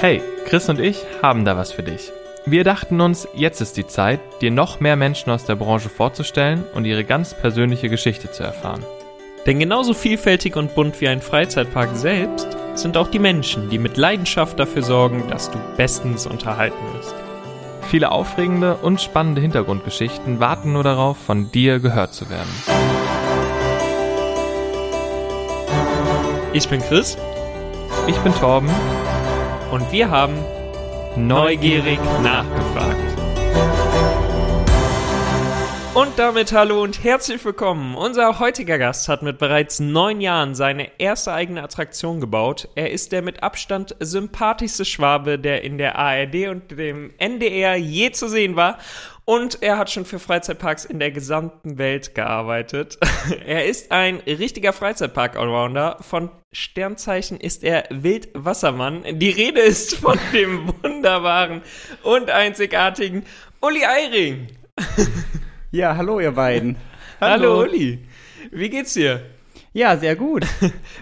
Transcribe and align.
Hey, 0.00 0.22
Chris 0.46 0.68
und 0.68 0.78
ich 0.78 1.04
haben 1.24 1.44
da 1.44 1.56
was 1.56 1.72
für 1.72 1.82
dich. 1.82 2.12
Wir 2.46 2.62
dachten 2.62 3.00
uns, 3.00 3.26
jetzt 3.34 3.60
ist 3.60 3.76
die 3.76 3.88
Zeit, 3.88 4.20
dir 4.40 4.52
noch 4.52 4.78
mehr 4.78 4.94
Menschen 4.94 5.32
aus 5.32 5.44
der 5.44 5.56
Branche 5.56 5.88
vorzustellen 5.88 6.62
und 6.72 6.84
ihre 6.84 7.02
ganz 7.02 7.34
persönliche 7.34 7.88
Geschichte 7.88 8.30
zu 8.30 8.44
erfahren. 8.44 8.84
Denn 9.44 9.58
genauso 9.58 9.94
vielfältig 9.94 10.54
und 10.54 10.76
bunt 10.76 11.00
wie 11.00 11.08
ein 11.08 11.20
Freizeitpark 11.20 11.96
selbst 11.96 12.46
sind 12.76 12.96
auch 12.96 13.08
die 13.08 13.18
Menschen, 13.18 13.70
die 13.70 13.78
mit 13.78 13.96
Leidenschaft 13.96 14.60
dafür 14.60 14.82
sorgen, 14.82 15.24
dass 15.30 15.50
du 15.50 15.58
bestens 15.76 16.28
unterhalten 16.28 16.78
wirst. 16.94 17.16
Viele 17.90 18.12
aufregende 18.12 18.76
und 18.76 19.00
spannende 19.00 19.40
Hintergrundgeschichten 19.40 20.38
warten 20.38 20.74
nur 20.74 20.84
darauf, 20.84 21.18
von 21.18 21.50
dir 21.50 21.80
gehört 21.80 22.14
zu 22.14 22.30
werden. 22.30 22.52
Ich 26.52 26.68
bin 26.68 26.80
Chris 26.82 27.18
Ich 28.06 28.16
bin 28.18 28.32
Torben, 28.36 28.70
und 29.70 29.92
wir 29.92 30.10
haben 30.10 30.34
neugierig 31.16 31.98
nachgefragt. 32.22 33.18
Und 35.94 36.16
damit 36.16 36.52
hallo 36.52 36.84
und 36.84 37.02
herzlich 37.02 37.44
willkommen. 37.44 37.96
Unser 37.96 38.38
heutiger 38.38 38.78
Gast 38.78 39.08
hat 39.08 39.22
mit 39.22 39.38
bereits 39.38 39.80
neun 39.80 40.20
Jahren 40.20 40.54
seine 40.54 40.92
erste 40.98 41.32
eigene 41.32 41.62
Attraktion 41.62 42.20
gebaut. 42.20 42.68
Er 42.76 42.92
ist 42.92 43.10
der 43.10 43.20
mit 43.20 43.42
Abstand 43.42 43.96
sympathischste 43.98 44.84
Schwabe, 44.84 45.40
der 45.40 45.64
in 45.64 45.76
der 45.76 45.98
ARD 45.98 46.48
und 46.50 46.70
dem 46.70 47.12
NDR 47.18 47.74
je 47.74 48.12
zu 48.12 48.28
sehen 48.28 48.54
war. 48.54 48.78
Und 49.28 49.62
er 49.62 49.76
hat 49.76 49.90
schon 49.90 50.06
für 50.06 50.18
Freizeitparks 50.18 50.86
in 50.86 51.00
der 51.00 51.10
gesamten 51.10 51.76
Welt 51.76 52.14
gearbeitet. 52.14 52.96
er 53.46 53.66
ist 53.66 53.92
ein 53.92 54.20
richtiger 54.26 54.72
Freizeitpark-Allrounder. 54.72 55.98
Von 56.00 56.30
Sternzeichen 56.50 57.38
ist 57.38 57.62
er 57.62 57.84
Wildwassermann. 57.90 59.02
Die 59.18 59.28
Rede 59.28 59.60
ist 59.60 59.96
von 59.96 60.18
dem 60.32 60.72
wunderbaren 60.82 61.60
und 62.04 62.30
einzigartigen 62.30 63.26
Uli 63.60 63.84
Eiring. 63.84 64.48
Ja, 65.70 65.94
hallo 65.94 66.18
ihr 66.18 66.32
beiden. 66.32 66.76
Hallo. 67.20 67.60
Uli. 67.60 68.06
Wie 68.50 68.70
geht's 68.70 68.94
dir? 68.94 69.20
Ja, 69.74 69.98
sehr 69.98 70.16
gut. 70.16 70.46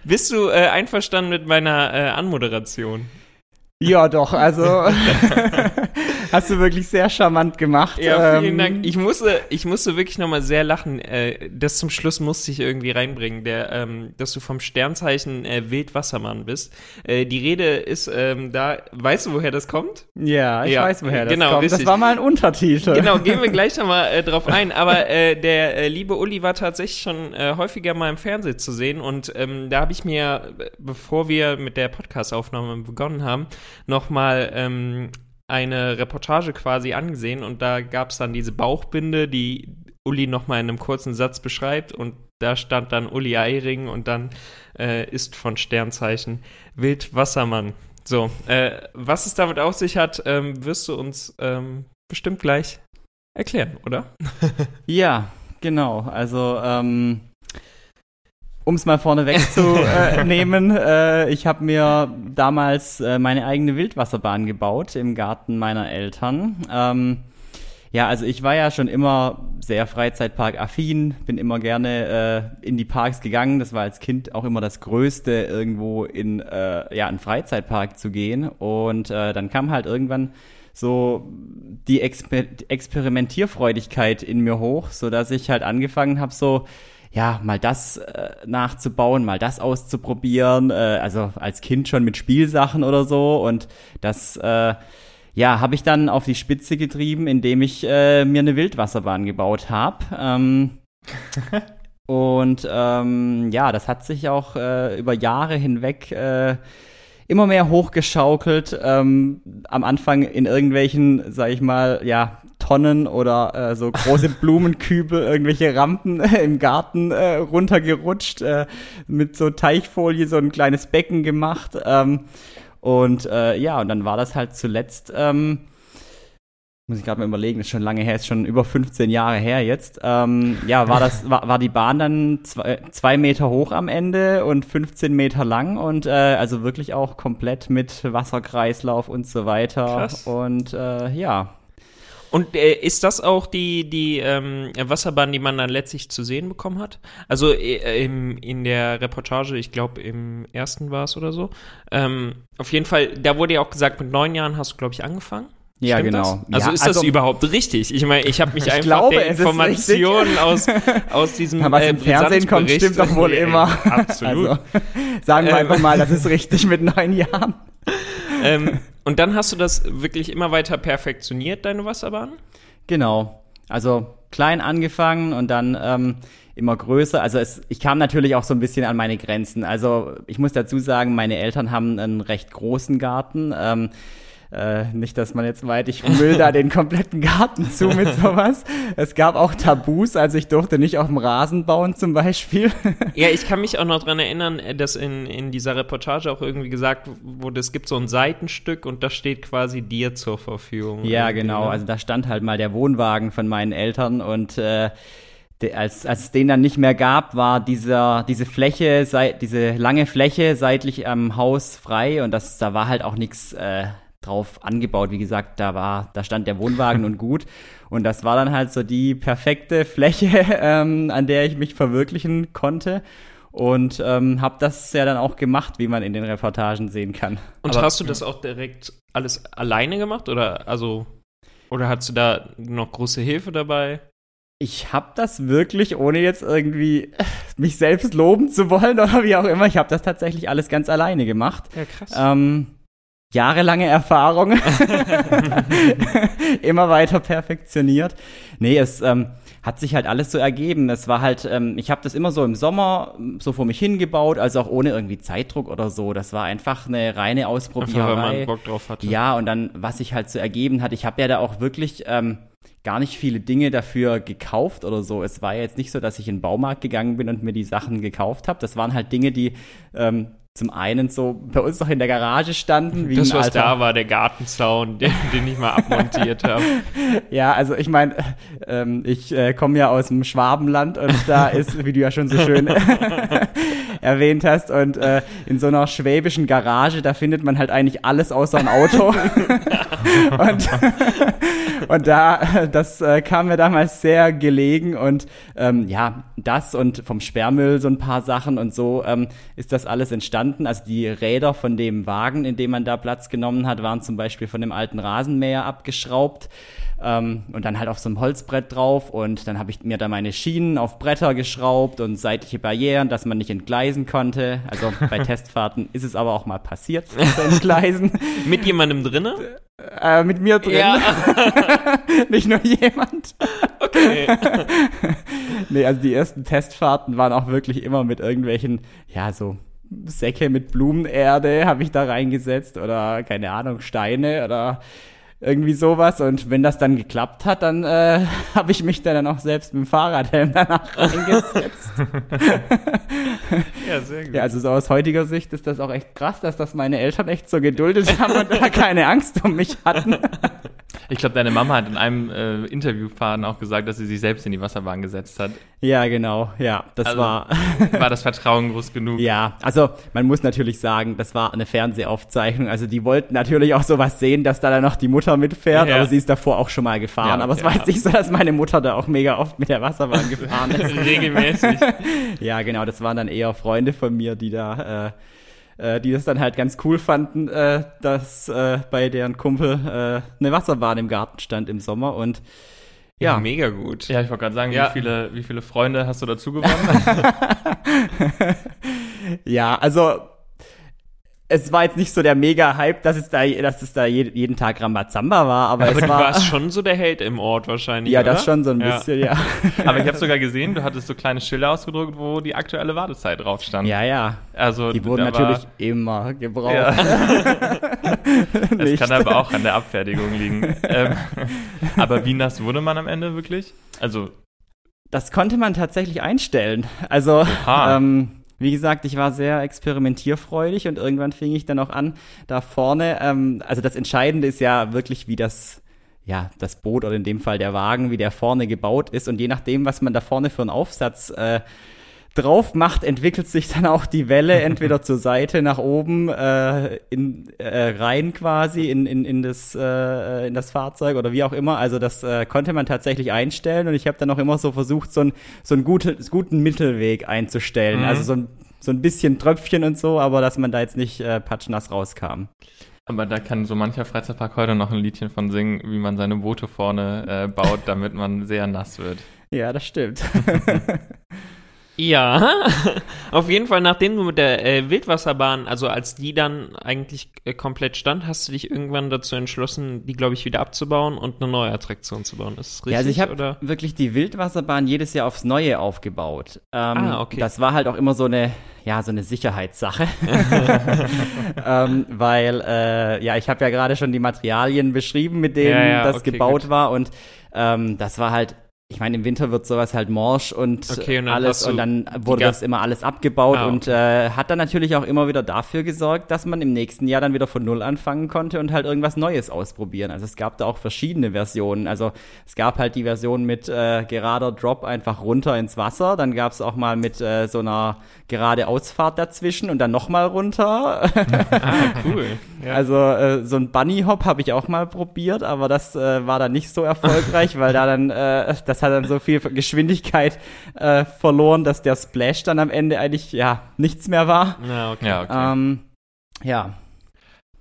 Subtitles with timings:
[0.02, 3.08] Bist du äh, einverstanden mit meiner äh, Anmoderation?
[3.78, 4.64] Ja, doch, also
[6.36, 7.98] hast du wirklich sehr charmant gemacht.
[8.02, 8.86] Ja, vielen Ähm, Dank.
[8.86, 11.00] Ich musste, ich musste wirklich nochmal sehr lachen.
[11.00, 15.70] Äh, das zum Schluss musste ich irgendwie reinbringen, der, ähm, dass du vom Sternzeichen äh,
[15.70, 16.72] Wildwassermann bist.
[17.04, 20.06] Äh, die Rede ist ähm, da, weißt du, woher das kommt?
[20.14, 21.62] Ja, ich Ja, weiß, woher das genau, kommt.
[21.64, 21.78] richtig.
[21.80, 22.94] Das war mal ein Untertitel.
[22.94, 24.72] Genau, gehen wir gleich nochmal äh, drauf ein.
[24.72, 28.72] Aber äh, der äh, liebe Uli war tatsächlich schon äh, häufiger mal im Fernsehen zu
[28.72, 29.00] sehen.
[29.00, 33.46] Und ähm, da habe ich mir, bevor wir mit der Podcast-Aufnahme begonnen haben,
[33.86, 35.10] nochmal ähm,
[35.48, 37.42] eine Reportage quasi angesehen.
[37.42, 41.92] Und da gab es dann diese Bauchbinde, die Uli nochmal in einem kurzen Satz beschreibt.
[41.92, 44.30] Und da stand dann Uli Eiring und dann
[44.78, 46.42] äh, ist von Sternzeichen
[46.74, 47.72] Wildwassermann.
[48.04, 52.78] So, äh, was es damit auf sich hat, ähm, wirst du uns ähm, bestimmt gleich
[53.36, 54.14] erklären, oder?
[54.86, 56.02] Ja, genau.
[56.02, 57.20] Also, ähm,
[58.66, 63.76] um es mal vorneweg zu äh, nehmen, äh, ich habe mir damals äh, meine eigene
[63.76, 66.56] Wildwasserbahn gebaut im Garten meiner Eltern.
[66.70, 67.18] Ähm,
[67.92, 72.84] ja, also ich war ja schon immer sehr Freizeitpark-affin, bin immer gerne äh, in die
[72.84, 73.60] Parks gegangen.
[73.60, 78.10] Das war als Kind auch immer das Größte, irgendwo in äh, ja, einen Freizeitpark zu
[78.10, 78.48] gehen.
[78.48, 80.32] Und äh, dann kam halt irgendwann
[80.72, 81.32] so
[81.86, 86.66] die Exper Experimentierfreudigkeit in mir hoch, so dass ich halt angefangen habe, so
[87.12, 92.84] ja, mal das äh, nachzubauen, mal das auszuprobieren, äh, also als Kind schon mit Spielsachen
[92.84, 93.68] oder so und
[94.00, 94.74] das äh,
[95.36, 99.68] ja, habe ich dann auf die Spitze getrieben, indem ich äh, mir eine Wildwasserbahn gebaut
[99.68, 99.98] habe.
[100.18, 100.78] Ähm,
[102.06, 106.56] und ähm, ja, das hat sich auch äh, über Jahre hinweg äh,
[107.28, 108.80] immer mehr hochgeschaukelt.
[108.82, 115.22] Ähm, am Anfang in irgendwelchen, sag ich mal, ja, Tonnen oder äh, so große Blumenkübel,
[115.22, 118.66] irgendwelche Rampen äh, im Garten äh, runtergerutscht, äh,
[119.06, 121.78] mit so Teichfolie so ein kleines Becken gemacht.
[121.84, 122.20] Ähm,
[122.80, 125.60] und äh, ja, und dann war das halt zuletzt, ähm,
[126.88, 129.64] muss ich gerade mal überlegen, ist schon lange her, ist schon über 15 Jahre her
[129.64, 130.00] jetzt.
[130.02, 134.44] Ähm, ja, war das, war, war die Bahn dann zwei, zwei Meter hoch am Ende
[134.44, 139.84] und 15 Meter lang und äh, also wirklich auch komplett mit Wasserkreislauf und so weiter.
[139.84, 140.26] Krass.
[140.26, 141.55] Und äh, ja,
[142.30, 146.48] Und äh, ist das auch die, die ähm, Wasserbahn, die man dann letztlich zu sehen
[146.48, 146.98] bekommen hat?
[147.28, 151.50] Also äh, im, in der Reportage, ich glaube im ersten war es oder so.
[151.92, 154.94] Ähm, auf jeden Fall, da wurde ja auch gesagt, mit neun Jahren hast du, glaube
[154.94, 155.46] ich, angefangen.
[155.78, 156.22] Ja, Stimmt genau.
[156.48, 156.54] Das?
[156.54, 157.94] Also Ja, ist das also- überhaupt richtig?
[157.94, 160.66] Ich meine, ich habe mich Ich einfach glaube, der Informationen aus,
[161.10, 163.64] aus diesem Ja, was äh, im Fernsehen kommt, stimmt doch wohl immer.
[163.84, 164.48] Absolut.
[164.48, 164.58] Also,
[165.24, 165.58] sagen wir Ähm.
[165.58, 167.54] einfach mal, das ist richtig mit neun Jahren.
[168.42, 172.32] ähm, und dann hast du das wirklich immer weiter perfektioniert, deine Wasserbahn?
[172.88, 173.40] Genau.
[173.68, 176.16] Also klein angefangen und dann ähm,
[176.56, 177.22] immer größer.
[177.22, 179.62] Also es, ich kam natürlich auch so ein bisschen an meine Grenzen.
[179.62, 183.54] Also ich muss dazu sagen, meine Eltern haben einen recht großen Garten.
[183.56, 183.90] Ähm,
[184.56, 188.64] äh, nicht, dass man jetzt meint, ich müll da den kompletten Garten zu mit sowas.
[188.96, 192.70] Es gab auch Tabus, also ich durfte nicht auf dem Rasen bauen zum Beispiel.
[193.14, 196.40] Ja, ich kann mich auch noch dran erinnern, äh, dass in, in dieser Reportage auch
[196.40, 201.04] irgendwie gesagt wurde, es gibt so ein Seitenstück und das steht quasi dir zur Verfügung.
[201.04, 201.64] Ja, genau.
[201.64, 201.70] ne?
[201.70, 204.90] Also da stand halt mal der Wohnwagen von meinen Eltern und äh,
[205.62, 209.72] de, als, als es den dann nicht mehr gab, war dieser, diese Fläche, sei, diese
[209.72, 213.84] lange Fläche seitlich am Haus frei und das, da war halt auch nichts äh,
[214.26, 215.10] drauf angebaut.
[215.10, 217.46] Wie gesagt, da war, da stand der Wohnwagen und gut.
[217.90, 220.28] Und das war dann halt so die perfekte Fläche,
[220.60, 223.02] ähm, an der ich mich verwirklichen konnte.
[223.52, 227.38] und ähm, habe das ja dann auch gemacht, wie man in den Reportagen sehen kann.
[227.62, 231.06] Und Aber- hast du das auch direkt alles alleine gemacht oder also
[231.70, 234.00] oder hast du da noch große Hilfe dabei?
[234.58, 237.12] Ich habe das wirklich, ohne jetzt irgendwie
[237.56, 240.88] mich selbst loben zu wollen oder wie auch immer, ich habe das tatsächlich alles ganz
[240.88, 241.64] alleine gemacht.
[241.74, 242.12] Ja, krass.
[242.16, 242.75] Ähm,
[243.32, 244.52] jahrelange Erfahrung.
[246.62, 248.14] Immer weiter perfektioniert.
[248.58, 249.28] Nee, es ähm,
[249.62, 250.88] hat sich halt alles so ergeben.
[250.90, 254.38] Es war halt, ähm, ich habe das immer so im Sommer so vor mich hingebaut,
[254.38, 256.12] also auch ohne irgendwie Zeitdruck oder so.
[256.12, 257.48] Das war einfach eine reine
[257.98, 259.06] Einfach weil man Bock drauf hatte.
[259.06, 262.04] Ja, und dann, was sich halt so ergeben hat, ich habe ja da auch wirklich
[262.06, 262.38] ähm,
[262.84, 265.24] gar nicht viele Dinge dafür gekauft oder so.
[265.24, 267.52] Es war ja jetzt nicht so, dass ich in den Baumarkt gegangen bin und mir
[267.52, 268.60] die Sachen gekauft habe.
[268.60, 269.54] Das waren halt Dinge, die
[269.92, 273.08] ähm, zum einen so bei uns noch in der Garage standen.
[273.08, 276.62] Wie Das, was alter, da war, der Gartenzaun, den, den ich mal abmontiert habe.
[277.30, 278.16] Ja, also ich meine,
[278.66, 282.28] ähm, ich äh, komme ja aus dem Schwabenland und da ist, wie du ja schon
[282.28, 282.66] so schön
[284.00, 288.32] erwähnt hast, und äh, in so einer schwäbischen Garage, da findet man halt eigentlich alles
[288.32, 289.14] außer ein Auto.
[290.30, 290.68] und,
[291.88, 295.26] und da, das äh, kam mir damals sehr gelegen und
[295.56, 299.86] ähm, ja, das und vom Sperrmüll so ein paar Sachen und so ähm, ist das
[299.86, 300.66] alles entstanden.
[300.66, 304.16] Also die Räder von dem Wagen, in dem man da Platz genommen hat, waren zum
[304.16, 306.48] Beispiel von dem alten Rasenmäher abgeschraubt
[307.02, 310.08] ähm, und dann halt auf so einem Holzbrett drauf und dann habe ich mir da
[310.08, 314.60] meine Schienen auf Bretter geschraubt und seitliche Barrieren, dass man nicht entgleisen konnte.
[314.68, 318.12] Also bei Testfahrten ist es aber auch mal passiert, zu entgleisen.
[318.46, 319.34] Mit jemandem drinne?
[319.78, 320.98] Äh, mit mir drin, Ja,
[322.30, 323.34] nicht nur jemand.
[323.80, 324.26] okay.
[325.68, 329.56] Nee, also die ersten Testfahrten waren auch wirklich immer mit irgendwelchen, ja, so
[330.04, 334.80] Säcke mit Blumenerde habe ich da reingesetzt oder keine Ahnung, Steine oder
[335.40, 336.20] irgendwie sowas.
[336.20, 338.24] Und wenn das dann geklappt hat, dann äh,
[338.54, 341.90] habe ich mich dann auch selbst mit dem Fahrradhelm danach reingesetzt.
[343.88, 344.34] Ja, sehr gut.
[344.34, 347.28] ja, also so aus heutiger Sicht ist das auch echt krass, dass das meine Eltern
[347.28, 350.16] echt so geduldet haben und da keine Angst um mich hatten.
[351.08, 354.46] Ich glaube, deine Mama hat in einem äh, Interviewfaden auch gesagt, dass sie sich selbst
[354.46, 355.50] in die Wasserbahn gesetzt hat.
[355.80, 357.48] Ja, genau, ja, das Also- war.
[357.92, 359.20] War das Vertrauen groß genug?
[359.20, 362.68] Ja, also man muss natürlich sagen, das war eine Fernsehaufzeichnung.
[362.68, 365.96] Also die wollten natürlich auch sowas sehen, dass da dann noch die Mutter mitfährt, Ja.
[365.96, 367.38] aber sie ist davor auch schon mal gefahren.
[367.38, 369.58] Ja, aber es okay, war jetzt nicht so, dass meine Mutter da auch mega oft
[369.58, 370.96] mit der Wasserbahn gefahren ist.
[371.04, 371.78] Regelmäßig.
[372.40, 375.10] ja, genau, das waren dann eher Freunde von mir, die da, äh,
[375.78, 380.22] äh, die das dann halt ganz cool fanden, äh, dass äh, bei deren Kumpel äh,
[380.40, 382.42] eine Wasserbahn im Garten stand im Sommer und
[383.18, 384.08] Ja, ja, mega gut.
[384.08, 384.88] Ja, ich wollte gerade sagen, Ja.
[384.88, 387.04] wie, viele, wie viele Freunde hast du dazu gewonnen?
[389.44, 390.20] Ja, also
[391.48, 394.56] es war jetzt nicht so der Mega-Hype, dass es da, dass es da je- jeden
[394.56, 396.18] Tag Rambazamba war, aber, Aber es du war.
[396.20, 398.32] warst schon so der Held im Ort wahrscheinlich, ja, oder?
[398.32, 398.96] das schon so ein Ja.
[398.96, 399.36] bisschen, ja.
[399.86, 403.38] Aber ich habe sogar gesehen, du hattest so kleine Schilder ausgedruckt, wo die aktuelle Wartezeit
[403.40, 403.86] drauf stand.
[403.86, 404.38] Ja, ja.
[404.54, 406.74] Also Die wurden natürlich War, immer gebraucht.
[406.74, 406.90] ja,
[408.76, 410.74] das kann aber auch an der Abfertigung liegen.
[410.82, 411.12] ähm,
[411.96, 413.72] aber wie nass wurde man am Ende wirklich?
[414.00, 414.30] Also,
[415.10, 416.86] Das konnte man tatsächlich einstellen.
[417.08, 417.96] Also, Oha.
[417.96, 422.14] ähm, wie gesagt, ich war sehr experimentierfreudig und irgendwann fing ich dann auch an,
[422.46, 425.82] da vorne, ähm, also das Entscheidende ist ja wirklich, wie das,
[426.24, 429.28] ja, das Boot oder in dem Fall der Wagen, wie der vorne gebaut ist.
[429.28, 431.60] Und je nachdem, was man da vorne für einen Aufsatz äh,
[432.36, 437.48] drauf macht, entwickelt sich dann auch die Welle entweder zur Seite, nach oben, äh, in,
[437.58, 441.78] äh, rein quasi in, in, in, das, äh, in das Fahrzeug oder wie auch immer.
[441.78, 445.12] Also das äh, konnte man tatsächlich einstellen und ich habe dann auch immer so versucht,
[445.12, 448.00] so, ein, so einen gute, guten Mittelweg einzustellen.
[448.00, 448.06] Mhm.
[448.06, 448.48] Also so ein,
[448.80, 452.48] so ein bisschen Tröpfchen und so, aber dass man da jetzt nicht äh, patschnass rauskam.
[453.06, 456.36] aber da kann so mancher Freizeitpark heute noch ein Liedchen von singen, wie man seine
[456.36, 459.18] Boote vorne äh, baut, damit man sehr nass wird.
[459.50, 460.22] Ja, das stimmt.
[461.96, 462.50] Ja,
[463.30, 467.54] auf jeden Fall, nachdem du mit der äh, Wildwasserbahn, also als die dann eigentlich äh,
[467.54, 471.50] komplett stand, hast du dich irgendwann dazu entschlossen, die, glaube ich, wieder abzubauen und eine
[471.50, 472.56] neue Attraktion zu bauen.
[472.58, 472.92] Ist das richtig?
[472.92, 476.60] Ja, also ich habe wirklich die Wildwasserbahn jedes Jahr aufs Neue aufgebaut.
[476.72, 477.38] Ähm, Ah, okay.
[477.38, 478.50] Das war halt auch immer so eine,
[478.84, 480.06] ja, so eine Sicherheitssache.
[481.66, 485.86] ähm, weil, äh, ja, ich habe ja gerade schon die Materialien beschrieben, mit denen Ja,
[485.86, 486.70] ja, das okay, gebaut gut.
[486.70, 486.90] war.
[486.90, 487.10] Und
[487.54, 488.54] ähm, das war halt,
[488.88, 492.44] ich meine, im Winter wird sowas halt morsch und, Okay, und alles und dann wurde
[492.44, 496.30] das immer alles abgebaut Ah, und äh, hat dann natürlich auch immer wieder dafür gesorgt,
[496.30, 499.50] dass man im nächsten Jahr dann wieder von Null anfangen konnte und halt irgendwas Neues
[499.50, 500.12] ausprobieren.
[500.12, 501.88] Also es gab da auch verschiedene Versionen.
[501.88, 502.12] Also
[502.46, 506.16] es gab halt die Version mit äh, gerader Drop einfach runter ins Wasser.
[506.16, 507.96] Dann gab es auch mal mit äh, so einer
[508.28, 511.10] gerade Ausfahrt dazwischen und dann nochmal runter.
[511.50, 511.72] Ah,
[512.04, 512.24] cool.
[512.64, 512.72] Ja.
[512.74, 516.38] Also äh, so ein Bunny Hop habe ich auch mal probiert, aber das äh, war
[516.38, 520.38] dann nicht so erfolgreich, weil da dann äh, das hat dann so viel Geschwindigkeit
[520.74, 524.58] äh, verloren, dass der Splash dann am Ende eigentlich ja nichts mehr war.
[524.66, 525.06] Ja, okay.
[525.06, 525.52] Ja, okay.
[525.52, 525.80] Ähm,
[526.42, 526.78] ja,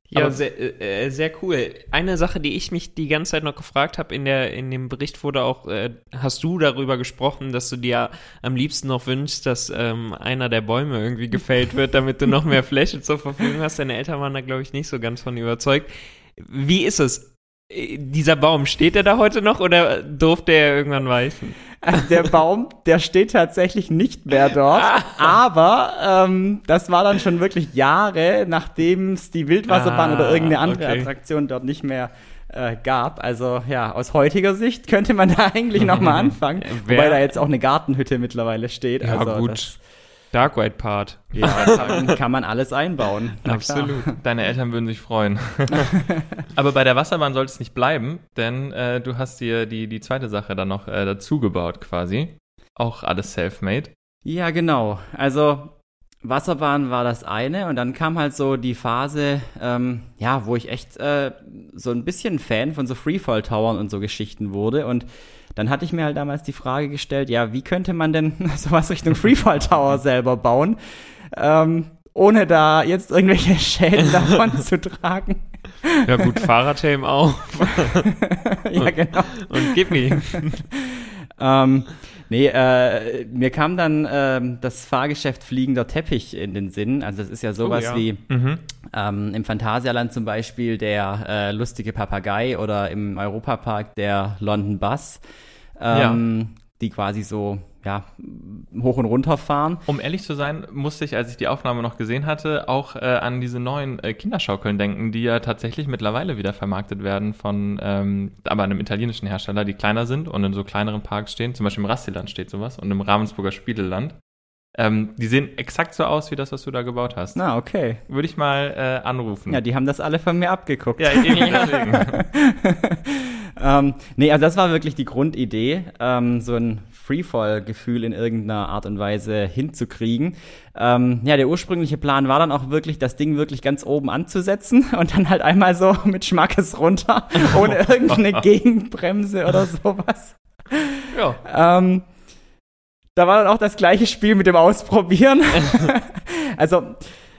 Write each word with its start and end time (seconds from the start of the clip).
Ja, 0.10 0.29
sehr, 0.29 0.81
äh, 0.81 1.10
sehr 1.10 1.31
cool. 1.41 1.74
Eine 1.91 2.17
Sache, 2.17 2.39
die 2.39 2.55
ich 2.55 2.72
mich 2.72 2.93
die 2.93 3.07
ganze 3.07 3.31
Zeit 3.31 3.43
noch 3.43 3.55
gefragt 3.55 3.98
habe, 3.98 4.13
in, 4.13 4.25
der, 4.25 4.53
in 4.53 4.69
dem 4.69 4.88
Bericht 4.88 5.24
wurde 5.24 5.41
auch, 5.41 5.67
äh, 5.67 5.91
hast 6.12 6.43
du 6.43 6.60
darüber 6.60 6.98
gesprochen, 6.98 7.51
dass 7.51 7.69
du 7.69 7.75
dir 7.75 8.12
am 8.41 8.55
liebsten 8.55 8.88
noch 8.88 9.07
wünschst, 9.07 9.45
dass 9.45 9.72
ähm, 9.75 10.13
einer 10.13 10.48
der 10.48 10.62
Bäume 10.62 11.01
irgendwie 11.01 11.29
gefällt 11.29 11.75
wird, 11.75 11.93
damit 11.93 12.22
du 12.22 12.27
noch 12.27 12.45
mehr 12.45 12.63
Fläche 12.72 13.01
zur 13.01 13.17
Verfügung 13.17 13.62
hast. 13.62 13.79
Deine 13.79 13.95
Eltern 13.98 14.22
waren 14.22 14.34
da, 14.34 14.41
glaube 14.41 14.62
ich, 14.62 14.74
nicht 14.74 14.88
so 14.88 15.00
ganz 15.00 15.22
von 15.22 15.38
überzeugt. 15.38 15.91
Wie 16.38 16.86
ist 16.86 17.00
es? 17.00 17.35
Äh, 17.69 17.98
Dieser 18.00 18.36
Baum, 18.36 18.65
steht 18.65 18.95
er 18.95 19.03
da 19.03 19.17
heute 19.17 19.41
noch 19.41 19.60
oder 19.60 20.01
durfte 20.03 20.51
er 20.51 20.75
irgendwann 20.75 21.07
weichen? 21.07 21.55
Also 21.81 22.01
der 22.10 22.24
Baum, 22.24 22.69
der 22.88 22.98
steht 22.98 23.31
tatsächlich 23.31 23.91
nicht 23.91 24.25
mehr 24.25 24.50
dort, 24.50 24.84
aber 25.19 26.25
ähm, 26.27 26.62
das 26.65 26.89
war 26.89 27.03
dann 27.03 27.19
schon 27.19 27.39
wirklich 27.39 27.75
Jahre, 27.75 28.45
nachdem 28.48 29.13
es 29.13 29.29
die 29.29 29.48
Wildwasserbahn 29.48 30.12
Ah, 30.12 30.15
oder 30.15 30.31
irgendeine 30.31 30.60
andere 30.60 30.89
okay. 30.89 31.01
Attraktion 31.01 31.48
dort 31.48 31.63
nicht 31.63 31.84
mehr 31.84 32.10
äh, 32.48 32.75
gab. 32.84 33.24
Also 33.24 33.62
ja, 33.67 33.91
aus 33.91 34.13
heutiger 34.13 34.55
Sicht 34.55 34.88
könnte 34.88 35.13
man 35.13 35.29
da 35.36 35.51
eigentlich 35.53 35.84
noch 35.84 36.00
mal 36.00 36.17
anfangen, 36.17 36.63
wobei 36.88 37.10
da 37.10 37.19
jetzt 37.19 37.38
auch 37.38 37.45
eine 37.45 37.60
Gartenhütte 37.60 38.17
mittlerweile 38.17 38.69
steht. 38.69 39.03
Ja, 39.03 39.19
also 39.19 39.36
gut. 39.36 39.51
Das, 39.51 39.79
Dark 40.32 40.58
White 40.58 40.75
Part. 40.77 41.20
ja, 41.32 41.48
kann, 41.65 42.08
kann 42.08 42.32
man 42.32 42.44
alles 42.44 42.74
einbauen. 42.74 43.34
Absolut. 43.44 44.03
Deine 44.24 44.46
Eltern 44.46 44.72
würden 44.72 44.88
sich 44.88 45.00
freuen. 45.00 45.39
Aber 46.55 46.72
bei 46.74 46.84
der 46.84 46.96
Wasserbahn 46.96 47.34
soll 47.34 47.46
es 47.46 47.60
nicht 47.60 47.74
bleiben, 47.74 48.20
denn 48.38 48.72
äh, 48.72 49.01
du 49.01 49.17
hast 49.17 49.39
dir 49.39 49.65
die, 49.65 49.88
die 49.88 50.00
zweite 50.00 50.29
Sache 50.29 50.55
dann 50.55 50.67
noch 50.67 50.88
äh, 50.88 51.05
dazu 51.05 51.39
gebaut 51.39 51.82
quasi. 51.82 52.38
Auch 52.75 53.03
alles 53.03 53.34
self-made. 53.34 53.91
Ja, 54.24 54.50
genau. 54.50 55.00
Also 55.13 55.70
Wasserbahn 56.29 56.89
war 56.89 57.03
das 57.03 57.24
eine 57.24 57.67
und 57.67 57.75
dann 57.75 57.94
kam 57.94 58.17
halt 58.17 58.36
so 58.36 58.58
die 58.58 58.75
Phase, 58.75 59.41
ähm, 59.62 60.01
ja, 60.17 60.46
wo 60.46 60.55
ich 60.55 60.70
echt 60.70 60.98
äh, 60.98 61.32
so 61.74 61.91
ein 61.91 62.03
bisschen 62.03 62.39
Fan 62.39 62.74
von 62.74 62.88
so 62.88 62.96
Freefall-Towern 62.96 63.77
und 63.77 63.89
so 63.89 64.00
Geschichten 64.00 64.53
wurde 64.53 64.88
und 64.88 65.05
dann 65.55 65.69
hatte 65.69 65.85
ich 65.85 65.93
mir 65.93 66.03
halt 66.03 66.17
damals 66.17 66.43
die 66.43 66.53
Frage 66.53 66.89
gestellt, 66.89 67.29
ja, 67.29 67.53
wie 67.53 67.62
könnte 67.62 67.93
man 67.93 68.13
denn 68.13 68.33
sowas 68.55 68.89
Richtung 68.89 69.15
Freefall-Tower 69.15 69.97
selber 69.97 70.38
bauen, 70.38 70.77
ähm, 71.35 71.91
ohne 72.13 72.45
da 72.45 72.83
jetzt 72.83 73.12
irgendwelche 73.12 73.55
Schäden 73.59 74.12
davon 74.12 74.57
zu 74.62 74.79
tragen. 74.79 75.41
Ja 76.07 76.17
gut, 76.17 76.39
Fahrradhelm 76.39 77.03
auf 77.03 77.35
ja, 78.71 78.91
genau. 78.91 79.24
und 79.50 79.74
gib 79.74 79.91
mir. 79.91 80.21
Ähm, 81.39 81.85
nee, 82.29 82.48
äh, 82.48 83.25
mir 83.25 83.50
kam 83.50 83.77
dann 83.77 84.08
ähm, 84.10 84.58
das 84.62 84.86
Fahrgeschäft 84.86 85.44
Fliegender 85.44 85.88
Teppich 85.88 86.36
in 86.36 86.53
den 86.53 86.70
Sinn. 86.70 87.03
Also 87.03 87.22
das 87.22 87.29
ist 87.29 87.44
ja 87.44 87.53
sowas 87.53 87.84
ja. 87.84 87.96
wie 87.96 88.17
Mhm. 88.29 88.60
ähm, 88.94 89.34
im 89.34 89.44
Phantasialand 89.44 90.13
zum 90.13 90.25
Beispiel 90.25 90.77
der 90.77 91.25
äh, 91.27 91.51
lustige 91.51 91.94
Papagei 91.94 92.58
oder 92.58 92.89
im 92.91 93.17
Europapark 93.17 93.96
der 93.96 94.38
London 94.39 94.79
Bus, 94.79 95.20
ähm, 95.79 96.50
die 96.82 96.89
quasi 96.89 97.24
so 97.24 97.60
ja, 97.86 98.04
hoch 98.82 98.98
und 98.98 99.06
runter 99.06 99.38
fahren. 99.38 99.77
Um 99.86 100.01
ehrlich 100.01 100.24
zu 100.24 100.34
sein, 100.34 100.65
musste 100.72 101.06
ich, 101.06 101.15
als 101.15 101.30
ich 101.30 101.38
die 101.38 101.48
Aufnahme 101.48 101.84
noch 101.84 101.98
gesehen 101.98 102.25
hatte, 102.25 102.68
auch 102.68 102.96
äh, 102.96 103.00
an 103.00 103.39
diese 103.39 103.60
neuen 103.60 104.00
äh, 104.00 104.13
Kinderschaukeln 104.13 104.80
denken, 104.80 105.12
die 105.12 105.22
ja 105.22 105.39
tatsächlich 105.39 105.88
mittlerweile 105.88 106.38
wieder 106.38 106.51
vermarktet 106.51 107.04
werden 107.04 107.34
von 107.34 107.80
ähm, 107.82 108.32
aber 108.44 108.63
einem 108.63 108.80
italienischen 108.80 109.27
Hersteller, 109.27 109.63
die 109.63 109.75
kleiner 109.75 110.08
sind 110.08 110.27
und 110.27 110.44
in 110.44 110.54
so 110.54 110.63
kleineren 110.63 111.01
Parks 111.01 111.32
stehen. 111.32 111.54
Zum 111.54 111.63
Beispiel 111.63 111.84
im 111.84 111.89
Rastiland 111.89 112.30
steht 112.30 112.50
sowas 112.50 112.80
und 112.80 112.89
im 112.89 113.01
Ravensburger 113.01 113.51
Spieleland. 113.51 114.15
Ähm, 114.77 115.12
die 115.18 115.27
sehen 115.27 115.58
exakt 115.58 115.94
so 115.94 116.04
aus 116.04 116.32
wie 116.32 116.36
das, 116.36 116.51
was 116.51 116.63
du 116.63 116.72
da 116.72 116.82
gebaut 116.82 117.15
hast. 117.15 117.38
Na, 117.38 117.56
okay. 117.56 117.98
Würde 118.10 118.27
ich 118.27 118.36
mal 118.36 118.74
äh, 118.75 119.08
anrufen. 119.08 119.54
Ja, 119.54 119.62
die 119.62 119.74
haben 119.74 119.86
das 119.86 120.01
alle 120.01 120.20
von 120.20 120.38
mir 120.38 120.51
abgeguckt. 120.51 121.00
ja 121.00 121.13
eben 121.13 121.36
deswegen. 121.36 122.25
ähm, 123.62 123.94
nee, 124.18 124.32
also 124.32 124.42
das 124.42 124.58
war 124.58 124.72
wirklich 124.72 124.96
die 124.96 125.06
Grundidee, 125.06 125.86
ähm, 126.00 126.42
so 126.42 126.56
ein 126.56 126.82
Freefall-Gefühl 127.05 128.03
in 128.03 128.13
irgendeiner 128.13 128.69
Art 128.69 128.85
und 128.85 128.97
Weise 128.97 129.45
hinzukriegen. 129.45 130.35
Ähm, 130.75 131.21
ja, 131.24 131.38
der 131.38 131.47
ursprüngliche 131.47 131.97
Plan 131.97 132.27
war 132.27 132.39
dann 132.39 132.51
auch 132.51 132.69
wirklich, 132.69 132.97
das 132.97 133.15
Ding 133.15 133.38
wirklich 133.38 133.62
ganz 133.62 133.85
oben 133.85 134.09
anzusetzen 134.09 134.85
und 135.00 135.15
dann 135.15 135.29
halt 135.29 135.41
einmal 135.41 135.75
so 135.75 135.95
mit 136.05 136.25
Schmackes 136.25 136.79
runter, 136.79 137.27
ohne 137.59 137.79
irgendeine 137.79 138.33
Gegenbremse 138.41 139.45
oder 139.45 139.65
sowas. 139.65 140.35
ja. 141.17 141.77
Ähm, 141.77 142.03
da 143.13 143.27
war 143.27 143.43
dann 143.43 143.53
auch 143.53 143.57
das 143.57 143.77
gleiche 143.77 144.07
Spiel 144.07 144.35
mit 144.35 144.45
dem 144.45 144.57
Ausprobieren. 144.57 145.41
also, 146.57 146.95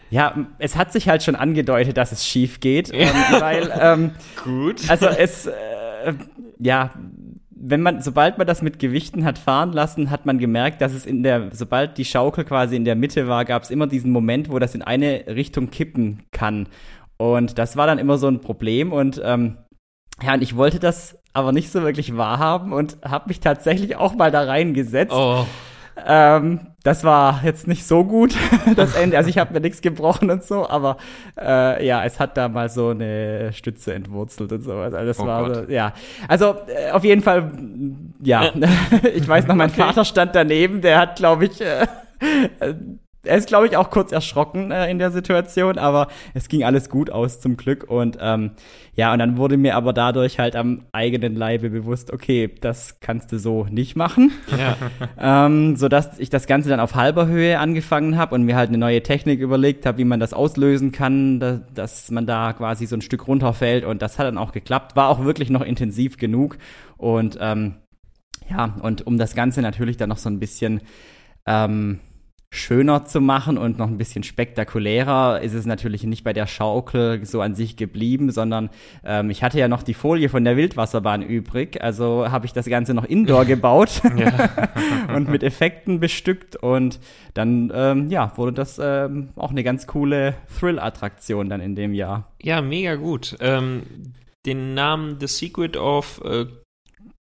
ja, 0.09 0.35
es 0.59 0.77
hat 0.77 0.93
sich 0.93 1.09
halt 1.09 1.23
schon 1.23 1.37
angedeutet, 1.37 1.99
dass 1.99 2.13
es 2.13 2.27
schief 2.27 2.61
geht, 2.61 2.91
ähm, 2.95 3.11
weil 3.41 3.71
ähm, 3.79 4.11
Gut. 4.43 4.89
also 4.89 5.07
es, 5.07 5.47
äh, 5.47 6.15
ja, 6.59 6.93
wenn 7.59 7.81
man, 7.81 8.03
sobald 8.03 8.37
man 8.39 8.47
das 8.47 8.61
mit 8.61 8.79
Gewichten 8.79 9.25
hat 9.25 9.39
fahren 9.39 9.73
lassen, 9.73 10.11
hat 10.11 10.27
man 10.27 10.39
gemerkt, 10.39 10.81
dass 10.83 10.93
es 10.93 11.07
in 11.07 11.23
der, 11.23 11.49
sobald 11.53 11.97
die 11.97 12.05
Schaukel 12.05 12.45
quasi 12.45 12.77
in 12.77 12.85
der 12.85 12.97
Mitte 12.97 13.29
war, 13.29 13.45
gab 13.45 13.63
es 13.63 13.71
immer 13.71 13.87
diesen 13.87 14.11
Moment, 14.13 14.51
wo 14.51 14.59
das 14.59 14.75
in 14.75 14.83
eine 14.83 15.25
Richtung 15.27 15.71
kippen 15.71 16.25
kann. 16.33 16.69
Und 17.17 17.59
das 17.59 17.77
war 17.77 17.87
dann 17.87 17.99
immer 17.99 18.19
so 18.19 18.29
ein 18.29 18.41
Problem 18.41 18.93
und 18.93 19.21
ähm, 19.25 19.57
ja, 20.23 20.35
und 20.35 20.43
ich 20.43 20.57
wollte 20.57 20.79
das 20.79 21.19
aber 21.33 21.53
nicht 21.53 21.71
so 21.71 21.83
wirklich 21.83 22.17
wahrhaben 22.17 22.73
und 22.73 22.99
habe 23.05 23.29
mich 23.29 23.41
tatsächlich 23.41 23.97
auch 23.97 24.15
mal 24.15 24.31
da 24.31 24.43
reingesetzt. 24.43 25.15
Oh. 25.15 25.47
Ähm, 26.07 26.61
das 26.87 27.03
war 27.03 27.41
jetzt 27.43 27.67
nicht 27.67 27.85
so 27.85 28.05
gut, 28.05 28.37
das 28.77 28.95
Ende. 28.95 29.17
Also 29.17 29.29
ich 29.29 29.39
habe 29.39 29.53
mir 29.53 29.61
nichts 29.61 29.81
gebrochen 29.83 30.31
und 30.31 30.45
so, 30.45 30.69
aber 30.69 30.99
äh, 31.37 31.85
ja, 31.85 32.05
es 32.05 32.21
hat 32.21 32.37
da 32.37 32.49
mal 32.49 32.69
so 32.69 32.91
eine 32.91 33.53
Stütze 33.53 33.93
entwurzelt 33.93 34.53
und 34.53 34.61
sowas. 34.63 34.95
Also 34.95 35.07
das 35.07 35.19
Oh 35.19 35.27
war 35.27 35.49
Gott. 35.49 35.67
so, 35.67 35.73
ja. 35.73 35.93
Also 36.29 36.55
äh, 36.69 36.93
auf 36.93 37.03
jeden 37.03 37.23
Fall, 37.23 37.51
ja. 38.23 38.51
ich 39.15 39.27
weiß 39.27 39.49
noch, 39.49 39.57
mein 39.57 39.71
Okay. 39.71 39.81
Vater 39.81 40.05
stand 40.05 40.37
daneben, 40.37 40.81
der 40.81 41.01
hat, 41.01 41.17
glaube 41.17 41.47
ich, 41.47 41.61
äh, 41.61 41.83
äh, 42.61 42.75
er 43.27 43.37
ist, 43.37 43.49
glaube 43.49 43.67
ich, 43.67 43.77
auch 43.77 43.91
kurz 43.91 44.13
erschrocken 44.13 44.71
äh, 44.71 44.91
in 44.91 44.99
der 44.99 45.11
Situation, 45.11 45.79
aber 45.79 46.09
es 46.35 46.49
ging 46.49 46.65
alles 46.65 46.89
gut 46.89 47.11
aus 47.11 47.41
zum 47.41 47.57
Glück. 47.57 47.85
Und 47.89 48.19
ähm, 48.21 48.53
ja, 48.95 49.13
und 49.13 49.19
dann 49.19 49.37
wurde 49.37 49.57
mir 49.57 49.77
aber 49.77 49.93
dadurch 49.93 50.39
halt 50.39 50.57
am 50.57 50.87
eigenen 50.93 51.35
Leibe 51.37 51.71
bewusst, 51.71 52.13
okay, 52.13 52.51
das 52.61 53.01
kannst 53.01 53.31
du 53.33 53.39
so 53.39 53.67
nicht 53.71 53.97
machen. 53.97 54.33
Ja. 54.57 54.77
ähm, 55.47 55.77
sodass 55.77 56.19
ich 56.19 56.31
das 56.31 56.47
Ganze 56.47 56.69
dann 56.69 56.81
auf 56.81 56.95
halber 56.95 57.27
Höhe 57.27 57.59
angefangen 57.59 58.17
habe 58.17 58.35
und 58.35 58.45
mir 58.45 58.57
halt 58.57 58.69
eine 58.69 58.79
neue 58.79 59.03
Technik 59.03 59.41
überlegt 59.41 59.85
habe, 59.87 59.99
wie 59.99 60.05
man 60.05 60.21
das 60.21 60.33
auslösen 60.33 60.93
kann, 60.93 61.41
da, 61.41 61.61
dass 61.75 62.11
man 62.11 62.27
da 62.27 62.53
quasi 62.53 62.87
so 62.87 62.97
ein 62.97 63.03
Stück 63.03 63.29
runterfällt. 63.29 63.85
Und 63.85 64.03
das 64.03 64.19
hat 64.19 64.27
dann 64.27 64.39
auch 64.39 64.53
geklappt, 64.53 64.97
war 64.97 65.09
auch 65.09 65.25
wirklich 65.25 65.51
noch 65.51 65.63
intensiv 65.63 66.17
genug. 66.17 66.57
Und 66.97 67.37
ähm, 67.41 67.75
ja, 68.49 68.77
und 68.81 69.07
um 69.07 69.19
das 69.19 69.35
Ganze 69.35 69.61
natürlich 69.61 69.97
dann 69.97 70.09
noch 70.09 70.19
so 70.19 70.29
ein 70.29 70.39
bisschen 70.39 70.81
ähm, 71.47 72.01
schöner 72.51 73.05
zu 73.05 73.21
machen 73.21 73.59
und 73.59 73.79
noch 73.79 73.89
ein 73.89 73.99
bisschen 73.99 74.23
spektakulärer 74.23 75.41
ist 75.43 75.53
es 75.53 75.67
natürlich 75.67 76.05
nicht 76.05 76.25
bei 76.25 76.33
der 76.33 76.47
Schaukel 76.47 77.25
so 77.25 77.41
an 77.41 77.55
sich 77.55 77.77
geblieben, 77.77 78.31
sondern 78.31 78.71
ähm, 79.05 79.31
ich 79.31 79.43
hatte 79.43 79.59
ja 79.59 79.69
noch 79.69 79.83
die 79.83 79.95
Folie 79.95 80.29
von 80.29 80.45
der 80.45 80.57
Wildwasserbahn 80.57 81.23
übrig, 81.23 81.83
also 81.83 82.31
habe 82.31 82.47
ich 82.47 82.53
das 82.53 82.67
Ganze 82.67 82.95
noch 82.95 83.05
indoor 83.05 83.45
gebaut 83.47 84.01
und 85.15 85.29
mit 85.29 85.43
Effekten 85.43 86.01
bestückt 86.01 86.57
und 86.57 87.01
dann 87.35 87.73
ähm, 87.75 88.09
ja 88.11 88.33
wurde 88.37 88.53
das 88.53 88.81
ähm, 88.83 89.31
auch 89.37 89.51
eine 89.51 89.65
ganz 89.65 89.87
coole 89.87 90.35
Thrill-Attraktion 90.59 91.49
dann 91.49 91.61
in 91.61 91.75
dem 91.75 91.95
Jahr. 91.95 92.33
ja, 92.43 92.63
mega 92.63 92.95
gut. 92.95 93.37
Ähm, 93.41 93.83
den 94.47 94.75
Namen 94.75 95.19
The 95.19 95.27
Secret 95.27 95.77
of 95.77 96.21
äh, 96.25 96.47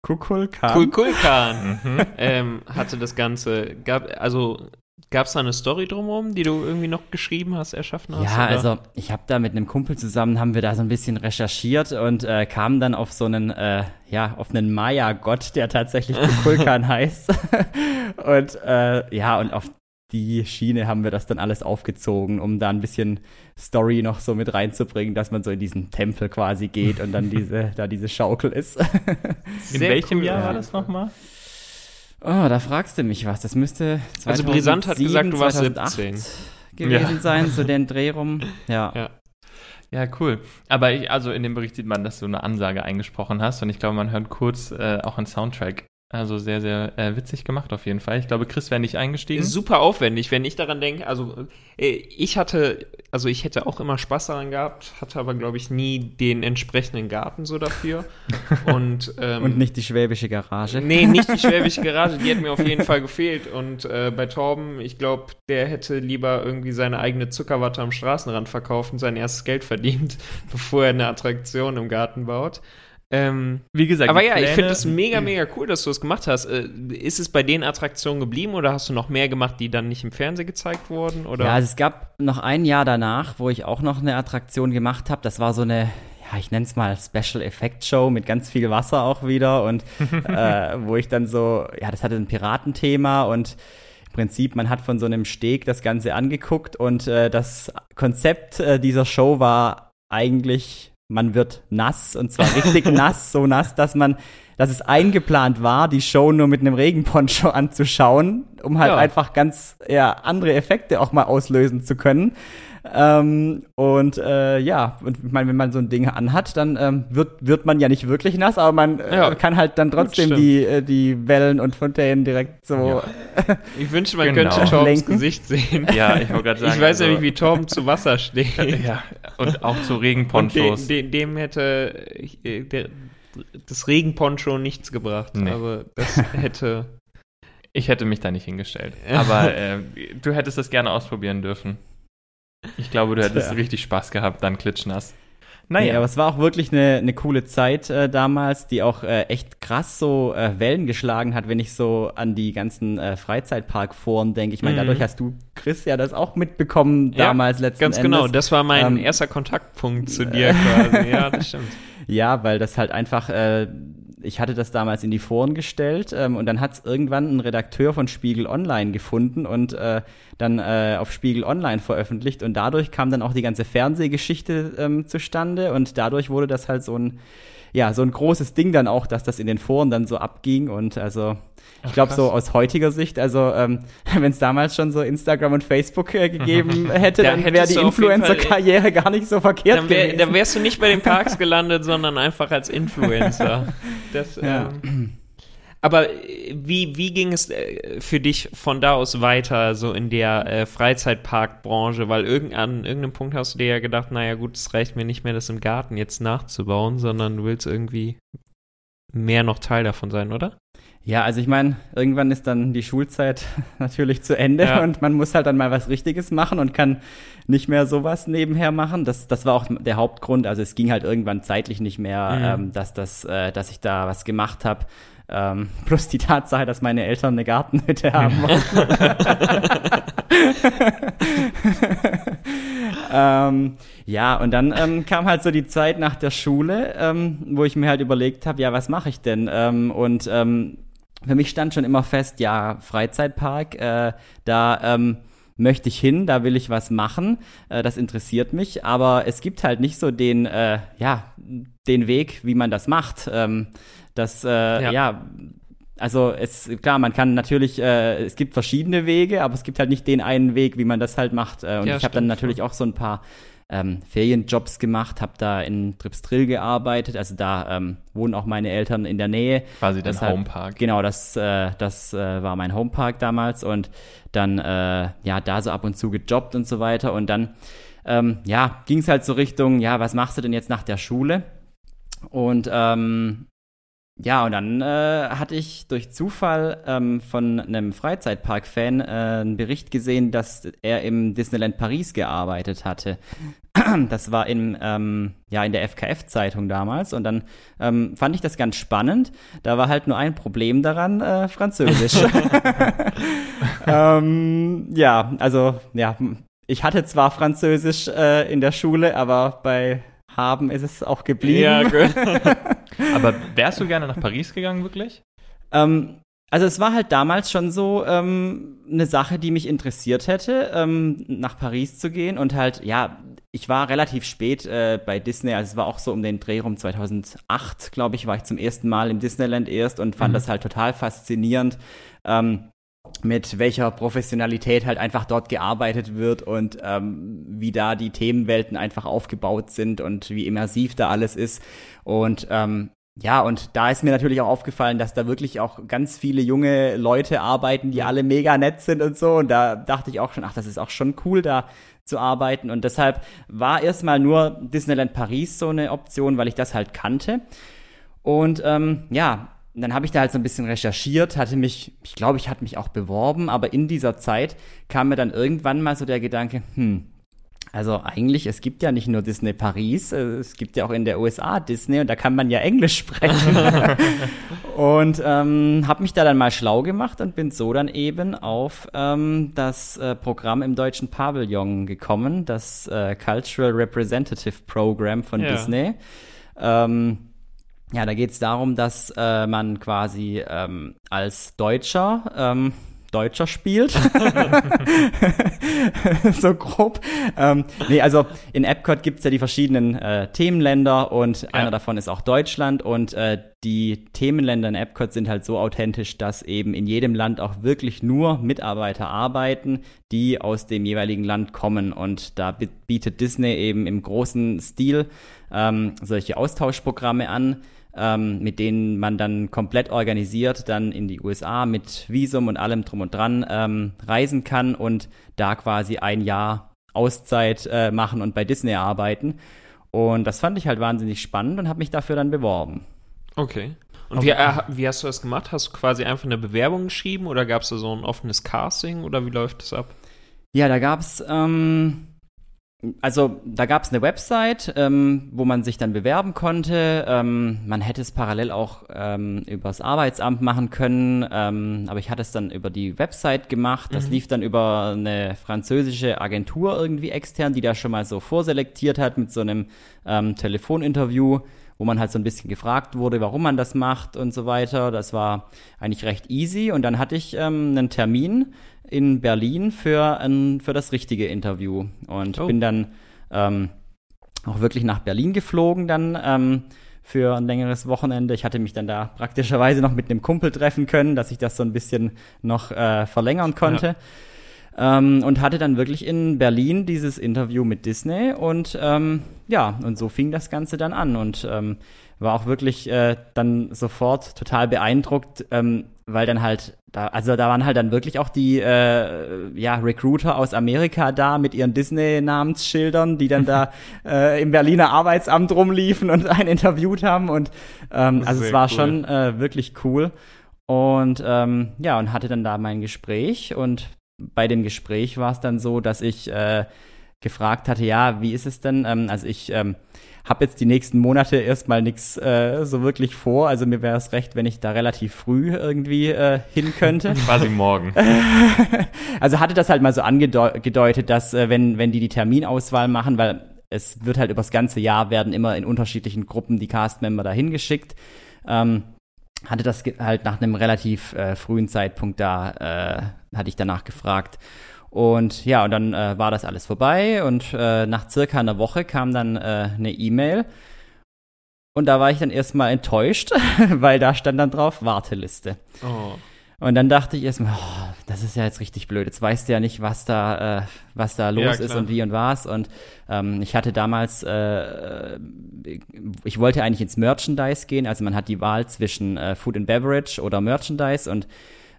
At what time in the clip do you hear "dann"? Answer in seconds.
12.80-12.96, 21.26-21.38, 27.12-27.30, 79.70-79.88, 91.08-91.28, 116.58-116.78, 119.78-119.92, 144.44-144.58, 166.46-166.60, 170.38-170.60, 173.10-173.22, 178.72-178.88, 179.92-180.08, 187.22-187.46, 189.78-189.90, 190.18-190.34, 212.48-212.74, 215.46-215.56, 234.52-234.74, 262.14-262.28, 274.32-274.60, 277.28-277.56, 284.52-284.82, 297.24-297.44, 359.82-359.94, 365.16-365.32, 376.24-376.38, 377.74-377.88, 419.18-419.52, 420.70-420.92, 432.16-432.32, 445.80-445.94, 452.32-452.52, 454.28-454.44, 466.82-466.98, 472.62-472.88, 475.88-476.18, 478.74-478.88, 485.58-485.76, 490.78-490.94, 493.34-493.74, 496.26-496.42, 497.78-497.92, 503.28-503.46, 512.28-512.44, 515.40-515.60, 545.72-545.94, 549.14-549.36, 552.20-552.32, 554.40-554.52, 556.74-556.90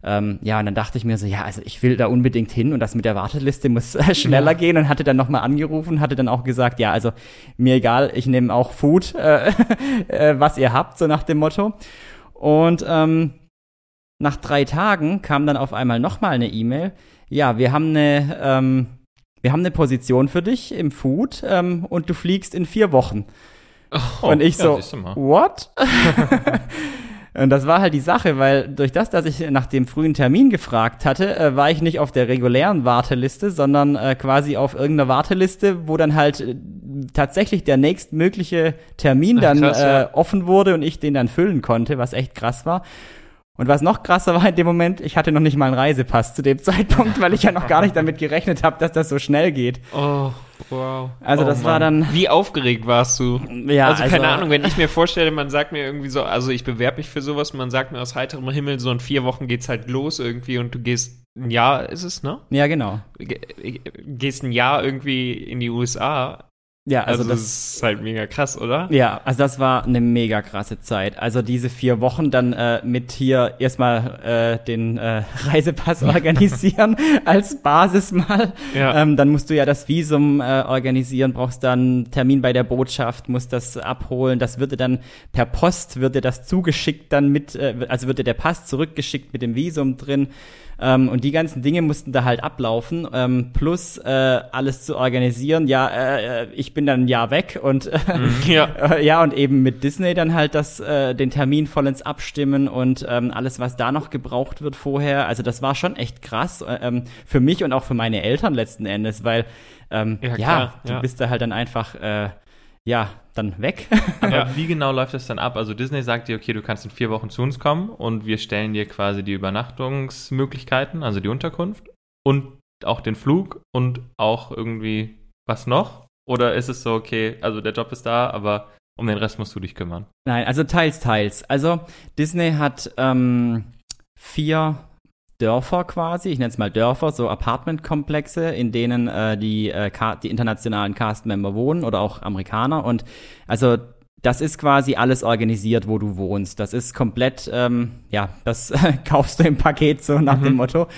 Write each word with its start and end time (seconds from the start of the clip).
ähm, 0.05 0.39
ja, 0.43 0.61
und 0.61 0.67
dann 0.67 0.77
dachte 0.77 0.97
ich 0.97 1.05
mir 1.05 1.19
so, 1.19 1.27
ja, 1.27 1.43
also 1.43 1.61
ich 1.65 1.83
will 1.83 1.97
da 1.97 2.07
unbedingt 2.07 2.53
hin 2.53 2.73
und 2.73 2.79
das 2.79 2.95
mit 2.95 3.05
der 3.05 3.17
Warteliste 3.17 3.69
muss 3.69 3.97
äh, 3.97 4.15
schneller 4.15 4.53
ja. 4.53 4.57
gehen 4.57 4.77
und 4.77 4.89
hatte 4.89 5.03
dann 5.03 5.17
nochmal 5.17 5.43
angerufen, 5.43 5.99
hatte 5.99 6.15
dann 6.15 6.29
auch 6.29 6.45
gesagt, 6.45 6.79
ja, 6.79 6.93
also 6.93 7.11
mir 7.57 7.75
egal, 7.75 8.13
ich 8.15 8.27
nehme 8.27 8.55
auch 8.55 8.71
Food, 8.71 9.17
äh, 9.17 9.51
äh, 10.07 10.39
was 10.39 10.57
ihr 10.57 10.73
habt, 10.73 10.99
so 10.99 11.09
nach 11.09 11.25
dem 11.25 11.39
Motto. 11.39 11.73
Und 12.33 12.85
ähm, 12.89 13.33
nach 14.19 14.37
drei 14.37 14.65
Tagen 14.65 15.23
kam 15.23 15.47
dann 15.47 15.57
auf 15.57 15.73
einmal 15.73 16.01
nochmal 16.01 16.33
eine 16.33 16.49
E-Mail. 16.49 16.93
Ja, 17.29 17.59
wir 17.59 17.73
haben 17.73 17.91
eine, 17.91 18.39
ähm, 18.43 18.87
wir 19.43 19.53
haben 19.53 19.61
eine 19.61 19.71
Position 19.71 20.29
für 20.29 20.43
dich 20.43 20.75
im 20.75 20.91
Food 20.91 21.43
ähm, 21.47 21.85
und 21.89 22.11
du 22.11 22.15
fliegst 22.15 22.55
in 22.55 22.67
vier 22.67 22.93
Wochen. 22.93 23.27
Oh, 23.91 24.29
und 24.29 24.43
ich 24.43 24.57
so, 24.57 24.79
what? 25.15 25.71
Und 27.39 27.51
das 27.51 27.67
war 27.67 27.81
halt 27.81 27.95
die 27.95 28.01
Sache, 28.01 28.39
weil 28.39 28.69
durch 28.69 28.91
das, 28.91 29.11
dass 29.11 29.25
ich 29.25 29.49
nach 29.51 29.67
dem 29.67 29.87
frühen 29.87 30.15
Termin 30.15 30.51
gefragt 30.51 31.05
hatte, 31.05 31.37
äh, 31.37 31.55
war 31.55 31.71
ich 31.71 31.83
nicht 31.83 32.01
auf 32.01 32.11
der 32.11 32.27
regulären 32.27 32.85
Warteliste, 32.85 33.51
sondern 33.51 33.97
äh, 33.97 34.17
quasi 34.17 34.57
auf 34.57 34.75
irgendeiner 34.75 35.09
Warteliste, 35.09 35.87
wo 35.87 35.97
dann 35.97 36.15
halt 36.15 36.41
äh, 36.41 36.57
tatsächlich 37.13 37.65
der 37.65 37.77
nächstmögliche 37.77 38.75
Termin 38.97 39.37
dann 39.37 39.61
krass, 39.61 39.81
ja. 39.81 40.03
Äh, 40.03 40.09
offen 40.13 40.47
wurde 40.47 40.75
und 40.75 40.83
ich 40.83 40.99
den 40.99 41.15
dann 41.15 41.29
füllen 41.29 41.63
konnte, 41.63 41.97
was 41.99 42.13
echt 42.13 42.35
krass 42.35 42.67
war. 42.67 42.83
Und 43.59 43.67
was 43.67 43.83
noch 43.83 44.05
krasser 44.05 44.35
war 44.35 44.49
in 44.49 44.55
dem 44.55 44.67
Moment, 44.67 45.01
ich 45.01 45.17
hatte 45.17 45.33
noch 45.33 45.41
nicht 45.41 45.57
mal 45.57 45.67
einen 45.67 45.75
Reisepass 45.75 46.35
zu 46.35 46.43
dem 46.43 46.59
Zeitpunkt, 46.63 47.21
weil 47.21 47.35
ich 47.35 47.43
ja 47.43 47.51
noch 47.51 47.67
gar 47.67 47.83
nicht 47.83 47.97
damit 47.97 48.19
gerechnet 48.19 48.63
habe, 48.63 48.79
dass 48.79 48.93
das 48.93 49.09
so 49.09 49.19
schnell 49.19 49.51
geht. 49.51 49.81
Oh, 49.93 50.31
wow. 50.71 51.11
Also 51.21 51.43
oh, 51.43 51.47
das 51.47 51.59
Mann. 51.59 51.65
war 51.67 51.81
dann. 51.81 52.07
Wie 52.13 52.29
aufgeregt 52.29 52.87
warst 52.87 53.19
du? 53.19 53.41
Ja. 53.67 53.89
Also, 53.89 54.05
also 54.05 54.17
keine 54.17 54.29
Ahnung, 54.29 54.51
wenn 54.51 54.65
ich 54.65 54.77
mir 54.77 54.89
vorstelle, 54.89 55.33
man 55.33 55.51
sagt 55.51 55.73
mir 55.73 55.85
irgendwie 55.85 56.09
so, 56.09 56.23
also 56.23 56.53
ich 56.53 56.63
bewerbe 56.63 56.99
mich 56.99 57.09
für 57.09 57.21
sowas, 57.21 57.53
man 57.53 57.71
sagt 57.71 57.91
mir 57.91 58.01
aus 58.01 58.15
heiterem 58.15 58.49
Himmel, 58.49 58.79
so 58.79 58.93
in 58.93 59.01
vier 59.01 59.25
Wochen 59.25 59.49
geht's 59.49 59.69
halt 59.69 59.91
los 59.91 60.21
irgendwie 60.21 60.59
und 60.59 60.73
du 60.73 60.79
gehst 60.79 61.25
ein 61.37 61.51
Jahr 61.51 61.89
ist 61.89 62.05
es, 62.05 62.23
ne? 62.23 62.41
Ja, 62.51 62.67
genau. 62.67 63.01
Ge 63.19 63.41
gehst 64.05 64.43
ein 64.43 64.53
Jahr 64.53 64.85
irgendwie 64.85 65.33
in 65.33 65.61
die 65.61 65.71
USA. 65.71 66.48
Ja, 66.89 67.05
also, 67.05 67.21
Also, 67.21 67.31
das 67.31 67.41
das 67.41 67.75
ist 67.75 67.83
halt 67.83 68.03
mega 68.03 68.27
krass, 68.27 68.59
oder? 68.59 68.89
Ja, 68.91 69.21
also 69.25 69.39
das 69.39 69.59
war 69.59 69.85
eine 69.85 70.01
mega 70.01 70.41
krasse 70.43 70.81
Zeit. 70.81 71.19
Also 71.19 71.43
diese 71.43 71.69
vier 71.69 72.01
Wochen 72.01 72.31
dann 72.31 72.53
äh, 72.53 72.81
mit 72.85 73.13
hier 73.13 73.55
erstmal 73.59 74.59
äh, 74.61 74.65
den 74.65 74.97
äh, 74.97 75.23
Reisepass 75.45 76.03
organisieren 76.03 76.97
als 77.25 77.63
Basis 77.63 78.13
mal. 78.13 78.55
Ja. 78.75 79.03
Ähm, 79.03 79.17
dann 79.17 79.29
musst 79.29 79.51
du 79.51 79.55
ja 79.55 79.67
das 79.67 79.89
Visum 79.89 80.41
äh, 80.41 80.63
organisieren, 80.63 81.35
brauchst 81.35 81.63
dann 81.63 82.07
Termin 82.11 82.41
bei 82.41 82.53
der 82.53 82.65
Botschaft, 82.65 83.29
musst 83.29 83.53
das 83.53 83.77
abholen. 83.77 84.39
Das 84.39 84.59
wird 84.59 84.73
dir 84.73 84.77
dann 84.77 85.01
per 85.33 85.45
Post, 85.45 86.01
wird 86.01 86.15
dir 86.15 86.23
das 86.23 86.47
zugeschickt 86.47 87.13
dann 87.13 87.29
mit, 87.29 87.55
äh, 87.55 87.87
also 87.89 88.07
wird 88.07 88.19
dir 88.19 88.25
der 88.25 88.35
Pass 88.35 88.65
zurückgeschickt 88.67 89.33
mit 89.33 89.43
dem 89.43 89.55
Visum 89.55 89.99
drin. 89.99 90.29
Ähm, 90.81 91.09
und 91.09 91.25
die 91.25 91.33
ganzen 91.33 91.61
Dinge 91.63 91.83
mussten 91.83 92.13
da 92.13 92.23
halt 92.25 92.45
ablaufen, 92.45 93.07
ähm, 93.13 93.51
plus 93.53 93.99
äh, 93.99 94.09
alles 94.53 94.83
zu 94.87 94.97
organisieren. 94.97 95.67
Ja, 95.67 95.89
äh, 95.89 96.43
äh, 96.45 96.47
ich 96.55 96.73
bin 96.73 96.87
dann 96.87 97.03
ein 97.05 97.09
Jahr 97.09 97.31
weg 97.31 97.59
und 97.61 97.87
äh, 97.89 97.99
Ja. 98.47 98.67
äh, 98.93 99.05
ja, 99.05 99.23
und 99.23 99.35
eben 99.35 99.63
mit 99.65 99.83
Disney 99.83 100.15
dann 100.15 100.35
halt 100.35 100.55
das, 100.55 100.79
äh, 100.79 101.15
den 101.15 101.31
Termin 101.31 101.67
vollends 101.67 102.03
abstimmen 102.03 102.69
und 102.69 103.05
ähm, 103.09 103.33
alles, 103.35 103.59
was 103.59 103.77
da 103.77 103.91
noch 103.91 104.11
gebraucht 104.11 104.63
wird 104.63 104.77
vorher. 104.77 105.27
Also 105.27 105.43
das 105.43 105.63
war 105.63 105.75
schon 105.75 105.97
echt 105.97 106.23
krass 106.23 106.63
äh, 106.63 106.79
ähm, 106.83 107.05
für 107.27 107.41
mich 107.41 107.65
und 107.65 107.73
auch 107.73 107.83
für 107.85 107.95
meine 107.95 108.23
Eltern 108.23 108.55
letzten 108.55 108.87
Endes, 108.87 109.25
weil 109.25 109.47
ähm, 109.91 110.19
Ja, 110.23 110.29
ja, 110.29 110.35
klar, 110.37 110.75
du 110.85 110.93
ja. 110.93 111.01
bist 111.01 111.21
da 111.21 111.29
halt 111.29 111.43
dann 111.43 111.53
einfach 111.53 111.95
ja, 112.01 112.33
ja, 112.89 113.11
dann 113.35 113.61
weg. 113.61 113.87
Aber 114.23 114.31
Ja. 114.35 114.57
wie 114.57 114.67
genau 114.67 114.93
läuft 114.93 115.13
das 115.13 115.27
dann 115.27 115.39
ab? 115.39 115.57
Also 115.57 115.75
Disney 115.75 116.03
sagt 116.03 116.29
dir, 116.29 116.37
okay, 116.37 116.55
du 116.55 116.63
kannst 116.63 116.87
in 116.87 116.91
vier 116.91 117.11
Wochen 117.11 117.29
zu 117.29 117.43
uns 117.43 117.59
kommen 117.59 117.91
und 117.91 118.25
wir 118.25 118.39
stellen 118.39 118.73
dir 118.73 118.87
quasi 118.87 119.23
die 119.23 119.35
Übernachtungsmöglichkeiten, 119.35 121.03
also 121.03 121.21
die 121.21 121.29
Unterkunft 121.29 121.89
und 122.27 122.59
auch 122.85 123.01
den 123.03 123.15
Flug 123.15 123.61
und 123.75 124.01
auch 124.17 124.51
irgendwie 124.51 125.19
was 125.47 125.67
noch? 125.67 126.07
Oder 126.27 126.55
ist 126.55 126.69
es 126.69 126.83
so, 126.83 126.95
okay, 126.95 127.37
also 127.43 127.61
der 127.61 127.73
Job 127.73 127.93
ist 127.93 128.07
da, 128.07 128.31
aber 128.31 128.69
um 128.99 129.07
den 129.07 129.19
Rest 129.19 129.39
musst 129.39 129.55
du 129.55 129.61
dich 129.61 129.75
kümmern? 129.75 130.07
Nein, 130.27 130.47
also 130.47 130.65
teils, 130.65 131.01
teils. 131.01 131.45
Also 131.45 131.81
Disney 132.19 132.53
hat 132.53 132.91
ähm, 132.97 133.65
vier 134.19 134.79
Dörfer 135.39 135.85
quasi, 135.85 136.31
ich 136.31 136.39
nenne 136.39 136.51
es 136.51 136.59
mal 136.59 136.71
Dörfer, 136.71 137.13
so 137.13 137.29
Apartmentkomplexe, 137.29 138.51
in 138.51 138.73
denen 138.73 139.07
äh, 139.07 139.39
die, 139.39 139.71
äh, 139.71 139.91
die 140.23 140.31
internationalen 140.31 140.95
Cast-Member 140.95 141.55
wohnen 141.55 141.85
oder 141.85 142.01
auch 142.01 142.23
Amerikaner. 142.23 142.85
Und 142.85 143.05
also 143.47 143.77
das 144.21 144.41
ist 144.41 144.59
quasi 144.59 144.97
alles 144.97 145.23
organisiert, 145.23 145.87
wo 145.87 145.99
du 145.99 146.17
wohnst. 146.17 146.59
Das 146.59 146.75
ist 146.75 146.93
komplett, 146.93 147.49
ähm, 147.53 147.93
ja, 148.11 148.31
das 148.45 148.73
kaufst 149.09 149.39
du 149.39 149.45
im 149.45 149.57
Paket 149.57 150.03
so 150.03 150.19
nach 150.19 150.43
dem 150.43 150.57
Motto. 150.57 150.89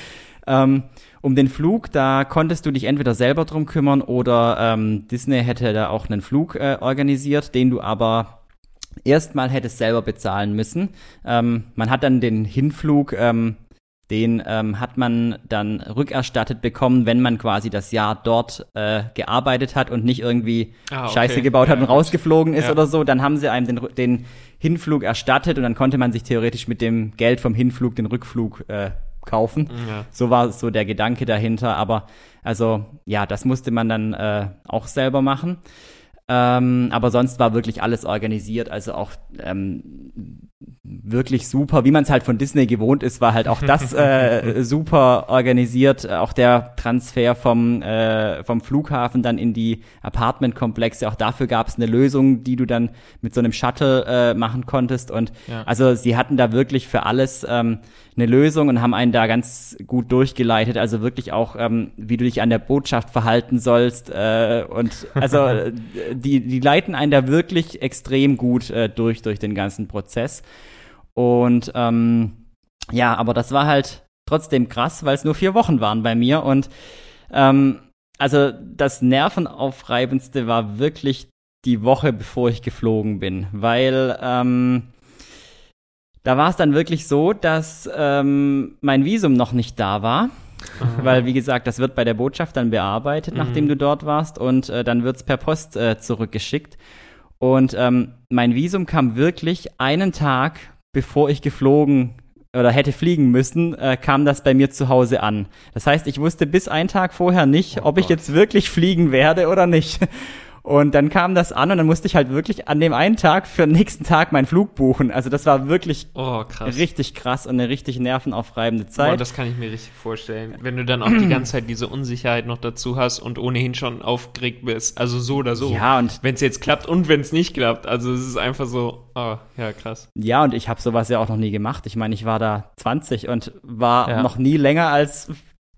Ähm, 0.47 0.85
um 1.21 1.37
den 1.37 1.49
Flug, 1.49 1.93
da 1.93 2.25
konntest 2.25 2.65
du 2.65 2.71
dich 2.71 2.85
entweder 2.85 3.15
selber 3.15 3.45
drum 3.45 3.67
kümmern 3.67 4.01
oder 4.01 4.57
ähm, 4.59 5.07
Disney 5.09 5.45
hätte 5.45 5.75
da 5.75 5.91
auch 5.91 6.09
einen 6.09 6.23
Flug 6.23 6.55
äh, 6.55 6.79
organisiert, 6.81 7.55
den 7.55 7.69
du 7.69 7.83
aber 7.83 8.41
erstmal 9.05 9.51
hättest 9.51 9.77
selber 9.77 10.01
bezahlen 10.01 10.55
müssen. 10.55 10.89
Ähm, 11.27 11.65
man 11.75 11.91
hat 11.91 12.03
dann 12.03 12.23
den 12.23 12.47
Hinflug, 12.47 13.13
ähm, 13.13 13.57
den 14.11 14.43
ähm, 14.45 14.81
hat 14.81 14.99
man 14.99 15.39
dann 15.49 15.81
rückerstattet 15.81 16.61
bekommen, 16.61 17.07
wenn 17.07 17.21
man 17.23 17.39
quasi 17.39 17.71
das 17.71 17.93
Jahr 17.93 18.21
dort 18.23 18.67
äh, 18.75 19.05
gearbeitet 19.15 19.77
hat 19.77 19.91
und 19.91 20.05
nicht 20.05 20.21
irgendwie 20.21 20.75
Ah, 20.91 21.05
okay. 21.05 21.15
Scheiße 21.15 21.43
gebaut 21.43 21.69
hat 21.69 21.77
Ja, 21.77 21.83
und 21.83 21.87
gut. 21.89 21.97
rausgeflogen 21.97 22.55
ist 22.55 22.65
Ja. 22.67 22.73
oder 22.73 22.87
so. 22.87 23.05
Dann 23.05 23.23
haben 23.23 23.37
sie 23.37 23.49
einem 23.49 23.67
den, 23.67 23.81
den 23.97 24.25
Hinflug 24.59 25.05
erstattet 25.05 25.57
und 25.57 25.63
dann 25.63 25.75
konnte 25.75 25.97
man 25.97 26.13
sich 26.13 26.25
theoretisch 26.25 26.67
mit 26.69 26.81
dem 26.81 27.17
Geld 27.17 27.41
vom 27.41 27.55
Hinflug 27.55 27.95
den 27.97 28.07
Rückflug 28.07 28.65
äh, 28.69 28.91
kaufen. 29.25 29.71
Ja. 29.89 30.05
So 30.11 30.29
war 30.31 30.51
so 30.53 30.71
der 30.71 30.85
Gedanke 30.85 31.25
dahinter. 31.25 31.77
Aber 31.77 32.07
also 32.43 32.85
ja, 33.07 33.27
das 33.27 33.45
musste 33.45 33.71
man 33.71 33.89
dann 33.89 34.13
äh, 34.15 34.49
auch 34.67 34.87
selber 34.87 35.23
machen. 35.23 35.59
Ähm, 36.29 36.89
aber 36.93 37.11
sonst 37.11 37.39
war 37.41 37.55
wirklich 37.55 37.83
alles 37.83 38.05
organisiert, 38.05 38.71
also 38.71 38.95
auch 38.95 39.11
ähm, 39.43 40.50
wirklich 40.83 41.49
super, 41.49 41.85
wie 41.85 41.91
man 41.91 42.03
es 42.03 42.11
halt 42.11 42.23
von 42.23 42.37
Disney 42.37 42.67
gewohnt 42.67 43.03
ist, 43.03 43.21
war 43.21 43.33
halt 43.33 43.49
auch 43.49 43.61
das 43.63 43.93
äh, 43.95 44.63
super 44.63 45.29
organisiert. 45.29 46.11
Auch 46.11 46.33
der 46.33 46.75
Transfer 46.77 47.35
vom, 47.35 47.81
äh, 47.83 48.45
vom 48.45 48.61
Flughafen 48.61 49.23
dann 49.23 49.39
in 49.39 49.55
die 49.55 49.83
Apartmentkomplexe, 50.03 51.09
auch 51.09 51.15
dafür 51.15 51.47
gab 51.47 51.69
es 51.69 51.77
eine 51.77 51.87
Lösung, 51.87 52.45
die 52.45 52.57
du 52.57 52.67
dann 52.67 52.91
mit 53.23 53.35
so 53.35 53.41
einem 53.41 53.53
Shuttle 53.53 54.05
äh, 54.07 54.35
machen 54.35 54.67
konntest. 54.67 55.11
Und 55.11 55.33
Ja. 55.49 55.63
also 55.65 55.95
sie 55.95 56.17
hatten 56.17 56.37
da 56.37 56.53
wirklich 56.53 56.89
für 56.89 57.05
alles 57.05 57.47
ähm, 57.49 57.79
eine 58.21 58.31
Lösung 58.31 58.69
und 58.69 58.81
haben 58.81 58.95
einen 58.95 59.13
da 59.13 59.27
ganz 59.27 59.77
gut 59.87 60.13
durchgeleitet. 60.13 60.77
Also 60.77 61.01
wirklich 61.01 61.33
auch, 61.33 61.57
ähm, 61.59 61.93
wie 61.97 62.17
du 62.17 62.25
dich 62.25 62.43
an 62.43 62.51
der 62.51 62.59
Botschaft 62.59 63.11
verhalten 63.11 63.59
sollst. 63.59 64.11
Äh, 64.11 64.65
und 64.69 65.07
also 65.15 65.39
äh, 65.47 65.73
die, 66.13 66.41
die 66.41 66.61
leiten 66.61 66.95
einen 66.95 67.11
da 67.11 67.27
wirklich 67.27 67.83
extrem 67.83 68.37
gut 68.37 68.71
äh, 68.71 68.89
durch, 68.89 69.23
durch 69.23 69.39
den 69.39 69.55
ganzen 69.55 69.89
Prozess. 69.89 70.43
Und 71.15 71.73
ähm, 71.75 72.33
ja, 72.93 73.15
aber 73.17 73.35
das 73.35 73.53
war 73.53 73.67
halt 73.67 74.05
trotzdem 74.27 74.69
krass, 74.69 75.05
weil 75.05 75.15
es 75.15 75.25
nur 75.25 75.35
vier 75.35 75.55
Wochen 75.55 75.81
waren 75.81 76.03
bei 76.03 76.15
mir. 76.15 76.45
Und 76.45 76.69
ähm, 77.33 77.81
also 78.19 78.53
das 78.53 79.03
Nervenaufreibendste 79.03 80.47
war 80.47 80.79
wirklich 80.79 81.29
die 81.65 81.83
Woche, 81.83 82.13
bevor 82.13 82.49
ich 82.49 82.63
geflogen 82.63 83.19
bin, 83.19 83.47
weil 83.53 84.19
ähm, 84.23 84.85
da 86.23 86.37
war 86.37 86.51
es 86.51 86.57
dann 86.57 86.75
wirklich 86.75 87.09
so, 87.09 87.33
dass 87.33 87.89
ähm, 87.95 88.77
mein 88.81 89.05
Visum 89.05 89.33
noch 89.35 89.53
nicht 89.53 89.79
da 89.81 90.03
war. 90.03 90.31
Weil, 91.03 91.25
wie 91.25 91.33
gesagt, 91.33 91.67
das 91.67 91.79
wird 91.79 91.95
bei 91.95 92.05
der 92.05 92.13
Botschaft 92.13 92.55
dann 92.57 92.69
bearbeitet, 92.69 93.35
nachdem 93.35 93.67
du 93.67 93.77
dort 93.77 94.05
warst, 94.05 94.39
und 94.39 94.69
äh, 94.69 94.85
dann 94.85 95.05
wird's 95.05 95.23
per 95.23 95.39
Post 95.39 95.75
äh, 95.77 95.99
zurückgeschickt. 95.99 96.77
Und 97.39 97.75
ähm, 97.79 98.13
mein 98.29 98.55
Visum 98.55 98.85
kam 98.85 99.17
wirklich 99.17 99.81
einen 99.81 100.13
Tag, 100.13 100.61
bevor 100.93 101.31
ich 101.31 101.41
geflogen 101.41 102.15
oder 102.55 102.71
hätte 102.71 102.93
fliegen 102.93 103.31
müssen, 103.31 103.75
äh, 103.75 103.97
kam 103.97 104.25
das 104.25 104.43
bei 104.43 104.53
mir 104.53 104.71
zu 104.71 104.89
Hause 104.89 105.23
an. 105.23 105.47
Das 105.73 105.87
heißt, 105.87 106.07
ich 106.07 106.19
wusste 106.19 106.47
bis 106.47 106.69
einen 106.69 106.89
Tag 106.89 107.15
vorher 107.15 107.47
nicht, 107.47 107.83
ob 107.83 107.97
ich 107.97 108.09
jetzt 108.09 108.35
wirklich 108.35 108.69
fliegen 108.69 109.13
werde 109.13 109.49
oder 109.49 109.67
nicht. 109.67 110.01
Und 110.63 110.95
dann 110.95 111.09
kam 111.09 111.35
das 111.35 111.53
an 111.53 111.71
und 111.71 111.79
dann 111.79 111.87
musste 111.87 112.07
ich 112.07 112.15
halt 112.17 112.31
wirklich 112.31 112.69
an 112.69 112.81
dem 112.81 112.93
einen 112.93 113.17
Tag 113.17 113.47
für 113.47 113.63
den 113.67 113.73
nächsten 113.73 114.05
Tag 114.05 114.31
meinen 114.33 114.47
Flug 114.47 114.75
buchen. 114.75 115.11
Also 115.11 115.31
das 115.31 115.47
war 115.47 115.69
wirklich 115.69 116.09
Oh, 116.15 116.45
krass. 116.45 116.77
richtig 116.77 117.15
krass 117.15 117.47
und 117.47 117.59
eine 117.59 117.69
richtig 117.71 117.99
nervenaufreibende 117.99 118.87
Zeit. 118.87 119.19
das 119.21 119.35
kann 119.35 119.49
ich 119.49 119.57
mir 119.57 119.71
richtig 119.73 119.93
vorstellen. 119.93 120.55
Wenn 120.61 120.77
du 120.77 120.85
dann 120.85 121.03
auch 121.03 121.09
die 121.09 121.29
ganze 121.29 121.53
Zeit 121.53 121.69
diese 121.69 121.89
Unsicherheit 121.89 122.47
noch 122.47 122.59
dazu 122.59 122.97
hast 122.97 123.21
und 123.21 123.39
ohnehin 123.39 123.75
schon 123.75 124.03
aufgeregt 124.03 124.65
bist. 124.65 124.99
Also 124.99 125.19
so 125.19 125.37
oder 125.37 125.57
so. 125.57 125.71
Ja, 125.73 125.99
und 125.99 126.19
Wenn 126.23 126.35
es 126.35 126.41
jetzt 126.41 126.61
klappt 126.61 126.87
und 126.87 127.09
wenn 127.09 127.21
es 127.21 127.33
nicht 127.33 127.55
klappt. 127.55 127.87
Also 127.87 128.13
es 128.13 128.21
ist 128.27 128.37
einfach 128.37 128.67
so, 128.67 129.05
oh, 129.15 129.37
ja, 129.57 129.73
krass. 129.73 130.09
Ja, 130.15 130.45
und 130.45 130.53
ich 130.55 130.69
habe 130.69 130.81
sowas 130.81 131.09
ja 131.09 131.19
auch 131.19 131.29
noch 131.29 131.37
nie 131.37 131.51
gemacht. 131.51 131.87
Ich 131.87 131.97
meine, 131.97 132.15
ich 132.15 132.25
war 132.25 132.39
da 132.39 132.71
20 132.77 133.29
und 133.29 133.53
war 133.63 134.09
Ja. 134.11 134.23
noch 134.23 134.37
nie 134.37 134.57
länger 134.57 134.89
als 134.89 135.29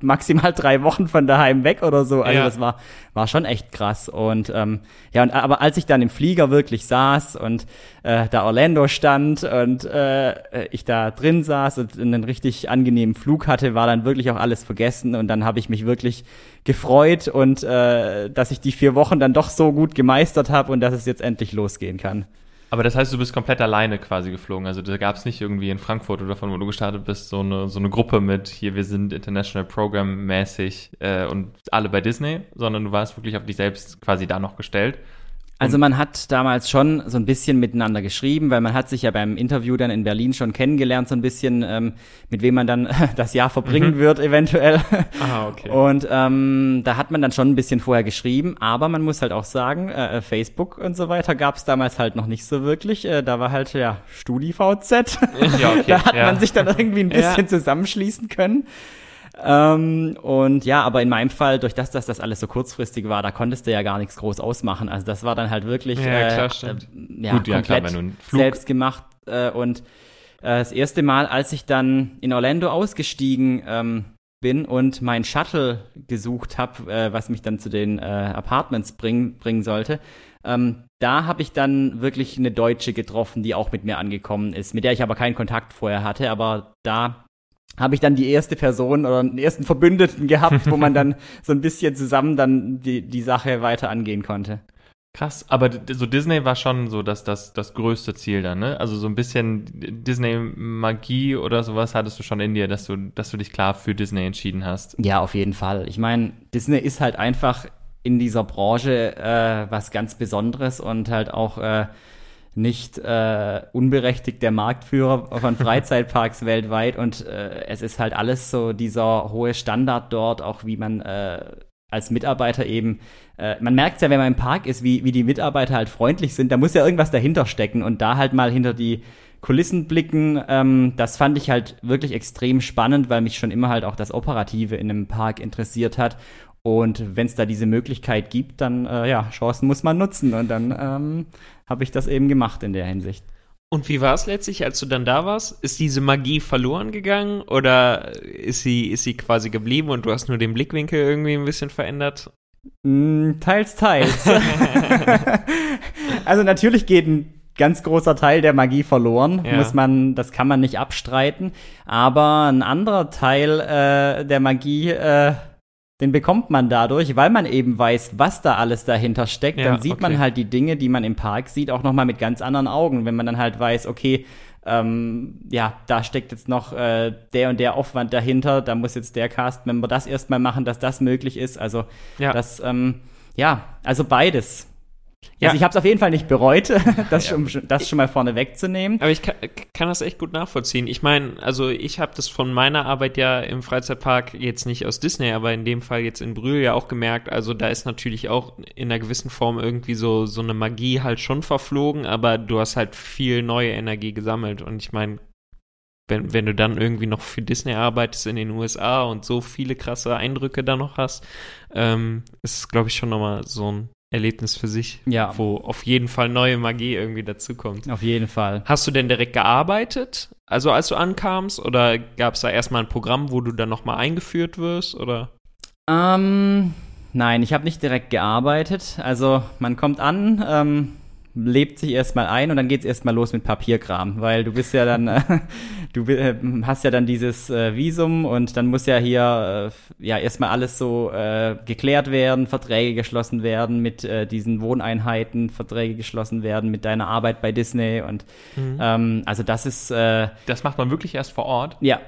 maximal 0.02 0.52
drei 0.52 0.82
Wochen 0.82 1.08
von 1.08 1.26
daheim 1.26 1.64
weg 1.64 1.82
oder 1.82 2.04
so. 2.04 2.22
Also 2.22 2.38
Ja. 2.38 2.44
das 2.44 2.58
war, 2.60 2.78
war 3.14 3.26
schon 3.26 3.44
echt 3.44 3.72
krass. 3.72 4.08
Und 4.08 4.52
ähm, 4.54 4.80
ja, 5.12 5.22
und 5.22 5.30
aber 5.32 5.60
als 5.60 5.76
ich 5.76 5.86
dann 5.86 6.02
im 6.02 6.08
Flieger 6.10 6.50
wirklich 6.50 6.86
saß 6.86 7.36
und 7.36 7.66
äh, 8.02 8.28
da 8.30 8.44
Orlando 8.44 8.88
stand 8.88 9.44
und 9.44 9.84
äh, 9.84 10.66
ich 10.70 10.84
da 10.84 11.10
drin 11.10 11.42
saß 11.44 11.78
und 11.78 11.98
einen 11.98 12.24
richtig 12.24 12.70
angenehmen 12.70 13.14
Flug 13.14 13.46
hatte, 13.46 13.74
war 13.74 13.86
dann 13.86 14.04
wirklich 14.04 14.30
auch 14.30 14.36
alles 14.36 14.64
vergessen. 14.64 15.14
Und 15.14 15.28
dann 15.28 15.44
habe 15.44 15.58
ich 15.58 15.68
mich 15.68 15.86
wirklich 15.86 16.24
gefreut 16.64 17.28
und 17.28 17.62
äh, 17.62 18.30
dass 18.30 18.50
ich 18.50 18.60
die 18.60 18.72
vier 18.72 18.94
Wochen 18.94 19.18
dann 19.18 19.32
doch 19.32 19.50
so 19.50 19.72
gut 19.72 19.94
gemeistert 19.94 20.50
habe 20.50 20.72
und 20.72 20.80
dass 20.80 20.94
es 20.94 21.06
jetzt 21.06 21.20
endlich 21.20 21.52
losgehen 21.52 21.96
kann. 21.98 22.24
Aber 22.72 22.82
das 22.82 22.96
heißt, 22.96 23.12
du 23.12 23.18
bist 23.18 23.34
komplett 23.34 23.60
alleine 23.60 23.98
quasi 23.98 24.30
geflogen. 24.30 24.66
Also 24.66 24.80
da 24.80 24.96
gab 24.96 25.16
es 25.16 25.26
nicht 25.26 25.42
irgendwie 25.42 25.68
in 25.68 25.78
Frankfurt 25.78 26.22
oder 26.22 26.36
von 26.36 26.50
wo 26.50 26.56
du 26.56 26.64
gestartet 26.64 27.04
bist, 27.04 27.28
so 27.28 27.40
eine, 27.40 27.68
so 27.68 27.78
eine 27.78 27.90
Gruppe 27.90 28.22
mit 28.22 28.48
hier, 28.48 28.74
wir 28.74 28.84
sind 28.84 29.12
International 29.12 29.68
Program 29.68 30.24
mäßig 30.24 30.92
äh, 30.98 31.26
und 31.26 31.52
alle 31.70 31.90
bei 31.90 32.00
Disney, 32.00 32.40
sondern 32.54 32.84
du 32.84 32.90
warst 32.90 33.18
wirklich 33.18 33.36
auf 33.36 33.44
dich 33.44 33.56
selbst 33.56 34.00
quasi 34.00 34.26
da 34.26 34.38
noch 34.38 34.56
gestellt. 34.56 34.96
Also 35.62 35.78
man 35.78 35.96
hat 35.96 36.30
damals 36.30 36.68
schon 36.68 37.02
so 37.06 37.16
ein 37.16 37.24
bisschen 37.24 37.58
miteinander 37.60 38.02
geschrieben, 38.02 38.50
weil 38.50 38.60
man 38.60 38.74
hat 38.74 38.88
sich 38.88 39.02
ja 39.02 39.10
beim 39.10 39.36
Interview 39.36 39.76
dann 39.76 39.90
in 39.90 40.04
Berlin 40.04 40.32
schon 40.34 40.52
kennengelernt, 40.52 41.08
so 41.08 41.14
ein 41.14 41.22
bisschen, 41.22 41.64
ähm, 41.66 41.92
mit 42.30 42.42
wem 42.42 42.54
man 42.54 42.66
dann 42.66 42.88
das 43.16 43.34
Jahr 43.34 43.50
verbringen 43.50 43.98
wird 43.98 44.18
eventuell. 44.18 44.80
Ah, 45.20 45.48
okay. 45.48 45.70
Und 45.70 46.06
ähm, 46.10 46.82
da 46.84 46.96
hat 46.96 47.10
man 47.10 47.22
dann 47.22 47.32
schon 47.32 47.50
ein 47.50 47.54
bisschen 47.54 47.80
vorher 47.80 48.04
geschrieben, 48.04 48.56
aber 48.60 48.88
man 48.88 49.02
muss 49.02 49.22
halt 49.22 49.32
auch 49.32 49.44
sagen, 49.44 49.88
äh, 49.88 50.20
Facebook 50.20 50.78
und 50.78 50.96
so 50.96 51.08
weiter 51.08 51.34
gab 51.34 51.56
es 51.56 51.64
damals 51.64 51.98
halt 51.98 52.16
noch 52.16 52.26
nicht 52.26 52.44
so 52.44 52.62
wirklich. 52.64 53.04
Äh, 53.04 53.22
da 53.22 53.38
war 53.40 53.50
halt 53.52 53.72
ja 53.72 53.98
StudiVZ. 54.12 54.90
Ja, 55.60 55.70
okay, 55.72 55.84
da 55.86 56.04
hat 56.04 56.14
ja. 56.14 56.26
man 56.26 56.38
sich 56.40 56.52
dann 56.52 56.66
irgendwie 56.66 57.00
ein 57.00 57.08
bisschen 57.08 57.44
Ja. 57.44 57.46
zusammenschließen 57.46 58.28
können. 58.28 58.66
Ähm, 59.42 60.16
und 60.20 60.64
ja, 60.64 60.82
aber 60.82 61.00
in 61.02 61.08
meinem 61.08 61.30
Fall, 61.30 61.58
durch 61.58 61.74
das, 61.74 61.90
dass 61.90 62.06
das 62.06 62.20
alles 62.20 62.40
so 62.40 62.46
kurzfristig 62.46 63.08
war, 63.08 63.22
da 63.22 63.30
konntest 63.30 63.66
du 63.66 63.72
ja 63.72 63.82
gar 63.82 63.98
nichts 63.98 64.16
groß 64.16 64.40
ausmachen. 64.40 64.88
Also 64.88 65.06
das 65.06 65.24
war 65.24 65.34
dann 65.34 65.50
halt 65.50 65.64
wirklich 65.66 65.98
Ja, 65.98 66.20
äh, 66.20 66.34
klar, 66.34 66.50
stimmt. 66.50 66.88
äh, 66.94 67.26
ja, 67.26 67.38
Gut, 67.38 67.48
ja, 67.48 67.56
komplett 67.56 67.86
Flug- 67.88 68.14
selbst 68.30 68.66
gemacht. 68.66 69.04
Äh, 69.26 69.50
und 69.50 69.80
äh, 70.42 70.58
das 70.58 70.72
erste 70.72 71.02
Mal, 71.02 71.26
als 71.26 71.52
ich 71.52 71.64
dann 71.64 72.18
in 72.20 72.32
Orlando 72.32 72.68
ausgestiegen 72.70 73.62
ähm, 73.66 74.04
bin 74.42 74.64
und 74.66 75.00
mein 75.00 75.24
Shuttle 75.24 75.84
gesucht 76.08 76.58
habe, 76.58 76.92
äh, 76.92 77.12
was 77.12 77.28
mich 77.28 77.40
dann 77.42 77.58
zu 77.58 77.68
den 77.70 77.98
äh, 77.98 78.02
Apartments 78.02 78.92
bring, 78.92 79.38
bringen 79.38 79.62
sollte, 79.62 80.00
ähm, 80.44 80.84
da 80.98 81.24
habe 81.24 81.40
ich 81.42 81.52
dann 81.52 82.00
wirklich 82.00 82.36
eine 82.36 82.50
Deutsche 82.50 82.92
getroffen, 82.92 83.42
die 83.44 83.54
auch 83.54 83.70
mit 83.72 83.84
mir 83.84 83.98
angekommen 83.98 84.52
ist, 84.52 84.74
mit 84.74 84.82
der 84.84 84.92
ich 84.92 85.02
aber 85.02 85.14
keinen 85.14 85.36
Kontakt 85.36 85.72
vorher 85.72 86.02
hatte, 86.02 86.30
aber 86.30 86.74
da 86.82 87.21
habe 87.78 87.94
ich 87.94 88.00
dann 88.00 88.16
die 88.16 88.28
erste 88.28 88.56
Person 88.56 89.06
oder 89.06 89.22
den 89.22 89.38
ersten 89.38 89.64
Verbündeten 89.64 90.26
gehabt, 90.26 90.70
wo 90.70 90.76
man 90.76 90.94
dann 90.94 91.14
so 91.42 91.52
ein 91.52 91.60
bisschen 91.60 91.96
zusammen 91.96 92.36
dann 92.36 92.80
die, 92.80 93.02
die 93.02 93.22
Sache 93.22 93.62
weiter 93.62 93.90
angehen 93.90 94.22
konnte. 94.22 94.60
Krass, 95.14 95.44
aber 95.50 95.68
so 95.90 96.06
Disney 96.06 96.42
war 96.46 96.56
schon 96.56 96.88
so 96.88 97.02
das, 97.02 97.22
das, 97.22 97.52
das 97.52 97.74
größte 97.74 98.14
Ziel 98.14 98.40
dann, 98.40 98.60
ne? 98.60 98.80
Also 98.80 98.96
so 98.96 99.06
ein 99.06 99.14
bisschen 99.14 99.66
Disney-Magie 99.74 101.36
oder 101.36 101.62
sowas 101.64 101.94
hattest 101.94 102.18
du 102.18 102.22
schon 102.22 102.40
in 102.40 102.54
dir, 102.54 102.66
dass 102.66 102.86
du, 102.86 102.96
dass 102.96 103.30
du 103.30 103.36
dich 103.36 103.52
klar 103.52 103.74
für 103.74 103.94
Disney 103.94 104.24
entschieden 104.24 104.64
hast. 104.64 104.96
Ja, 104.98 105.20
auf 105.20 105.34
jeden 105.34 105.52
Fall. 105.52 105.86
Ich 105.86 105.98
meine, 105.98 106.32
Disney 106.54 106.78
ist 106.78 107.02
halt 107.02 107.16
einfach 107.16 107.66
in 108.02 108.18
dieser 108.18 108.42
Branche 108.42 109.14
äh, 109.16 109.70
was 109.70 109.90
ganz 109.90 110.14
Besonderes 110.14 110.80
und 110.80 111.10
halt 111.10 111.32
auch 111.32 111.58
äh, 111.58 111.86
nicht 112.54 112.98
äh, 112.98 113.62
unberechtigt 113.72 114.42
der 114.42 114.50
Marktführer 114.50 115.38
von 115.40 115.56
Freizeitparks 115.56 116.44
weltweit 116.44 116.96
und 116.96 117.26
äh, 117.26 117.66
es 117.66 117.82
ist 117.82 117.98
halt 117.98 118.12
alles 118.12 118.50
so 118.50 118.72
dieser 118.72 119.30
hohe 119.32 119.54
Standard 119.54 120.12
dort, 120.12 120.42
auch 120.42 120.64
wie 120.64 120.76
man 120.76 121.00
äh, 121.00 121.44
als 121.90 122.10
Mitarbeiter 122.10 122.66
eben, 122.66 123.00
äh, 123.38 123.56
man 123.60 123.74
merkt 123.74 124.00
ja, 124.02 124.10
wenn 124.10 124.18
man 124.18 124.28
im 124.28 124.36
Park 124.36 124.66
ist, 124.66 124.82
wie, 124.82 125.04
wie 125.04 125.12
die 125.12 125.24
Mitarbeiter 125.24 125.74
halt 125.74 125.88
freundlich 125.88 126.34
sind, 126.34 126.50
da 126.50 126.56
muss 126.56 126.74
ja 126.74 126.84
irgendwas 126.84 127.10
dahinter 127.10 127.46
stecken 127.46 127.82
und 127.82 128.00
da 128.00 128.16
halt 128.16 128.32
mal 128.32 128.50
hinter 128.50 128.74
die 128.74 129.02
Kulissen 129.42 129.88
blicken, 129.88 130.40
ähm, 130.48 130.94
das 130.96 131.16
fand 131.16 131.36
ich 131.36 131.50
halt 131.50 131.76
wirklich 131.82 132.12
extrem 132.12 132.60
spannend, 132.60 133.10
weil 133.10 133.20
mich 133.20 133.38
schon 133.38 133.50
immer 133.50 133.68
halt 133.68 133.84
auch 133.84 133.96
das 133.96 134.14
Operative 134.14 134.76
in 134.76 134.88
einem 134.88 135.08
Park 135.08 135.40
interessiert 135.40 135.98
hat. 135.98 136.16
Und 136.62 137.16
wenn 137.16 137.26
es 137.26 137.34
da 137.34 137.44
diese 137.44 137.66
Möglichkeit 137.66 138.30
gibt, 138.30 138.60
dann 138.60 138.86
äh, 138.86 139.08
ja, 139.08 139.28
Chancen 139.30 139.66
muss 139.66 139.82
man 139.82 139.98
nutzen. 139.98 140.32
Und 140.32 140.48
dann 140.48 140.72
ähm, 140.78 141.26
habe 141.72 141.82
ich 141.84 141.90
das 141.90 142.06
eben 142.06 142.28
gemacht 142.28 142.62
in 142.62 142.74
der 142.74 142.84
Hinsicht. 142.84 143.24
Und 143.70 143.88
wie 143.88 144.02
war 144.02 144.12
es 144.12 144.26
letztlich, 144.26 144.64
als 144.64 144.78
du 144.80 144.84
dann 144.84 145.06
da 145.06 145.24
warst? 145.24 145.64
Ist 145.64 145.80
diese 145.80 146.02
Magie 146.02 146.40
verloren 146.40 146.92
gegangen 146.92 147.40
oder 147.40 148.12
ist 148.22 148.62
sie, 148.62 148.88
ist 148.88 149.02
sie 149.02 149.16
quasi 149.16 149.48
geblieben 149.48 149.88
und 149.88 150.04
du 150.04 150.12
hast 150.12 150.28
nur 150.28 150.36
den 150.36 150.52
Blickwinkel 150.52 151.00
irgendwie 151.00 151.32
ein 151.32 151.46
bisschen 151.46 151.70
verändert? 151.70 152.30
Mm, 152.82 153.40
teils, 153.40 153.74
teils. 153.76 154.28
also 156.26 156.42
natürlich 156.42 156.84
geht 156.84 157.06
ein 157.06 157.32
ganz 157.56 157.82
großer 157.82 158.14
Teil 158.14 158.42
der 158.42 158.52
Magie 158.52 158.82
verloren, 158.82 159.42
ja. 159.42 159.56
muss 159.56 159.72
man, 159.72 160.14
das 160.14 160.32
kann 160.32 160.48
man 160.48 160.60
nicht 160.60 160.78
abstreiten. 160.78 161.52
Aber 161.86 162.50
ein 162.52 162.62
anderer 162.62 163.08
Teil 163.08 163.58
äh, 163.58 164.26
der 164.26 164.40
Magie 164.40 164.90
äh, 164.90 165.32
den 166.02 166.10
bekommt 166.10 166.50
man 166.50 166.68
dadurch, 166.68 167.14
weil 167.14 167.30
man 167.30 167.46
eben 167.46 167.78
weiß, 167.78 168.14
was 168.16 168.42
da 168.42 168.56
alles 168.56 168.84
dahinter 168.84 169.28
steckt. 169.28 169.60
Ja, 169.60 169.66
dann 169.66 169.80
sieht 169.80 169.92
okay. 169.92 170.02
man 170.02 170.18
halt 170.18 170.36
die 170.36 170.44
Dinge, 170.44 170.76
die 170.76 170.88
man 170.88 171.04
im 171.04 171.14
Park 171.14 171.48
sieht, 171.48 171.70
auch 171.70 171.84
nochmal 171.84 172.06
mit 172.06 172.18
ganz 172.18 172.42
anderen 172.42 172.66
Augen. 172.66 173.04
Wenn 173.04 173.14
man 173.14 173.24
dann 173.24 173.38
halt 173.38 173.60
weiß, 173.60 173.86
okay, 173.86 174.26
ähm, 174.66 175.38
ja, 175.48 175.74
da 175.86 176.02
steckt 176.02 176.32
jetzt 176.32 176.48
noch 176.48 176.72
äh, 176.72 177.12
der 177.32 177.50
und 177.50 177.60
der 177.60 177.74
Aufwand 177.74 178.12
dahinter, 178.12 178.62
da 178.62 178.74
muss 178.74 178.96
jetzt 178.96 179.14
der 179.14 179.28
Cast-Member 179.28 179.86
das 179.86 180.08
erstmal 180.08 180.40
machen, 180.40 180.64
dass 180.64 180.80
das 180.80 181.00
möglich 181.00 181.36
ist. 181.36 181.56
Also 181.56 181.84
ja. 182.18 182.32
das, 182.32 182.58
ähm, 182.58 182.96
ja, 183.36 183.62
also 183.84 184.02
beides. 184.02 184.66
Ja. 185.42 185.48
Also 185.48 185.56
ich 185.56 185.62
habe 185.64 185.70
es 185.70 185.76
auf 185.76 185.84
jeden 185.84 185.98
Fall 185.98 186.10
nicht 186.10 186.28
bereut, 186.28 186.70
das, 187.10 187.28
ja. 187.28 187.48
schon, 187.48 187.66
das 187.66 187.88
schon 187.88 187.96
mal 187.96 188.06
vorne 188.06 188.36
wegzunehmen. 188.36 189.00
Aber 189.00 189.10
ich 189.10 189.22
kann, 189.22 189.34
kann 189.74 189.88
das 189.88 190.00
echt 190.00 190.18
gut 190.18 190.32
nachvollziehen. 190.32 190.86
Ich 190.86 191.02
meine, 191.02 191.42
also 191.42 191.68
ich 191.68 191.98
habe 191.98 192.12
das 192.14 192.28
von 192.28 192.52
meiner 192.52 192.86
Arbeit 192.86 193.16
ja 193.16 193.40
im 193.40 193.62
Freizeitpark 193.62 194.34
jetzt 194.34 194.66
nicht 194.66 194.86
aus 194.86 195.00
Disney, 195.00 195.32
aber 195.32 195.52
in 195.52 195.64
dem 195.64 195.82
Fall 195.82 196.02
jetzt 196.02 196.20
in 196.20 196.34
Brühl 196.34 196.62
ja 196.62 196.74
auch 196.74 196.86
gemerkt. 196.86 197.28
Also 197.30 197.54
da 197.54 197.68
ist 197.68 197.86
natürlich 197.86 198.28
auch 198.28 198.56
in 198.76 198.90
einer 198.90 199.00
gewissen 199.00 199.30
Form 199.30 199.58
irgendwie 199.58 199.94
so, 199.94 200.26
so 200.26 200.42
eine 200.42 200.54
Magie 200.54 201.00
halt 201.00 201.18
schon 201.18 201.42
verflogen, 201.42 202.06
aber 202.06 202.38
du 202.38 202.60
hast 202.60 202.76
halt 202.76 202.94
viel 202.94 203.42
neue 203.42 203.70
Energie 203.70 204.12
gesammelt. 204.12 204.62
Und 204.62 204.80
ich 204.80 204.92
meine, 204.92 205.18
wenn, 206.08 206.32
wenn 206.32 206.46
du 206.46 206.54
dann 206.54 206.78
irgendwie 206.78 207.06
noch 207.06 207.20
für 207.20 207.42
Disney 207.42 207.74
arbeitest 207.74 208.28
in 208.28 208.36
den 208.36 208.50
USA 208.50 209.02
und 209.02 209.24
so 209.24 209.40
viele 209.40 209.74
krasse 209.74 210.14
Eindrücke 210.14 210.62
da 210.62 210.76
noch 210.76 210.98
hast, 210.98 211.26
ähm, 211.74 212.22
ist, 212.42 212.68
glaube 212.68 212.90
ich, 212.90 212.94
schon 212.94 213.08
nochmal 213.08 213.44
so 213.46 213.72
ein 213.72 213.88
Erlebnis 214.12 214.56
für 214.56 214.68
sich, 214.68 215.00
ja. 215.06 215.32
wo 215.36 215.56
auf 215.56 215.84
jeden 215.84 216.08
Fall 216.08 216.28
neue 216.28 216.58
Magie 216.58 216.94
irgendwie 216.94 217.22
dazukommt. 217.22 217.90
Auf 217.90 218.02
jeden 218.02 218.28
Fall. 218.28 218.62
Hast 218.66 218.86
du 218.86 218.90
denn 218.90 219.08
direkt 219.08 219.32
gearbeitet, 219.32 220.28
also 220.46 220.70
als 220.70 220.88
du 220.88 220.96
ankamst, 220.96 221.58
oder 221.58 221.98
gab 221.98 222.34
es 222.34 222.40
da 222.40 222.50
erstmal 222.50 222.82
ein 222.82 222.88
Programm, 222.88 223.30
wo 223.30 223.40
du 223.40 223.52
dann 223.52 223.68
nochmal 223.68 223.96
eingeführt 223.98 224.58
wirst, 224.58 224.94
oder? 224.94 225.30
Ähm, 225.88 226.74
nein, 227.12 227.42
ich 227.42 227.52
habe 227.52 227.64
nicht 227.64 227.82
direkt 227.82 228.10
gearbeitet. 228.10 228.98
Also 229.02 229.42
man 229.58 229.76
kommt 229.76 229.98
an, 229.98 230.44
ähm, 230.46 230.92
lebt 231.34 231.78
sich 231.78 231.92
erstmal 231.92 232.26
ein 232.26 232.50
und 232.50 232.56
dann 232.56 232.68
geht's 232.68 232.84
erstmal 232.84 233.14
los 233.14 233.32
mit 233.32 233.44
Papierkram, 233.44 234.20
weil 234.20 234.44
du 234.44 234.52
bist 234.52 234.74
ja 234.74 234.84
dann, 234.84 235.08
äh, 235.08 235.20
du 235.92 236.04
äh, 236.04 236.34
hast 236.64 236.84
ja 236.84 236.90
dann 236.90 237.06
dieses 237.06 237.48
äh, 237.48 237.74
Visum 237.74 238.24
und 238.24 238.56
dann 238.56 238.66
muss 238.66 238.86
ja 238.86 238.98
hier 238.98 239.72
ja 239.98 240.18
erstmal 240.18 240.50
alles 240.50 240.78
so 240.78 241.10
geklärt 241.64 242.10
werden, 242.10 242.46
Verträge 242.46 242.94
geschlossen 242.94 243.42
werden 243.42 243.80
mit 243.80 244.08
diesen 244.30 244.60
Wohneinheiten, 244.60 245.50
Verträge 245.50 245.94
geschlossen 245.94 246.42
werden 246.42 246.70
mit 246.70 246.84
deiner 246.84 247.06
Arbeit 247.06 247.40
bei 247.40 247.52
Disney 247.52 248.02
und 248.02 248.24
mhm. 248.56 248.78
ähm, 248.80 249.22
also 249.26 249.42
das 249.42 249.66
ist. 249.66 249.90
Das 249.90 250.64
macht 250.64 250.78
man 250.78 250.90
wirklich 250.90 251.14
erst 251.14 251.32
vor 251.32 251.46
Ort? 251.46 251.76
Ja, 251.80 252.00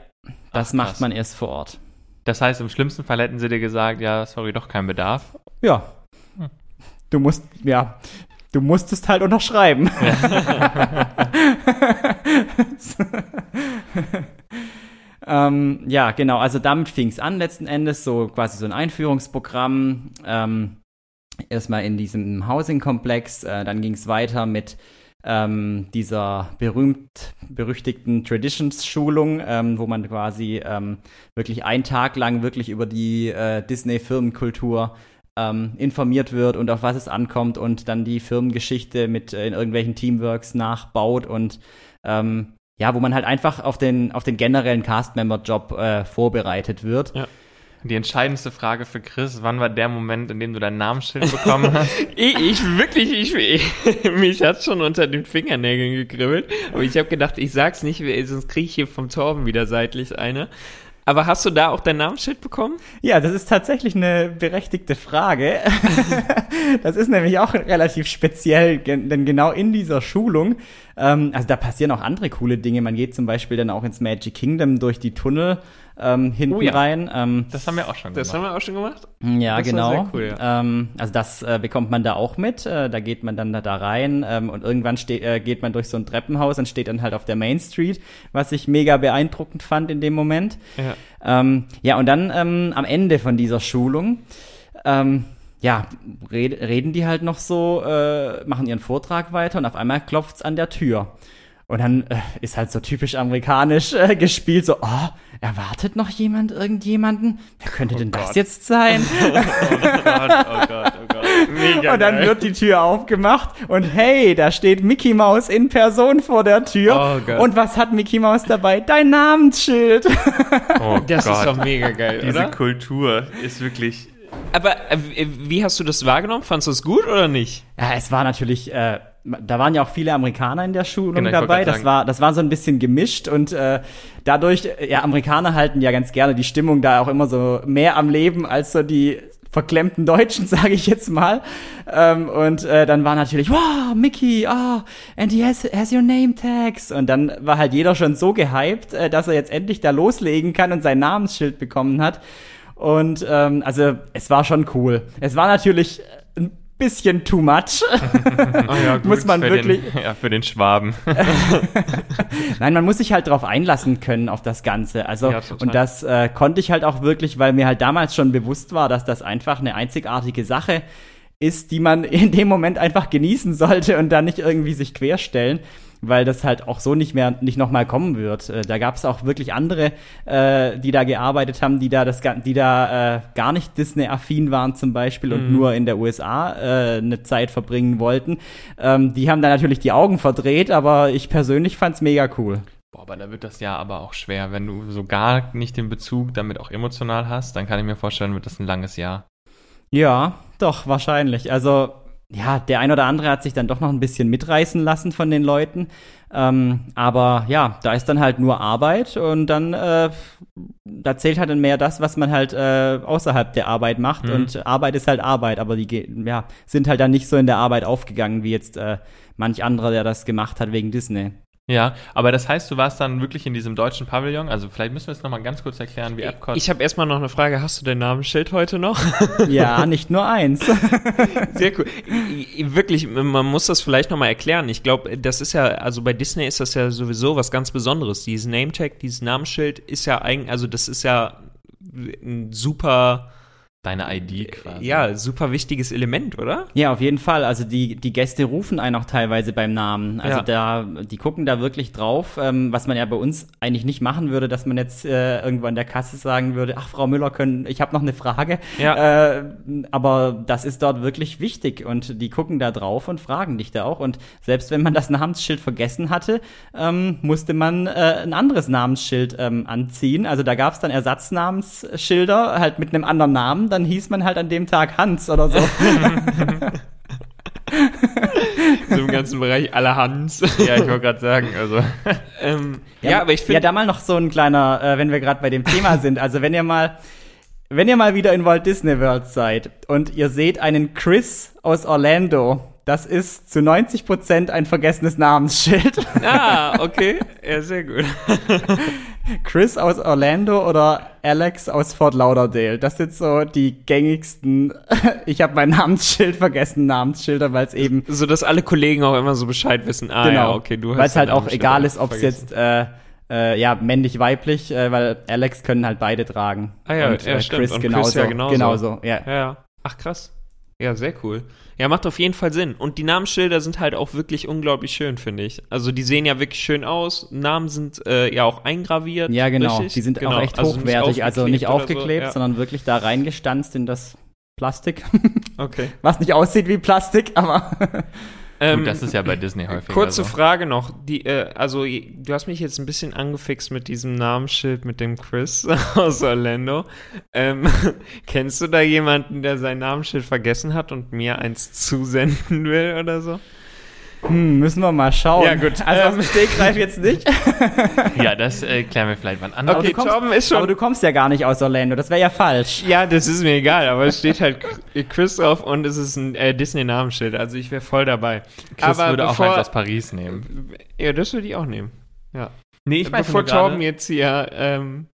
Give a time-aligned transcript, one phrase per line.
[0.52, 1.78] das Ach, macht man erst vor Ort.
[2.24, 5.38] Das heißt, im schlimmsten Fall hätten sie dir gesagt, ja, sorry, doch kein Bedarf.
[5.60, 5.84] Ja.
[6.36, 6.50] Hm.
[7.10, 8.00] Du musst, ja,
[8.54, 9.90] Du musstest halt unterschreiben.
[10.00, 11.08] Ja,
[15.48, 16.38] ähm, ja genau.
[16.38, 20.10] Also damit fing es an letzten Endes, so quasi so ein Einführungsprogramm.
[20.24, 20.76] Ähm,
[21.48, 23.42] erstmal in diesem Housing-Komplex.
[23.42, 24.76] Äh, dann ging es weiter mit
[25.24, 30.98] ähm, dieser berühmt-berüchtigten Traditions-Schulung, ähm, wo man quasi ähm,
[31.34, 34.94] wirklich einen Tag lang wirklich über die äh, Disney-Firmenkultur
[35.36, 39.52] ähm, informiert wird und auf was es ankommt und dann die Firmengeschichte mit äh, in
[39.52, 41.60] irgendwelchen Teamworks nachbaut und
[42.04, 47.14] ähm, ja, wo man halt einfach auf den, auf den generellen Cast-Member-Job äh, vorbereitet wird.
[47.14, 47.26] Ja.
[47.86, 51.70] Die entscheidendste Frage für Chris, wann war der Moment, in dem du dein Namensschild bekommen
[51.74, 51.90] hast?
[52.16, 56.50] ich, ich, wirklich, ich, ich mich hat schon unter den Fingernägeln gekribbelt.
[56.72, 60.18] Aber ich habe gedacht, ich sag's nicht, sonst kriege ich hier vom Torben wieder seitlich
[60.18, 60.48] eine.
[61.04, 62.76] Aber hast du da auch dein Namensschild bekommen?
[63.02, 65.58] Ja, das ist tatsächlich eine berechtigte Frage.
[66.82, 70.56] das ist nämlich auch relativ speziell, denn genau in dieser Schulung,
[70.96, 72.80] ähm, also da passieren auch andere coole Dinge.
[72.80, 75.58] Man geht zum Beispiel dann auch ins Magic Kingdom durch die Tunnel
[75.98, 76.72] ähm, hinten oh ja.
[76.72, 77.10] rein.
[77.12, 78.26] Ähm, das haben wir auch schon gemacht.
[78.26, 79.08] Das haben wir auch schon gemacht?
[79.22, 80.08] Ja, das genau.
[80.12, 80.60] Cool, ja.
[80.60, 82.66] Ähm, also das äh, bekommt man da auch mit.
[82.66, 85.72] Äh, da geht man dann da, da rein ähm, und irgendwann steht, äh, geht man
[85.72, 88.00] durch so ein Treppenhaus und steht dann halt auf der Main Street,
[88.32, 90.58] was ich mega beeindruckend fand in dem Moment.
[90.76, 94.18] Ja, ähm, ja und dann ähm, am Ende von dieser Schulung
[94.84, 95.24] ähm,
[95.60, 95.86] ja,
[96.30, 100.42] red, reden die halt noch so, äh, machen ihren Vortrag weiter und auf einmal klopft's
[100.42, 101.12] an der Tür.
[101.66, 105.08] Und dann äh, ist halt so typisch amerikanisch äh, gespielt, so, oh,
[105.40, 107.38] erwartet noch jemand irgendjemanden?
[107.58, 108.22] Wer könnte oh denn Gott.
[108.28, 109.02] das jetzt sein?
[109.24, 111.92] oh Gott, oh Gott, oh Gott.
[111.92, 116.44] und dann wird die Tür aufgemacht und hey, da steht Mickey Mouse in Person vor
[116.44, 116.96] der Tür.
[116.96, 117.40] Oh Gott.
[117.40, 118.80] und was hat Mickey Mouse dabei?
[118.80, 120.06] Dein Namensschild.
[120.80, 121.38] Oh Das Gott.
[121.38, 122.50] ist doch mega geil, Diese oder?
[122.50, 124.08] Kultur ist wirklich.
[124.52, 126.42] Aber äh, wie hast du das wahrgenommen?
[126.42, 127.64] Fandest du es gut oder nicht?
[127.78, 131.30] Ja, es war natürlich, äh, da waren ja auch viele Amerikaner in der Schulung Genau,
[131.30, 131.64] dabei.
[131.64, 133.80] Das war, das war so ein bisschen gemischt und äh,
[134.24, 137.96] dadurch, äh, ja, Amerikaner halten ja ganz gerne die Stimmung da auch immer so mehr
[137.96, 139.20] am Leben als so die
[139.50, 141.40] verklemmten Deutschen, sage ich jetzt mal.
[141.90, 144.82] Ähm, und äh, dann war natürlich, wow, Mickey, oh,
[145.16, 146.92] and he has, has your name tags.
[146.92, 150.52] Und dann war halt jeder schon so gehypt, äh, dass er jetzt endlich da loslegen
[150.52, 152.20] kann und sein Namensschild bekommen hat.
[152.74, 155.02] Und ähm, also es war schon cool.
[155.20, 156.23] Es war natürlich ein
[156.84, 157.82] bisschen too much.
[158.68, 159.80] Oh ja, Muss man wirklich.
[159.92, 160.94] Den, ja, für den Schwaben.
[162.58, 165.08] Nein, man muss sich halt drauf einlassen können auf das Ganze.
[165.08, 168.32] Also Ja, und das äh, konnte ich halt auch wirklich, weil mir halt damals schon
[168.32, 170.82] bewusst war, dass das einfach eine einzigartige Sache
[171.40, 175.60] ist, die man in dem Moment einfach genießen sollte und dann nicht irgendwie sich querstellen,
[176.08, 178.48] weil das halt auch so nicht mehr nicht noch mal kommen wird.
[178.50, 179.92] Äh, da gab es auch wirklich andere,
[180.24, 184.74] äh, die da gearbeitet haben, die da das die da äh, gar nicht Disney-affin waren
[184.74, 188.38] zum Beispiel und nur in der USA äh, eine Zeit verbringen wollten.
[188.78, 192.60] Ähm, die haben da natürlich die Augen verdreht, aber ich persönlich fand's mega cool.
[192.92, 194.52] Boah, aber da wird das ja aber auch schwer.
[194.52, 197.96] Wenn du so gar nicht den Bezug damit auch emotional hast, dann kann ich mir
[197.96, 199.26] vorstellen, wird das ein langes Jahr.
[199.90, 201.50] Ja, doch, wahrscheinlich.
[201.50, 201.92] Also,
[202.34, 205.30] ja, der ein oder andere hat sich dann doch noch ein bisschen mitreißen lassen von
[205.30, 205.88] den Leuten.
[206.32, 210.10] Ähm, aber ja, da ist dann halt nur Arbeit und dann äh,
[210.84, 214.24] da zählt halt dann mehr das, was man halt äh, außerhalb der Arbeit macht.
[214.24, 214.34] Mhm.
[214.34, 217.58] Und Arbeit ist halt Arbeit, aber die ja, sind halt dann nicht so in der
[217.58, 218.98] Arbeit aufgegangen, wie jetzt äh,
[219.36, 221.32] manch anderer, der das gemacht hat wegen Disney.
[221.66, 224.50] Ja, aber das heißt, du warst dann wirklich in diesem deutschen Pavillon.
[224.50, 226.58] Also vielleicht müssen wir es nochmal ganz kurz erklären, wie Epcot.
[226.58, 227.62] Ich habe erstmal noch eine Frage.
[227.62, 229.00] Hast du dein Namensschild heute noch?
[229.48, 230.60] Ja, nicht nur eins.
[231.54, 231.86] Sehr cool.
[232.58, 234.68] Wirklich, man muss das vielleicht nochmal erklären.
[234.68, 238.24] Ich glaube, das ist ja, also bei Disney ist das ja sowieso was ganz Besonderes.
[238.24, 241.40] Dieses Nametag, dieses Namensschild ist ja eigentlich, also das ist ja
[241.94, 243.32] ein super,
[243.84, 244.84] Deine ID quasi.
[244.84, 246.66] ja, super wichtiges Element, oder?
[246.74, 247.44] Ja, auf jeden Fall.
[247.44, 250.20] Also die, die Gäste rufen einen auch teilweise beim Namen.
[250.20, 250.42] Also Ja.
[250.42, 254.30] da, die gucken da wirklich drauf, ähm, was man ja bei uns eigentlich nicht machen
[254.30, 257.66] würde, dass man jetzt äh, irgendwo an der Kasse sagen würde, ach Frau Müller, können,
[257.66, 258.58] ich habe noch eine Frage.
[258.78, 259.36] Ja.
[259.36, 259.44] Äh,
[259.90, 263.84] aber das ist dort wirklich wichtig und die gucken da drauf und fragen dich da
[263.84, 264.00] auch.
[264.00, 266.40] Und selbst wenn man das Namensschild vergessen hatte,
[266.74, 267.90] ähm, musste man äh,
[268.22, 270.24] ein anderes Namensschild ähm, anziehen.
[270.26, 273.68] Also da gab es dann Ersatznamensschilder, halt mit einem anderen Namen.
[273.74, 275.58] Dann hieß man halt an dem Tag Hans oder so.
[278.88, 280.40] So im ganzen Bereich aller Hans.
[280.64, 281.80] Ja, ich wollte gerade sagen, also.
[282.40, 285.18] ähm, ja, aber ich Ja, finde, da mal noch so ein kleiner, äh, wenn wir
[285.18, 286.18] gerade bei dem Thema sind.
[286.20, 286.98] Also wenn ihr mal,
[287.70, 291.84] wenn ihr mal wieder in Walt Disney World seid und ihr seht einen Chris aus
[291.84, 296.06] Orlando, das ist zu 90 Prozent ein vergessenes Namensschild.
[296.22, 298.04] ah, okay, ja, sehr gut.
[299.42, 302.78] Chris aus Orlando oder Alex aus Fort Lauderdale.
[302.78, 304.74] Das sind so die gängigsten.
[305.26, 309.34] ich habe mein Namensschild vergessen, Namensschilder, weil es eben So, dass alle Kollegen auch immer
[309.34, 310.10] so Bescheid wissen.
[310.10, 312.52] Ah, ja, okay, du hast Weil es halt dein auch egal ist, ob es jetzt
[312.52, 312.86] äh,
[313.30, 316.72] äh, ja männlich, weiblich, äh, weil Alex können halt beide tragen.
[316.84, 317.60] Ah ja, und, ja, äh, stimmt.
[317.60, 318.18] Chris Chris genauso.
[318.18, 318.52] ja genauso.
[318.52, 319.00] genauso.
[319.02, 319.56] Ja, ja.
[319.82, 320.33] Ach, krass.
[320.84, 321.42] Ja, sehr cool.
[321.78, 322.74] Ja, macht auf jeden Fall Sinn.
[322.74, 325.62] Und die Namensschilder sind halt auch wirklich unglaublich schön, finde ich.
[325.70, 327.28] Also die sehen ja wirklich schön aus.
[327.30, 329.30] Namen sind äh, ja auch eingraviert.
[329.30, 329.78] Ja, genau.
[329.78, 329.94] richtig?
[329.94, 330.36] Die sind genau.
[330.36, 332.32] auch echt Also hochwertig, also nicht oder so, aufgeklebt, ja.
[332.32, 334.18] sondern wirklich da reingestanzt in das
[334.56, 335.04] Plastik.
[335.56, 335.88] Okay.
[336.02, 337.70] Was nicht aussieht wie Plastik, aber
[338.60, 339.94] Ähm, Gut, das ist ja bei Disney häufig.
[339.94, 340.36] Kurze also.
[340.36, 340.92] Frage noch.
[341.04, 345.16] Die, äh, also, du hast mich jetzt ein bisschen angefixt mit diesem Namensschild mit dem
[345.16, 346.84] Chris aus Orlando.
[347.32, 347.66] Ähm,
[348.26, 353.20] kennst du da jemanden, der sein Namensschild vergessen hat und mir eins zusenden will oder
[353.20, 353.40] so?
[354.26, 355.44] Hm, müssen wir mal schauen.
[355.44, 355.80] Ja, gut.
[355.86, 356.08] Also Ähm.
[356.08, 357.28] auf dem Stegreif jetzt nicht.
[358.22, 359.76] Ja, das äh, klären wir vielleicht wann anders.
[359.76, 362.20] Okay, kommst, Torben ist schon- aber du kommst ja gar nicht aus Orlando, das wäre
[362.20, 362.82] ja falsch.
[362.86, 364.58] Ja, das ist mir egal, aber es steht halt
[365.08, 367.34] Chris drauf und es ist ein äh, Disney-Namensschild.
[367.34, 368.40] Also ich wäre voll daby.
[368.76, 370.72] Chris aber würde auch bevor, eins aus Paris nehmen.
[370.98, 371.90] Ja, das würde ich auch nehmen.
[372.32, 372.50] Ja.
[372.84, 375.06] Nee, ich weiß bevor Torben jetzt hier ähm,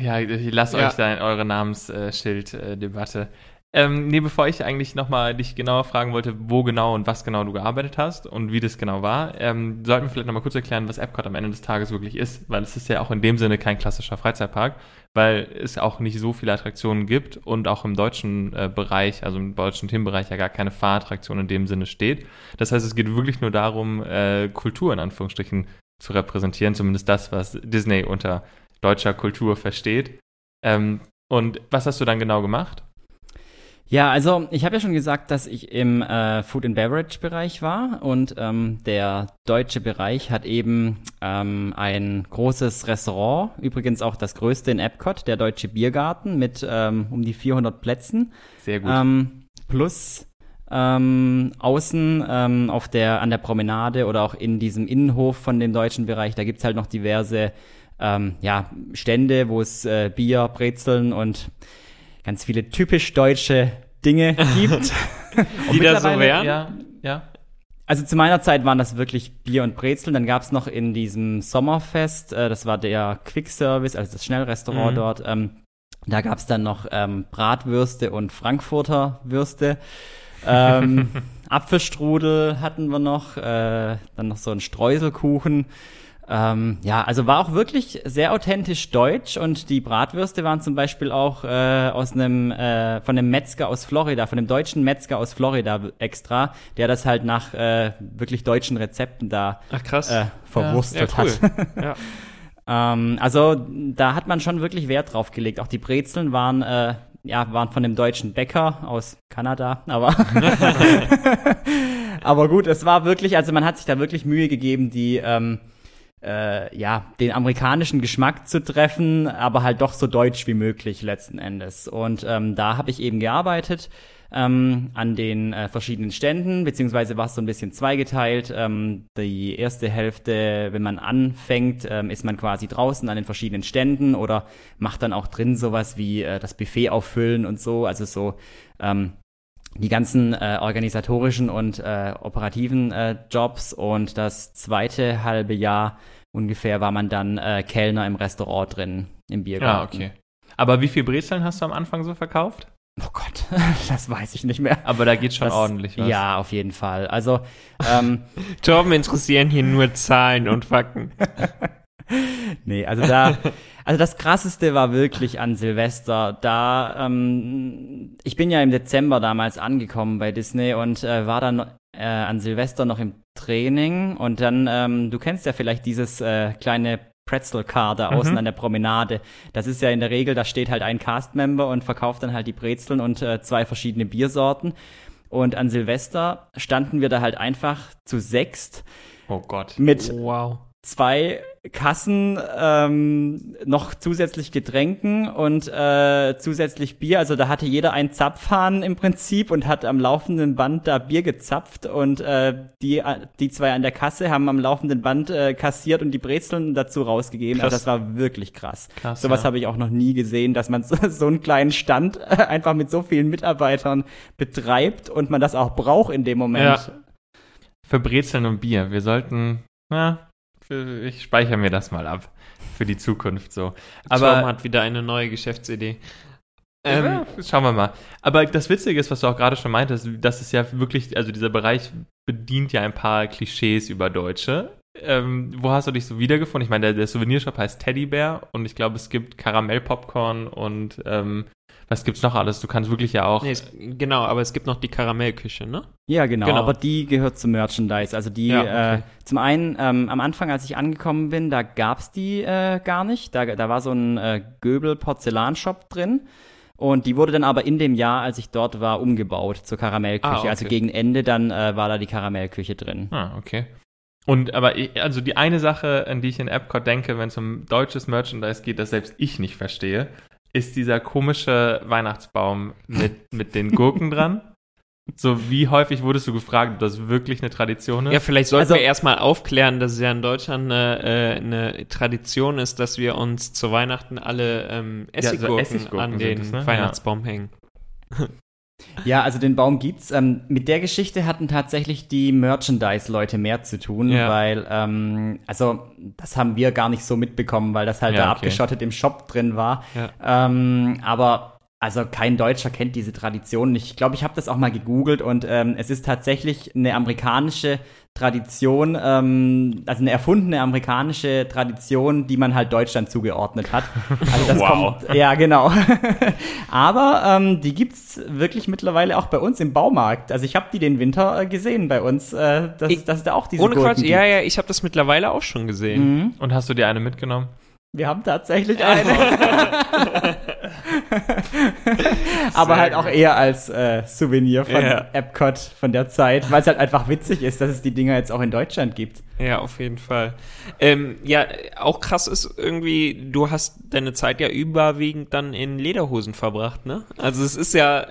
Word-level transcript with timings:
Ja, 0.00 0.18
ich 0.18 0.52
lasse 0.52 0.78
Ja. 0.78 0.88
euch 0.88 0.94
da 0.94 1.12
in 1.12 1.20
eure 1.20 1.44
Namensschild-Debatte. 1.44 3.28
Ähm, 3.74 4.08
nee, 4.08 4.20
bevor 4.20 4.48
ich 4.48 4.64
eigentlich 4.64 4.94
nochmal 4.94 5.34
dich 5.34 5.54
genauer 5.54 5.84
fragen 5.84 6.14
wollte, 6.14 6.34
wo 6.38 6.62
genau 6.62 6.94
und 6.94 7.06
was 7.06 7.22
genau 7.22 7.44
du 7.44 7.52
gearbeitet 7.52 7.98
hast 7.98 8.26
und 8.26 8.50
wie 8.50 8.60
das 8.60 8.78
genau 8.78 9.02
war, 9.02 9.38
ähm, 9.38 9.84
sollten 9.84 10.06
wir 10.06 10.10
vielleicht 10.10 10.26
nochmal 10.26 10.42
kurz 10.42 10.54
erklären, 10.54 10.88
was 10.88 10.96
Epcot 10.96 11.26
am 11.26 11.34
Ende 11.34 11.50
des 11.50 11.60
Tages 11.60 11.90
wirklich 11.90 12.16
ist, 12.16 12.48
weil 12.48 12.62
es 12.62 12.78
ist 12.78 12.88
ja 12.88 13.02
auch 13.02 13.10
in 13.10 13.20
dem 13.20 13.36
Sinne 13.36 13.58
kein 13.58 13.76
klassischer 13.76 14.16
Freizeitpark, 14.16 14.76
weil 15.12 15.50
es 15.62 15.76
auch 15.76 16.00
nicht 16.00 16.18
so 16.18 16.32
viele 16.32 16.54
Attraktionen 16.54 17.04
gibt 17.04 17.36
und 17.36 17.68
auch 17.68 17.84
im 17.84 17.94
deutschen 17.94 18.54
äh, 18.54 18.70
Bereich, 18.74 19.22
also 19.22 19.36
im 19.36 19.54
deutschen 19.54 19.86
Themenbereich 19.86 20.30
ja 20.30 20.38
gar 20.38 20.48
keine 20.48 20.70
Fahrattraktion 20.70 21.38
in 21.38 21.48
dem 21.48 21.66
Sinne 21.66 21.84
steht. 21.84 22.26
Das 22.56 22.72
heißt, 22.72 22.86
es 22.86 22.94
geht 22.94 23.14
wirklich 23.14 23.42
nur 23.42 23.50
darum, 23.50 24.02
äh, 24.02 24.48
Kultur 24.48 24.94
in 24.94 24.98
Anführungsstrichen 24.98 25.66
zu 26.02 26.14
repräsentieren, 26.14 26.74
zumindest 26.74 27.06
das, 27.06 27.32
was 27.32 27.58
Disney 27.62 28.02
unter 28.02 28.44
deutscher 28.80 29.12
Kultur 29.12 29.56
versteht. 29.56 30.18
Ähm, 30.64 31.00
und 31.30 31.60
was 31.70 31.84
hast 31.84 32.00
du 32.00 32.06
dann 32.06 32.18
genau 32.18 32.40
gemacht? 32.40 32.82
Ja, 33.90 34.10
also 34.10 34.48
ich 34.50 34.66
habe 34.66 34.76
ja 34.76 34.80
schon 34.80 34.92
gesagt, 34.92 35.30
dass 35.30 35.46
ich 35.46 35.72
im 35.72 36.02
äh, 36.02 36.42
Food 36.42 36.66
and 36.66 36.74
Beverage 36.74 37.20
Bereich 37.20 37.62
war 37.62 38.02
und 38.02 38.34
ähm, 38.36 38.78
der 38.84 39.28
deutsche 39.46 39.80
Bereich 39.80 40.30
hat 40.30 40.44
eben 40.44 40.98
ähm, 41.22 41.72
ein 41.74 42.26
großes 42.28 42.86
Restaurant, 42.86 43.52
übrigens 43.62 44.02
auch 44.02 44.16
das 44.16 44.34
größte 44.34 44.70
in 44.70 44.78
Epcot, 44.78 45.26
der 45.26 45.38
Deutsche 45.38 45.68
Biergarten 45.68 46.38
mit 46.38 46.66
ähm, 46.68 47.06
um 47.10 47.22
die 47.22 47.32
400 47.32 47.80
Plätzen. 47.80 48.32
Sehr 48.60 48.80
gut. 48.80 48.90
Ähm, 48.92 49.44
plus 49.68 50.26
ähm, 50.70 51.52
außen 51.58 52.24
ähm, 52.28 52.70
auf 52.70 52.88
der, 52.88 53.22
an 53.22 53.30
der 53.30 53.38
Promenade 53.38 54.04
oder 54.04 54.20
auch 54.22 54.34
in 54.34 54.58
diesem 54.58 54.86
Innenhof 54.86 55.38
von 55.38 55.58
dem 55.60 55.72
deutschen 55.72 56.04
Bereich, 56.04 56.34
da 56.34 56.44
gibt's 56.44 56.62
halt 56.62 56.76
noch 56.76 56.86
diverse 56.86 57.52
ähm, 57.98 58.34
ja, 58.42 58.70
Stände, 58.92 59.48
wo 59.48 59.62
es 59.62 59.86
äh, 59.86 60.10
Bier, 60.14 60.48
Brezeln 60.52 61.14
und 61.14 61.50
ganz 62.28 62.44
viele 62.44 62.68
typisch 62.68 63.14
deutsche 63.14 63.72
Dinge 64.04 64.34
gibt. 64.54 64.92
Die 65.72 65.80
da 65.80 65.98
so 65.98 66.10
wären? 66.18 66.44
ja, 66.44 66.70
ja. 67.00 67.22
Also 67.86 68.04
zu 68.04 68.16
meiner 68.16 68.42
Zeit 68.42 68.66
waren 68.66 68.76
das 68.76 68.98
wirklich 68.98 69.32
Bier 69.44 69.62
und 69.62 69.76
Brezeln. 69.76 70.12
Dann 70.12 70.26
gab's 70.26 70.52
noch 70.52 70.66
in 70.66 70.92
diesem 70.92 71.40
Sommerfest, 71.40 72.34
äh, 72.34 72.50
das 72.50 72.66
war 72.66 72.76
der 72.76 73.18
Quick 73.24 73.48
Service, 73.48 73.96
also 73.96 74.12
das 74.12 74.26
Schnellrestaurant 74.26 74.90
Mhm. 74.90 74.96
dort, 74.96 75.22
ähm, 75.24 75.50
da 76.06 76.20
gab's 76.20 76.44
dann 76.44 76.62
noch 76.62 76.84
ähm, 76.90 77.24
Bratwürste 77.30 78.10
und 78.10 78.30
Frankfurter 78.30 79.20
Würste. 79.24 79.78
Ähm, 80.46 81.08
Apfelstrudel 81.48 82.60
hatten 82.60 82.88
wir 82.88 82.98
noch, 82.98 83.38
äh, 83.38 83.96
dann 84.16 84.28
noch 84.28 84.36
so 84.36 84.50
ein 84.50 84.60
Streuselkuchen. 84.60 85.64
Ähm, 86.30 86.78
ja, 86.82 87.02
also 87.04 87.26
war 87.26 87.40
auch 87.40 87.52
wirklich 87.52 88.02
sehr 88.04 88.32
authentisch 88.32 88.90
deutsch 88.90 89.38
und 89.38 89.70
die 89.70 89.80
Bratwürste 89.80 90.44
waren 90.44 90.60
zum 90.60 90.74
Beispiel 90.74 91.10
auch 91.10 91.42
äh, 91.44 91.90
aus 91.90 92.12
einem 92.12 92.50
äh, 92.50 93.00
von 93.00 93.16
einem 93.16 93.30
Metzger 93.30 93.68
aus 93.68 93.86
Florida, 93.86 94.26
von 94.26 94.38
einem 94.38 94.46
deutschen 94.46 94.84
Metzger 94.84 95.16
aus 95.16 95.32
Florida 95.32 95.80
extra, 95.98 96.52
der 96.76 96.86
das 96.86 97.06
halt 97.06 97.24
nach 97.24 97.54
äh, 97.54 97.92
wirklich 98.00 98.44
deutschen 98.44 98.76
Rezepten 98.76 99.30
da 99.30 99.60
Ach 99.72 99.82
krass. 99.82 100.10
äh, 100.10 100.14
ja, 100.14 100.30
verwurstet 100.44 101.14
cool. 101.16 101.30
hat. 101.40 101.82
ja. 101.82 101.94
Ähm, 102.70 103.16
also 103.18 103.66
da 103.66 104.14
hat 104.14 104.28
man 104.28 104.40
schon 104.40 104.60
wirklich 104.60 104.88
Wert 104.88 105.14
drauf 105.14 105.30
gelegt. 105.30 105.58
Auch 105.58 105.68
die 105.68 105.78
Brezeln 105.78 106.32
waren 106.32 106.60
äh, 106.60 106.96
ja 107.22 107.50
waren 107.50 107.70
von 107.70 107.82
dem 107.82 107.94
deutschen 107.96 108.34
Bäcker 108.34 108.86
aus 108.86 109.16
Kanada, 109.30 109.82
aber 109.86 110.14
aber 112.22 112.48
gut, 112.50 112.66
es 112.66 112.84
war 112.84 113.06
wirklich, 113.06 113.38
also 113.38 113.52
man 113.52 113.64
hat 113.64 113.78
sich 113.78 113.86
da 113.86 113.98
wirklich 113.98 114.26
Mühe 114.26 114.48
gegeben, 114.48 114.90
die 114.90 115.16
ähm, 115.16 115.60
äh, 116.22 116.76
ja 116.76 117.06
den 117.20 117.32
amerikanischen 117.32 118.00
Geschmack 118.00 118.48
zu 118.48 118.62
treffen, 118.62 119.28
aber 119.28 119.62
halt 119.62 119.80
doch 119.80 119.92
so 119.92 120.06
deutsch 120.06 120.46
wie 120.46 120.54
möglich 120.54 121.02
letzten 121.02 121.38
Endes. 121.38 121.88
Und 121.88 122.24
ähm, 122.28 122.54
da 122.54 122.76
habe 122.76 122.90
ich 122.90 123.00
eben 123.00 123.20
gearbeitet 123.20 123.88
ähm, 124.30 124.90
an 124.94 125.16
den 125.16 125.52
äh, 125.52 125.68
verschiedenen 125.68 126.10
Ständen, 126.10 126.64
beziehungsweise 126.64 127.16
war 127.16 127.26
es 127.26 127.34
so 127.34 127.40
ein 127.40 127.46
bisschen 127.46 127.72
zweigeteilt. 127.72 128.52
Ähm, 128.54 129.06
die 129.16 129.56
erste 129.56 129.88
Hälfte, 129.88 130.68
wenn 130.72 130.82
man 130.82 130.98
anfängt, 130.98 131.86
ähm, 131.88 132.10
ist 132.10 132.24
man 132.24 132.36
quasi 132.36 132.66
draußen 132.66 133.08
an 133.08 133.16
den 133.16 133.24
verschiedenen 133.24 133.62
Ständen 133.62 134.14
oder 134.14 134.46
macht 134.78 135.02
dann 135.02 135.12
auch 135.12 135.28
drin 135.28 135.56
sowas 135.56 135.96
wie 135.96 136.22
äh, 136.22 136.38
das 136.38 136.54
Buffet 136.54 136.90
auffüllen 136.90 137.46
und 137.46 137.60
so, 137.60 137.86
also 137.86 138.04
so 138.04 138.34
ähm, 138.80 139.12
die 139.76 139.88
ganzen 139.88 140.32
äh, 140.34 140.58
organisatorischen 140.60 141.50
und 141.50 141.78
äh, 141.78 142.14
operativen 142.20 142.90
äh, 142.92 143.16
Jobs 143.30 143.72
und 143.72 144.18
das 144.18 144.54
zweite 144.54 145.22
halbe 145.24 145.54
Jahr 145.54 145.98
ungefähr 146.32 146.80
war 146.80 146.90
man 146.90 147.08
dann 147.08 147.38
äh, 147.38 147.62
Kellner 147.66 148.06
im 148.06 148.16
Restaurant 148.16 148.76
drin, 148.76 149.06
im 149.30 149.40
Ja, 149.40 149.44
Biergarten. 149.44 149.96
okay. 149.96 150.10
Aber 150.56 150.80
wie 150.80 150.88
viel 150.88 151.04
Brezeln 151.04 151.44
hast 151.44 151.60
du 151.60 151.64
am 151.66 151.72
Anfang 151.72 152.02
so 152.04 152.14
verkauft? 152.14 152.66
Oh 153.00 153.10
Gott, 153.12 153.44
das 153.88 154.10
weiß 154.10 154.34
ich 154.34 154.42
nicht 154.44 154.58
mehr. 154.60 154.78
Aber 154.84 155.04
da 155.04 155.14
geht 155.14 155.32
schon 155.34 155.46
Das- 155.46 155.54
ordentlich 155.54 155.96
was. 155.96 156.08
Ja, 156.08 156.36
auf 156.36 156.50
jeden 156.50 156.72
Fall. 156.72 157.06
Also, 157.06 157.40
ähm, 157.88 158.22
Torben 158.62 158.90
interessieren 158.92 159.50
hier 159.50 159.62
nur 159.62 159.94
Zahlen 159.94 160.48
und 160.48 160.64
Fakten. 160.64 161.12
nee, 162.64 162.86
also 162.86 163.06
da, 163.06 163.38
also 163.84 163.98
das 163.98 164.16
krasseste 164.16 164.74
war 164.74 164.92
wirklich 164.92 165.40
an 165.40 165.56
Silvester. 165.56 166.36
Da, 166.40 167.06
ähm, 167.06 168.16
ich 168.24 168.36
bin 168.36 168.50
ja 168.50 168.62
im 168.62 168.70
Dezember 168.70 169.20
damals 169.20 169.58
angekommen 169.58 170.18
bei 170.18 170.32
Disney 170.32 170.74
und 170.74 171.04
äh, 171.04 171.26
war 171.26 171.40
dann 171.40 171.70
äh, 171.96 172.04
an 172.04 172.40
Silvester 172.40 172.84
noch 172.84 172.98
im 172.98 173.14
Training 173.34 174.16
und 174.16 174.40
dann, 174.40 174.68
ähm, 174.70 175.10
du 175.10 175.18
kennst 175.18 175.46
ja 175.46 175.52
vielleicht 175.52 175.86
dieses 175.86 176.20
äh, 176.20 176.52
kleine 176.54 177.00
Pretzel-Car 177.26 177.94
da 177.94 178.08
außen 178.10 178.32
Mhm. 178.32 178.38
an 178.38 178.44
der 178.46 178.52
Promenade. 178.52 179.20
Das 179.52 179.66
ist 179.66 179.82
ja 179.82 179.90
in 179.90 180.00
der 180.00 180.10
Regel, 180.10 180.34
da 180.34 180.44
steht 180.44 180.70
halt 180.70 180.82
ein 180.82 180.98
Cast-Member 180.98 181.68
und 181.68 181.84
verkauft 181.84 182.22
dann 182.22 182.32
halt 182.32 182.46
die 182.46 182.52
Brezeln 182.54 183.00
und 183.00 183.20
äh, 183.22 183.40
zwei 183.42 183.64
verschiedene 183.66 184.06
Biersorten. 184.06 184.72
Und 185.28 185.54
an 185.54 185.68
Silvester 185.68 186.48
standen 186.56 187.02
wir 187.02 187.10
da 187.10 187.20
halt 187.20 187.36
einfach 187.36 187.80
zu 188.06 188.18
sechst 188.18 188.82
Oh 189.28 189.40
Gott. 189.40 189.74
mit 189.78 190.10
Wow. 190.10 190.58
zwei 190.82 191.42
Kassen, 191.72 192.38
ähm, 192.56 193.56
noch 193.64 193.94
zusätzlich 193.94 194.52
Getränken 194.52 195.28
und 195.28 195.68
äh, 195.68 196.36
zusätzlich 196.38 196.98
Bier. 196.98 197.18
Also 197.18 197.36
da 197.36 197.48
hatte 197.48 197.66
jeder 197.66 197.92
einen 197.92 198.12
Zapfhahn 198.12 198.82
im 198.82 198.96
Prinzip 198.96 199.50
und 199.50 199.66
hat 199.66 199.84
am 199.84 200.00
laufenden 200.00 200.54
Band 200.54 200.86
da 200.86 200.98
Bier 200.98 201.22
gezapft 201.22 201.86
und 201.86 202.20
äh, 202.20 202.54
die, 202.82 203.02
die 203.40 203.50
zwei 203.50 203.72
an 203.72 203.82
der 203.82 203.90
Kasse 203.90 204.30
haben 204.30 204.48
am 204.48 204.58
laufenden 204.58 205.02
Band 205.02 205.30
äh, 205.30 205.54
kassiert 205.54 206.02
und 206.02 206.10
die 206.10 206.18
Brezeln 206.18 206.74
dazu 206.74 207.02
rausgegeben. 207.02 207.60
Krass. 207.60 207.72
Also 207.72 207.76
das 207.76 207.86
war 207.86 208.16
wirklich 208.16 208.52
krass. 208.52 208.88
Krass, 208.96 209.22
Sowas 209.22 209.40
ja. 209.40 209.46
habe 209.46 209.58
ich 209.58 209.66
auch 209.66 209.76
noch 209.76 209.90
nie 209.90 210.14
gesehen, 210.14 210.54
dass 210.54 210.68
man 210.68 210.82
so, 210.84 210.96
so 211.08 211.26
einen 211.26 211.40
kleinen 211.40 211.72
Stand 211.72 212.18
äh, 212.18 212.44
einfach 212.48 212.74
mit 212.74 212.90
so 212.90 213.02
vielen 213.02 213.28
Mitarbeitern 213.28 214.04
betreibt 214.36 215.10
und 215.10 215.30
man 215.30 215.40
das 215.40 215.54
auch 215.54 215.74
braucht 215.76 216.12
in 216.12 216.24
dem 216.24 216.38
Moment. 216.38 216.64
Ja. 216.64 216.92
Für 217.86 218.00
Brezeln 218.00 218.44
und 218.44 218.60
Bier. 218.60 218.90
Wir 218.90 219.00
sollten, 219.00 219.64
na, 219.90 220.27
für, 220.68 221.02
ich 221.04 221.22
speichere 221.22 221.56
mir 221.56 221.70
das 221.70 221.90
mal 221.90 222.06
ab. 222.06 222.30
Für 222.76 222.86
die 222.86 222.96
Zukunft 222.96 223.52
so. 223.52 223.74
Aber 224.08 224.36
Aber 224.36 224.46
hat 224.46 224.64
wieder 224.64 224.82
eine 224.82 225.02
neue 225.02 225.30
Geschäftsidee. 225.30 225.96
Ähm, 226.86 227.04
ja, 227.04 227.26
schauen 227.42 227.64
wir 227.64 227.72
mal. 227.72 227.92
Aber 228.22 228.46
das 228.46 228.70
Witzige 228.70 229.00
ist, 229.00 229.10
was 229.10 229.20
du 229.20 229.26
auch 229.26 229.36
gerade 229.36 229.56
schon 229.56 229.72
meintest, 229.72 230.08
das 230.20 230.40
ist 230.40 230.52
ja 230.52 230.64
wirklich, 230.72 231.16
also 231.16 231.32
dieser 231.32 231.48
Bereich 231.48 231.90
bedient 232.26 232.72
ja 232.72 232.82
ein 232.82 232.94
paar 232.94 233.26
Klischees 233.26 233.90
über 233.90 234.10
Deutsche. 234.10 234.70
Ähm, 235.00 235.52
wo 235.56 235.70
hast 235.70 235.88
du 235.88 235.92
dich 235.92 236.06
so 236.06 236.18
wiedergefunden? 236.18 236.64
Ich 236.64 236.70
meine, 236.70 236.86
der, 236.86 236.94
der 236.94 237.06
Souvenirshop 237.06 237.58
heißt 237.58 237.80
Teddybär 237.80 238.48
und 238.52 238.64
ich 238.64 238.74
glaube, 238.74 238.96
es 238.96 239.10
gibt 239.10 239.38
Karamellpopcorn 239.38 240.46
und 240.46 241.02
ähm, 241.04 241.46
was 241.88 242.04
gibt's 242.04 242.22
noch 242.22 242.34
alles? 242.34 242.60
Du 242.60 242.66
kannst 242.66 242.90
wirklich 242.90 243.12
ja 243.12 243.24
auch. 243.24 243.42
nee, 243.42 243.50
es, 243.50 243.70
genau, 243.76 244.22
aber 244.24 244.40
es 244.42 244.52
gibt 244.52 244.66
noch 244.66 244.76
die 244.76 244.88
Karamellküche, 244.88 245.66
ne? 245.66 245.82
Ja, 246.06 246.26
genau, 246.26 246.46
Genau. 246.46 246.58
aber 246.58 246.74
die 246.74 247.06
gehört 247.06 247.38
zum 247.38 247.50
Merchandise. 247.52 248.14
Also 248.14 248.30
die, 248.30 248.48
Ja, 248.48 248.60
okay. 248.60 248.94
äh, 248.96 249.02
zum 249.24 249.38
einen, 249.38 249.76
ähm, 249.80 250.08
am 250.08 250.20
Anfang, 250.20 250.50
als 250.50 250.64
ich 250.64 250.76
angekommen 250.76 251.30
bin, 251.30 251.50
da 251.50 251.62
gab's 251.62 252.10
die 252.10 252.42
äh, 252.42 252.80
gar 252.84 253.04
nicht. 253.04 253.34
Da, 253.34 253.44
da 253.46 253.68
war 253.68 253.80
so 253.80 253.92
ein 253.92 254.18
äh, 254.18 254.42
Göbel-Porzellanshop 254.60 255.88
drin. 255.88 256.22
Und 256.76 257.06
die 257.06 257.16
wurde 257.16 257.32
dann 257.32 257.42
aber 257.44 257.66
in 257.66 257.78
dem 257.78 257.94
Jahr, 257.94 258.22
als 258.22 258.38
ich 258.38 258.50
dort 258.50 258.80
war, 258.80 259.00
umgebaut 259.00 259.56
zur 259.64 259.78
Karamellküche. 259.78 260.32
Ah, 260.32 260.38
okay. 260.40 260.48
Also 260.48 260.64
gegen 260.66 260.88
Ende 260.88 261.24
dann 261.24 261.50
äh, 261.50 261.74
war 261.74 261.88
da 261.88 261.98
die 261.98 262.06
Karamellküche 262.06 262.76
drin. 262.76 263.08
Ah, 263.10 263.32
okay. 263.36 263.66
Und 264.26 264.54
aber 264.54 264.76
ich, 264.76 265.02
also 265.02 265.20
die 265.20 265.36
eine 265.36 265.58
Sache, 265.58 266.06
an 266.06 266.20
die 266.20 266.28
ich 266.28 266.38
in 266.38 266.48
Epcot 266.48 266.86
denke, 266.86 267.18
wenn 267.18 267.28
es 267.28 267.36
um 267.38 267.64
deutsches 267.66 268.06
Merchandise 268.08 268.62
geht, 268.62 268.78
das 268.78 268.90
selbst 268.90 269.14
ich 269.16 269.38
nicht 269.38 269.56
verstehe, 269.56 270.08
ist 270.52 270.76
dieser 270.76 271.00
komische 271.00 271.82
Weihnachtsbaum 271.86 272.72
mit, 272.86 273.32
mit 273.32 273.54
den 273.54 273.70
Gurken 273.72 274.10
dran. 274.10 274.40
So, 275.16 275.50
wie 275.50 275.68
häufig 275.68 276.02
wurdest 276.02 276.26
du 276.26 276.34
gefragt, 276.34 276.74
ob 276.74 276.78
das 276.80 277.08
wirklich 277.08 277.40
eine 277.40 277.48
Tradition 277.48 278.06
ist? 278.06 278.12
Ja, 278.12 278.20
vielleicht 278.20 278.50
sollten 278.50 278.64
Also- 278.64 278.74
wir 278.74 278.82
erstmal 278.82 279.18
aufklären, 279.18 279.80
dass 279.80 279.92
es 279.92 280.00
ja 280.00 280.10
in 280.10 280.20
Deutschland 280.20 280.64
eine, 280.70 281.02
äh, 281.02 281.36
eine 281.38 281.88
Tradition 281.88 282.58
ist, 282.58 282.78
dass 282.78 282.98
wir 282.98 283.16
uns 283.16 283.52
zu 283.54 283.72
Weihnachten 283.72 284.18
alle 284.18 284.68
ähm, 284.68 285.06
Ja, 285.14 285.22
so 285.22 285.28
Essiggurken, 285.28 285.58
Essiggurken 285.60 285.98
an 286.00 286.18
den 286.18 286.40
es, 286.40 286.52
ne? 286.52 286.66
Weihnachtsbaum 286.66 287.24
hängen. 287.24 287.48
Ja, 289.04 289.22
also 289.22 289.38
den 289.38 289.56
Baum 289.56 289.78
gibt's. 289.78 290.10
Ähm, 290.10 290.42
mit 290.48 290.68
der 290.68 290.80
Geschichte 290.80 291.26
hatten 291.26 291.48
tatsächlich 291.48 292.08
die 292.08 292.32
Merchandise-Leute 292.32 293.38
mehr 293.38 293.62
zu 293.62 293.78
tun, 293.78 294.08
Ja. 294.08 294.28
weil, 294.28 294.66
ähm, 294.70 295.40
also 295.46 295.86
das 296.16 296.36
haben 296.36 296.56
wir 296.56 296.72
gar 296.72 296.88
nicht 296.88 297.04
so 297.04 297.16
mitbekommen, 297.16 297.74
weil 297.74 297.86
das 297.86 298.02
halt 298.02 298.14
Ja, 298.14 298.20
da 298.24 298.30
okay. 298.30 298.36
abgeschottet 298.36 298.82
im 298.82 298.92
Shop 298.92 299.26
drin 299.28 299.56
war. 299.56 299.82
Ähm, 300.24 301.00
aber 301.04 301.57
also 301.80 302.04
kein 302.10 302.36
Deutscher 302.36 302.70
kennt 302.70 302.96
diese 302.96 303.12
Tradition. 303.12 303.74
Ich 303.76 303.94
glaube, 303.96 304.14
ich 304.16 304.24
habe 304.24 304.34
das 304.34 304.48
auch 304.48 304.56
mal 304.56 304.70
gegoogelt 304.72 305.22
und 305.22 305.46
ähm, 305.48 305.74
es 305.78 305.90
ist 305.90 306.04
tatsächlich 306.04 306.74
eine 306.74 306.94
amerikanische 306.94 307.78
Tradition, 308.14 308.98
ähm, 309.00 309.84
also 309.86 310.00
eine 310.02 310.10
erfundene 310.10 310.60
amerikanische 310.60 311.46
Tradition, 311.48 312.26
die 312.26 312.36
man 312.36 312.52
halt 312.56 312.72
Deutschland 312.72 313.10
zugeordnet 313.10 313.72
hat. 313.72 313.84
Also 314.20 314.44
das 314.48 314.58
Wow. 314.58 314.68
kommt, 314.98 315.14
ja 315.14 315.34
genau. 315.36 315.70
Aber 316.70 317.22
ähm, 317.24 317.60
die 317.60 317.74
gibt's 317.74 318.20
wirklich 318.26 318.66
mittlerweile 318.66 319.16
auch 319.16 319.26
bei 319.26 319.38
uns 319.38 319.60
im 319.60 319.72
Baumarkt. 319.72 320.32
Also 320.32 320.44
ich 320.44 320.56
habe 320.56 320.66
die 320.72 320.80
den 320.80 320.98
Winter 320.98 321.40
äh, 321.42 321.46
gesehen 321.46 321.86
bei 321.86 322.02
uns, 322.02 322.32
äh, 322.32 322.70
dass, 322.76 322.90
Ich- 322.90 323.04
dass 323.04 323.18
es 323.18 323.24
da 323.24 323.34
auch 323.34 323.46
diese 323.46 323.62
Ohne 323.62 323.74
Gurken 323.76 323.90
Quatsch, 323.92 323.98
gibt. 323.98 324.10
ja, 324.10 324.24
ja, 324.24 324.40
ich 324.40 324.58
habe 324.58 324.66
das 324.66 324.82
mittlerweile 324.82 325.30
auch 325.30 325.42
schon 325.42 325.68
gesehen. 325.68 326.16
Mhm. 326.18 326.34
Und 326.40 326.52
hast 326.52 326.68
du 326.68 326.74
dir 326.74 326.88
eine 326.88 326.98
mitgenommen? 326.98 327.46
Wir 327.92 328.08
haben 328.08 328.22
tatsächlich 328.24 328.84
eine. 328.84 329.04
aber 332.58 332.76
halt 332.76 332.94
auch 332.94 333.04
gut. 333.04 333.14
eher 333.14 333.36
als 333.36 333.68
äh, 333.68 334.02
Souvenir 334.06 334.64
von 334.64 334.82
Ja. 334.82 335.06
Epcot 335.12 335.58
von 335.58 335.92
der 335.92 336.08
Zeit, 336.08 336.50
weil 336.50 336.60
es 336.60 336.66
halt 336.66 336.78
einfach 336.78 337.08
witzig 337.08 337.42
ist, 337.42 337.60
dass 337.60 337.70
es 337.70 337.82
die 337.82 337.92
Dinger 337.92 338.16
jetzt 338.16 338.30
auch 338.32 338.40
in 338.40 338.50
Deutschland 338.50 338.94
gibt. 338.96 339.22
Ja, 339.38 339.58
auf 339.58 339.78
jeden 339.78 339.98
Fall. 339.98 340.34
Ähm, 340.80 341.16
ja, 341.24 341.46
auch 341.76 342.00
krass 342.00 342.26
ist 342.26 342.54
irgendwie, 342.56 343.28
du 343.32 343.50
hast 343.50 343.76
deine 343.90 344.12
Zeit 344.12 344.40
ja 344.40 344.48
überwiegend 344.48 345.32
dann 345.32 345.54
in 345.54 345.78
Lederhosen 345.78 346.34
verbracht, 346.34 346.86
ne? 346.86 347.04
Also 347.18 347.44
es 347.44 347.54
ist 347.56 347.72
ja 347.74 348.06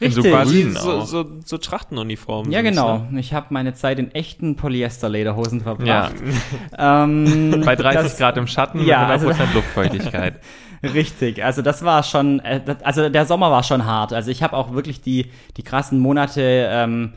So 0.00 0.06
Richtig. 0.06 0.32
quasi 0.32 0.62
grün 0.62 0.74
so, 0.74 1.00
so, 1.02 1.26
so 1.44 1.58
Trachtenuniformen. 1.58 2.50
Ja, 2.50 2.62
genau. 2.62 3.06
Ne? 3.10 3.20
Ich 3.20 3.32
habe 3.34 3.46
meine 3.50 3.74
Zeit 3.74 4.00
in 4.00 4.10
echten 4.12 4.56
Polyester-Lederhosen 4.56 5.58
Ja, 5.58 5.64
verbracht. 5.64 6.14
Ähm, 6.78 7.62
bei 7.64 7.76
30 7.76 8.02
das- 8.02 8.18
Grad 8.18 8.36
im 8.36 8.46
Schatten 8.48 8.84
Ja, 8.84 9.06
mit 9.06 9.20
100% 9.20 9.26
also- 9.28 9.44
Luftfeuchtigkeit. 9.54 10.40
Richtig, 10.82 11.44
also 11.44 11.62
das 11.62 11.84
war 11.84 12.02
schon, 12.02 12.40
äh, 12.40 12.60
also 12.82 13.08
der 13.08 13.24
Sommer 13.26 13.52
war 13.52 13.62
schon 13.62 13.84
hart. 13.84 14.12
Also 14.12 14.32
ich 14.32 14.42
habe 14.42 14.56
auch 14.56 14.72
wirklich 14.72 15.00
die, 15.00 15.30
die 15.56 15.62
krassen 15.62 16.00
Monate, 16.00 16.40
ähm, 16.42 17.12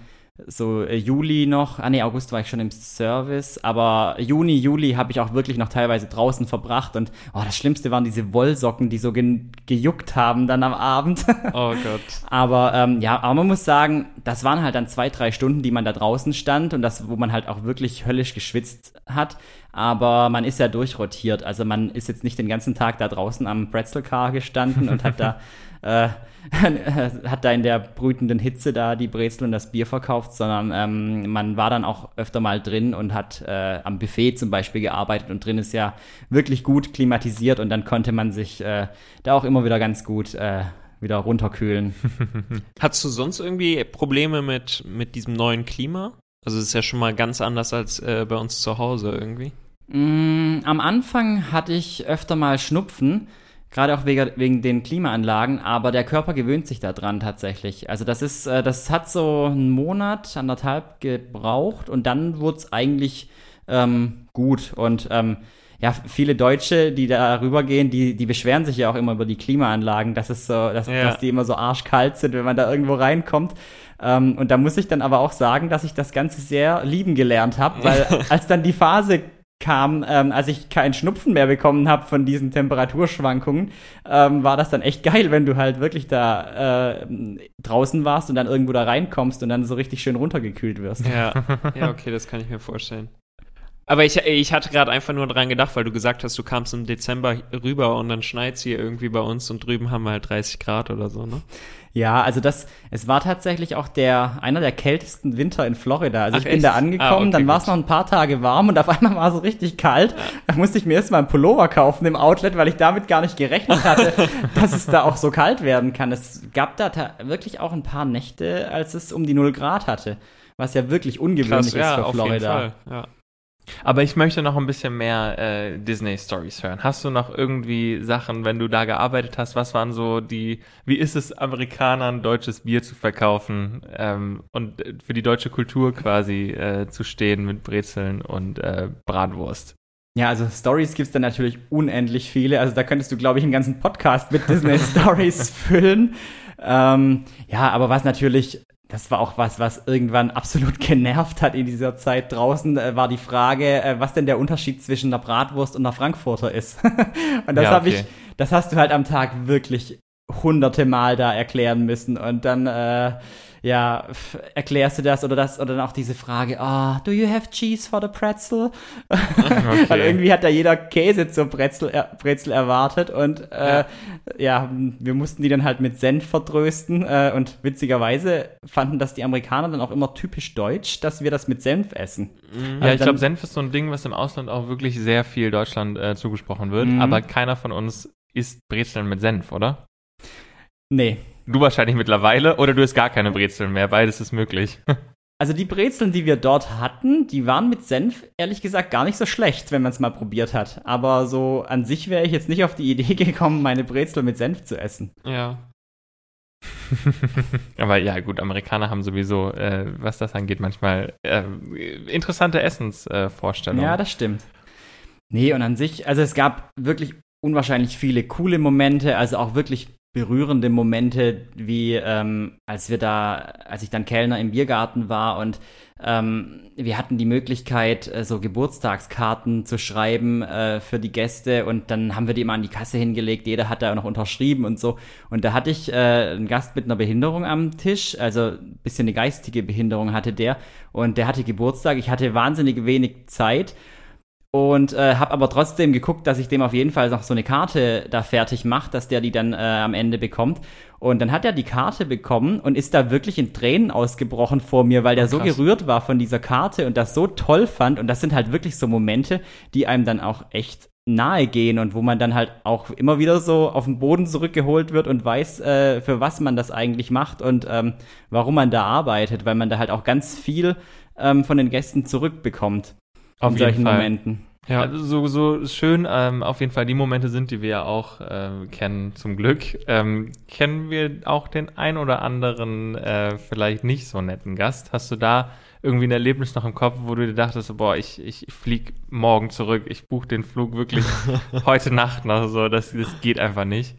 so 0.47 0.83
äh, 0.83 0.97
Juli 0.97 1.45
noch, 1.45 1.79
ah 1.79 1.89
nee, 1.89 2.03
August 2.03 2.33
war 2.33 2.41
ich 2.41 2.49
schon 2.49 2.59
im 2.59 2.69
Service, 2.69 3.57
aber 3.63 4.17
Juni, 4.19 4.57
Juli 4.57 4.91
habe 4.93 5.11
ich 5.11 5.21
auch 5.21 5.33
wirklich 5.33 5.57
noch 5.57 5.69
teilweise 5.69 6.07
draußen 6.07 6.45
verbracht 6.45 6.97
und 6.97 7.09
oh, 7.33 7.41
das 7.45 7.55
Schlimmste 7.55 7.89
waren 7.89 8.03
diese 8.03 8.33
Wollsocken, 8.33 8.89
die 8.89 8.97
so 8.97 9.13
gen- 9.13 9.51
gejuckt 9.65 10.17
haben 10.17 10.45
dann 10.47 10.61
am 10.63 10.73
Abend. 10.73 11.25
Oh 11.53 11.73
Gott. 11.83 12.01
Aber 12.29 12.73
ähm, 12.73 12.99
ja, 12.99 13.23
aber 13.23 13.33
man 13.35 13.47
muss 13.47 13.63
sagen, 13.63 14.07
das 14.25 14.43
waren 14.43 14.61
halt 14.61 14.75
dann 14.75 14.87
zwei, 14.87 15.09
drei 15.09 15.31
Stunden, 15.31 15.61
die 15.61 15.71
man 15.71 15.85
da 15.85 15.93
draußen 15.93 16.33
stand 16.33 16.73
und 16.73 16.81
das, 16.81 17.07
wo 17.07 17.15
man 17.15 17.31
halt 17.31 17.47
auch 17.47 17.63
wirklich 17.63 18.05
höllisch 18.05 18.33
geschwitzt 18.33 19.01
hat. 19.07 19.37
Aber 19.71 20.29
man 20.29 20.43
ist 20.45 20.59
ja 20.59 20.67
durchrotiert. 20.69 21.43
Also 21.43 21.65
man 21.65 21.89
ist 21.91 22.07
jetzt 22.07 22.23
nicht 22.23 22.39
den 22.39 22.47
ganzen 22.47 22.75
Tag 22.75 22.97
da 22.97 23.07
draußen 23.09 23.45
am 23.47 23.71
Pretzelcar 23.71 24.31
gestanden 24.31 24.87
und 24.89 25.03
hat 25.03 25.19
da 25.19 25.39
äh, 25.85 26.09
hat 27.25 27.43
da 27.43 27.51
in 27.51 27.63
der 27.63 27.79
brütenden 27.79 28.39
Hitze 28.39 28.73
da 28.73 28.95
die 28.95 29.07
Brezel 29.07 29.45
und 29.45 29.51
das 29.51 29.71
Bier 29.71 29.85
verkauft, 29.85 30.33
sondern 30.33 30.71
ähm, 30.73 31.31
man 31.31 31.57
war 31.57 31.69
dann 31.69 31.83
auch 31.83 32.09
öfter 32.17 32.39
mal 32.39 32.61
drin 32.61 32.93
und 32.93 33.13
hat 33.13 33.41
äh, 33.47 33.79
am 33.83 33.99
Buffet 33.99 34.35
zum 34.35 34.51
Beispiel 34.51 34.81
gearbeitet 34.81 35.29
und 35.29 35.43
drin 35.43 35.57
ist 35.57 35.73
ja 35.73 35.93
wirklich 36.29 36.63
gut 36.63 36.93
klimatisiert 36.93 37.59
und 37.59 37.69
dann 37.69 37.85
konnte 37.85 38.11
man 38.11 38.31
sich 38.31 38.61
äh, 38.61 38.87
da 39.23 39.33
auch 39.33 39.43
immer 39.43 39.65
wieder 39.65 39.79
ganz 39.79 40.03
gut 40.03 40.35
äh, 40.35 40.63
wieder 40.99 41.17
runterkühlen. 41.17 41.93
Hattest 42.79 43.03
du 43.03 43.09
sonst 43.09 43.39
irgendwie 43.39 43.83
Probleme 43.83 44.41
mit, 44.41 44.83
mit 44.87 45.15
diesem 45.15 45.33
neuen 45.33 45.65
Klima? 45.65 46.13
Also 46.45 46.59
es 46.59 46.65
ist 46.65 46.73
ja 46.73 46.81
schon 46.81 46.99
mal 46.99 47.13
ganz 47.13 47.41
anders 47.41 47.73
als 47.73 47.99
äh, 47.99 48.25
bei 48.27 48.35
uns 48.35 48.61
zu 48.61 48.77
Hause 48.77 49.11
irgendwie. 49.11 49.51
Mm, 49.87 50.59
am 50.63 50.79
Anfang 50.79 51.51
hatte 51.51 51.73
ich 51.73 52.05
öfter 52.05 52.35
mal 52.35 52.59
Schnupfen, 52.59 53.27
gerade 53.75 53.93
auch 53.93 54.05
wegen, 54.05 54.31
wegen 54.37 54.61
den 54.61 54.83
Klimaanlagen, 54.83 55.59
aber 55.59 55.91
der 55.91 56.05
Körper 56.05 56.33
gewöhnt 56.33 56.65
sich 56.65 56.79
daran 56.79 57.19
tatsächlich. 57.19 57.89
Also 57.89 58.05
das 58.05 58.21
ist, 58.21 58.47
äh, 58.47 58.63
das 58.63 58.89
hat 58.89 59.09
so 59.09 59.49
einen 59.51 59.69
Monat, 59.69 60.37
anderthalb 60.37 61.01
gebraucht 61.01 61.89
und 61.89 62.07
dann 62.07 62.39
wurde 62.39 62.59
es 62.59 62.71
eigentlich 62.71 63.29
ähm, 63.67 64.27
gut. 64.31 64.71
Und 64.77 65.09
ähm, 65.11 65.37
ja, 65.81 65.93
viele 66.07 66.35
Deutsche, 66.35 66.93
die 66.93 67.07
da 67.07 67.41
rübergehen, 67.41 67.89
die, 67.89 68.15
die 68.15 68.25
beschweren 68.25 68.63
sich 68.63 68.77
ja 68.77 68.89
auch 68.89 68.95
immer 68.95 69.11
über 69.11 69.25
die 69.25 69.35
Klimaanlagen, 69.35 70.13
dass 70.13 70.29
es 70.29 70.47
so, 70.47 70.53
dass, 70.53 70.87
Ja. 70.87 71.03
dass 71.03 71.17
die 71.19 71.27
immer 71.27 71.43
so 71.43 71.55
arschkalt 71.55 72.15
sind, 72.15 72.33
wenn 72.33 72.45
man 72.45 72.55
da 72.55 72.71
irgendwo 72.71 72.93
reinkommt. 72.93 73.55
Ähm, 74.01 74.37
und 74.37 74.51
da 74.51 74.57
muss 74.57 74.77
ich 74.77 74.87
dann 74.87 75.01
aber 75.01 75.19
auch 75.19 75.33
sagen, 75.33 75.67
dass 75.67 75.83
ich 75.83 75.93
das 75.93 76.13
Ganze 76.13 76.39
sehr 76.39 76.85
lieben 76.85 77.13
gelernt 77.13 77.57
habe, 77.57 77.83
weil 77.83 78.07
als 78.29 78.47
dann 78.47 78.63
die 78.63 78.71
Phase 78.71 79.19
kam, 79.65 80.05
ähm, 80.07 80.31
als 80.31 80.47
ich 80.47 80.69
keinen 80.69 80.93
Schnupfen 80.93 81.33
mehr 81.33 81.47
bekommen 81.47 81.89
habe 81.89 82.05
von 82.05 82.23
diesen 82.23 82.51
Temperaturschwankungen, 82.51 83.71
ähm, 84.07 84.43
war 84.43 84.57
das 84.57 84.69
dann 84.69 84.83
echt 84.83 85.01
geil, 85.01 85.31
wenn 85.31 85.47
du 85.47 85.55
halt 85.55 85.79
wirklich 85.79 86.05
da 86.05 86.91
äh, 86.91 87.07
draußen 87.63 88.05
warst 88.05 88.29
und 88.29 88.35
dann 88.35 88.45
irgendwo 88.45 88.73
da 88.73 88.83
reinkommst 88.83 89.41
und 89.41 89.49
dann 89.49 89.65
so 89.65 89.73
richtig 89.73 90.03
schön 90.03 90.17
runtergekühlt 90.17 90.83
wirst. 90.83 91.07
Ja, 91.07 91.33
ja, 91.75 91.89
okay, 91.89 92.11
das 92.11 92.27
kann 92.27 92.41
ich 92.41 92.49
mir 92.49 92.59
vorstellen. 92.59 93.09
Aber 93.87 94.05
ich, 94.05 94.17
ich 94.17 94.53
hatte 94.53 94.69
gerade 94.69 94.91
einfach 94.91 95.13
nur 95.15 95.25
dran 95.25 95.49
gedacht, 95.49 95.75
weil 95.75 95.83
du 95.83 95.91
gesagt 95.91 96.23
hast, 96.23 96.37
du 96.37 96.43
kamst 96.43 96.73
im 96.75 96.85
Dezember 96.85 97.37
rüber 97.63 97.95
und 97.97 98.07
dann 98.09 98.21
schneit's 98.21 98.61
hier 98.61 98.77
irgendwie 98.77 99.09
bei 99.09 99.19
uns 99.19 99.49
und 99.49 99.65
drüben 99.65 99.89
haben 99.89 100.03
wir 100.03 100.11
halt 100.11 100.29
30 100.29 100.59
Grad 100.59 100.91
oder 100.91 101.09
so, 101.09 101.25
ne? 101.25 101.41
Ja, 101.95 102.21
also 102.21 102.41
das, 102.41 102.67
es 102.91 103.07
war 103.07 103.21
tatsächlich 103.21 103.75
auch 103.75 103.87
der, 103.87 104.39
einer 104.41 104.59
der 104.59 104.73
kältesten 104.73 105.37
Winter 105.37 105.65
in 105.65 105.75
Florida. 105.75 106.25
Also 106.25 106.35
Ach, 106.35 106.39
ich 106.39 106.43
bin 106.43 106.55
echt? 106.55 106.65
da 106.65 106.73
angekommen, 106.73 107.09
Ah, 107.09 107.17
okay, 107.19 107.31
dann 107.31 107.47
war 107.47 107.57
es 107.57 107.67
noch 107.67 107.73
ein 107.73 107.85
paar 107.85 108.05
Tage 108.05 108.41
warm 108.41 108.67
und 108.67 108.77
auf 108.77 108.89
einmal 109.01 109.15
war 109.15 109.33
es 109.33 109.41
richtig 109.43 109.77
kalt. 109.77 110.13
Da 110.45 110.55
musste 110.55 110.77
ich 110.77 110.85
mir 110.85 110.95
erstmal 110.95 111.19
einen 111.19 111.29
Pullover 111.29 111.69
kaufen 111.69 112.05
im 112.05 112.17
Outlet, 112.17 112.57
weil 112.57 112.67
ich 112.67 112.75
damit 112.75 113.07
gar 113.07 113.21
nicht 113.21 113.37
gerechnet 113.37 113.85
hatte, 113.85 114.11
dass 114.55 114.73
es 114.73 114.87
da 114.87 115.03
auch 115.03 115.15
so 115.15 115.31
kalt 115.31 115.63
werden 115.63 115.93
kann. 115.93 116.11
Es 116.11 116.43
gab 116.53 116.75
da 116.75 116.91
wirklich 117.23 117.61
auch 117.61 117.71
ein 117.71 117.83
paar 117.83 118.03
Nächte, 118.03 118.69
als 118.73 118.93
es 118.93 119.13
um 119.13 119.25
die 119.25 119.33
0 119.33 119.53
Grad 119.53 119.87
hatte. 119.87 120.17
Was 120.57 120.73
ja 120.73 120.89
wirklich 120.89 121.21
ungewöhnlich 121.21 121.75
ist 121.75 121.75
für 121.75 122.05
auf 122.05 122.13
jeden 122.13 122.27
Florida. 122.27 122.73
Ja. 122.89 123.07
Aber 123.83 124.03
ich 124.03 124.15
möchte 124.15 124.41
noch 124.41 124.57
ein 124.57 124.67
bisschen 124.67 124.97
mehr 124.97 125.37
äh, 125.37 125.77
Disney-Stories 125.77 126.63
hören. 126.63 126.83
Hast 126.83 127.03
du 127.03 127.09
noch 127.09 127.35
irgendwie 127.35 128.01
Sachen, 128.01 128.45
wenn 128.45 128.59
du 128.59 128.67
da 128.67 128.85
gearbeitet 128.85 129.37
hast, 129.37 129.55
was 129.55 129.73
waren 129.73 129.93
so 129.93 130.21
die, 130.21 130.59
wie 130.85 130.97
ist 130.97 131.15
es, 131.15 131.31
Amerikanern 131.31 132.21
deutsches 132.21 132.61
Bier 132.61 132.83
zu 132.83 132.95
verkaufen 132.95 133.81
ähm, 133.95 134.43
und 134.51 134.85
äh, 134.85 134.93
für 135.03 135.13
die 135.13 135.23
deutsche 135.23 135.49
Kultur 135.49 135.93
quasi 135.93 136.51
äh, 136.51 136.87
zu 136.87 137.03
stehen 137.03 137.45
mit 137.45 137.63
Brezeln 137.63 138.21
und 138.21 138.59
äh, 138.59 138.89
Bratwurst? 139.05 139.75
Ja, 140.17 140.29
also 140.29 140.47
Stories 140.47 140.93
gibt's 140.93 141.11
dann 141.11 141.21
natürlich 141.21 141.59
unendlich 141.69 142.29
viele. 142.29 142.61
Also 142.61 142.73
da 142.73 142.83
könntest 142.83 143.11
du, 143.11 143.17
glaube 143.17 143.39
ich, 143.39 143.43
einen 143.43 143.51
ganzen 143.51 143.79
Podcast 143.81 144.31
mit 144.31 144.47
Disney 144.47 144.79
Stories 144.79 145.49
füllen. 145.67 146.15
Ähm, 146.57 147.25
ja, 147.47 147.69
aber 147.69 147.89
was 147.89 148.05
natürlich, 148.05 148.65
das 148.95 149.11
war 149.11 149.19
auch 149.19 149.37
was, 149.37 149.59
was 149.59 149.83
irgendwann 149.87 150.31
absolut 150.31 150.79
genervt 150.79 151.41
hat 151.41 151.53
in 151.53 151.65
dieser 151.65 151.97
Zeit 151.97 152.31
draußen, 152.31 152.77
äh, 152.77 152.95
war 152.95 153.09
die 153.09 153.17
Frage, 153.17 153.83
äh, 153.83 153.99
was 153.99 154.13
denn 154.13 154.25
der 154.25 154.39
Unterschied 154.39 154.81
zwischen 154.81 155.13
einer 155.13 155.21
Bratwurst 155.21 155.75
und 155.75 155.85
einer 155.85 155.91
Frankfurter 155.91 156.49
ist. 156.53 156.81
und 157.45 157.55
das 157.55 157.65
Ja, 157.65 157.71
habe 157.71 157.89
okay. 157.89 157.99
ich, 157.99 158.05
das 158.37 158.53
hast 158.53 158.71
du 158.71 158.77
halt 158.77 158.93
am 158.93 159.03
Tag 159.03 159.47
wirklich 159.47 159.99
hunderte 160.43 160.85
Mal 160.85 161.15
da 161.15 161.33
erklären 161.33 161.85
müssen. 161.85 162.17
Und 162.17 162.45
dann, 162.45 162.65
äh, 162.67 163.13
ja, 163.61 164.07
erklärst 164.53 164.99
du 164.99 165.01
das 165.01 165.23
oder 165.23 165.35
das 165.35 165.59
oder 165.59 165.75
dann 165.75 165.85
auch 165.87 165.91
diese 165.91 166.13
Frage, 166.13 166.59
ah, 166.59 167.01
do 167.03 167.09
you 167.11 167.27
have 167.27 167.49
cheese 167.49 167.89
for 167.89 167.99
the 167.99 168.07
pretzel? 168.07 168.69
Weil 169.87 170.01
irgendwie 170.01 170.31
hat 170.31 170.43
da 170.43 170.49
jeder 170.49 170.75
Käse 170.75 171.27
zur 171.29 171.45
Brezel, 171.45 171.91
Brezel 172.21 172.53
erwartet 172.53 173.09
und 173.09 173.51
äh, 173.51 173.83
ja. 174.37 174.69
wir 174.99 175.13
mussten 175.15 175.41
die 175.41 175.49
dann 175.49 175.63
halt 175.63 175.79
mit 175.79 175.99
Senf 175.99 176.27
vertrösten 176.27 177.03
äh, 177.03 177.31
und 177.35 177.57
witzigerweise 177.63 178.49
fanden 178.65 178.99
das 178.99 179.15
die 179.15 179.23
Amerikaner 179.23 179.69
dann 179.69 179.81
auch 179.81 179.91
immer 179.91 180.13
typisch 180.13 180.53
deutsch, 180.53 180.99
dass 180.99 181.23
wir 181.23 181.31
das 181.31 181.47
mit 181.47 181.61
Senf 181.63 181.91
essen. 181.93 182.31
Ja, 182.53 182.59
Also 182.59 182.73
ich 182.93 182.97
dann- 182.99 183.05
glaube, 183.05 183.19
Senf 183.19 183.43
ist 183.43 183.53
so 183.53 183.61
ein 183.61 183.71
Ding, 183.71 183.89
was 183.89 184.05
im 184.05 184.13
Ausland 184.13 184.49
auch 184.49 184.67
wirklich 184.67 184.99
sehr 184.99 185.23
viel 185.23 185.49
Deutschland 185.49 185.97
äh, 185.97 186.15
zugesprochen 186.15 186.69
wird, 186.71 186.87
Mhm. 186.87 187.01
aber 187.01 187.21
keiner 187.21 187.55
von 187.55 187.71
uns 187.71 188.13
isst 188.33 188.59
Brezeln 188.69 189.07
mit 189.09 189.21
Senf, 189.21 189.51
oder? 189.51 189.87
Nee. 190.89 191.17
Du 191.47 191.59
wahrscheinlich 191.59 191.95
mittlerweile 191.95 192.57
oder 192.57 192.73
du 192.73 192.81
isst 192.81 192.95
gar 192.95 193.09
keine 193.09 193.31
Brezeln 193.31 193.71
mehr, 193.71 193.87
beides 193.87 194.21
ist 194.21 194.31
möglich. 194.31 194.79
Also 195.37 195.51
die 195.51 195.65
Brezeln, 195.65 196.13
die 196.13 196.25
wir 196.25 196.37
dort 196.37 196.79
hatten, 196.79 197.27
die 197.27 197.45
waren 197.45 197.69
mit 197.69 197.83
Senf 197.83 198.23
ehrlich 198.37 198.61
gesagt 198.61 198.89
gar 198.89 199.03
nicht 199.03 199.17
so 199.17 199.25
schlecht, 199.25 199.69
wenn 199.73 199.81
man 199.81 199.91
es 199.91 199.99
mal 199.99 200.11
probiert 200.11 200.53
hat. 200.53 200.79
Aber 200.85 201.27
so 201.27 201.65
an 201.67 201.83
sich 201.83 202.09
wäre 202.09 202.23
ich 202.23 202.31
jetzt 202.31 202.47
nicht 202.47 202.63
auf 202.63 202.73
die 202.73 202.89
Idee 202.89 203.15
gekommen, 203.25 203.61
meine 203.61 203.83
Brezel 203.83 204.23
mit 204.23 204.37
Senf 204.37 204.63
zu 204.63 204.79
essen. 204.79 205.11
Ja. 205.25 205.57
Aber 207.77 207.97
ja, 207.97 208.17
gut, 208.21 208.39
Amerikaner 208.39 208.89
haben 208.89 209.03
sowieso, 209.03 209.51
äh, 209.51 209.91
was 209.99 210.17
das 210.17 210.35
angeht, 210.35 210.61
manchmal 210.61 211.13
äh, 211.21 211.43
interessante 212.07 212.61
Essensvorstellungen. 212.61 213.83
Ja, 213.83 213.97
das 213.97 214.11
stimmt. 214.11 214.41
Nee, 215.29 215.51
und 215.51 215.61
an 215.61 215.75
sich, 215.75 216.07
also 216.07 216.21
es 216.21 216.33
gab 216.33 216.71
wirklich 216.79 217.13
unwahrscheinlich 217.43 217.97
viele 217.97 218.23
coole 218.23 218.57
Momente, 218.57 219.17
also 219.17 219.37
auch 219.37 219.53
wirklich 219.53 219.89
berührende 220.15 220.69
Momente, 220.69 221.41
wie 221.55 221.95
ähm, 221.95 222.53
als 222.65 222.89
wir 222.89 222.97
da, 222.97 223.35
als 223.35 223.83
ich 223.83 223.89
dann 223.89 224.05
Kellner 224.05 224.39
im 224.39 224.51
Biergarten 224.51 225.09
war 225.09 225.39
und 225.39 225.59
ähm, 226.01 226.61
wir 226.77 226.97
hatten 226.97 227.17
die 227.17 227.25
Möglichkeit, 227.25 228.07
äh, 228.07 228.23
so 228.23 228.39
Geburtstagskarten 228.39 229.65
zu 229.65 229.77
schreiben 229.77 230.41
äh, 230.41 230.79
für 230.79 230.99
die 230.99 231.11
Gäste 231.11 231.65
und 231.65 231.91
dann 231.91 232.15
haben 232.15 232.27
wir 232.27 232.33
die 232.33 232.41
immer 232.41 232.53
an 232.53 232.61
die 232.61 232.69
Kasse 232.69 232.97
hingelegt, 232.97 233.45
jeder 233.45 233.67
hat 233.67 233.81
da 233.81 233.93
noch 233.93 234.05
unterschrieben 234.05 234.63
und 234.63 234.79
so. 234.79 234.97
Und 235.29 235.43
da 235.43 235.51
hatte 235.51 235.69
ich 235.69 235.91
äh, 235.91 235.95
einen 235.95 236.47
Gast 236.47 236.77
mit 236.77 236.85
einer 236.85 236.95
Behinderung 236.95 237.45
am 237.45 237.75
Tisch, 237.75 238.17
also 238.17 238.51
ein 238.51 238.79
bisschen 238.83 239.03
eine 239.03 239.13
geistige 239.13 239.63
Behinderung 239.63 240.13
hatte 240.13 240.31
der 240.31 240.55
und 240.93 241.17
der 241.17 241.27
hatte 241.27 241.43
Geburtstag. 241.43 241.97
Ich 241.97 242.09
hatte 242.09 242.33
wahnsinnig 242.33 242.85
wenig 242.85 243.27
Zeit 243.27 243.75
und 244.55 244.93
äh, 244.93 245.15
habe 245.15 245.31
aber 245.31 245.49
trotzdem 245.49 245.91
geguckt, 245.91 246.25
dass 246.27 246.39
ich 246.39 246.47
dem 246.47 246.61
auf 246.61 246.73
jeden 246.73 246.91
Fall 246.91 247.09
noch 247.09 247.23
so 247.23 247.33
eine 247.33 247.43
Karte 247.43 248.07
da 248.09 248.23
fertig 248.23 248.63
mache, 248.63 248.89
dass 248.89 249.09
der 249.09 249.19
die 249.19 249.31
dann 249.31 249.51
äh, 249.51 249.57
am 249.57 249.93
Ende 249.93 250.17
bekommt. 250.17 250.61
Und 250.97 251.19
dann 251.19 251.33
hat 251.33 251.43
er 251.43 251.51
die 251.51 251.63
Karte 251.63 252.05
bekommen 252.05 252.61
und 252.61 252.77
ist 252.77 252.93
da 252.93 253.11
wirklich 253.11 253.37
in 253.37 253.51
Tränen 253.51 253.91
ausgebrochen 253.91 254.61
vor 254.61 254.85
mir, 254.85 255.03
weil 255.03 255.17
der 255.17 255.27
so 255.27 255.39
krass. 255.39 255.57
gerührt 255.57 255.87
war 255.87 255.99
von 255.99 256.19
dieser 256.19 256.39
Karte 256.39 256.87
und 256.87 256.95
das 256.95 257.13
so 257.13 257.27
toll 257.27 257.67
fand. 257.67 257.99
Und 257.99 258.07
das 258.07 258.21
sind 258.21 258.31
halt 258.31 258.53
wirklich 258.53 258.77
so 258.77 258.87
Momente, 258.87 259.41
die 259.73 259.87
einem 259.87 260.05
dann 260.05 260.21
auch 260.21 260.45
echt 260.51 260.89
nahe 261.05 261.47
gehen 261.47 261.77
und 261.77 261.93
wo 261.93 262.01
man 262.01 262.17
dann 262.17 262.33
halt 262.33 262.53
auch 262.63 262.91
immer 262.91 263.19
wieder 263.19 263.41
so 263.41 263.69
auf 263.69 263.83
den 263.83 263.99
Boden 263.99 264.25
zurückgeholt 264.25 264.93
wird 264.93 265.07
und 265.07 265.25
weiß, 265.25 265.59
äh, 265.59 265.99
für 265.99 266.21
was 266.21 266.39
man 266.39 266.55
das 266.55 266.71
eigentlich 266.71 267.11
macht 267.11 267.41
und 267.41 267.67
ähm, 267.69 267.95
warum 268.29 268.55
man 268.55 268.71
da 268.71 268.83
arbeitet, 268.83 269.43
weil 269.43 269.55
man 269.55 269.69
da 269.69 269.79
halt 269.79 269.91
auch 269.91 270.05
ganz 270.05 270.39
viel 270.39 270.77
ähm, 271.17 271.43
von 271.43 271.57
den 271.57 271.69
Gästen 271.69 272.05
zurückbekommt 272.05 272.95
Auf 273.39 273.53
in 273.53 273.57
jeden 273.57 273.71
solchen 273.71 273.83
Fall. 273.83 273.93
Momenten. 273.95 274.45
Ja. 274.67 274.81
Also 274.81 274.97
so, 274.97 275.27
so 275.27 275.67
schön 275.67 276.07
ähm, 276.09 276.41
auf 276.41 276.59
jeden 276.59 276.71
Fall 276.71 276.87
die 276.87 276.95
Momente 276.95 277.29
sind, 277.29 277.51
die 277.51 277.61
wir 277.61 277.69
ja 277.69 277.83
auch 277.83 278.19
äh, 278.19 278.65
kennen, 278.71 279.15
zum 279.15 279.37
Glück. 279.37 279.77
Ähm, 279.87 280.31
kennen 280.47 280.89
wir 280.89 281.21
auch 281.25 281.47
den 281.47 281.77
ein 281.77 281.97
oder 281.97 282.23
anderen 282.23 282.95
äh, 282.95 283.37
vielleicht 283.37 283.83
nicht 283.83 284.07
so 284.07 284.21
netten 284.21 284.55
Gast? 284.55 284.91
Hast 284.91 285.11
du 285.11 285.17
da 285.17 285.51
irgendwie 285.83 286.07
ein 286.07 286.11
Erlebnis 286.11 286.55
noch 286.55 286.65
im 286.65 286.73
Kopf, 286.73 286.95
wo 287.03 287.13
du 287.13 287.27
dir 287.27 287.35
dachtest, 287.35 287.77
boah, 287.77 287.95
ich, 287.95 288.19
ich 288.19 288.47
flieg 288.49 288.93
morgen 289.11 289.51
zurück, 289.51 289.83
ich 289.85 290.07
buche 290.07 290.27
den 290.27 290.43
Flug 290.43 290.75
wirklich 290.75 291.05
heute 291.65 291.93
Nacht 291.93 292.25
noch 292.25 292.47
so, 292.47 292.67
das, 292.67 292.91
das 292.91 293.21
geht 293.21 293.39
einfach 293.39 293.65
nicht. 293.65 293.95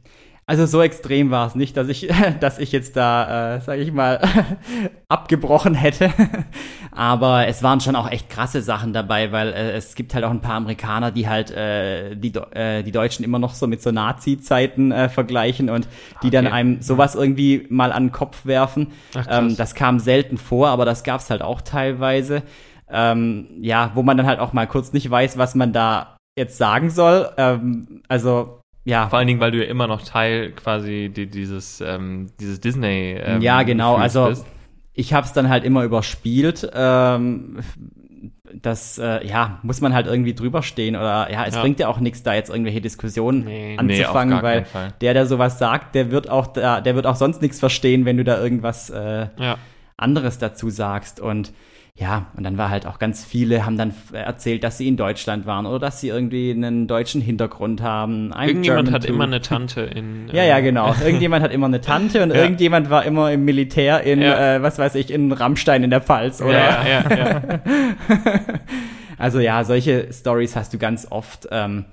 Also 0.49 0.65
so 0.65 0.81
extrem 0.81 1.33
war 1.33 1.49
es 1.49 1.57
nicht, 1.57 1.77
dass 1.77 1.89
ich, 1.89 2.09
dass 2.41 2.59
ich 2.61 2.71
jetzt 2.71 2.97
da, 2.97 3.57
äh, 3.57 3.61
sage 3.61 3.83
ich 3.83 3.93
mal, 3.93 4.21
abgebrochen 5.09 5.75
hätte. 5.75 6.13
Aber 6.93 7.47
es 7.49 7.63
waren 7.63 7.81
schon 7.81 7.97
auch 7.97 8.09
echt 8.11 8.31
krasse 8.31 8.63
Sachen 8.63 8.93
dabei, 8.93 9.33
weil 9.33 9.49
äh, 9.49 9.73
es 9.73 9.97
gibt 9.97 10.15
halt 10.15 10.25
auch 10.25 10.31
ein 10.31 10.41
paar 10.41 10.55
Amerikaner, 10.55 11.11
die 11.11 11.29
halt 11.29 11.51
äh, 11.51 12.15
die, 12.15 12.33
äh, 12.53 12.83
die 12.85 12.93
Deutschen 12.93 13.25
immer 13.25 13.41
noch 13.41 13.55
so 13.55 13.67
mit 13.67 13.83
so 13.83 13.91
Nazi-Zeiten 13.91 14.93
äh, 14.93 15.09
vergleichen 15.09 15.69
und 15.69 15.89
die 16.23 16.31
dann 16.31 16.47
Okay. 16.47 16.55
einem 16.55 16.81
sowas 16.81 17.17
irgendwie 17.17 17.67
mal 17.69 17.91
an 17.91 18.05
den 18.05 18.13
Kopf 18.13 18.47
werfen. 18.47 18.93
Ach, 19.17 19.27
ähm, 19.29 19.57
das 19.57 19.75
kam 19.75 19.99
selten 19.99 20.39
vor, 20.39 20.69
aber 20.69 20.85
das 20.85 21.03
gab's 21.03 21.29
halt 21.29 21.43
auch 21.43 21.61
teilweise. 21.61 22.43
Ähm, 22.89 23.49
ja, 23.61 23.91
wo 23.95 24.05
man 24.05 24.17
dann 24.17 24.27
halt 24.27 24.39
auch 24.39 24.53
mal 24.53 24.69
kurz 24.69 24.93
nicht 24.93 25.11
weiß, 25.11 25.39
was 25.39 25.57
man 25.57 25.73
da 25.73 26.17
jetzt 26.39 26.57
sagen 26.57 26.89
soll. 26.91 27.31
Ähm, 27.37 28.03
also 28.09 28.61
ja, 28.87 29.09
Vor 29.11 29.19
allen 29.19 29.27
Dingen, 29.29 29.41
weil 29.41 29.51
du 29.51 29.59
ja 29.63 29.69
immer 29.69 29.87
noch 29.87 30.03
Teil 30.03 30.53
quasi 30.53 31.11
die, 31.15 31.27
dieses, 31.27 31.81
ähm, 31.81 32.29
dieses 32.41 32.61
Disney 32.61 33.17
ähm, 33.21 33.43
Ja, 33.43 33.63
genau, 33.65 33.97
Gefühls 33.97 34.17
also 34.17 34.29
bist. 34.31 34.47
ich 34.95 35.13
habe 35.13 35.27
es 35.27 35.33
dann 35.35 35.49
halt 35.51 35.65
immer 35.65 35.83
überspielt. 35.85 36.71
Ähm, 36.73 37.59
das, 38.63 38.97
äh, 38.99 39.27
ja, 39.27 39.59
muss 39.63 39.81
man 39.81 39.93
halt 39.93 40.07
irgendwie 40.07 40.35
drüber 40.35 40.63
stehen 40.63 40.97
oder 40.97 41.29
ja, 41.31 41.45
es 41.45 41.57
Ja. 41.57 41.61
bringt 41.63 41.81
ja 41.81 41.89
auch 41.89 41.99
nichts, 41.99 42.23
da 42.23 42.35
jetzt 42.35 42.49
irgendwelche 42.49 42.81
Diskussionen 42.81 43.45
Nee. 43.45 43.77
Nee, 43.83 43.99
anzufangen, 44.03 44.31
gar 44.31 44.43
weil 44.43 44.67
der, 45.01 45.15
der 45.15 45.27
sowas 45.27 45.59
sagt, 45.59 45.95
der 45.95 46.11
wird 46.11 46.31
auch 46.31 46.47
da, 46.47 46.81
der 46.81 46.95
wird 46.95 47.07
auch 47.07 47.17
sonst 47.17 47.43
nichts 47.43 47.59
verstehen, 47.59 48.05
wenn 48.05 48.17
du 48.17 48.25
da 48.25 48.41
irgendwas 48.41 48.89
äh, 48.91 49.27
Ja. 49.39 49.59
anderes 49.97 50.39
dazu 50.39 50.71
sagst 50.71 51.21
und 51.21 51.53
ja, 51.99 52.27
und 52.37 52.45
dann 52.45 52.59
war 52.59 52.69
halt 52.69 52.87
auch 52.87 52.99
ganz 52.99 53.25
viele 53.25 53.65
haben 53.65 53.79
dann 53.79 53.95
erzählt, 54.13 54.63
dass 54.65 54.77
sie 54.77 54.87
in 54.87 54.99
Deutschland 54.99 55.47
waren 55.47 55.65
oder 55.65 55.79
dass 55.79 55.99
sie 56.01 56.09
irgendwie 56.09 56.51
einen 56.51 56.87
deutschen 56.87 57.23
Hintergrund 57.23 57.81
haben. 57.81 58.35
I'm 58.35 58.49
Irgendjemand 58.49 58.85
German 58.89 58.93
hat 58.93 59.07
too. 59.07 59.13
immer 59.15 59.25
eine 59.25 59.41
Tante 59.41 59.81
in. 59.81 60.29
Ja, 60.33 60.43
äh, 60.43 60.49
ja, 60.51 60.61
genau. 60.61 60.95
Irgendjemand 61.03 61.43
hat 61.43 61.53
immer 61.53 61.67
eine 61.67 61.81
Tante 61.81 62.23
und 62.23 62.31
Ja. 62.35 62.37
irgendjemand 62.43 62.91
war 62.91 63.05
immer 63.07 63.33
im 63.33 63.47
Militär 63.47 64.03
in, 64.03 64.21
Ja. 64.21 64.57
äh, 64.57 64.63
was 64.63 64.79
weiß 64.79 64.95
ich, 64.97 65.11
in 65.11 65.33
Rammstein 65.33 65.85
in 65.85 65.91
der 65.91 66.03
Pfalz, 66.03 66.43
oder? 66.43 66.53
Ja, 66.53 66.87
ja, 66.87 67.17
ja. 67.17 67.43
Also 69.19 69.41
ja, 69.41 69.65
solche 69.65 70.13
Stories 70.13 70.55
hast 70.57 70.75
du 70.75 70.79
ganz 70.79 71.07
oft. 71.11 71.49
Ähm, 71.51 71.87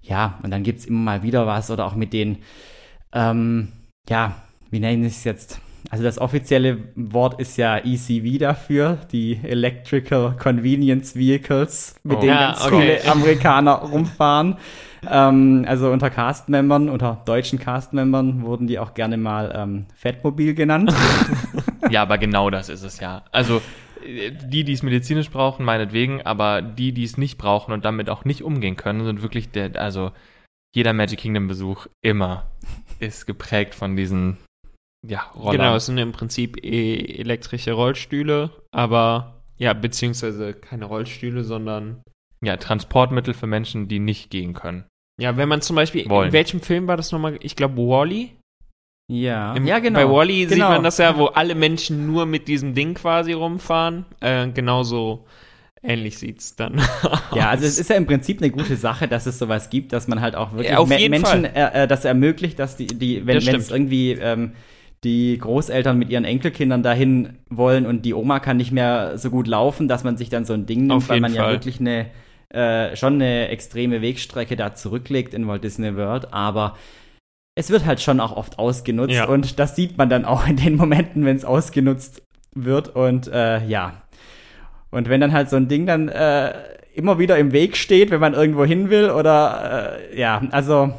ja, 0.00 0.38
und 0.42 0.50
dann 0.50 0.62
gibt's 0.62 0.86
immer 0.86 1.00
mal 1.00 1.22
wieder 1.22 1.46
was 1.46 1.70
oder 1.70 1.84
auch 1.84 1.94
mit 1.94 2.14
den, 2.14 2.38
ähm, 3.12 3.68
ja, 4.08 4.36
wie 4.70 4.80
nenne 4.80 5.06
ich 5.06 5.12
es 5.16 5.24
jetzt? 5.24 5.60
Also 5.88 6.04
das 6.04 6.18
offizielle 6.18 6.78
Wort 6.94 7.40
ist 7.40 7.56
ja 7.56 7.78
ECV 7.78 8.38
dafür, 8.38 8.98
die 9.12 9.40
Electrical 9.42 10.36
Convenience 10.36 11.16
Vehicles, 11.16 11.96
mit 12.04 12.18
Oh. 12.18 12.20
denen 12.20 12.32
Ja, 12.32 12.46
ganz 12.52 12.64
okay. 12.66 12.98
viele 13.00 13.12
Amerikaner 13.12 13.72
rumfahren. 13.76 14.56
Ähm, 15.10 15.64
also 15.66 15.90
unter 15.90 16.10
Cast-Membern, 16.10 16.90
unter 16.90 17.22
deutschen 17.24 17.58
Cast-Membern 17.58 18.42
wurden 18.42 18.66
die 18.66 18.78
auch 18.78 18.92
gerne 18.94 19.16
mal 19.16 19.52
ähm, 19.56 19.86
Fettmobil 19.96 20.54
genannt. 20.54 20.92
Ja, 21.88 22.02
aber 22.02 22.18
genau 22.18 22.50
das 22.50 22.68
ist 22.68 22.82
es 22.84 23.00
ja. 23.00 23.24
Also 23.32 23.62
äh, 24.06 24.30
die, 24.30 24.62
die 24.64 24.72
es 24.74 24.82
medizinisch 24.84 25.30
brauchen, 25.30 25.64
meinetwegen, 25.64 26.22
aber 26.22 26.60
die, 26.62 26.92
die 26.92 27.02
es 27.04 27.16
nicht 27.16 27.36
brauchen 27.38 27.72
und 27.72 27.84
damit 27.86 28.10
auch 28.10 28.24
nicht 28.24 28.44
umgehen 28.44 28.76
können, 28.76 29.04
sind 29.04 29.22
wirklich 29.22 29.50
der, 29.50 29.74
also 29.80 30.12
jeder 30.72 30.92
Magic 30.92 31.18
Kingdom 31.18 31.48
Besuch 31.48 31.86
immer 32.02 32.46
ist 33.00 33.26
geprägt 33.26 33.74
von 33.74 33.96
diesen, 33.96 34.36
ja, 35.06 35.22
Rollern. 35.34 35.52
Genau, 35.52 35.76
es 35.76 35.86
sind 35.86 35.98
im 35.98 36.12
Prinzip 36.12 36.62
eh 36.64 37.18
elektrische 37.18 37.72
Rollstühle, 37.72 38.50
aber 38.70 39.40
ja, 39.58 39.72
beziehungsweise 39.72 40.54
keine 40.54 40.84
Rollstühle, 40.86 41.44
sondern 41.44 42.02
Ja, 42.42 42.56
Transportmittel 42.56 43.34
für 43.34 43.46
Menschen, 43.46 43.88
die 43.88 43.98
nicht 43.98 44.30
gehen 44.30 44.54
können. 44.54 44.84
ja, 45.20 45.36
wenn 45.36 45.48
man 45.48 45.60
zum 45.62 45.76
Beispiel, 45.76 46.08
Wollen. 46.08 46.28
in 46.28 46.32
welchem 46.32 46.60
Film 46.60 46.86
war 46.86 46.96
das 46.96 47.12
nochmal? 47.12 47.38
Ich 47.42 47.56
glaube, 47.56 47.76
Wally. 47.76 48.30
ja. 49.10 49.54
Im- 49.54 49.66
ja, 49.66 49.78
genau. 49.78 49.98
Bei 49.98 50.10
Wally 50.10 50.40
sieht 50.46 50.50
Genau. 50.56 50.70
man 50.70 50.82
das 50.84 50.98
ja, 50.98 51.16
wo 51.18 51.26
alle 51.26 51.54
Menschen 51.54 52.06
nur 52.06 52.26
mit 52.26 52.48
diesem 52.48 52.74
Ding 52.74 52.94
quasi 52.94 53.32
rumfahren. 53.32 54.06
Äh, 54.20 54.48
genauso 54.48 55.26
ähnlich 55.82 56.18
sieht's 56.18 56.56
dann. 56.56 56.80
Ja, 57.34 57.48
also 57.50 57.64
aus. 57.64 57.70
es 57.72 57.78
ist 57.78 57.90
ja 57.90 57.96
im 57.96 58.06
Prinzip 58.06 58.38
eine 58.42 58.50
gute 58.50 58.76
Sache, 58.76 59.06
dass 59.08 59.26
es 59.26 59.38
sowas 59.38 59.70
gibt, 59.70 59.92
dass 59.92 60.08
man 60.08 60.20
halt 60.20 60.34
auch 60.36 60.52
wirklich 60.52 60.70
Ja, 60.72 60.84
Menschen 61.08 61.44
äh, 61.44 61.86
das 61.86 62.04
ermöglicht, 62.04 62.58
dass 62.58 62.76
die, 62.76 62.86
die 62.86 63.24
wenn 63.26 63.36
es 63.38 63.70
irgendwie 63.70 64.12
ähm, 64.12 64.52
die 65.04 65.38
Großeltern 65.38 65.96
mit 65.98 66.10
ihren 66.10 66.24
Enkelkindern 66.24 66.82
dahin 66.82 67.38
wollen 67.48 67.86
und 67.86 68.04
die 68.04 68.12
Oma 68.14 68.38
kann 68.40 68.58
nicht 68.58 68.72
mehr 68.72 69.16
so 69.16 69.30
gut 69.30 69.46
laufen, 69.46 69.88
dass 69.88 70.04
man 70.04 70.16
sich 70.16 70.28
dann 70.28 70.44
so 70.44 70.52
ein 70.52 70.66
Ding 70.66 70.86
nimmt, 70.86 71.08
weil 71.08 71.20
man 71.20 71.32
ja 71.34 71.44
Fall. 71.44 71.52
wirklich 71.54 71.80
eine 71.80 72.06
äh, 72.50 72.96
schon 72.96 73.14
eine 73.14 73.48
extreme 73.48 74.02
Wegstrecke 74.02 74.56
da 74.56 74.74
zurücklegt 74.74 75.34
in 75.34 75.46
Walt 75.46 75.62
Disney 75.64 75.96
World, 75.96 76.32
aber 76.34 76.76
es 77.54 77.70
wird 77.70 77.86
halt 77.86 78.00
schon 78.00 78.20
auch 78.20 78.36
oft 78.36 78.58
ausgenutzt 78.58 79.14
Ja. 79.14 79.26
und 79.26 79.58
das 79.58 79.76
sieht 79.76 79.96
man 79.96 80.08
dann 80.10 80.24
auch 80.24 80.46
in 80.48 80.56
den 80.56 80.76
Momenten, 80.76 81.24
wenn 81.24 81.36
es 81.36 81.44
ausgenutzt 81.44 82.22
wird 82.54 82.88
und 82.94 83.28
äh, 83.28 83.64
ja. 83.66 84.02
Und 84.90 85.08
wenn 85.08 85.20
dann 85.20 85.32
halt 85.32 85.48
so 85.48 85.56
ein 85.56 85.68
Ding 85.68 85.86
dann 85.86 86.08
äh, 86.08 86.52
immer 86.94 87.20
wieder 87.20 87.38
im 87.38 87.52
Weg 87.52 87.76
steht, 87.76 88.10
wenn 88.10 88.20
man 88.20 88.34
irgendwo 88.34 88.64
hin 88.64 88.90
will 88.90 89.10
oder 89.10 89.98
äh, 90.10 90.18
ja, 90.20 90.42
also 90.50 90.92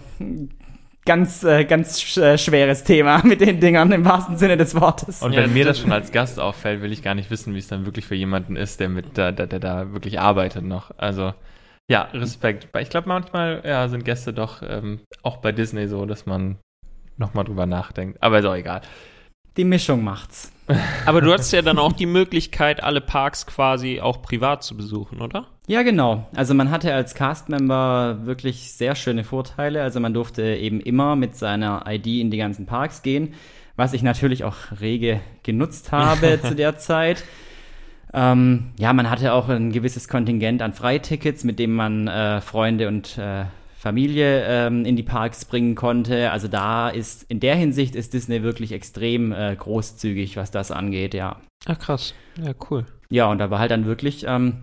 ganz, 1.06 1.44
äh, 1.44 1.66
ganz 1.66 2.02
sch 2.02 2.18
äh, 2.18 2.38
schweres 2.38 2.84
Thema 2.84 3.22
mit 3.26 3.42
den 3.42 3.60
Dingern 3.60 3.92
im 3.92 4.06
wahrsten 4.06 4.38
Sinne 4.38 4.58
des 4.58 4.76
Wortes. 4.80 5.22
Und 5.22 5.34
Ja, 5.34 5.44
wenn 5.44 5.54
mir 5.54 5.66
das- 5.66 5.78
das 5.78 5.84
schon 5.84 5.92
als 5.92 6.12
Gast 6.12 6.40
auffällt, 6.40 6.82
will 6.82 6.92
ich 6.92 7.02
gar 7.04 7.16
nicht 7.16 7.30
wissen, 7.32 7.54
wie 7.54 7.60
es 7.60 7.68
dann 7.68 7.86
wirklich 7.86 8.06
für 8.06 8.16
jemanden 8.16 8.56
ist, 8.56 8.80
der 8.80 8.90
mit 8.90 9.18
da, 9.18 9.32
der, 9.32 9.48
der 9.48 9.60
da 9.60 9.94
wirklich 9.94 10.20
arbeitet 10.20 10.64
noch. 10.64 10.92
Also 10.98 11.34
ja, 11.90 12.04
Respekt. 12.14 12.68
Ich 12.80 12.90
glaube 12.90 13.08
manchmal 13.10 13.62
ja, 13.66 13.88
sind 13.90 14.06
Gäste 14.06 14.32
doch 14.34 14.62
ähm, 14.62 15.00
auch 15.24 15.38
bei 15.38 15.52
Disney 15.52 15.88
so, 15.88 16.06
dass 16.06 16.26
man 16.26 16.58
nochmal 17.18 17.44
drüber 17.46 17.66
nachdenkt. 17.66 18.22
Aber 18.22 18.40
ist 18.40 18.46
auch 18.46 18.56
egal. 18.56 18.82
Die 19.58 19.66
Mischung 19.66 20.04
macht's. 20.04 20.51
Aber 21.06 21.22
du 21.22 21.34
hast 21.34 21.52
ja 21.52 21.62
dann 21.62 21.80
auch 21.80 21.94
die 21.94 22.06
Möglichkeit, 22.06 22.84
alle 22.84 23.02
Parks 23.02 23.46
quasi 23.46 24.00
auch 24.00 24.22
privat 24.22 24.64
zu 24.64 24.78
besuchen, 24.78 25.22
oder? 25.22 25.48
Ja, 25.68 25.84
genau. 25.84 26.28
Also 26.36 26.54
man 26.54 26.72
hatte 26.72 26.94
als 26.94 27.16
Cast-Member 27.16 28.26
wirklich 28.26 28.72
sehr 28.72 28.96
schöne 28.96 29.24
Vorteile. 29.24 29.82
Also 29.82 30.00
man 30.00 30.14
durfte 30.14 30.44
eben 30.44 30.80
immer 30.80 31.16
mit 31.16 31.36
seiner 31.36 31.86
ID 31.88 32.08
in 32.08 32.32
die 32.32 32.38
ganzen 32.38 32.66
Parks 32.66 33.02
gehen, 33.02 33.34
was 33.76 33.94
ich 33.94 34.04
natürlich 34.04 34.44
auch 34.44 34.56
rege 34.80 35.22
genutzt 35.44 35.92
habe 35.92 36.40
zu 36.44 36.56
der 36.56 36.78
Zeit. 36.78 37.24
Ähm, 38.14 38.72
ja, 38.78 38.92
man 38.94 39.10
hatte 39.10 39.34
auch 39.34 39.48
ein 39.48 39.72
gewisses 39.72 40.10
Kontingent 40.10 40.62
an 40.62 40.74
Freitickets, 40.74 41.44
mit 41.44 41.60
dem 41.60 41.74
man 41.74 42.08
äh, 42.08 42.42
Freunde 42.42 42.88
und 42.88 43.18
äh, 43.18 43.46
Familie 43.82 44.44
ähm, 44.46 44.86
in 44.86 44.96
die 44.96 45.02
Parks 45.02 45.44
bringen 45.46 45.74
konnte. 45.74 46.30
Also 46.30 46.48
da 46.48 46.90
ist 46.90 47.24
in 47.30 47.40
der 47.40 47.56
Hinsicht 47.56 47.96
ist 47.96 48.14
Disney 48.14 48.44
wirklich 48.44 48.74
extrem 48.74 49.32
äh, 49.32 49.56
großzügig, 49.56 50.38
was 50.38 50.52
das 50.52 50.70
angeht, 50.72 51.16
ja. 51.16 51.38
Ach 51.66 51.80
krass. 51.80 52.14
Ja, 52.40 52.52
cool. 52.70 52.86
Ja, 53.10 53.26
und 53.26 53.40
da 53.40 53.50
war 53.50 53.58
halt 53.58 53.72
dann 53.72 53.86
wirklich, 53.88 54.24
ähm, 54.28 54.58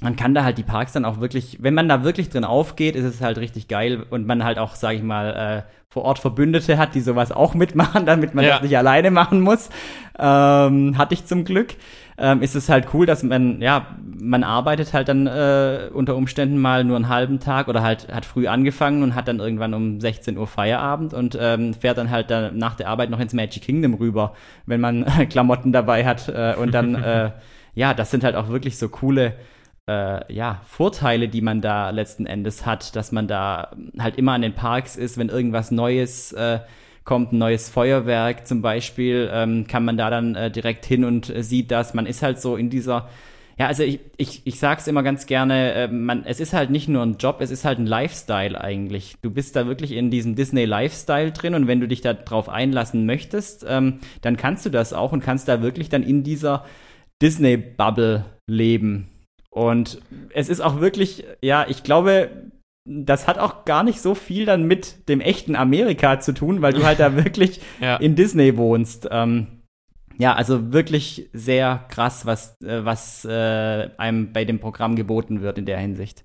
man 0.00 0.14
kann 0.14 0.34
da 0.34 0.44
halt 0.44 0.56
die 0.56 0.62
Parks 0.62 0.92
dann 0.92 1.04
auch 1.04 1.18
wirklich, 1.20 1.58
wenn 1.60 1.74
man 1.74 1.88
da 1.88 2.04
wirklich 2.04 2.28
drin 2.30 2.44
aufgeht, 2.44 2.94
ist 2.94 3.04
es 3.04 3.20
halt 3.20 3.38
richtig 3.38 3.66
geil 3.66 4.04
und 4.08 4.24
man 4.28 4.44
halt 4.44 4.60
auch, 4.60 4.76
sag 4.76 4.94
ich 4.94 5.02
mal, 5.02 5.64
äh, 5.66 5.70
vor 5.92 6.04
Ort 6.04 6.20
Verbündete 6.20 6.78
hat, 6.78 6.94
die 6.94 7.00
sowas 7.00 7.32
auch 7.32 7.54
mitmachen, 7.54 8.06
damit 8.06 8.36
man 8.36 8.44
Ja. 8.44 8.52
das 8.52 8.62
nicht 8.62 8.78
alleine 8.78 9.10
machen 9.10 9.40
muss. 9.40 9.68
Ähm, 10.16 10.96
hatte 10.96 11.14
ich 11.14 11.26
zum 11.26 11.44
Glück. 11.44 11.74
Ähm, 12.22 12.42
ist 12.42 12.54
es 12.54 12.68
halt 12.68 12.88
cool, 12.92 13.06
dass 13.06 13.22
man, 13.22 13.62
ja, 13.62 13.86
man 14.20 14.44
arbeitet 14.44 14.92
halt 14.92 15.08
dann 15.08 15.26
äh, 15.26 15.88
unter 15.92 16.16
Umständen 16.16 16.58
mal 16.58 16.84
nur 16.84 16.96
einen 16.96 17.08
halben 17.08 17.40
Tag 17.40 17.68
oder 17.68 17.82
halt 17.82 18.12
hat 18.12 18.26
früh 18.26 18.46
angefangen 18.46 19.02
und 19.02 19.14
hat 19.14 19.26
dann 19.26 19.40
irgendwann 19.40 19.72
um 19.72 20.00
16 20.00 20.36
Uhr 20.36 20.46
Feierabend 20.46 21.14
und 21.14 21.38
ähm, 21.40 21.72
fährt 21.72 21.96
dann 21.96 22.10
halt 22.10 22.30
dann 22.30 22.58
nach 22.58 22.74
der 22.74 22.88
Arbeit 22.88 23.08
noch 23.08 23.20
ins 23.20 23.32
Magic 23.32 23.62
Kingdom 23.62 23.94
rüber, 23.94 24.34
wenn 24.66 24.82
man 24.82 25.06
Klamotten 25.30 25.72
dabei 25.72 26.04
hat 26.04 26.28
äh, 26.28 26.54
und 26.60 26.74
dann, 26.74 26.94
äh, 26.94 27.30
ja, 27.74 27.94
das 27.94 28.10
sind 28.10 28.22
halt 28.22 28.36
auch 28.36 28.48
wirklich 28.50 28.76
so 28.76 28.90
coole 28.90 29.34
äh, 29.88 30.32
ja, 30.32 30.60
Vorteile, 30.66 31.28
die 31.28 31.40
man 31.40 31.62
da 31.62 31.88
letzten 31.88 32.26
Endes 32.26 32.66
hat, 32.66 32.94
dass 32.96 33.12
man 33.12 33.28
da 33.28 33.70
halt 33.98 34.16
immer 34.16 34.32
an 34.32 34.42
den 34.42 34.54
Parks 34.54 34.96
ist, 34.96 35.16
wenn 35.16 35.30
irgendwas 35.30 35.70
Neues 35.70 36.32
äh, 36.32 36.60
kommt, 37.04 37.32
ein 37.32 37.38
neues 37.38 37.68
Feuerwerk 37.68 38.46
zum 38.46 38.62
Beispiel, 38.62 39.30
ähm, 39.32 39.66
kann 39.66 39.84
man 39.84 39.96
da 39.96 40.10
dann 40.10 40.34
äh, 40.34 40.50
direkt 40.50 40.84
hin 40.84 41.04
und 41.04 41.34
äh, 41.34 41.42
sieht 41.42 41.70
das. 41.70 41.94
Man 41.94 42.06
ist 42.06 42.22
halt 42.22 42.40
so 42.40 42.56
in 42.56 42.70
dieser, 42.70 43.08
Ja, 43.58 43.66
also 43.66 43.82
ich, 43.82 44.00
ich, 44.16 44.40
ich 44.46 44.58
sag's 44.58 44.86
immer 44.86 45.02
ganz 45.02 45.26
gerne, 45.26 45.74
äh, 45.74 45.88
man, 45.88 46.24
es 46.24 46.40
ist 46.40 46.54
halt 46.54 46.70
nicht 46.70 46.88
nur 46.88 47.02
ein 47.02 47.18
Job, 47.18 47.40
es 47.40 47.50
ist 47.50 47.66
halt 47.66 47.78
ein 47.78 47.86
Lifestyle 47.86 48.58
eigentlich. 48.58 49.16
Du 49.20 49.30
bist 49.30 49.54
da 49.54 49.66
wirklich 49.66 49.92
in 49.92 50.10
diesem 50.10 50.34
Disney-Lifestyle 50.34 51.32
drin 51.32 51.54
und 51.54 51.66
wenn 51.66 51.80
du 51.80 51.86
dich 51.86 52.00
da 52.00 52.14
drauf 52.14 52.48
einlassen 52.48 53.04
möchtest, 53.04 53.66
ähm, 53.68 53.98
dann 54.22 54.38
kannst 54.38 54.64
du 54.64 54.70
das 54.70 54.94
auch 54.94 55.12
und 55.12 55.22
kannst 55.22 55.46
da 55.46 55.60
wirklich 55.60 55.90
dann 55.90 56.02
in 56.02 56.22
dieser 56.22 56.64
Disney-Bubble 57.20 58.24
leben. 58.46 59.08
Und 59.50 60.00
es 60.32 60.48
ist 60.48 60.60
auch 60.60 60.80
wirklich, 60.80 61.24
ja, 61.42 61.66
ich 61.68 61.82
glaube, 61.82 62.30
das 62.92 63.28
hat 63.28 63.38
auch 63.38 63.64
gar 63.64 63.84
nicht 63.84 64.00
so 64.00 64.16
viel 64.16 64.46
dann 64.46 64.64
mit 64.64 65.08
dem 65.08 65.20
echten 65.20 65.54
Amerika 65.54 66.18
zu 66.18 66.32
tun, 66.34 66.60
weil 66.60 66.72
du 66.72 66.84
halt 66.84 66.98
da 66.98 67.14
wirklich 67.24 67.60
Ja. 67.80 67.96
in 67.96 68.16
Disney 68.16 68.56
wohnst. 68.56 69.08
Ähm, 69.10 69.46
ja, 70.18 70.34
also 70.34 70.72
wirklich 70.72 71.30
sehr 71.32 71.84
krass, 71.88 72.26
was, 72.26 72.60
äh, 72.62 72.84
was 72.84 73.24
äh, 73.24 73.90
einem 73.96 74.32
bei 74.32 74.44
dem 74.44 74.58
Programm 74.58 74.96
geboten 74.96 75.40
wird 75.40 75.56
in 75.56 75.66
der 75.66 75.78
Hinsicht. 75.78 76.24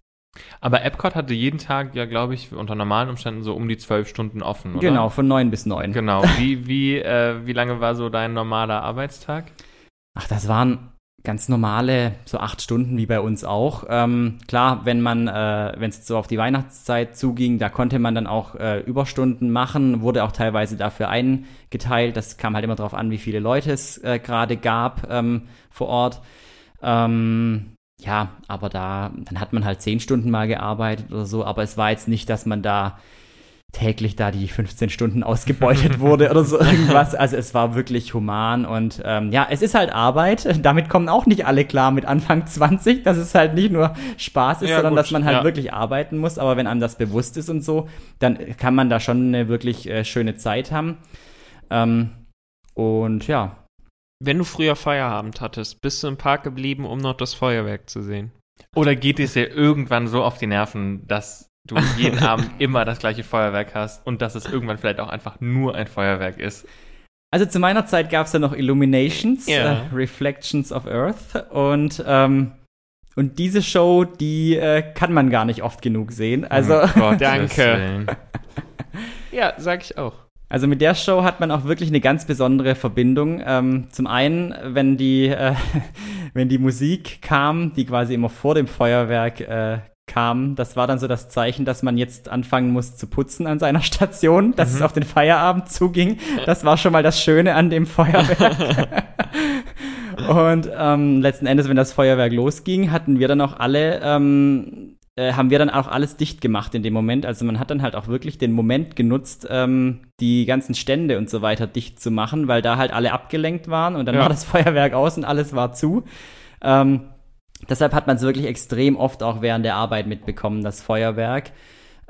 Aber 0.59 0.83
Epcot 0.83 1.15
hatte 1.15 1.33
jeden 1.33 1.59
Tag 1.59 1.95
ja, 1.95 2.03
glaube 2.05 2.33
ich, 2.33 2.51
unter 2.51 2.75
normalen 2.75 3.07
Umständen 3.09 3.43
so 3.43 3.53
um 3.55 3.69
die 3.69 3.77
zwölf 3.77 4.09
Stunden 4.09 4.41
offen, 4.41 4.71
oder? 4.71 4.81
Genau, 4.81 5.07
von 5.09 5.27
neun 5.27 5.49
bis 5.49 5.65
neun. 5.65 5.93
Genau. 5.93 6.23
Wie, 6.37 6.67
wie, 6.67 6.97
äh, 6.97 7.45
wie 7.45 7.53
lange 7.53 7.79
war 7.79 7.95
so 7.95 8.09
dein 8.09 8.33
normaler 8.33 8.81
Arbeitstag? 8.83 9.45
Ach, 10.17 10.27
das 10.27 10.47
waren 10.49 10.91
ganz 11.25 11.49
normale, 11.49 12.13
so 12.23 12.37
acht 12.37 12.61
Stunden 12.61 12.97
wie 12.97 13.05
bei 13.05 13.19
uns 13.19 13.43
auch. 13.43 13.83
Ähm, 13.89 14.37
klar, 14.47 14.85
wenn 14.85 15.01
man, 15.01 15.27
äh, 15.27 15.73
wenn 15.77 15.89
es 15.89 16.07
so 16.07 16.17
auf 16.17 16.27
die 16.27 16.37
Weihnachtszeit 16.37 17.17
zuging, 17.17 17.59
da 17.59 17.67
konnte 17.69 17.99
man 17.99 18.15
dann 18.15 18.27
auch 18.27 18.55
äh, 18.55 18.79
Überstunden 18.79 19.51
machen, 19.51 20.01
wurde 20.01 20.23
auch 20.23 20.31
teilweise 20.31 20.77
dafür 20.77 21.09
eingeteilt. 21.09 22.15
Das 22.15 22.37
kam 22.37 22.55
halt 22.55 22.63
immer 22.63 22.75
darauf 22.75 22.93
an, 22.93 23.11
wie 23.11 23.17
viele 23.17 23.39
Leute 23.39 23.71
es 23.71 23.97
äh, 23.97 24.19
gerade 24.19 24.55
gab 24.55 25.07
ähm, 25.11 25.43
vor 25.69 25.87
Ort. 25.87 26.21
Ähm, 26.81 27.73
ja, 27.99 28.29
aber 28.47 28.69
da, 28.69 29.11
dann 29.17 29.39
hat 29.39 29.51
man 29.51 29.65
halt 29.65 29.81
zehn 29.81 29.99
Stunden 29.99 30.29
mal 30.29 30.47
gearbeitet 30.47 31.11
oder 31.11 31.25
so, 31.25 31.43
aber 31.43 31.63
es 31.63 31.77
war 31.77 31.91
jetzt 31.91 32.07
nicht, 32.07 32.29
dass 32.29 32.45
man 32.45 32.61
da 32.61 32.97
täglich 33.75 34.15
da 34.15 34.31
die 34.31 34.47
15 34.47 34.89
Stunden 34.89 35.21
ausgebeutet 35.21 35.99
wurde 35.99 36.31
oder 36.31 36.45
so 36.45 36.57
irgendwas. 36.59 37.13
Also 37.13 37.35
es 37.35 37.53
war 37.53 37.75
wirklich 37.75 38.13
human 38.13 38.65
und 38.65 39.01
ähm, 39.03 39.31
ja, 39.33 39.47
es 39.49 39.61
ist 39.61 39.75
halt 39.75 39.91
Arbeit. 39.91 40.65
Damit 40.65 40.87
kommen 40.87 41.09
auch 41.09 41.25
nicht 41.25 41.45
alle 41.45 41.65
klar 41.65 41.91
mit 41.91 42.05
Anfang 42.05 42.47
20, 42.47 43.03
dass 43.03 43.17
es 43.17 43.35
halt 43.35 43.53
nicht 43.53 43.71
nur 43.71 43.93
Spaß 44.17 44.61
ist, 44.61 44.69
Ja, 44.69 44.77
sondern 44.77 44.93
gut, 44.93 44.99
dass 44.99 45.11
man 45.11 45.25
halt 45.25 45.39
ja. 45.39 45.43
wirklich 45.43 45.73
arbeiten 45.73 46.17
muss. 46.17 46.39
Aber 46.39 46.55
wenn 46.55 46.67
einem 46.67 46.79
das 46.79 46.97
bewusst 46.97 47.35
ist 47.35 47.49
und 47.49 47.63
so, 47.63 47.89
dann 48.19 48.55
kann 48.55 48.75
man 48.75 48.89
da 48.89 49.01
schon 49.01 49.27
eine 49.27 49.49
wirklich 49.49 49.89
äh, 49.89 50.05
schöne 50.05 50.35
Zeit 50.35 50.71
haben. 50.71 50.97
Ähm, 51.69 52.11
und 52.75 53.27
ja, 53.27 53.57
Wenn 54.23 54.37
du 54.37 54.45
früher 54.45 54.77
Feierabend 54.77 55.41
hattest, 55.41 55.81
bist 55.81 56.01
du 56.01 56.07
im 56.07 56.17
Park 56.17 56.43
geblieben, 56.43 56.85
um 56.85 56.99
noch 56.99 57.15
das 57.17 57.33
Feuerwerk 57.33 57.89
zu 57.89 58.01
sehen. 58.01 58.31
Oder 58.73 58.95
geht 58.95 59.19
es 59.19 59.33
dir 59.33 59.49
irgendwann 59.49 60.07
so 60.07 60.23
auf 60.23 60.37
die 60.37 60.47
Nerven, 60.47 61.05
dass 61.07 61.49
du 61.67 61.75
jeden 61.97 62.19
Abend 62.19 62.49
immer 62.59 62.85
das 62.85 62.99
gleiche 62.99 63.23
Feuerwerk 63.23 63.73
hast 63.75 64.05
und 64.05 64.21
dass 64.21 64.35
es 64.35 64.45
irgendwann 64.45 64.77
vielleicht 64.77 64.99
auch 64.99 65.09
einfach 65.09 65.39
nur 65.41 65.75
ein 65.75 65.87
Feuerwerk 65.87 66.39
ist? 66.39 66.67
Also 67.31 67.45
zu 67.47 67.59
meiner 67.59 67.85
Zeit 67.85 68.09
gab 68.09 68.27
es 68.27 68.33
ja 68.33 68.39
noch 68.39 68.53
Illuminations, 68.53 69.47
Ja. 69.47 69.73
äh, 69.73 69.77
Reflections 69.93 70.71
of 70.71 70.87
Earth 70.87 71.51
und 71.51 72.03
ähm, 72.07 72.51
und 73.17 73.39
diese 73.39 73.61
Show, 73.61 74.03
die 74.03 74.57
äh, 74.57 74.81
kann 74.93 75.13
man 75.13 75.29
gar 75.29 75.45
nicht 75.45 75.63
oft 75.63 75.81
genug 75.81 76.11
sehen. 76.11 76.43
Also 76.45 76.81
Um 76.81 76.89
Gottes 76.95 77.19
Danke. 77.55 78.05
Ja, 79.31 79.53
sag 79.57 79.83
ich 79.83 79.97
auch. 79.97 80.13
Also 80.49 80.67
mit 80.67 80.79
der 80.81 80.95
Show 80.95 81.23
hat 81.23 81.39
man 81.39 81.49
auch 81.51 81.63
wirklich 81.63 81.89
eine 81.89 82.01
ganz 82.01 82.25
besondere 82.25 82.75
Verbindung. 82.75 83.41
Ähm, 83.45 83.87
zum 83.91 84.05
einen, 84.07 84.53
wenn 84.63 84.95
die, 84.97 85.27
äh, 85.27 85.53
wenn 86.33 86.49
die 86.49 86.57
Musik 86.57 87.21
kam, 87.21 87.73
die 87.73 87.85
quasi 87.85 88.13
immer 88.13 88.29
vor 88.29 88.53
dem 88.55 88.67
Feuerwerk 88.67 89.41
äh, 89.41 89.79
kam, 90.07 90.55
das 90.55 90.75
war 90.75 90.87
dann 90.87 90.99
so 90.99 91.07
das 91.07 91.29
Zeichen, 91.29 91.65
dass 91.65 91.81
man 91.83 91.97
jetzt 91.97 92.29
anfangen 92.29 92.71
muss 92.71 92.95
zu 92.95 93.07
putzen 93.07 93.47
an 93.47 93.59
seiner 93.59 93.81
Station, 93.83 94.53
dass 94.55 94.73
es 94.73 94.81
auf 94.81 94.93
den 94.93 95.03
Feierabend 95.03 95.69
zuging. 95.69 96.17
Das 96.45 96.63
war 96.63 96.77
schon 96.77 96.91
mal 96.93 97.03
das 97.03 97.21
Schöne 97.21 97.55
an 97.55 97.69
dem 97.69 97.85
Feuerwerk. 97.85 99.03
Und 100.29 100.69
ähm, 100.77 101.21
letzten 101.21 101.45
Endes, 101.45 101.67
wenn 101.67 101.75
das 101.75 101.91
Feuerwerk 101.93 102.31
losging, 102.31 102.91
hatten 102.91 103.19
wir 103.19 103.27
dann 103.27 103.41
auch 103.41 103.59
alle 103.59 103.99
ähm, 104.01 104.95
äh, 105.17 105.33
haben 105.33 105.49
wir 105.49 105.59
dann 105.59 105.69
auch 105.69 105.87
alles 105.87 106.17
dicht 106.17 106.41
gemacht 106.41 106.73
in 106.75 106.83
dem 106.83 106.93
Moment. 106.93 107.25
Also 107.25 107.45
man 107.45 107.59
hat 107.59 107.69
dann 107.71 107.81
halt 107.81 107.95
auch 107.95 108.07
wirklich 108.07 108.37
den 108.37 108.51
Moment 108.51 108.95
genutzt, 108.95 109.47
ähm, 109.49 110.01
die 110.19 110.45
ganzen 110.45 110.75
Stände 110.75 111.17
und 111.17 111.29
so 111.29 111.41
weiter 111.41 111.67
dicht 111.67 111.99
zu 112.01 112.11
machen, 112.11 112.47
weil 112.47 112.61
da 112.61 112.77
halt 112.77 112.91
alle 112.91 113.11
abgelenkt 113.13 113.69
waren 113.69 113.95
und 113.95 114.05
dann 114.05 114.15
Ja. 114.15 114.21
war 114.21 114.29
das 114.29 114.43
Feuerwerk 114.45 114.93
aus 114.93 115.17
und 115.17 115.25
alles 115.25 115.53
war 115.55 115.73
zu. 115.73 116.03
Ähm, 116.61 117.01
deshalb 117.69 117.93
hat 117.93 118.07
man 118.07 118.17
es 118.17 118.21
wirklich 118.21 118.45
extrem 118.45 118.95
oft 118.95 119.23
auch 119.23 119.41
während 119.41 119.65
der 119.65 119.75
Arbeit 119.75 120.07
mitbekommen, 120.07 120.63
das 120.63 120.81
Feuerwerk. 120.81 121.51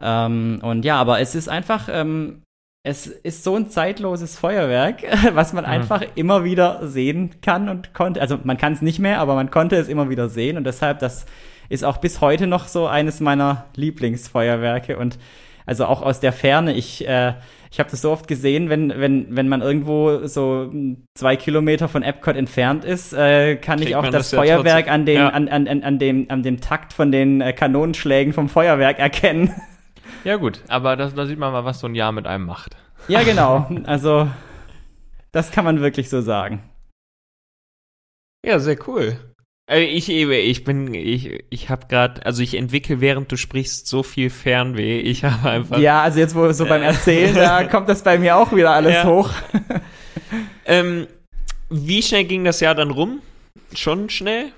Ähm, 0.01 0.59
und 0.61 0.85
ja, 0.85 0.97
aber 0.97 1.19
es 1.19 1.35
ist 1.35 1.47
einfach, 1.47 1.87
ähm, 1.91 2.41
es 2.83 3.07
ist 3.07 3.43
so 3.43 3.55
ein 3.55 3.69
zeitloses 3.69 4.37
Feuerwerk, 4.37 5.03
was 5.33 5.53
man 5.53 5.65
einfach 5.65 6.03
immer 6.15 6.43
wieder 6.43 6.87
sehen 6.87 7.41
kann 7.41 7.69
und 7.69 7.93
konnte. 7.93 8.21
Also 8.21 8.39
man 8.43 8.57
kann 8.57 8.73
es 8.73 8.81
nicht 8.81 8.99
mehr, 8.99 9.19
aber 9.19 9.35
man 9.35 9.49
konnte 9.51 9.75
es 9.75 9.87
immer 9.87 10.09
wieder 10.09 10.29
sehen 10.29 10.57
und 10.57 10.65
deshalb, 10.65 10.99
das 10.99 11.25
ist 11.67 11.83
auch 11.83 11.97
bis 11.97 12.21
heute 12.21 12.45
noch 12.45 12.67
so 12.67 12.85
eines 12.87 13.19
meiner 13.19 13.65
Lieblingsfeuerwerke 13.75 14.97
und 14.97 15.17
also 15.65 15.85
auch 15.85 16.01
aus 16.01 16.19
der 16.19 16.31
Ferne. 16.31 16.73
Ich, 16.73 17.07
äh, 17.07 17.33
ich 17.71 17.79
habe 17.79 17.89
das 17.89 18.01
so 18.01 18.11
oft 18.11 18.27
gesehen, 18.27 18.69
wenn, 18.69 18.89
wenn, 18.89 19.35
wenn 19.35 19.47
man 19.49 19.61
irgendwo 19.61 20.25
so 20.27 20.71
zwei 21.15 21.35
Kilometer 21.35 21.87
von 21.87 22.03
Epcot 22.03 22.35
entfernt 22.35 22.85
ist, 22.85 23.13
äh, 23.13 23.55
kann 23.55 23.77
Kriegt 23.77 23.89
ich 23.89 23.95
auch 23.95 24.03
das 24.03 24.29
das 24.29 24.33
Feuerwerk 24.33 24.89
an, 24.89 25.05
den, 25.05 25.17
Ja. 25.17 25.29
an, 25.29 25.47
an, 25.49 25.67
an, 25.67 25.83
an, 25.83 25.99
dem, 25.99 26.25
an 26.29 26.43
dem 26.43 26.61
Takt 26.61 26.93
von 26.93 27.11
den 27.11 27.41
äh, 27.41 27.53
Kanonenschlägen 27.53 28.33
vom 28.33 28.49
Feuerwerk 28.49 28.99
erkennen. 28.99 29.53
Ja 30.23 30.37
gut, 30.37 30.61
aber 30.67 30.95
das, 30.95 31.13
da 31.13 31.25
sieht 31.25 31.37
man 31.37 31.51
mal, 31.51 31.65
was 31.65 31.79
so 31.79 31.87
ein 31.87 31.95
Jahr 31.95 32.11
mit 32.11 32.25
einem 32.27 32.45
macht. 32.45 32.77
Ja, 33.07 33.23
genau. 33.23 33.67
Also, 33.85 34.27
das 35.31 35.51
kann 35.51 35.65
man 35.65 35.81
wirklich 35.81 36.09
so 36.09 36.21
sagen. 36.21 36.63
Ja, 38.45 38.59
sehr 38.59 38.77
cool. 38.87 39.17
Äh, 39.69 39.83
Ich, 39.85 40.09
ich 40.09 40.63
bin, 40.63 40.93
ich, 40.93 41.43
ich 41.49 41.69
habe 41.69 41.87
gerade, 41.87 42.25
also 42.25 42.41
ich 42.43 42.55
entwickle, 42.55 43.01
während 43.01 43.31
du 43.31 43.37
sprichst, 43.37 43.87
so 43.87 44.03
viel 44.03 44.29
Fernweh. 44.29 44.99
Ich 44.99 45.23
habe 45.23 45.49
einfach. 45.49 45.77
Ja, 45.79 46.01
also 46.03 46.19
jetzt, 46.19 46.35
wo 46.35 46.51
so 46.51 46.65
beim 46.65 46.81
Erzählen, 46.83 47.33
da 47.35 47.63
kommt 47.67 47.89
das 47.89 48.03
bei 48.03 48.17
mir 48.17 48.37
auch 48.37 48.53
wieder 48.53 48.71
alles 48.71 48.93
Ja. 48.93 49.05
hoch. 49.05 49.29
Ähm, 50.65 51.05
wie 51.69 52.01
schnell 52.01 52.23
ging 52.23 52.43
das 52.43 52.59
Jahr 52.59 52.73
dann 52.73 52.89
rum? 52.89 53.19
Schon 53.75 54.09
schnell? 54.09 54.51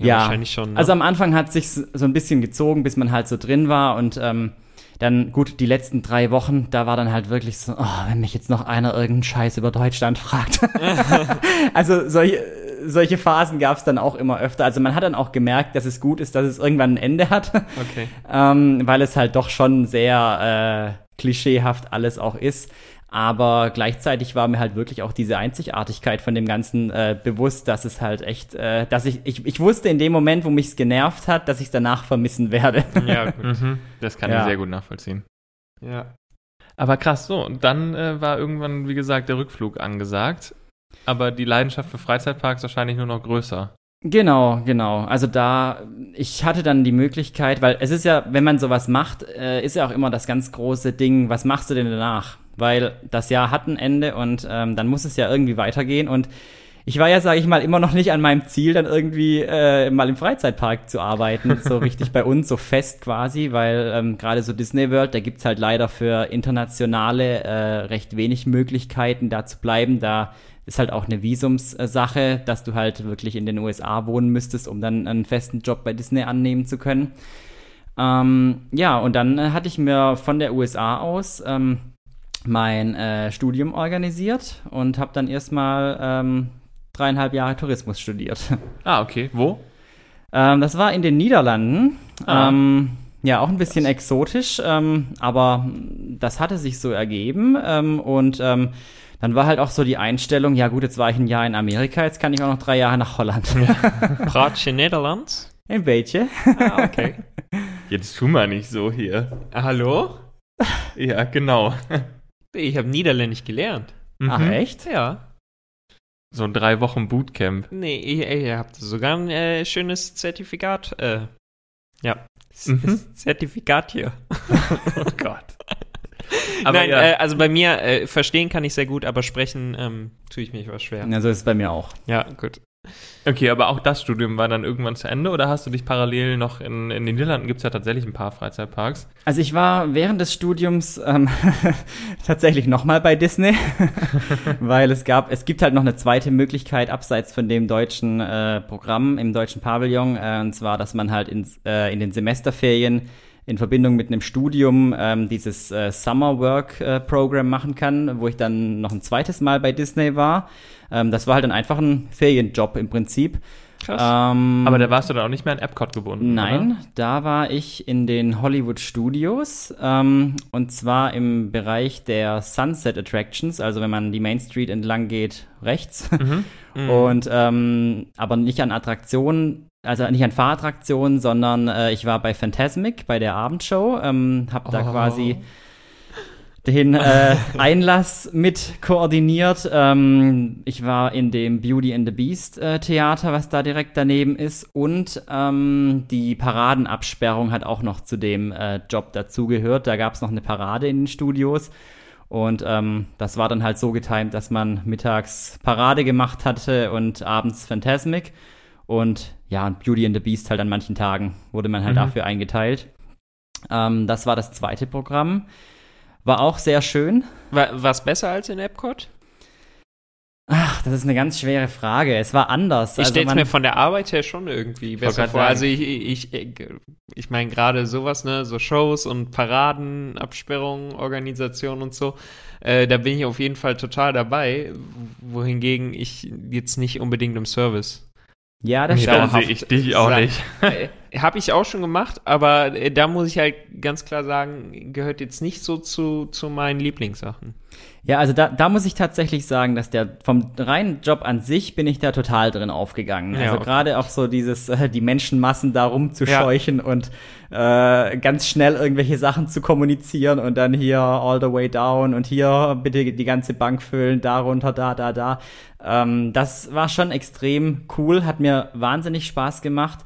Ja. 0.00 0.16
wahrscheinlich 0.18 0.50
schon. 0.50 0.72
Ne? 0.72 0.78
Also 0.78 0.90
am 0.90 1.02
Anfang 1.02 1.34
hat 1.34 1.52
sich 1.52 1.68
so 1.68 2.04
ein 2.04 2.12
bisschen 2.12 2.40
gezogen, 2.40 2.82
bis 2.82 2.96
man 2.96 3.12
halt 3.12 3.28
so 3.28 3.36
drin 3.36 3.68
war 3.68 3.96
und 3.96 4.18
ähm, 4.20 4.52
dann 4.98 5.30
gut 5.30 5.60
die 5.60 5.66
letzten 5.66 6.02
drei 6.02 6.30
Wochen, 6.32 6.66
da 6.70 6.86
war 6.86 6.96
dann 6.96 7.12
halt 7.12 7.28
wirklich 7.30 7.58
so, 7.58 7.74
oh, 7.78 7.86
wenn 8.08 8.20
mich 8.20 8.34
jetzt 8.34 8.50
noch 8.50 8.62
einer 8.66 8.92
irgendeinen 8.94 9.22
Scheiß 9.22 9.58
über 9.58 9.70
Deutschland 9.70 10.18
fragt. 10.18 10.60
also 11.74 12.08
solche 12.08 12.42
solche 12.86 13.18
Phasen 13.18 13.58
gab 13.58 13.76
es 13.78 13.84
dann 13.84 13.98
auch 13.98 14.14
immer 14.14 14.38
öfter. 14.38 14.64
Also 14.64 14.80
man 14.80 14.94
hat 14.94 15.02
dann 15.02 15.14
auch 15.14 15.32
gemerkt, 15.32 15.74
dass 15.76 15.84
es 15.84 16.00
gut 16.00 16.20
ist, 16.20 16.34
dass 16.34 16.44
es 16.44 16.58
irgendwann 16.58 16.94
ein 16.94 16.96
Ende 16.96 17.30
hat, 17.30 17.52
okay. 17.54 18.08
ähm, 18.32 18.82
weil 18.86 19.02
es 19.02 19.16
halt 19.16 19.36
doch 19.36 19.48
schon 19.50 19.86
sehr 19.86 20.96
äh, 20.98 21.20
klischeehaft 21.20 21.92
alles 21.92 22.18
auch 22.18 22.34
ist. 22.34 22.70
Aber 23.14 23.68
gleichzeitig 23.68 24.34
war 24.34 24.48
mir 24.48 24.58
halt 24.58 24.74
wirklich 24.74 25.02
auch 25.02 25.12
diese 25.12 25.36
Einzigartigkeit 25.36 26.22
von 26.22 26.34
dem 26.34 26.46
Ganzen 26.46 26.90
äh, 26.90 27.14
bewusst, 27.22 27.68
dass 27.68 27.84
es 27.84 28.00
halt 28.00 28.22
echt, 28.22 28.54
äh, 28.54 28.86
dass 28.86 29.04
ich, 29.04 29.20
ich, 29.24 29.44
ich 29.44 29.60
wusste 29.60 29.90
in 29.90 29.98
dem 29.98 30.12
Moment, 30.12 30.46
wo 30.46 30.50
mich's 30.50 30.76
genervt 30.76 31.28
hat, 31.28 31.46
dass 31.46 31.60
ich 31.60 31.70
danach 31.70 32.04
vermissen 32.04 32.50
werde. 32.50 32.84
Ja, 33.06 33.30
gut. 33.30 33.44
Mhm. 33.60 33.78
Das 34.00 34.16
kann 34.16 34.30
Ja. 34.30 34.38
ich 34.40 34.44
sehr 34.46 34.56
gut 34.56 34.70
nachvollziehen. 34.70 35.24
ja. 35.80 36.14
Aber 36.74 36.96
krass, 36.96 37.26
so. 37.26 37.44
Und 37.44 37.64
dann 37.64 37.94
äh, 37.94 38.18
war 38.22 38.38
irgendwann, 38.38 38.88
wie 38.88 38.94
gesagt, 38.94 39.28
der 39.28 39.36
Rückflug 39.36 39.78
angesagt. 39.78 40.54
Aber 41.06 41.30
die 41.30 41.44
Leidenschaft 41.44 41.90
für 41.90 41.98
Freizeitparks 41.98 42.62
wahrscheinlich 42.62 42.96
nur 42.96 43.06
noch 43.06 43.22
größer. 43.22 43.74
Genau, 44.04 44.62
genau. 44.64 45.04
Also 45.04 45.28
da, 45.28 45.82
ich 46.14 46.44
hatte 46.44 46.62
dann 46.62 46.82
die 46.82 46.92
Möglichkeit, 46.92 47.62
weil 47.62 47.76
es 47.80 47.90
ist 47.90 48.04
ja, 48.04 48.24
wenn 48.28 48.42
man 48.42 48.58
sowas 48.58 48.88
macht, 48.88 49.22
äh, 49.22 49.62
ist 49.62 49.76
ja 49.76 49.86
auch 49.86 49.92
immer 49.92 50.10
das 50.10 50.26
ganz 50.26 50.50
große 50.50 50.92
Ding, 50.92 51.28
was 51.28 51.44
machst 51.44 51.70
du 51.70 51.74
denn 51.74 51.88
danach? 51.88 52.38
Weil 52.56 52.94
das 53.10 53.30
Jahr 53.30 53.50
hat 53.50 53.68
ein 53.68 53.78
Ende 53.78 54.16
und 54.16 54.46
ähm, 54.50 54.74
dann 54.74 54.88
muss 54.88 55.04
es 55.04 55.16
ja 55.16 55.30
irgendwie 55.30 55.56
weitergehen 55.56 56.08
und 56.08 56.28
ich 56.84 56.98
war 56.98 57.08
ja, 57.08 57.20
sage 57.20 57.38
ich 57.38 57.46
mal, 57.46 57.62
immer 57.62 57.78
noch 57.78 57.92
nicht 57.92 58.10
an 58.10 58.20
meinem 58.20 58.46
Ziel, 58.46 58.74
dann 58.74 58.86
irgendwie 58.86 59.42
äh, 59.42 59.88
mal 59.90 60.08
im 60.08 60.16
Freizeitpark 60.16 60.90
zu 60.90 61.00
arbeiten, 61.00 61.60
so 61.64 61.78
richtig 61.78 62.10
bei 62.10 62.24
uns, 62.24 62.48
so 62.48 62.56
fest 62.56 63.02
quasi, 63.02 63.52
weil 63.52 63.92
ähm, 63.94 64.18
gerade 64.18 64.42
so 64.42 64.52
Disney 64.52 64.90
World, 64.90 65.14
da 65.14 65.20
gibt's 65.20 65.44
halt 65.44 65.60
leider 65.60 65.88
für 65.88 66.32
internationale 66.32 67.44
äh, 67.44 67.76
recht 67.86 68.16
wenig 68.16 68.46
Möglichkeiten, 68.46 69.30
da 69.30 69.46
zu 69.46 69.58
bleiben. 69.58 70.00
Da 70.00 70.32
ist 70.66 70.78
halt 70.78 70.92
auch 70.92 71.06
eine 71.06 71.22
Visumssache, 71.22 72.40
dass 72.44 72.64
du 72.64 72.74
halt 72.74 73.04
wirklich 73.04 73.36
in 73.36 73.46
den 73.46 73.58
USA 73.58 74.06
wohnen 74.06 74.28
müsstest, 74.28 74.68
um 74.68 74.80
dann 74.80 75.08
einen 75.08 75.24
festen 75.24 75.60
Job 75.60 75.82
bei 75.84 75.92
Disney 75.92 76.22
annehmen 76.22 76.66
zu 76.66 76.78
können. 76.78 77.12
Ähm, 77.98 78.62
ja, 78.70 78.98
und 78.98 79.14
dann 79.14 79.38
äh, 79.38 79.50
hatte 79.50 79.68
ich 79.68 79.78
mir 79.78 80.16
von 80.16 80.38
der 80.38 80.54
USA 80.54 80.98
aus 80.98 81.42
ähm, 81.44 81.78
mein 82.44 82.94
äh, 82.94 83.30
Studium 83.32 83.74
organisiert 83.74 84.62
und 84.70 84.98
habe 84.98 85.10
dann 85.12 85.28
erstmal 85.28 85.98
ähm, 86.00 86.48
dreieinhalb 86.92 87.34
Jahre 87.34 87.56
Tourismus 87.56 88.00
studiert. 88.00 88.40
Ah, 88.84 89.02
okay. 89.02 89.30
Wo? 89.32 89.60
Ähm, 90.32 90.60
das 90.60 90.76
war 90.76 90.92
in 90.92 91.02
den 91.02 91.16
Niederlanden. 91.16 91.98
Ah. 92.26 92.48
Ähm, 92.48 92.90
ja, 93.22 93.38
auch 93.38 93.48
ein 93.48 93.58
bisschen 93.58 93.84
exotisch, 93.84 94.60
ähm, 94.64 95.08
aber 95.20 95.70
das 96.18 96.40
hatte 96.40 96.58
sich 96.58 96.80
so 96.80 96.90
ergeben. 96.90 97.56
Ähm, 97.64 98.00
und 98.00 98.40
ähm, 98.40 98.70
dann 99.22 99.34
war 99.34 99.46
halt 99.46 99.58
auch 99.60 99.70
so 99.70 99.84
die 99.84 99.96
Einstellung, 99.96 100.54
ja 100.54 100.68
gut, 100.68 100.82
jetzt 100.82 100.98
war 100.98 101.08
ich 101.08 101.16
ein 101.16 101.28
Jahr 101.28 101.46
in 101.46 101.54
Amerika, 101.54 102.04
jetzt 102.04 102.20
kann 102.20 102.34
ich 102.34 102.42
auch 102.42 102.48
noch 102.48 102.58
drei 102.58 102.76
Jahre 102.76 102.98
nach 102.98 103.16
Holland. 103.18 103.44
Praatje 104.26 104.72
Nederlands? 104.72 105.48
Ein 105.68 105.84
beetje. 105.84 106.28
Ah, 106.58 106.84
okay. 106.84 107.14
Jetzt 107.88 108.16
tu 108.16 108.26
mal 108.26 108.48
nicht 108.48 108.68
so 108.68 108.90
hier. 108.90 109.46
Hallo? 109.54 110.18
Ja, 110.96 111.24
genau. 111.24 111.72
Ich 112.54 112.76
habe 112.76 112.88
Niederländisch 112.88 113.44
gelernt. 113.44 113.94
Ach, 114.28 114.38
Mhm. 114.38 114.50
echt? 114.52 114.86
Ja. 114.86 115.32
So 116.34 116.44
ein 116.44 116.52
drei 116.54 116.80
Wochen 116.80 117.08
Bootcamp. 117.08 117.68
Nee, 117.70 117.96
ihr, 118.00 118.28
ihr 118.28 118.58
habt 118.58 118.76
sogar 118.76 119.16
ein 119.16 119.28
äh, 119.30 119.64
schönes 119.66 120.14
Zertifikat. 120.14 120.98
Äh, 121.00 121.26
ja. 122.02 122.26
Mhm. 122.66 123.00
Zertifikat 123.14 123.92
hier. 123.92 124.12
Oh 124.96 125.04
Gott. 125.18 125.44
Aber 126.64 126.78
Nein, 126.78 126.90
ja. 126.90 127.02
äh, 127.02 127.14
also 127.14 127.36
bei 127.36 127.48
mir, 127.48 127.80
äh, 127.82 128.06
verstehen 128.06 128.48
kann 128.48 128.64
ich 128.64 128.74
sehr 128.74 128.86
gut, 128.86 129.04
aber 129.04 129.22
sprechen 129.22 129.76
ähm, 129.78 130.10
tue 130.30 130.42
ich 130.42 130.52
mich 130.52 130.68
was 130.68 130.82
schwer. 130.82 131.06
Ja, 131.08 131.20
so 131.20 131.28
ist 131.28 131.38
es 131.38 131.44
bei 131.44 131.54
mir 131.54 131.70
auch. 131.70 131.90
Ja, 132.06 132.24
gut. 132.36 132.60
Okay, 133.24 133.50
aber 133.50 133.68
auch 133.68 133.78
das 133.78 134.02
Studium 134.02 134.36
war 134.36 134.48
dann 134.48 134.64
irgendwann 134.64 134.96
zu 134.96 135.06
Ende 135.06 135.30
oder 135.30 135.48
hast 135.48 135.64
du 135.64 135.70
dich 135.70 135.84
parallel 135.84 136.36
noch 136.36 136.60
in, 136.60 136.90
in 136.90 137.06
den 137.06 137.14
Niederlanden 137.14 137.46
gibt 137.46 137.58
es 137.58 137.62
ja 137.62 137.70
tatsächlich 137.70 138.04
ein 138.04 138.12
paar 138.12 138.32
Freizeitparks. 138.32 139.08
Also 139.24 139.40
ich 139.40 139.54
war 139.54 139.94
während 139.94 140.20
des 140.20 140.32
Studiums 140.32 141.00
ähm, 141.04 141.28
tatsächlich 142.26 142.66
nochmal 142.66 143.00
bei 143.00 143.14
Disney, 143.14 143.54
weil 144.60 144.90
es 144.90 145.04
gab, 145.04 145.30
es 145.30 145.44
gibt 145.44 145.62
halt 145.62 145.74
noch 145.74 145.82
eine 145.82 145.94
zweite 145.94 146.32
Möglichkeit 146.32 146.90
abseits 146.90 147.32
von 147.32 147.48
dem 147.48 147.68
deutschen 147.68 148.18
äh, 148.18 148.60
Programm 148.60 149.18
im 149.18 149.32
deutschen 149.32 149.62
Pavillon, 149.62 150.16
äh, 150.16 150.40
und 150.40 150.52
zwar, 150.52 150.76
dass 150.76 150.92
man 150.92 151.12
halt 151.12 151.28
in, 151.28 151.46
äh, 151.64 151.92
in 151.92 152.00
den 152.00 152.10
Semesterferien 152.10 153.08
in 153.44 153.58
Verbindung 153.58 153.96
mit 153.96 154.08
einem 154.08 154.20
Studium 154.20 154.94
ähm, 154.96 155.28
dieses 155.28 155.70
äh, 155.70 155.90
Summer 155.90 156.38
Work 156.38 156.80
äh, 156.80 157.00
Program 157.00 157.48
machen 157.48 157.74
kann, 157.74 158.20
wo 158.20 158.28
ich 158.28 158.36
dann 158.36 158.80
noch 158.80 158.92
ein 158.92 159.00
zweites 159.00 159.40
Mal 159.40 159.60
bei 159.60 159.72
Disney 159.72 160.14
war. 160.14 160.48
Ähm, 160.90 161.10
das 161.10 161.26
war 161.26 161.34
halt 161.34 161.44
dann 161.44 161.52
einfach 161.52 161.78
ein 161.78 162.08
Ferienjob 162.10 162.76
im 162.76 162.88
Prinzip. 162.88 163.38
Krass. 163.84 164.00
Ähm, 164.32 164.64
Aber 164.66 164.78
da 164.78 164.90
warst 164.90 165.10
du 165.10 165.14
dann 165.14 165.24
auch 165.24 165.28
nicht 165.28 165.44
mehr 165.44 165.54
an 165.54 165.58
Epcot 165.58 165.92
gebunden. 165.92 166.34
Nein, 166.34 166.76
da 166.94 167.24
war 167.24 167.50
ich 167.50 167.88
in 167.88 168.06
den 168.06 168.40
Hollywood 168.40 168.78
Studios 168.78 169.74
ähm, 169.80 170.36
und 170.52 170.70
zwar 170.70 171.14
im 171.14 171.50
Bereich 171.50 172.04
der 172.04 172.42
Sunset 172.42 172.96
Attractions, 172.96 173.60
also 173.60 173.80
wenn 173.80 173.90
man 173.90 174.12
die 174.12 174.20
Main 174.20 174.38
Street 174.38 174.70
entlang 174.70 175.08
geht, 175.08 175.46
rechts. 175.62 176.08
Mhm. 176.12 176.44
Und 176.74 177.28
ähm, 177.30 178.06
aber 178.16 178.36
nicht 178.36 178.58
an 178.62 178.72
Attraktionen, 178.72 179.68
also 179.82 180.08
nicht 180.08 180.22
an 180.22 180.30
Fahrattraktionen, 180.30 181.18
sondern 181.20 181.68
äh, 181.68 181.92
ich 181.92 182.04
war 182.04 182.20
bei 182.20 182.34
Phantasmic, 182.34 183.06
bei 183.06 183.18
der 183.18 183.34
Abendshow, 183.34 183.98
ähm, 184.02 184.46
habe 184.52 184.70
da 184.70 184.80
Oh. 184.80 184.92
quasi 184.92 185.38
den 186.66 186.94
äh, 186.94 187.34
Einlass 187.58 188.30
mit 188.32 188.74
koordiniert. 188.80 189.68
Ähm, 189.72 190.62
ich 190.64 190.84
war 190.86 191.12
in 191.12 191.32
dem 191.32 191.60
Beauty 191.60 191.92
and 191.92 192.06
the 192.06 192.12
Beast 192.12 192.58
äh, 192.58 192.78
Theater, 192.78 193.32
was 193.32 193.48
da 193.48 193.64
direkt 193.64 193.96
daneben 193.96 194.36
ist. 194.36 194.64
Und 194.72 195.20
ähm, 195.28 196.04
die 196.10 196.36
Paradenabsperrung 196.36 197.50
hat 197.50 197.64
auch 197.64 197.82
noch 197.82 198.00
zu 198.02 198.16
dem 198.16 198.52
äh, 198.52 198.80
Job 198.88 199.12
dazugehört. 199.12 199.88
Da 199.88 199.96
gab 199.96 200.14
es 200.14 200.20
noch 200.20 200.30
eine 200.30 200.40
Parade 200.40 200.86
in 200.86 200.98
den 201.00 201.06
Studios. 201.08 201.70
Und 202.28 202.64
ähm, 202.64 203.06
das 203.18 203.36
war 203.36 203.48
dann 203.48 203.64
halt 203.64 203.78
so 203.78 203.90
getimt, 203.90 204.32
dass 204.32 204.50
man 204.50 204.80
mittags 204.84 205.58
Parade 205.64 206.04
gemacht 206.04 206.44
hatte 206.44 206.92
und 206.92 207.22
abends 207.24 207.66
Phantasmic. 207.66 208.32
Und 208.92 209.32
ja, 209.48 209.66
und 209.66 209.78
Beauty 209.82 210.04
and 210.04 210.14
the 210.14 210.20
Beast 210.20 210.50
halt 210.50 210.60
an 210.60 210.68
manchen 210.68 210.94
Tagen 210.94 211.34
wurde 211.50 211.70
man 211.70 211.82
halt 211.82 211.94
Mhm. 211.94 212.00
dafür 212.00 212.24
eingeteilt. 212.24 212.88
Ähm, 213.70 214.06
das 214.06 214.26
war 214.26 214.36
das 214.36 214.52
zweite 214.52 214.86
Programm. 214.86 215.46
War 216.24 216.40
auch 216.40 216.58
sehr 216.58 216.82
schön. 216.82 217.24
War 217.50 217.82
was 217.82 218.04
besser 218.04 218.28
als 218.28 218.50
in 218.50 218.58
Epcot? 218.58 219.08
Ach, 220.50 220.82
das 220.82 220.92
ist 220.92 221.04
eine 221.04 221.14
ganz 221.14 221.40
schwere 221.40 221.68
Frage. 221.68 222.16
Es 222.18 222.34
war 222.34 222.50
anders. 222.50 222.94
Ich 222.98 223.04
Also 223.06 223.12
stelle 223.12 223.28
es 223.28 223.34
mir 223.34 223.46
von 223.46 223.62
der 223.62 223.76
Arbeit 223.76 224.12
her 224.12 224.22
schon 224.22 224.46
irgendwie 224.48 224.96
besser 224.96 225.24
vor. 225.28 225.40
sagen. 225.40 225.48
Also 225.48 225.64
ich, 225.64 225.80
ich, 225.80 226.34
ich, 226.34 226.68
ich 227.14 227.30
meine 227.30 227.48
gerade 227.50 227.86
sowas, 227.86 228.24
ne, 228.24 228.44
so 228.44 228.58
Shows 228.58 229.06
und 229.06 229.30
Paraden, 229.30 230.18
Absperrungen, 230.18 230.92
Organisation 230.94 231.80
und 231.80 231.94
so, 231.94 232.14
äh, 232.60 232.86
da 232.86 232.98
bin 232.98 233.16
ich 233.16 233.24
auf 233.24 233.38
jeden 233.38 233.56
Fall 233.56 233.76
total 233.78 234.12
dabei, 234.12 234.72
wohingegen 235.20 235.94
ich 235.94 236.30
jetzt 236.50 236.76
nicht 236.76 237.00
unbedingt 237.00 237.36
im 237.36 237.46
Service. 237.46 238.06
Ja, 238.62 238.86
das 238.86 239.02
stimmt. 239.02 239.16
dann 239.16 239.30
sehe 239.30 239.50
ich 239.50 239.64
dich 239.64 239.96
auch 239.96 240.08
sein. 240.08 240.24
nicht. 240.24 240.42
Habe 241.22 241.38
ich 241.38 241.52
auch 241.52 241.64
schon 241.64 241.80
gemacht, 241.82 242.20
aber 242.24 242.74
äh, 242.74 242.90
da 242.90 243.06
muss 243.06 243.28
ich 243.28 243.38
halt 243.38 243.54
ganz 243.80 244.04
klar 244.04 244.24
sagen, 244.24 244.92
gehört 244.92 245.20
jetzt 245.20 245.42
nicht 245.42 245.62
so 245.62 245.76
zu, 245.76 246.26
zu 246.26 246.48
meinen 246.48 246.80
Lieblingssachen. 246.80 247.54
Ja, 248.04 248.18
also 248.18 248.32
da, 248.32 248.48
da 248.48 248.68
muss 248.68 248.84
ich 248.84 248.94
tatsächlich 248.94 249.46
sagen, 249.46 249.76
dass 249.76 249.88
der 249.88 250.16
vom 250.24 250.50
reinen 250.58 251.02
Job 251.02 251.20
an 251.22 251.40
sich 251.40 251.76
bin 251.76 251.86
ich 251.86 252.00
da 252.00 252.10
total 252.10 252.50
drin 252.50 252.68
aufgegangen. 252.68 253.34
Ja, 253.34 253.42
Also 253.42 253.54
okay. 253.56 253.64
gerade 253.64 253.98
auch 253.98 254.08
so 254.08 254.26
dieses, 254.26 254.68
äh, 254.68 254.88
die 254.88 255.00
Menschenmassen 255.00 255.72
da 255.72 255.84
rumzuscheuchen 255.84 256.80
und 256.80 257.12
äh, 257.50 258.16
ganz 258.16 258.48
schnell 258.48 258.74
irgendwelche 258.74 259.18
Sachen 259.18 259.46
zu 259.46 259.60
kommunizieren 259.60 260.40
und 260.40 260.56
dann 260.56 260.74
hier 260.74 260.98
all 260.98 261.40
the 261.40 261.52
way 261.52 261.68
down 261.68 262.14
und 262.14 262.26
hier 262.26 262.76
bitte 262.82 263.12
die 263.12 263.24
ganze 263.24 263.54
Bank 263.54 263.80
füllen, 263.80 264.20
da 264.20 264.40
runter, 264.40 264.72
da, 264.72 264.96
da, 264.96 265.12
da. 265.12 265.38
Ähm, 265.80 266.32
das 266.32 266.74
war 266.74 266.88
schon 266.88 267.12
extrem 267.12 267.82
cool, 267.96 268.24
hat 268.24 268.40
mir 268.40 268.70
wahnsinnig 268.74 269.28
Spaß 269.28 269.62
gemacht. 269.62 270.00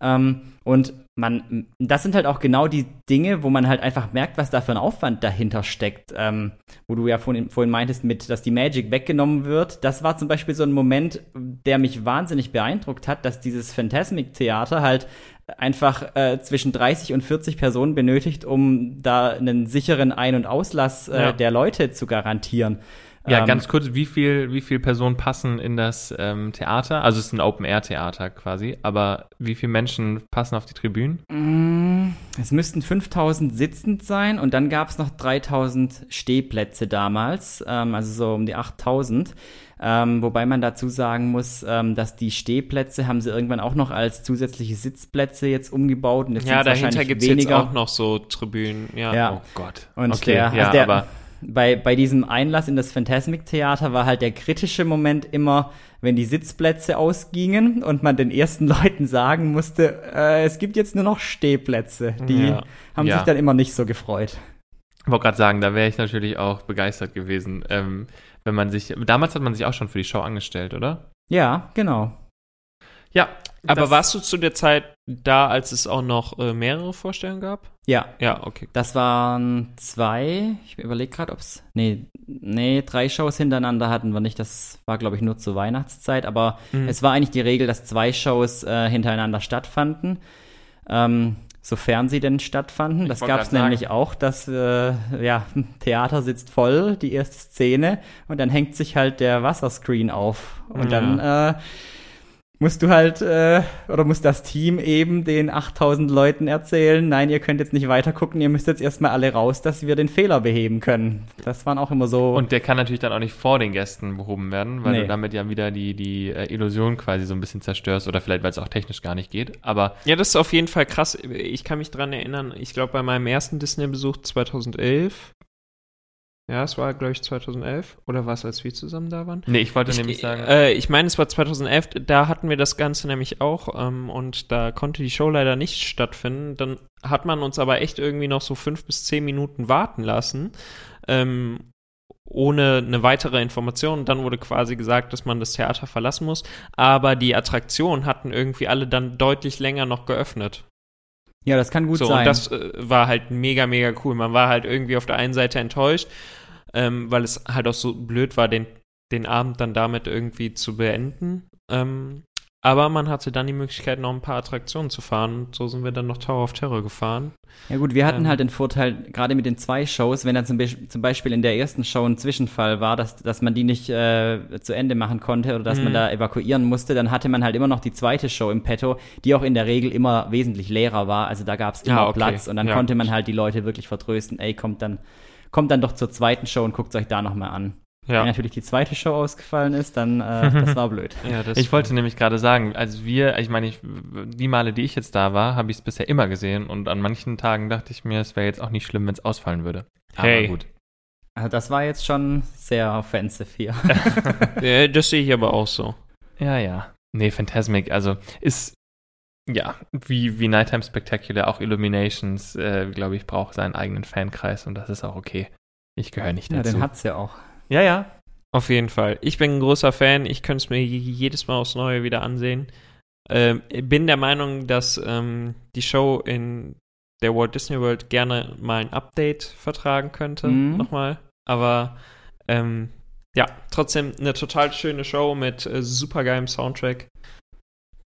Ähm, 0.00 0.40
und 0.64 0.94
man, 1.18 1.66
das 1.78 2.02
sind 2.02 2.14
halt 2.14 2.26
auch 2.26 2.40
genau 2.40 2.68
die 2.68 2.84
Dinge, 3.08 3.42
wo 3.42 3.48
man 3.48 3.66
halt 3.66 3.80
einfach 3.80 4.12
merkt, 4.12 4.36
was 4.36 4.50
da 4.50 4.60
für 4.60 4.72
ein 4.72 4.76
Aufwand 4.78 5.24
dahinter 5.24 5.62
steckt. 5.62 6.12
Ähm, 6.14 6.52
wo 6.86 6.94
du 6.94 7.08
ja 7.08 7.16
vorhin, 7.16 7.48
vorhin 7.48 7.70
meintest, 7.70 8.04
mit, 8.04 8.28
dass 8.28 8.42
die 8.42 8.50
Magic 8.50 8.90
weggenommen 8.90 9.46
wird. 9.46 9.82
Das 9.82 10.02
war 10.02 10.18
zum 10.18 10.28
Beispiel 10.28 10.54
so 10.54 10.62
ein 10.62 10.72
Moment, 10.72 11.22
der 11.34 11.78
mich 11.78 12.04
wahnsinnig 12.04 12.52
beeindruckt 12.52 13.08
hat, 13.08 13.24
dass 13.24 13.40
dieses 13.40 13.72
Phantasmic-Theater 13.72 14.82
halt 14.82 15.08
einfach 15.58 16.14
äh, 16.16 16.40
zwischen 16.42 16.72
30 16.72 17.14
und 17.14 17.22
40 17.22 17.56
Personen 17.56 17.94
benötigt, 17.94 18.44
um 18.44 19.00
da 19.00 19.30
einen 19.30 19.66
sicheren 19.66 20.12
Ein- 20.12 20.34
und 20.34 20.46
Auslass 20.46 21.08
äh, 21.08 21.18
Ja. 21.18 21.32
der 21.32 21.50
Leute 21.50 21.92
zu 21.92 22.06
garantieren. 22.06 22.78
Ja, 23.28 23.40
Ähm, 23.40 23.46
ganz 23.46 23.68
kurz, 23.68 23.90
wie 23.92 24.06
viel, 24.06 24.52
wie 24.52 24.60
viel 24.60 24.78
Personen 24.78 25.16
passen 25.16 25.58
in 25.58 25.76
das 25.76 26.14
ähm, 26.18 26.52
Theater? 26.52 27.02
Also 27.02 27.18
es 27.18 27.26
ist 27.26 27.32
ein 27.32 27.40
Open-Air-Theater 27.40 28.30
quasi, 28.30 28.78
aber 28.82 29.28
wie 29.38 29.54
viele 29.54 29.72
Menschen 29.72 30.22
passen 30.30 30.54
auf 30.54 30.66
die 30.66 30.74
Tribünen? 30.74 31.20
Mm, 31.28 32.14
Es 32.40 32.50
müssten 32.52 32.82
5000 32.82 33.56
sitzend 33.56 34.02
sein 34.04 34.38
und 34.38 34.54
dann 34.54 34.68
gab 34.68 34.88
es 34.88 34.98
noch 34.98 35.10
3000 35.10 36.06
Stehplätze 36.08 36.86
damals, 36.86 37.64
ähm, 37.66 37.94
also 37.94 38.12
so 38.12 38.34
um 38.34 38.46
die 38.46 38.54
8000. 38.54 39.34
Ähm, 39.78 40.22
wobei 40.22 40.46
man 40.46 40.62
dazu 40.62 40.88
sagen 40.88 41.30
muss, 41.30 41.62
ähm, 41.68 41.94
dass 41.94 42.16
die 42.16 42.30
Stehplätze 42.30 43.06
haben 43.06 43.20
sie 43.20 43.28
irgendwann 43.28 43.60
auch 43.60 43.74
noch 43.74 43.90
als 43.90 44.22
zusätzliche 44.22 44.74
Sitzplätze 44.74 45.48
jetzt 45.48 45.70
umgebaut. 45.70 46.28
Und 46.28 46.34
jetzt 46.34 46.48
Ja, 46.48 46.62
dahinter 46.62 47.04
gibt 47.04 47.20
es 47.20 47.28
jetzt 47.28 47.52
auch 47.52 47.72
noch 47.72 47.88
so 47.88 48.18
Tribünen. 48.18 48.88
Ja. 48.94 49.14
Ja. 49.14 49.32
Oh 49.34 49.42
Gott. 49.54 49.88
Und 49.94 50.14
okay, 50.14 50.32
der, 50.32 50.52
ja, 50.54 50.60
also 50.60 50.72
der 50.72 50.82
aber 50.84 51.06
bei, 51.40 51.76
bei 51.76 51.94
diesem 51.96 52.24
Einlass 52.24 52.68
in 52.68 52.76
das 52.76 52.92
Phantasmic-Theater 52.92 53.92
war 53.92 54.06
halt 54.06 54.22
der 54.22 54.32
kritische 54.32 54.84
Moment 54.84 55.26
immer, 55.32 55.72
wenn 56.00 56.16
die 56.16 56.24
Sitzplätze 56.24 56.96
ausgingen 56.98 57.82
und 57.82 58.02
man 58.02 58.16
den 58.16 58.30
ersten 58.30 58.66
Leuten 58.68 59.06
sagen 59.06 59.52
musste, 59.52 60.02
äh, 60.14 60.44
es 60.44 60.58
gibt 60.58 60.76
jetzt 60.76 60.94
nur 60.94 61.04
noch 61.04 61.18
Stehplätze. 61.18 62.14
Die 62.28 62.48
Ja. 62.48 62.64
haben 62.96 63.06
Ja. 63.06 63.16
sich 63.18 63.24
dann 63.24 63.36
immer 63.36 63.54
nicht 63.54 63.74
so 63.74 63.86
gefreut. 63.86 64.38
ich 65.04 65.10
wollte 65.12 65.22
gerade 65.22 65.36
sagen, 65.36 65.60
da 65.60 65.72
wäre 65.74 65.88
ich 65.88 65.98
natürlich 65.98 66.36
auch 66.36 66.62
begeistert 66.62 67.14
gewesen, 67.14 67.64
ähm, 67.70 68.06
wenn 68.44 68.54
man 68.56 68.70
sich, 68.70 68.92
damals 69.06 69.34
hat 69.34 69.42
man 69.42 69.54
sich 69.54 69.64
auch 69.64 69.72
schon 69.72 69.88
für 69.88 69.98
die 69.98 70.04
Show 70.04 70.20
angestellt, 70.20 70.74
oder? 70.74 71.10
Ja, 71.28 71.70
genau. 71.74 72.12
Ja. 73.16 73.28
Aber 73.68 73.80
das- 73.82 73.90
warst 73.90 74.14
du 74.14 74.20
zu 74.20 74.36
der 74.36 74.54
Zeit 74.54 74.84
da, 75.06 75.48
als 75.48 75.72
es 75.72 75.86
auch 75.88 76.02
noch 76.02 76.38
äh, 76.38 76.52
mehrere 76.52 76.92
Vorstellungen 76.92 77.40
gab? 77.40 77.68
Ja, 77.86 78.06
Ja, 78.20 78.46
okay. 78.46 78.68
das 78.72 78.94
waren 78.94 79.72
zwei. 79.76 80.54
Ich 80.66 80.78
überlege 80.78 81.10
gerade, 81.10 81.32
ob 81.32 81.38
es. 81.40 81.64
Nee, 81.74 82.06
nee, 82.26 82.82
drei 82.86 83.08
Shows 83.08 83.36
hintereinander 83.36 83.88
hatten 83.90 84.12
wir 84.12 84.20
nicht. 84.20 84.38
Das 84.38 84.78
war, 84.86 84.98
glaube 84.98 85.16
ich, 85.16 85.22
nur 85.22 85.36
zur 85.38 85.54
Weihnachtszeit. 85.56 86.26
Aber 86.26 86.58
Mhm. 86.72 86.88
es 86.88 87.02
war 87.02 87.12
eigentlich 87.12 87.30
die 87.30 87.40
Regel, 87.40 87.66
dass 87.66 87.84
zwei 87.84 88.12
Shows 88.12 88.62
äh, 88.62 88.88
hintereinander 88.88 89.40
stattfanden. 89.40 90.18
Ähm, 90.88 91.36
sofern 91.62 92.08
sie 92.08 92.20
denn 92.20 92.38
stattfanden. 92.38 93.08
Das 93.08 93.20
wollte 93.20 93.32
gab 93.32 93.40
es 93.42 93.50
sagen. 93.50 93.64
nämlich 93.64 93.90
auch, 93.90 94.14
dass 94.14 94.46
äh, 94.46 94.92
ja, 95.20 95.44
Theater 95.80 96.22
sitzt 96.22 96.50
voll, 96.50 96.96
die 96.96 97.12
erste 97.12 97.36
Szene, 97.36 97.98
und 98.28 98.38
dann 98.38 98.50
hängt 98.50 98.76
sich 98.76 98.94
halt 98.96 99.18
der 99.18 99.42
Wasserscreen 99.42 100.10
auf. 100.10 100.62
Und 100.68 100.92
Ja. 100.92 101.00
dann 101.00 101.18
äh, 101.18 101.54
musst 102.58 102.82
du 102.82 102.88
halt, 102.88 103.20
äh, 103.20 103.62
oder 103.88 104.04
muss 104.04 104.20
das 104.22 104.42
Team 104.42 104.78
eben 104.78 105.24
den 105.24 105.50
8000 105.50 106.10
Leuten 106.10 106.48
erzählen, 106.48 107.06
nein, 107.06 107.28
ihr 107.28 107.38
könnt 107.40 107.60
jetzt 107.60 107.72
nicht 107.72 107.86
weiter 107.88 108.12
gucken, 108.12 108.40
ihr 108.40 108.48
müsst 108.48 108.66
jetzt 108.66 108.80
erstmal 108.80 109.10
alle 109.10 109.32
raus, 109.32 109.60
dass 109.62 109.86
wir 109.86 109.94
den 109.94 110.08
Fehler 110.08 110.40
beheben 110.40 110.80
können. 110.80 111.24
Das 111.44 111.66
waren 111.66 111.76
auch 111.78 111.90
immer 111.90 112.08
so. 112.08 112.34
Und 112.34 112.52
der 112.52 112.60
kann 112.60 112.76
natürlich 112.78 113.00
dann 113.00 113.12
auch 113.12 113.18
nicht 113.18 113.34
vor 113.34 113.58
den 113.58 113.72
Gästen 113.72 114.16
behoben 114.16 114.50
werden, 114.52 114.84
weil 114.84 114.92
Nee. 114.92 115.00
du 115.02 115.06
damit 115.08 115.34
ja 115.34 115.48
wieder 115.50 115.70
die, 115.70 115.94
die 115.94 116.30
äh, 116.30 116.52
Illusion 116.52 116.96
quasi 116.96 117.26
so 117.26 117.34
ein 117.34 117.40
bisschen 117.40 117.60
zerstörst 117.60 118.08
oder 118.08 118.20
vielleicht, 118.20 118.42
weil 118.42 118.50
es 118.50 118.58
auch 118.58 118.68
technisch 118.68 119.02
gar 119.02 119.14
nicht 119.14 119.30
geht. 119.30 119.52
Aber 119.62 119.94
Ja, 120.04 120.16
das 120.16 120.28
ist 120.28 120.36
auf 120.36 120.52
jeden 120.52 120.68
Fall 120.68 120.86
krass. 120.86 121.16
Ich 121.30 121.62
kann 121.64 121.78
mich 121.78 121.90
dran 121.90 122.12
erinnern, 122.12 122.54
ich 122.58 122.72
glaube, 122.72 122.92
bei 122.92 123.02
meinem 123.02 123.26
ersten 123.26 123.58
Disney-Besuch 123.58 124.16
2011. 124.18 125.32
Ja, 126.48 126.62
es 126.62 126.78
war, 126.78 126.94
glaube 126.94 127.12
ich, 127.12 127.22
2011. 127.22 127.98
Oder 128.06 128.24
war 128.24 128.34
es, 128.34 128.44
als 128.44 128.62
wir 128.62 128.72
zusammen 128.72 129.10
da 129.10 129.26
waren? 129.26 129.42
nee, 129.46 129.58
ich 129.58 129.74
wollte 129.74 129.90
Ich, 129.90 129.96
nämlich 129.96 130.18
sagen, 130.18 130.42
äh, 130.44 130.72
ich 130.72 130.88
meine, 130.88 131.08
es 131.08 131.18
war 131.18 131.28
2011, 131.28 131.90
da 132.06 132.28
hatten 132.28 132.48
wir 132.48 132.56
das 132.56 132.76
Ganze 132.76 133.08
nämlich 133.08 133.40
auch 133.40 133.68
ähm, 133.76 134.10
und 134.10 134.52
da 134.52 134.70
konnte 134.70 135.02
die 135.02 135.10
Show 135.10 135.28
leider 135.28 135.56
nicht 135.56 135.82
stattfinden. 135.82 136.56
Dann 136.56 136.78
hat 137.02 137.24
man 137.24 137.42
uns 137.42 137.58
aber 137.58 137.80
echt 137.80 137.98
irgendwie 137.98 138.28
noch 138.28 138.42
so 138.42 138.54
fünf 138.54 138.84
bis 138.84 139.04
zehn 139.04 139.24
Minuten 139.24 139.68
warten 139.68 140.04
lassen, 140.04 140.52
ähm, 141.08 141.72
ohne 142.24 142.76
eine 142.86 143.02
weitere 143.02 143.42
Information. 143.42 144.04
Dann 144.04 144.22
wurde 144.22 144.38
quasi 144.38 144.76
gesagt, 144.76 145.12
dass 145.12 145.24
man 145.24 145.40
das 145.40 145.52
Theater 145.52 145.88
verlassen 145.88 146.26
muss, 146.26 146.44
aber 146.76 147.16
die 147.16 147.34
Attraktionen 147.34 148.04
hatten 148.04 148.32
irgendwie 148.32 148.68
alle 148.68 148.86
dann 148.86 149.18
deutlich 149.18 149.58
länger 149.58 149.84
noch 149.86 150.06
geöffnet. 150.06 150.64
Ja, 151.46 151.56
das 151.56 151.70
kann 151.70 151.86
gut 151.86 151.98
so, 151.98 152.06
sein. 152.06 152.18
und 152.18 152.24
das 152.26 152.50
äh, 152.50 152.72
war 152.76 153.06
halt 153.06 153.30
mega, 153.30 153.66
mega 153.66 153.94
cool. 154.04 154.14
Man 154.14 154.32
war 154.32 154.48
halt 154.48 154.64
irgendwie 154.64 154.96
auf 154.96 155.06
der 155.06 155.16
einen 155.16 155.32
Seite 155.32 155.60
enttäuscht, 155.60 156.08
ähm, 156.74 157.10
weil 157.10 157.22
es 157.22 157.44
halt 157.48 157.68
auch 157.68 157.74
so 157.74 157.94
blöd 157.94 158.36
war, 158.36 158.48
den, 158.48 158.66
den 159.12 159.26
Abend 159.26 159.60
dann 159.60 159.72
damit 159.72 160.08
irgendwie 160.08 160.54
zu 160.54 160.76
beenden. 160.76 161.48
Ähm, 161.70 162.24
aber 162.66 162.88
man 162.88 163.08
hatte 163.08 163.30
dann 163.30 163.46
die 163.46 163.52
Möglichkeit, 163.52 164.00
noch 164.00 164.12
ein 164.12 164.20
paar 164.20 164.36
Attraktionen 164.36 164.90
zu 164.90 165.00
fahren. 165.00 165.44
Und 165.46 165.54
so 165.54 165.68
sind 165.68 165.84
wir 165.84 165.92
dann 165.92 166.06
noch 166.08 166.18
Tower 166.18 166.42
of 166.42 166.52
Terror 166.52 166.82
gefahren. 166.82 167.30
Ja 167.68 167.76
gut, 167.76 167.94
wir 167.94 168.04
hatten 168.04 168.22
Ähm. 168.22 168.28
halt 168.28 168.40
den 168.40 168.50
Vorteil, 168.50 168.92
gerade 169.12 169.34
mit 169.36 169.46
den 169.46 169.56
zwei 169.56 169.86
Shows, 169.86 170.24
wenn 170.24 170.34
dann 170.34 170.44
zum, 170.46 170.58
Be 170.58 170.66
zum 170.88 171.00
Beispiel 171.00 171.32
in 171.32 171.42
der 171.42 171.56
ersten 171.56 171.84
Show 171.84 172.04
ein 172.04 172.18
Zwischenfall 172.18 172.80
war, 172.80 172.96
dass, 172.96 173.16
dass 173.16 173.40
man 173.40 173.54
die 173.54 173.62
nicht 173.64 173.88
äh, 173.88 174.40
zu 174.60 174.74
Ende 174.74 174.94
machen 174.96 175.20
konnte 175.20 175.54
oder 175.54 175.64
dass 175.64 175.78
man 175.78 175.88
Mhm. 175.92 175.94
da 175.94 176.10
evakuieren 176.10 176.64
musste, 176.64 176.94
dann 176.94 177.10
hatte 177.10 177.28
man 177.28 177.44
halt 177.44 177.54
immer 177.54 177.68
noch 177.68 177.80
die 177.80 177.92
zweite 177.92 178.28
Show 178.28 178.50
im 178.50 178.62
Petto, 178.62 178.96
die 179.24 179.34
auch 179.34 179.42
in 179.42 179.54
der 179.54 179.66
Regel 179.66 179.92
immer 179.92 180.26
wesentlich 180.32 180.68
leerer 180.68 181.06
war. 181.06 181.28
Also 181.28 181.44
da 181.44 181.54
gab 181.56 181.76
es 181.76 181.82
immer 181.82 181.96
Ja, 181.96 182.08
okay. 182.08 182.18
Platz 182.18 182.48
und 182.48 182.56
dann 182.56 182.66
Ja. 182.68 182.74
konnte 182.74 182.94
man 182.96 183.10
halt 183.10 183.26
die 183.28 183.32
Leute 183.32 183.64
wirklich 183.64 183.86
vertrösten, 183.88 184.38
ey, 184.40 184.54
kommt 184.54 184.82
dann, 184.82 184.98
kommt 185.52 185.70
dann 185.70 185.80
doch 185.80 185.92
zur 185.92 186.10
zweiten 186.10 186.46
Show 186.46 186.64
und 186.64 186.74
guckt 186.74 186.94
euch 186.96 187.06
da 187.06 187.22
nochmal 187.22 187.50
an. 187.50 187.74
Wenn 188.06 188.14
Ja, 188.14 188.24
natürlich 188.24 188.52
die 188.52 188.62
zweite 188.62 188.94
Show 188.94 189.14
ausgefallen 189.14 189.74
ist, 189.74 189.96
dann 189.96 190.20
äh, 190.20 190.50
das 190.64 190.76
war 190.76 190.88
blöd. 190.88 191.14
ja 191.28 191.42
das 191.42 191.58
ich 191.58 191.72
wollte 191.72 191.94
nämlich 191.94 192.16
gerade 192.16 192.38
sagen, 192.38 192.76
also 192.76 193.04
wir, 193.04 193.38
ich 193.38 193.48
meine, 193.48 193.66
ich, 193.66 193.80
die 193.82 194.48
Male, 194.48 194.72
die 194.72 194.82
ich 194.82 194.94
jetzt 194.94 195.14
da 195.14 195.32
war, 195.32 195.56
habe 195.56 195.70
ich 195.70 195.78
es 195.78 195.82
bisher 195.82 196.08
immer 196.08 196.28
gesehen 196.28 196.66
und 196.66 196.88
an 196.88 197.00
manchen 197.00 197.36
Tagen 197.36 197.68
dachte 197.68 197.90
ich 197.90 198.04
mir, 198.04 198.20
es 198.20 198.36
wäre 198.36 198.46
jetzt 198.46 198.60
auch 198.60 198.70
nicht 198.70 198.86
schlimm, 198.86 199.06
wenn 199.06 199.14
es 199.14 199.24
ausfallen 199.24 199.64
würde. 199.64 199.86
Hey. 200.14 200.44
Aber 200.44 200.48
gut. 200.48 200.66
Also 201.34 201.48
das 201.50 201.68
war 201.68 201.84
jetzt 201.84 202.06
schon 202.06 202.42
sehr 202.54 202.92
offensive 202.94 203.50
hier. 203.56 203.74
äh, 204.62 204.88
das 204.88 205.10
sehe 205.10 205.22
ich 205.22 205.32
aber 205.32 205.52
auch 205.52 205.66
so. 205.66 205.94
Ja, 206.38 206.58
ja. 206.58 206.94
Nee, 207.12 207.30
Phantasmic, 207.30 207.90
also 207.90 208.16
ist, 208.40 208.74
ja, 209.48 209.74
wie, 209.92 210.38
wie 210.38 210.48
Nighttime 210.48 210.82
Spectacular, 210.82 211.48
auch 211.48 211.60
Illuminations, 211.60 212.56
äh, 212.56 212.90
glaube 212.90 213.16
ich, 213.16 213.26
braucht 213.26 213.54
seinen 213.54 213.74
eigenen 213.74 214.04
Fankreis 214.04 214.66
und 214.66 214.74
das 214.74 214.88
ist 214.88 215.04
auch 215.04 215.16
okay. 215.16 215.48
Ich 215.98 216.10
gehöre 216.10 216.32
nicht 216.32 216.50
ja, 216.50 216.58
dazu. 216.58 216.72
den 216.72 216.82
hat's 216.82 217.02
ja 217.02 217.14
auch. 217.14 217.36
Ja, 217.68 217.82
ja. 217.82 218.10
Auf 218.52 218.70
jeden 218.70 218.88
Fall. 218.88 219.18
Ich 219.20 219.38
bin 219.38 219.56
ein 219.56 219.60
großer 219.60 219.92
Fan. 219.92 220.24
Ich 220.24 220.42
könnte 220.42 220.64
es 220.64 220.70
mir 220.70 220.82
je- 220.82 220.98
jedes 220.98 221.46
Mal 221.46 221.56
aufs 221.56 221.74
Neue 221.74 222.02
wieder 222.02 222.22
ansehen. 222.22 222.68
Ähm, 223.28 223.62
bin 223.82 224.06
der 224.06 224.16
Meinung, 224.16 224.66
dass 224.66 225.00
ähm, 225.04 225.54
die 225.74 225.82
Show 225.82 226.22
in 226.24 226.76
der 227.22 227.34
Walt 227.34 227.54
Disney 227.54 227.80
World 227.80 228.08
gerne 228.08 228.54
mal 228.60 228.80
ein 228.80 228.92
Update 228.92 229.42
vertragen 229.44 230.12
könnte. 230.12 230.48
Mhm. 230.48 230.76
Nochmal. 230.76 231.18
Aber 231.46 231.96
ähm, 232.48 232.90
ja, 233.34 233.46
trotzdem 233.70 234.12
eine 234.18 234.32
total 234.32 234.72
schöne 234.72 235.04
Show 235.04 235.34
mit 235.34 235.66
äh, 235.66 235.82
super 235.82 236.24
geilem 236.24 236.46
Soundtrack. 236.46 237.08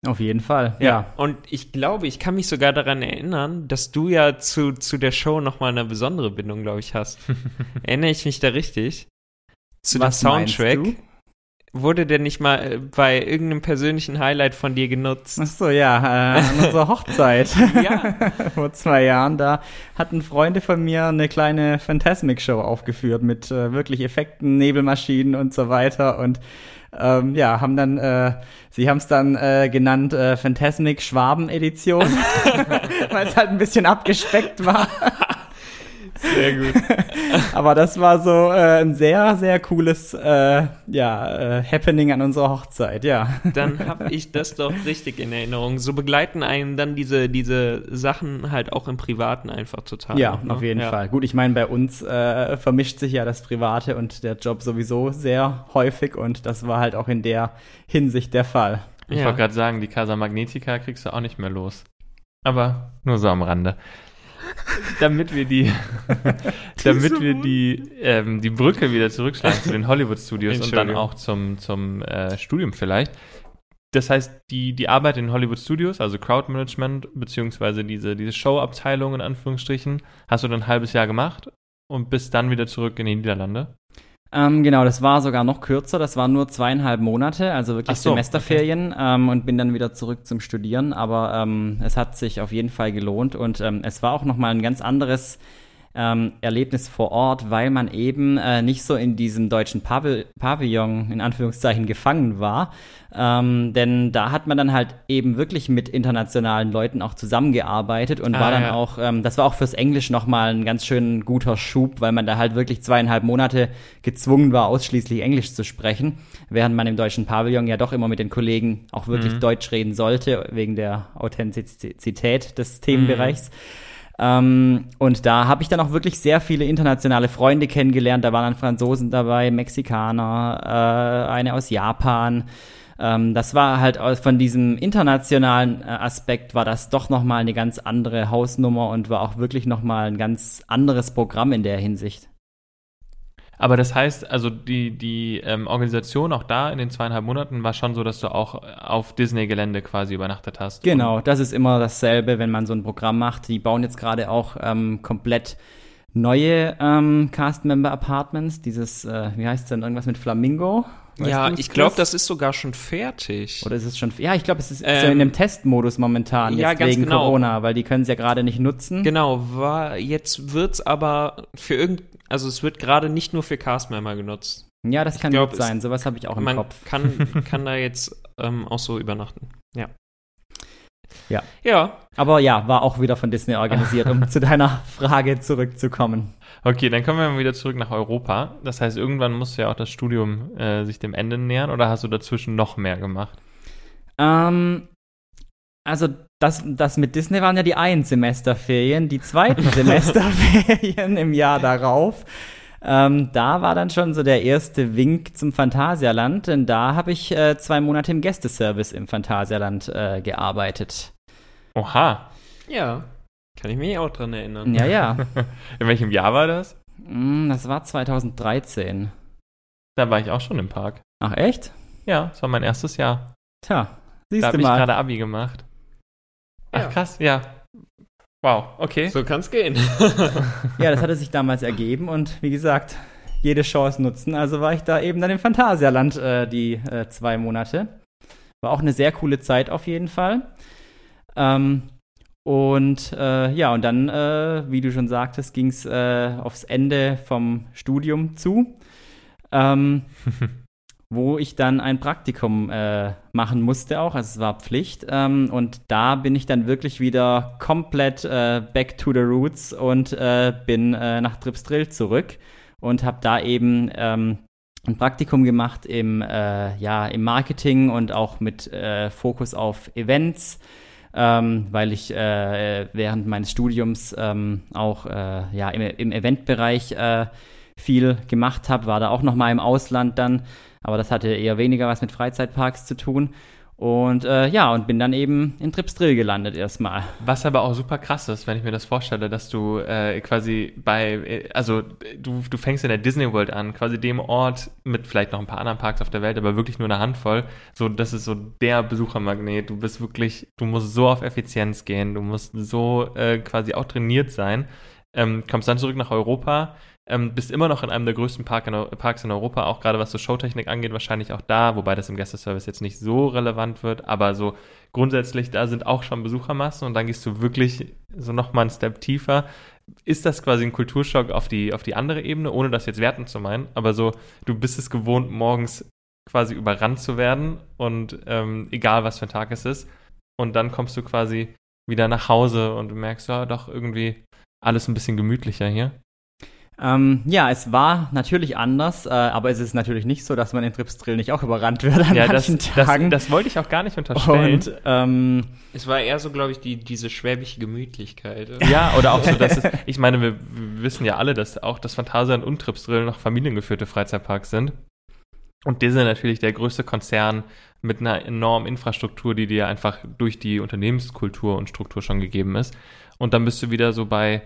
Auf 0.07 0.19
jeden 0.19 0.39
Fall, 0.39 0.77
ja. 0.79 1.13
Und 1.17 1.37
ich 1.51 1.71
glaube, 1.71 2.07
ich 2.07 2.17
kann 2.17 2.33
mich 2.33 2.47
sogar 2.47 2.73
daran 2.73 3.03
erinnern, 3.03 3.67
dass 3.67 3.91
du 3.91 4.09
ja 4.09 4.39
zu, 4.39 4.71
zu 4.71 4.97
der 4.97 5.11
Show 5.11 5.41
nochmal 5.41 5.69
eine 5.69 5.85
besondere 5.85 6.31
Bindung, 6.31 6.63
glaube 6.63 6.79
ich, 6.79 6.95
hast. 6.95 7.19
Erinnere 7.83 8.09
ich 8.09 8.25
mich 8.25 8.39
da 8.39 8.47
richtig? 8.47 9.07
Zu 9.83 9.99
Was 9.99 10.19
dem 10.19 10.29
Soundtrack? 10.29 10.79
Wurde 11.73 12.05
der 12.05 12.19
nicht 12.19 12.41
mal 12.41 12.73
äh, 12.73 12.77
bei 12.77 13.21
irgendeinem 13.21 13.61
persönlichen 13.61 14.19
Highlight 14.19 14.55
von 14.55 14.75
dir 14.75 14.89
genutzt? 14.89 15.39
Ach 15.41 15.47
so, 15.47 15.69
ja, 15.69 16.35
äh, 16.35 16.39
an 16.39 16.65
unserer 16.65 16.87
Hochzeit. 16.89 17.49
Ja. 17.81 18.15
Vor 18.53 18.73
zwei 18.73 19.03
Jahren, 19.03 19.37
da 19.37 19.61
hatten 19.97 20.21
Freunde 20.21 20.59
von 20.59 20.83
mir 20.83 21.05
eine 21.05 21.29
kleine 21.29 21.79
Phantasmic-Show 21.79 22.59
aufgeführt 22.59 23.23
mit 23.23 23.49
äh, 23.51 23.71
wirklich 23.71 24.01
Effekten, 24.01 24.57
Nebelmaschinen 24.57 25.35
und 25.35 25.53
so 25.53 25.69
weiter 25.69 26.19
und 26.19 26.39
ähm, 26.97 27.35
ja, 27.35 27.61
haben 27.61 27.77
dann, 27.77 27.97
äh, 27.97 28.33
sie 28.69 28.89
haben 28.89 28.97
es 28.97 29.07
dann 29.07 29.35
äh, 29.35 29.69
genannt 29.71 30.11
äh, 30.11 30.35
Phantasmic 30.35 31.01
Schwaben-Edition, 31.01 32.01
weil 33.11 33.27
es 33.27 33.37
halt 33.37 33.49
ein 33.49 33.57
bisschen 33.57 33.85
abgespeckt 33.85 34.65
war. 34.65 34.87
Sehr 36.21 36.53
gut. 36.57 36.73
Aber 37.53 37.75
das 37.75 37.99
war 37.99 38.19
so 38.19 38.51
äh, 38.51 38.81
ein 38.81 38.93
sehr, 38.93 39.35
sehr 39.35 39.59
cooles 39.59 40.13
äh, 40.13 40.67
ja, 40.87 41.59
äh, 41.59 41.63
Happening 41.63 42.11
an 42.11 42.21
unserer 42.21 42.49
Hochzeit, 42.49 43.03
ja. 43.03 43.41
Dann 43.53 43.79
habe 43.87 44.11
ich 44.11 44.31
das 44.31 44.55
doch 44.55 44.73
richtig 44.85 45.19
in 45.19 45.33
Erinnerung. 45.33 45.79
So 45.79 45.93
begleiten 45.93 46.43
einen 46.43 46.77
dann 46.77 46.95
diese, 46.95 47.29
diese 47.29 47.83
Sachen 47.95 48.51
halt 48.51 48.73
auch 48.73 48.87
im 48.87 48.97
Privaten 48.97 49.49
einfach 49.49 49.81
total. 49.81 50.19
Ja, 50.19 50.39
ne? 50.43 50.53
auf 50.53 50.61
jeden 50.61 50.79
ja. 50.79 50.89
Fall. 50.89 51.09
Gut, 51.09 51.23
ich 51.23 51.33
meine, 51.33 51.53
bei 51.53 51.65
uns 51.65 52.01
äh, 52.01 52.57
vermischt 52.57 52.99
sich 52.99 53.13
ja 53.13 53.25
das 53.25 53.41
Private 53.41 53.95
und 53.95 54.23
der 54.23 54.35
Job 54.35 54.61
sowieso 54.61 55.11
sehr 55.11 55.65
häufig 55.73 56.15
und 56.15 56.45
das 56.45 56.67
war 56.67 56.79
halt 56.79 56.95
auch 56.95 57.07
in 57.07 57.21
der 57.21 57.51
Hinsicht 57.87 58.33
der 58.33 58.45
Fall. 58.45 58.81
Ich 59.09 59.19
Ja. 59.19 59.25
wollte 59.25 59.39
gerade 59.39 59.53
sagen, 59.53 59.81
die 59.81 59.87
Casa 59.87 60.15
Magnetica 60.15 60.79
kriegst 60.79 61.05
du 61.05 61.13
auch 61.13 61.19
nicht 61.19 61.37
mehr 61.37 61.49
los. 61.49 61.83
Aber 62.43 62.93
nur 63.03 63.17
so 63.17 63.27
am 63.27 63.41
Rande. 63.43 63.75
Damit 64.99 65.33
wir 65.33 65.45
die, 65.45 65.71
damit 66.83 67.19
wir 67.19 67.33
die, 67.35 67.83
ähm, 68.01 68.41
die 68.41 68.49
Brücke 68.49 68.91
wieder 68.91 69.09
zurückschlagen 69.09 69.61
zu 69.61 69.71
den 69.71 69.87
Hollywood 69.87 70.19
Studios 70.19 70.59
und 70.59 70.75
dann 70.75 70.95
auch 70.95 71.13
zum, 71.13 71.57
zum 71.57 72.01
äh, 72.03 72.37
Studium 72.37 72.73
vielleicht. 72.73 73.11
Das 73.93 74.09
heißt, 74.09 74.43
die, 74.49 74.73
die 74.73 74.87
Arbeit 74.87 75.17
in 75.17 75.31
Hollywood 75.31 75.59
Studios, 75.59 75.99
also 75.99 76.17
Crowdmanagement, 76.17 77.09
beziehungsweise 77.13 77.83
diese, 77.83 78.15
diese 78.15 78.31
Show-Abteilung 78.31 79.15
in 79.15 79.21
Anführungsstrichen, 79.21 80.01
hast 80.29 80.43
du 80.43 80.47
dann 80.47 80.61
ein 80.61 80.67
halbes 80.67 80.93
Jahr 80.93 81.07
gemacht 81.07 81.49
und 81.89 82.09
bist 82.09 82.33
dann 82.33 82.51
wieder 82.51 82.67
zurück 82.67 82.97
in 82.99 83.05
die 83.05 83.15
Niederlande. 83.15 83.75
Ähm, 84.33 84.63
genau, 84.63 84.85
das 84.85 85.01
war 85.01 85.21
sogar 85.21 85.43
noch 85.43 85.59
kürzer, 85.59 85.99
das 85.99 86.15
waren 86.15 86.31
nur 86.31 86.47
zweieinhalb 86.47 87.01
Monate, 87.01 87.51
also 87.51 87.75
wirklich 87.75 87.97
so, 87.97 88.11
Semesterferien 88.11 88.95
ähm, 88.97 89.27
und 89.27 89.45
bin 89.45 89.57
dann 89.57 89.73
wieder 89.73 89.93
zurück 89.93 90.25
zum 90.25 90.39
Studieren, 90.39 90.93
aber 90.93 91.33
ähm, 91.35 91.81
es 91.83 91.97
hat 91.97 92.17
sich 92.17 92.39
auf 92.39 92.53
jeden 92.53 92.69
Fall 92.69 92.93
gelohnt 92.93 93.35
und 93.35 93.59
ähm, 93.59 93.81
es 93.83 94.01
war 94.01 94.13
auch 94.13 94.23
nochmal 94.23 94.51
ein 94.51 94.61
ganz 94.61 94.79
anderes 94.79 95.37
ähm, 95.95 96.33
Erlebnis 96.41 96.87
vor 96.87 97.11
Ort, 97.11 97.49
weil 97.49 97.69
man 97.69 97.89
eben 97.89 98.37
äh, 98.37 98.61
nicht 98.61 98.83
so 98.83 98.95
in 98.95 99.15
diesem 99.15 99.49
deutschen 99.49 99.81
Pavill 99.81 100.25
Pavillon 100.39 101.11
in 101.11 101.21
Anführungszeichen 101.21 101.85
gefangen 101.85 102.39
war. 102.39 102.71
Ähm, 103.13 103.73
denn 103.73 104.13
da 104.13 104.31
hat 104.31 104.47
man 104.47 104.57
dann 104.57 104.71
halt 104.71 104.95
eben 105.09 105.35
wirklich 105.35 105.67
mit 105.67 105.89
internationalen 105.89 106.71
Leuten 106.71 107.01
auch 107.01 107.13
zusammengearbeitet 107.13 108.21
und 108.21 108.35
Ah, 108.35 108.39
war 108.39 108.51
dann 108.51 108.61
ja. 108.63 108.73
auch, 108.73 108.97
ähm, 109.01 109.21
das 109.21 109.37
war 109.37 109.43
auch 109.45 109.53
fürs 109.53 109.73
Englisch 109.73 110.09
nochmal 110.09 110.53
ein 110.53 110.63
ganz 110.63 110.85
schön 110.85 111.25
guter 111.25 111.57
Schub, 111.57 111.99
weil 111.99 112.13
man 112.13 112.25
da 112.25 112.37
halt 112.37 112.55
wirklich 112.55 112.81
zweieinhalb 112.83 113.23
Monate 113.23 113.67
gezwungen 114.01 114.53
war, 114.53 114.67
ausschließlich 114.67 115.21
Englisch 115.21 115.53
zu 115.53 115.65
sprechen, 115.65 116.19
während 116.49 116.73
man 116.73 116.87
im 116.87 116.95
deutschen 116.95 117.25
Pavillon 117.25 117.67
ja 117.67 117.75
doch 117.75 117.91
immer 117.91 118.07
mit 118.07 118.19
den 118.19 118.29
Kollegen 118.29 118.85
auch 118.93 119.07
wirklich 119.09 119.33
Mhm. 119.33 119.39
Deutsch 119.41 119.71
reden 119.73 119.93
sollte, 119.93 120.47
wegen 120.51 120.77
der 120.77 121.07
Authentizität 121.15 122.57
des 122.57 122.79
Themenbereichs. 122.79 123.51
Ähm, 124.19 124.85
und 124.97 125.25
da 125.25 125.47
habe 125.47 125.63
ich 125.63 125.69
dann 125.69 125.79
auch 125.79 125.91
wirklich 125.91 126.19
sehr 126.19 126.41
viele 126.41 126.65
internationale 126.65 127.27
Freunde 127.27 127.67
kennengelernt. 127.67 128.23
Da 128.23 128.33
waren 128.33 128.43
dann 128.43 128.55
Franzosen 128.55 129.09
dabei, 129.09 129.51
Mexikaner, 129.51 131.27
äh, 131.27 131.31
eine 131.31 131.53
aus 131.53 131.69
Japan. 131.69 132.45
Ähm, 132.99 133.33
das 133.33 133.55
war 133.55 133.79
halt 133.79 133.97
von 134.19 134.37
diesem 134.37 134.77
internationalen 134.77 135.81
äh, 135.81 135.85
Aspekt 135.85 136.53
war 136.53 136.65
das 136.65 136.89
doch 136.89 137.09
noch 137.09 137.23
mal 137.23 137.37
eine 137.37 137.53
ganz 137.53 137.79
andere 137.79 138.29
Hausnummer 138.29 138.89
und 138.89 139.09
war 139.09 139.21
auch 139.21 139.37
wirklich 139.37 139.65
noch 139.65 139.81
mal 139.81 140.07
ein 140.07 140.17
ganz 140.17 140.63
anderes 140.67 141.11
Programm 141.11 141.51
in 141.51 141.63
der 141.63 141.79
Hinsicht. 141.79 142.30
Aber 143.61 143.77
das 143.77 143.93
heißt, 143.93 144.31
also 144.31 144.49
die, 144.49 144.89
die 144.97 145.39
ähm, 145.43 145.67
Organisation 145.67 146.33
auch 146.33 146.41
da 146.41 146.71
in 146.71 146.79
den 146.79 146.89
zweieinhalb 146.89 147.23
Monaten 147.23 147.61
war 147.61 147.73
schon 147.73 147.93
so, 147.93 148.03
dass 148.03 148.19
du 148.19 148.33
auch 148.33 148.55
auf 148.55 149.13
Disney-Gelände 149.13 149.83
quasi 149.83 150.15
übernachtet 150.15 150.59
hast. 150.59 150.81
Genau, 150.81 151.21
das 151.21 151.39
ist 151.39 151.53
immer 151.53 151.77
dasselbe, 151.77 152.39
wenn 152.39 152.49
man 152.49 152.65
so 152.65 152.73
ein 152.73 152.81
Programm 152.81 153.19
macht. 153.19 153.47
Die 153.49 153.59
bauen 153.59 153.83
jetzt 153.83 153.97
gerade 153.97 154.31
auch 154.31 154.57
ähm, 154.59 155.03
komplett 155.03 155.57
neue 156.11 156.75
ähm, 156.79 157.29
Cast-Member-Apartments. 157.31 158.63
Dieses, 158.63 159.05
äh, 159.05 159.29
wie 159.35 159.47
heißt 159.47 159.65
es 159.65 159.69
denn, 159.69 159.83
irgendwas 159.83 160.07
mit 160.07 160.17
Flamingo? 160.17 160.85
Weißt 161.17 161.29
ja, 161.29 161.51
ich 161.51 161.69
glaube, 161.69 161.95
das 161.95 162.13
ist 162.13 162.25
sogar 162.25 162.53
schon 162.53 162.73
fertig. 162.73 163.63
Oder 163.65 163.75
ist 163.75 163.85
es 163.85 163.97
schon. 163.97 164.13
Ja, 164.17 164.33
ich 164.33 164.43
glaube, 164.43 164.59
es 164.59 164.71
ist 164.71 164.79
so 164.79 164.85
Ähm, 164.85 165.13
in 165.13 165.19
dem 165.19 165.33
Testmodus 165.33 165.97
momentan, 165.97 166.57
ja, 166.57 166.71
jetzt 166.71 166.79
wegen 166.79 167.03
genau. 167.03 167.25
Corona, 167.25 167.61
weil 167.63 167.73
die 167.73 167.83
können 167.83 168.03
es 168.03 168.07
ja 168.07 168.15
gerade 168.15 168.43
nicht 168.43 168.59
nutzen. 168.59 169.03
Genau, 169.03 169.45
war, 169.53 169.97
jetzt 169.97 170.53
wird's 170.53 170.81
aber 170.81 171.47
für 171.55 171.75
irgend, 171.75 172.03
also 172.29 172.47
es 172.47 172.63
wird 172.63 172.79
gerade 172.79 173.09
nicht 173.09 173.33
nur 173.33 173.43
für 173.43 173.57
Castmember 173.57 174.15
genutzt. 174.15 174.67
Ja, 174.87 175.03
das 175.03 175.19
kann 175.19 175.31
glaub, 175.31 175.51
gut 175.51 175.59
sein. 175.61 175.81
Sowas 175.81 176.05
habe 176.05 176.17
ich 176.17 176.27
auch 176.27 176.37
im 176.37 176.43
Man 176.43 176.55
Kopf. 176.55 176.85
kann, 176.85 177.43
kann 177.49 177.65
da 177.65 177.75
jetzt 177.75 178.15
ähm, 178.39 178.67
auch 178.67 178.79
so 178.79 178.97
übernachten. 178.97 179.49
Ja. 179.75 179.89
Ja. 181.29 181.43
Ja. 181.63 181.97
Aber 182.15 182.39
ja, 182.39 182.67
war 182.67 182.81
auch 182.81 182.99
wieder 182.99 183.15
von 183.15 183.31
Disney 183.31 183.55
organisiert, 183.55 184.07
um 184.07 184.27
zu 184.29 184.39
deiner 184.39 184.81
Frage 184.97 185.39
zurückzukommen. 185.39 186.33
Okay, 186.63 186.89
dann 186.89 187.03
kommen 187.03 187.19
wir 187.19 187.29
mal 187.29 187.39
wieder 187.39 187.53
zurück 187.53 187.75
nach 187.75 187.89
Europa. 187.89 188.55
Das 188.63 188.81
heißt, 188.81 188.95
irgendwann 188.95 189.33
musst 189.33 189.57
du 189.57 189.63
ja 189.63 189.71
auch 189.71 189.75
das 189.75 189.89
Studium 189.89 190.55
äh, 190.57 190.85
sich 190.85 190.99
dem 190.99 191.15
Ende 191.15 191.37
nähern 191.37 191.71
oder 191.71 191.89
hast 191.89 192.03
du 192.03 192.07
dazwischen 192.07 192.55
noch 192.55 192.77
mehr 192.77 192.97
gemacht? 192.97 193.39
Ähm, 194.19 194.87
also 195.83 196.07
das, 196.39 196.63
das 196.65 196.97
mit 196.97 197.15
Disney 197.15 197.41
waren 197.41 197.57
ja 197.57 197.63
die 197.63 197.75
einen 197.75 198.03
Semesterferien, 198.03 199.09
die 199.09 199.19
zweiten 199.19 199.63
Semesterferien 199.71 201.17
im 201.17 201.33
Jahr 201.33 201.59
darauf. 201.59 202.25
Ähm, 202.83 203.29
da 203.33 203.61
war 203.61 203.73
dann 203.75 203.89
schon 203.89 204.13
so 204.13 204.21
der 204.21 204.43
erste 204.43 204.95
Wink 204.95 205.37
zum 205.37 205.53
Phantasialand, 205.53 206.47
denn 206.47 206.65
da 206.65 206.95
habe 206.95 207.11
ich 207.11 207.31
äh, 207.31 207.57
zwei 207.57 207.79
Monate 207.79 208.11
im 208.11 208.21
Gästeservice 208.21 208.91
im 208.91 209.07
Phantasialand 209.07 209.89
äh, 209.89 210.21
gearbeitet. 210.21 211.13
Oha. 211.75 212.29
Ja. 212.67 213.03
Kann 213.61 213.71
ich 213.71 213.77
mich 213.77 213.97
auch 213.97 214.09
dran 214.09 214.33
erinnern. 214.33 214.73
Ja, 214.73 214.85
ja. 214.85 215.11
In 215.79 215.87
welchem 215.87 216.09
Jahr 216.11 216.33
war 216.33 216.47
das? 216.47 216.75
Mm, 216.97 217.49
das 217.49 217.67
war 217.67 217.83
2013. 217.83 219.11
Da 219.97 220.09
war 220.09 220.19
ich 220.19 220.31
auch 220.31 220.41
schon 220.41 220.57
im 220.57 220.67
Park. 220.69 221.01
Ach 221.23 221.33
echt? 221.37 221.71
Ja, 222.05 222.27
das 222.27 222.41
war 222.41 222.49
mein 222.49 222.63
erstes 222.63 222.97
Jahr. 222.97 223.35
Tja, 223.63 223.83
Da 223.83 223.97
siehst 224.31 224.45
habe 224.45 224.57
du 224.57 224.63
ich 224.63 224.67
mal. 224.67 224.77
gerade 224.77 224.95
Abi 224.95 225.17
gemacht. 225.17 225.63
Ach 226.71 226.81
Ja. 226.81 226.87
krass, 226.87 227.17
ja. 227.19 227.41
Wow, 228.43 228.69
okay. 228.79 229.09
So 229.09 229.23
kann's 229.23 229.51
gehen. 229.51 229.75
Ja, 230.79 230.89
das 230.89 231.01
hatte 231.01 231.15
sich 231.15 231.29
damals 231.29 231.61
ergeben 231.61 232.09
und 232.09 232.41
wie 232.41 232.49
gesagt, 232.49 232.95
jede 233.43 233.61
Chance 233.61 234.01
nutzen. 234.01 234.33
Also 234.33 234.61
war 234.61 234.73
ich 234.73 234.81
da 234.81 234.99
eben 234.99 235.21
dann 235.21 235.29
im 235.29 235.37
Phantasialand 235.37 236.15
äh, 236.17 236.47
die 236.47 236.73
äh, 236.73 237.07
zwei 237.09 237.37
Monate. 237.37 237.87
War 238.63 238.71
auch 238.71 238.79
eine 238.79 238.93
sehr 238.93 239.11
coole 239.11 239.39
Zeit 239.39 239.69
auf 239.69 239.85
jeden 239.85 240.07
Fall. 240.07 240.41
Ähm, 241.35 241.83
und 242.43 243.13
äh, 243.13 243.51
ja, 243.51 243.73
und 243.73 243.83
dann, 243.83 244.09
äh, 244.09 244.63
wie 244.67 244.81
du 244.81 244.91
schon 244.91 245.07
sagtest, 245.07 245.53
ging 245.53 245.67
es 245.67 245.85
äh, 245.85 246.37
aufs 246.41 246.63
Ende 246.63 247.17
vom 247.25 247.67
Studium 247.71 248.35
zu, 248.35 248.79
ähm, 249.51 250.03
wo 251.11 251.37
ich 251.37 251.55
dann 251.55 251.79
ein 251.79 251.99
Praktikum 251.99 252.71
äh, 252.71 253.13
machen 253.31 253.61
musste 253.61 253.99
auch. 253.99 254.15
Also 254.15 254.27
es 254.27 254.39
war 254.39 254.59
Pflicht. 254.59 255.05
Ähm, 255.07 255.49
und 255.51 255.81
da 255.87 256.15
bin 256.15 256.35
ich 256.35 256.47
dann 256.47 256.65
wirklich 256.65 256.99
wieder 256.99 257.57
komplett 257.59 258.25
äh, 258.25 258.63
back 258.73 258.97
to 258.97 259.13
the 259.13 259.19
roots 259.19 259.71
und 259.71 260.11
äh, 260.13 260.51
bin 260.65 260.91
nach 260.91 261.37
Tripsdrill 261.37 261.89
zurück 261.89 262.39
und 262.79 263.03
habe 263.03 263.19
da 263.21 263.39
eben 263.39 263.91
ähm, 263.93 264.39
ein 264.87 264.97
Praktikum 264.97 265.43
gemacht 265.43 265.85
im, 265.85 266.21
ja, 266.21 267.05
im 267.05 267.21
Marketing 267.21 267.91
und 267.91 268.11
auch 268.11 268.39
mit 268.39 268.71
Fokus 269.11 269.53
auf 269.53 269.95
Events 269.95 270.57
ähm, 271.13 271.67
weil 271.71 271.91
ich 271.91 272.11
äh, 272.11 272.87
während 272.93 273.27
meines 273.27 273.51
Studiums 273.51 274.15
ähm, 274.17 274.61
auch 274.73 275.05
äh, 275.05 275.43
ja, 275.51 275.69
im, 275.69 275.81
im 275.81 276.11
Eventbereich 276.11 276.93
äh, 276.93 277.25
viel 277.75 278.17
gemacht 278.27 278.69
habe, 278.69 278.85
war 278.85 278.99
da 278.99 279.09
auch 279.09 279.21
noch 279.21 279.35
mal 279.35 279.51
im 279.51 279.59
Ausland 279.59 280.17
dann, 280.19 280.43
aber 280.83 280.97
das 280.97 281.11
hatte 281.11 281.29
eher 281.29 281.57
weniger 281.57 281.87
was 281.87 282.01
mit 282.01 282.11
Freizeitparks 282.11 282.85
zu 282.85 282.95
tun. 282.95 283.33
Und 283.81 284.25
äh, 284.25 284.45
ja, 284.45 284.71
und 284.71 284.85
bin 284.85 284.99
dann 284.99 285.11
eben 285.11 285.55
in 285.57 285.71
Tripsdrill 285.71 286.15
gelandet 286.15 286.55
erstmal. 286.55 287.01
Was 287.25 287.47
aber 287.47 287.63
auch 287.63 287.73
super 287.73 287.97
krass 287.97 288.29
ist, 288.29 288.45
wenn 288.45 288.55
ich 288.55 288.63
mir 288.63 288.69
das 288.69 288.85
vorstelle, 288.85 289.27
dass 289.27 289.49
du 289.49 289.79
äh, 289.79 290.21
quasi 290.21 290.71
bei, 290.77 291.13
äh, 291.13 291.49
also 291.55 291.81
du, 292.15 292.43
du 292.47 292.57
fängst 292.57 292.83
in 292.83 292.89
der 292.89 292.99
Disney 292.99 293.33
World 293.33 293.51
an, 293.51 293.73
quasi 293.73 293.99
dem 293.99 294.19
Ort 294.19 294.69
mit 294.83 295.07
vielleicht 295.07 295.31
noch 295.31 295.39
ein 295.39 295.47
paar 295.47 295.57
anderen 295.57 295.79
Parks 295.79 295.99
auf 295.99 296.11
der 296.11 296.21
Welt, 296.21 296.37
aber 296.37 296.55
wirklich 296.55 296.77
nur 296.77 296.85
eine 296.85 296.99
Handvoll. 296.99 297.45
So, 297.73 297.89
das 297.89 298.13
ist 298.13 298.25
so 298.25 298.35
der 298.35 298.83
Besuchermagnet. 298.83 299.71
Du 299.71 299.77
bist 299.77 299.99
wirklich, 299.99 300.47
du 300.57 300.65
musst 300.65 300.93
so 300.93 301.07
auf 301.07 301.23
Effizienz 301.23 301.83
gehen, 301.83 302.13
du 302.13 302.21
musst 302.21 302.51
so 302.53 303.09
äh, 303.15 303.39
quasi 303.39 303.73
auch 303.73 303.85
trainiert 303.85 304.29
sein. 304.29 304.67
Ähm, 305.13 305.43
kommst 305.49 305.67
dann 305.67 305.79
zurück 305.79 305.95
nach 305.95 306.11
Europa, 306.11 306.75
ähm, 307.11 307.35
bist 307.35 307.51
immer 307.51 307.67
noch 307.67 307.83
in 307.83 307.89
einem 307.89 308.05
der 308.05 308.13
größten 308.13 308.45
Park 308.45 308.67
in, 308.67 308.73
Parks 308.97 309.23
in 309.23 309.31
Europa, 309.31 309.65
auch 309.65 309.81
gerade 309.81 309.99
was 309.99 310.11
so 310.11 310.17
Showtechnik 310.17 310.67
angeht, 310.67 310.93
wahrscheinlich 310.93 311.33
auch 311.33 311.41
da, 311.41 311.75
wobei 311.75 311.93
das 311.93 312.09
im 312.09 312.15
Gästeservice 312.15 312.65
jetzt 312.65 312.81
nicht 312.81 312.97
so 312.97 313.27
relevant 313.27 313.83
wird, 313.83 314.07
aber 314.07 314.33
so 314.33 314.55
grundsätzlich, 314.93 315.51
da 315.51 315.67
sind 315.67 315.85
auch 315.85 316.03
schon 316.03 316.23
Besuchermassen 316.23 316.87
und 316.87 316.93
dann 316.93 317.07
gehst 317.07 317.25
du 317.25 317.41
wirklich 317.41 317.93
so 318.15 318.31
nochmal 318.31 318.63
einen 318.63 318.69
Step 318.71 319.01
tiefer. 319.01 319.45
Ist 320.05 320.25
das 320.25 320.41
quasi 320.41 320.63
ein 320.63 320.71
Kulturschock 320.71 321.31
auf 321.31 321.49
die, 321.49 321.73
auf 321.73 321.83
die 321.83 321.95
andere 321.95 322.21
Ebene, 322.21 322.51
ohne 322.51 322.69
das 322.69 322.85
jetzt 322.85 322.99
werten 322.99 323.27
zu 323.27 323.39
meinen, 323.39 323.67
aber 323.75 323.93
so, 323.93 324.13
du 324.45 324.55
bist 324.55 324.79
es 324.79 324.89
gewohnt, 324.89 325.29
morgens 325.29 325.89
quasi 326.29 326.55
überrannt 326.55 326.99
zu 326.99 327.17
werden 327.17 327.57
und 327.77 328.19
ähm, 328.25 328.69
egal 328.71 329.03
was 329.03 329.19
für 329.19 329.25
ein 329.25 329.29
Tag 329.29 329.51
es 329.51 329.65
ist. 329.65 329.89
Und 330.39 330.55
dann 330.55 330.71
kommst 330.71 330.95
du 330.95 331.03
quasi 331.03 331.53
wieder 331.89 332.07
nach 332.07 332.29
Hause 332.29 332.73
und 332.73 332.89
du 332.89 332.95
merkst, 332.95 333.27
ja, 333.27 333.45
doch 333.45 333.67
irgendwie 333.67 334.23
alles 334.63 334.87
ein 334.87 334.93
bisschen 334.93 335.17
gemütlicher 335.17 335.67
hier. 335.67 335.91
Ähm, 336.83 337.21
ja, 337.25 337.51
es 337.51 337.71
war 337.71 338.09
natürlich 338.11 338.57
anders, 338.57 339.05
äh, 339.05 339.09
aber 339.09 339.51
es 339.51 339.59
ist 339.59 339.75
natürlich 339.75 340.03
nicht 340.05 340.25
so, 340.25 340.35
dass 340.35 340.51
man 340.51 340.63
in 340.63 340.73
Tripsdrill 340.73 341.15
nicht 341.15 341.31
auch 341.31 341.43
überrannt 341.43 341.83
wird 341.83 341.99
an 341.99 342.15
Ja, 342.15 342.27
das, 342.27 342.49
manchen 342.49 342.73
das, 342.75 342.87
Tagen. 342.87 343.09
das 343.11 343.29
wollte 343.29 343.49
ich 343.49 343.59
auch 343.59 343.69
gar 343.69 343.83
nicht 343.83 343.97
unterstellen. 343.99 344.53
und 344.55 344.73
ähm, 344.83 345.43
Es 345.73 345.85
war 345.85 345.99
eher 345.99 346.17
so, 346.17 346.31
glaube 346.31 346.51
ich, 346.51 346.59
die, 346.59 346.77
diese 346.77 347.11
schwäbische 347.11 347.59
Gemütlichkeit. 347.59 348.49
Ja, 348.67 348.93
oder 348.97 349.13
auch 349.13 349.23
so, 349.23 349.35
dass 349.35 349.57
es, 349.57 349.71
ich 349.85 349.99
meine, 349.99 350.21
wir, 350.21 350.35
wir 350.39 350.81
wissen 350.81 351.05
ja 351.05 351.17
alle, 351.17 351.35
dass 351.35 351.61
auch 351.61 351.77
das 351.77 351.93
Phantasialand 351.93 352.43
und 352.43 352.59
Tripsdrill 352.59 353.05
noch 353.05 353.19
familiengeführte 353.19 353.85
Freizeitparks 353.85 354.49
sind. 354.49 354.73
Und 355.63 355.83
Disney 355.83 356.03
natürlich 356.03 356.39
der 356.39 356.53
größte 356.53 356.83
Konzern 356.83 357.43
mit 357.83 357.99
einer 357.99 358.25
enormen 358.25 358.67
Infrastruktur, 358.67 359.35
die 359.35 359.45
dir 359.45 359.67
einfach 359.67 359.99
durch 360.17 360.39
die 360.39 360.59
Unternehmenskultur 360.59 361.55
und 361.57 361.69
Struktur 361.69 362.01
schon 362.01 362.19
gegeben 362.19 362.55
ist. 362.55 362.75
Und 363.19 363.35
dann 363.35 363.45
bist 363.45 363.61
du 363.61 363.69
wieder 363.69 363.93
so 363.93 364.07
bei, 364.07 364.41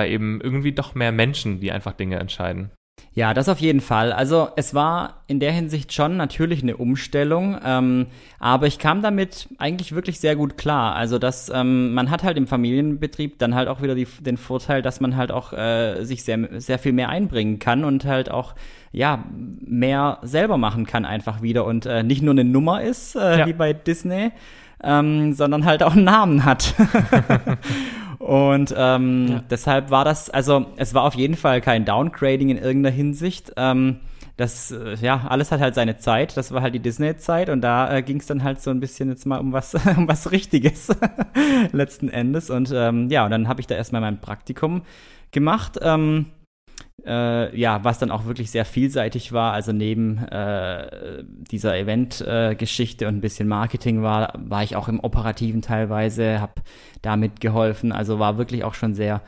bei 0.00 0.08
eben 0.08 0.40
irgendwie 0.40 0.72
doch 0.72 0.94
mehr 0.94 1.12
Menschen, 1.12 1.60
die 1.60 1.72
einfach 1.72 1.92
Dinge 1.92 2.18
entscheiden. 2.18 2.70
Ja, 3.12 3.34
das 3.34 3.50
auf 3.50 3.58
jeden 3.58 3.82
Fall. 3.82 4.12
Also 4.14 4.48
es 4.56 4.72
war 4.72 5.24
in 5.26 5.40
der 5.40 5.52
Hinsicht 5.52 5.92
schon 5.92 6.16
natürlich 6.16 6.62
eine 6.62 6.78
Umstellung, 6.78 7.58
ähm, 7.62 8.06
aber 8.38 8.66
ich 8.66 8.78
kam 8.78 9.02
damit 9.02 9.48
eigentlich 9.58 9.94
wirklich 9.94 10.18
sehr 10.20 10.36
gut 10.36 10.56
klar. 10.56 10.94
Also 10.94 11.18
dass 11.18 11.50
ähm, 11.54 11.92
man 11.92 12.10
hat 12.10 12.22
halt 12.22 12.38
im 12.38 12.46
Familienbetrieb 12.46 13.38
dann 13.38 13.54
halt 13.54 13.68
auch 13.68 13.82
wieder 13.82 13.94
die, 13.94 14.06
den 14.20 14.38
Vorteil, 14.38 14.80
dass 14.80 15.00
man 15.00 15.16
halt 15.16 15.32
auch 15.32 15.52
äh, 15.52 16.02
sich 16.04 16.24
sehr, 16.24 16.48
sehr 16.60 16.78
viel 16.78 16.92
mehr 16.92 17.10
einbringen 17.10 17.58
kann 17.58 17.84
und 17.84 18.06
halt 18.06 18.30
auch 18.30 18.54
ja 18.92 19.22
mehr 19.60 20.18
selber 20.22 20.56
machen 20.56 20.86
kann 20.86 21.04
einfach 21.04 21.42
wieder 21.42 21.66
und 21.66 21.84
äh, 21.84 22.02
nicht 22.02 22.22
nur 22.22 22.32
eine 22.32 22.44
Nummer 22.44 22.82
ist 22.82 23.16
äh, 23.16 23.40
Ja. 23.40 23.46
wie 23.46 23.52
bei 23.52 23.74
Disney, 23.74 24.30
ähm, 24.82 25.34
sondern 25.34 25.66
halt 25.66 25.82
auch 25.82 25.92
einen 25.94 26.04
Namen 26.04 26.44
hat. 26.46 26.74
Und 28.20 28.72
ähm, 28.76 29.26
Ja. 29.28 29.42
deshalb 29.50 29.90
war 29.90 30.04
das, 30.04 30.28
also 30.30 30.66
es 30.76 30.92
war 30.94 31.04
auf 31.04 31.14
jeden 31.14 31.36
Fall 31.36 31.60
kein 31.62 31.84
Downgrading 31.86 32.50
in 32.50 32.58
irgendeiner 32.58 32.94
Hinsicht. 32.94 33.52
Ähm, 33.56 33.96
das, 34.36 34.70
äh, 34.72 34.94
ja, 35.00 35.22
alles 35.28 35.50
hat 35.52 35.60
halt 35.60 35.74
seine 35.74 35.96
Zeit. 35.96 36.36
Das 36.36 36.52
war 36.52 36.60
halt 36.62 36.74
die 36.74 36.80
Disney-Zeit 36.80 37.48
und 37.48 37.62
da 37.62 37.92
äh, 37.96 38.02
ging 38.02 38.18
es 38.20 38.26
dann 38.26 38.44
halt 38.44 38.60
so 38.60 38.70
ein 38.70 38.78
bisschen 38.78 39.08
jetzt 39.08 39.24
mal 39.24 39.38
um 39.38 39.52
was, 39.54 39.74
um 39.96 40.06
was 40.06 40.30
Richtiges 40.32 40.88
letzten 41.72 42.10
Endes. 42.10 42.50
Und 42.50 42.70
ähm, 42.74 43.08
ja, 43.08 43.24
und 43.24 43.30
dann 43.30 43.48
habe 43.48 43.60
ich 43.60 43.66
da 43.66 43.74
erstmal 43.74 44.02
mein 44.02 44.20
Praktikum 44.20 44.82
gemacht. 45.30 45.78
Ähm, 45.82 46.26
äh, 47.06 47.56
ja, 47.58 47.82
was 47.84 47.98
dann 47.98 48.10
auch 48.10 48.24
wirklich 48.24 48.50
sehr 48.50 48.64
vielseitig 48.64 49.32
war. 49.32 49.52
Also 49.52 49.72
neben 49.72 50.18
äh, 50.18 51.22
dieser 51.50 51.76
Event-Geschichte 51.76 53.06
und 53.08 53.16
ein 53.16 53.20
bisschen 53.20 53.48
Marketing 53.48 54.02
war, 54.02 54.32
war 54.38 54.62
ich 54.62 54.76
auch 54.76 54.88
im 54.88 55.00
Operativen 55.00 55.62
teilweise, 55.62 56.40
habe 56.40 56.54
damit 57.02 57.40
geholfen. 57.40 57.92
Also 57.92 58.18
war 58.18 58.38
wirklich 58.38 58.64
auch 58.64 58.74
schon 58.74 58.94
sehr 58.94 59.22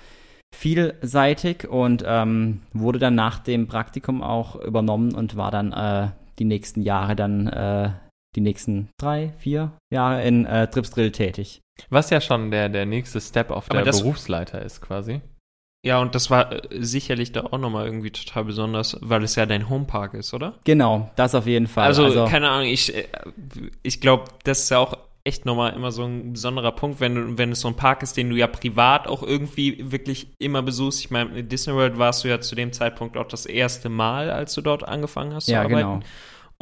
vielseitig 0.55 1.69
und 1.69 2.05
ähm, 2.07 2.61
wurde 2.73 2.99
dann 2.99 3.15
nach 3.15 3.39
dem 3.39 3.67
Praktikum 3.67 4.23
auch 4.23 4.57
übernommen 4.57 5.15
und 5.15 5.37
war 5.37 5.51
dann 5.51 5.73
äh, 5.73 6.09
die 6.39 6.45
nächsten 6.45 6.83
Jahre 6.83 7.17
dann 7.17 7.47
äh, 7.49 7.91
die 8.37 8.41
nächsten 8.41 8.89
drei, 9.01 9.33
vier 9.39 9.73
Jahre 9.93 10.23
in 10.25 10.47
äh, 10.47 10.67
Tripsdrill 10.69 11.11
tätig. 11.13 11.61
Was 11.91 12.11
ja 12.11 12.21
schon 12.21 12.51
der, 12.51 12.69
der 12.69 12.87
nächste 12.87 13.21
Step 13.21 13.51
auf 13.51 13.67
Aber 13.71 13.79
der 13.79 13.87
das- 13.87 14.01
Berufsleiter 14.01 14.63
ist 14.63 14.81
quasi. 14.81 15.21
Ja, 15.85 16.01
und 16.01 16.15
das 16.15 16.31
war 16.31 16.53
äh, 16.53 16.61
sicherlich 16.81 17.33
da 17.33 17.45
auch 17.45 17.59
nochmal 17.59 17.87
irgendwie 17.87 18.13
total 18.13 18.45
besonders, 18.45 18.97
weil 19.01 19.25
es 19.25 19.35
ja 19.35 19.47
dein 19.47 19.69
Homepark 19.69 20.15
ist, 20.15 20.33
oder? 20.33 20.55
Genau, 20.65 21.11
das 21.17 21.35
auf 21.35 21.47
jeden 21.47 21.67
Fall. 21.67 21.87
Also, 21.87 22.25
keine 22.27 22.51
Ahnung, 22.51 22.69
ich, 22.69 22.95
äh, 22.95 23.09
ich 23.83 24.01
glaube, 24.01 24.25
das 24.45 24.61
ist 24.61 24.71
ja 24.71 24.79
auch 24.79 24.97
echt 25.25 25.45
nochmal 25.45 25.73
immer 25.75 25.93
so 25.93 26.05
ein 26.05 26.33
besonderer 26.33 26.73
Punkt, 26.73 27.01
wenn 27.01 27.15
du, 27.15 27.39
wenn 27.39 27.53
es 27.53 27.61
so 27.61 27.69
ein 27.69 27.77
Park 27.77 28.03
ist, 28.03 28.17
den 28.17 28.31
du 28.31 28.37
ja 28.37 28.47
privat 28.47 29.07
auch 29.07 29.23
irgendwie 29.23 29.91
wirklich 29.93 30.29
immer 30.39 30.63
besuchst. 30.63 31.01
Ich 31.01 31.11
meine, 31.11 31.39
in 31.39 31.49
Disney 31.49 31.75
World 31.75 31.99
warst 31.99 32.25
du 32.25 32.29
ja 32.29 32.41
zu 32.41 32.55
dem 32.55 32.73
Zeitpunkt 32.73 33.17
auch 33.17 33.27
das 33.27 33.47
erste 33.47 33.89
Mal, 33.89 34.31
als 34.31 34.55
du 34.55 34.63
dort 34.63 34.87
angefangen 34.87 35.35
hast 35.35 35.49
ja, 35.49 35.61
zu 35.61 35.67
arbeiten. 35.67 36.01
genau. 36.01 36.01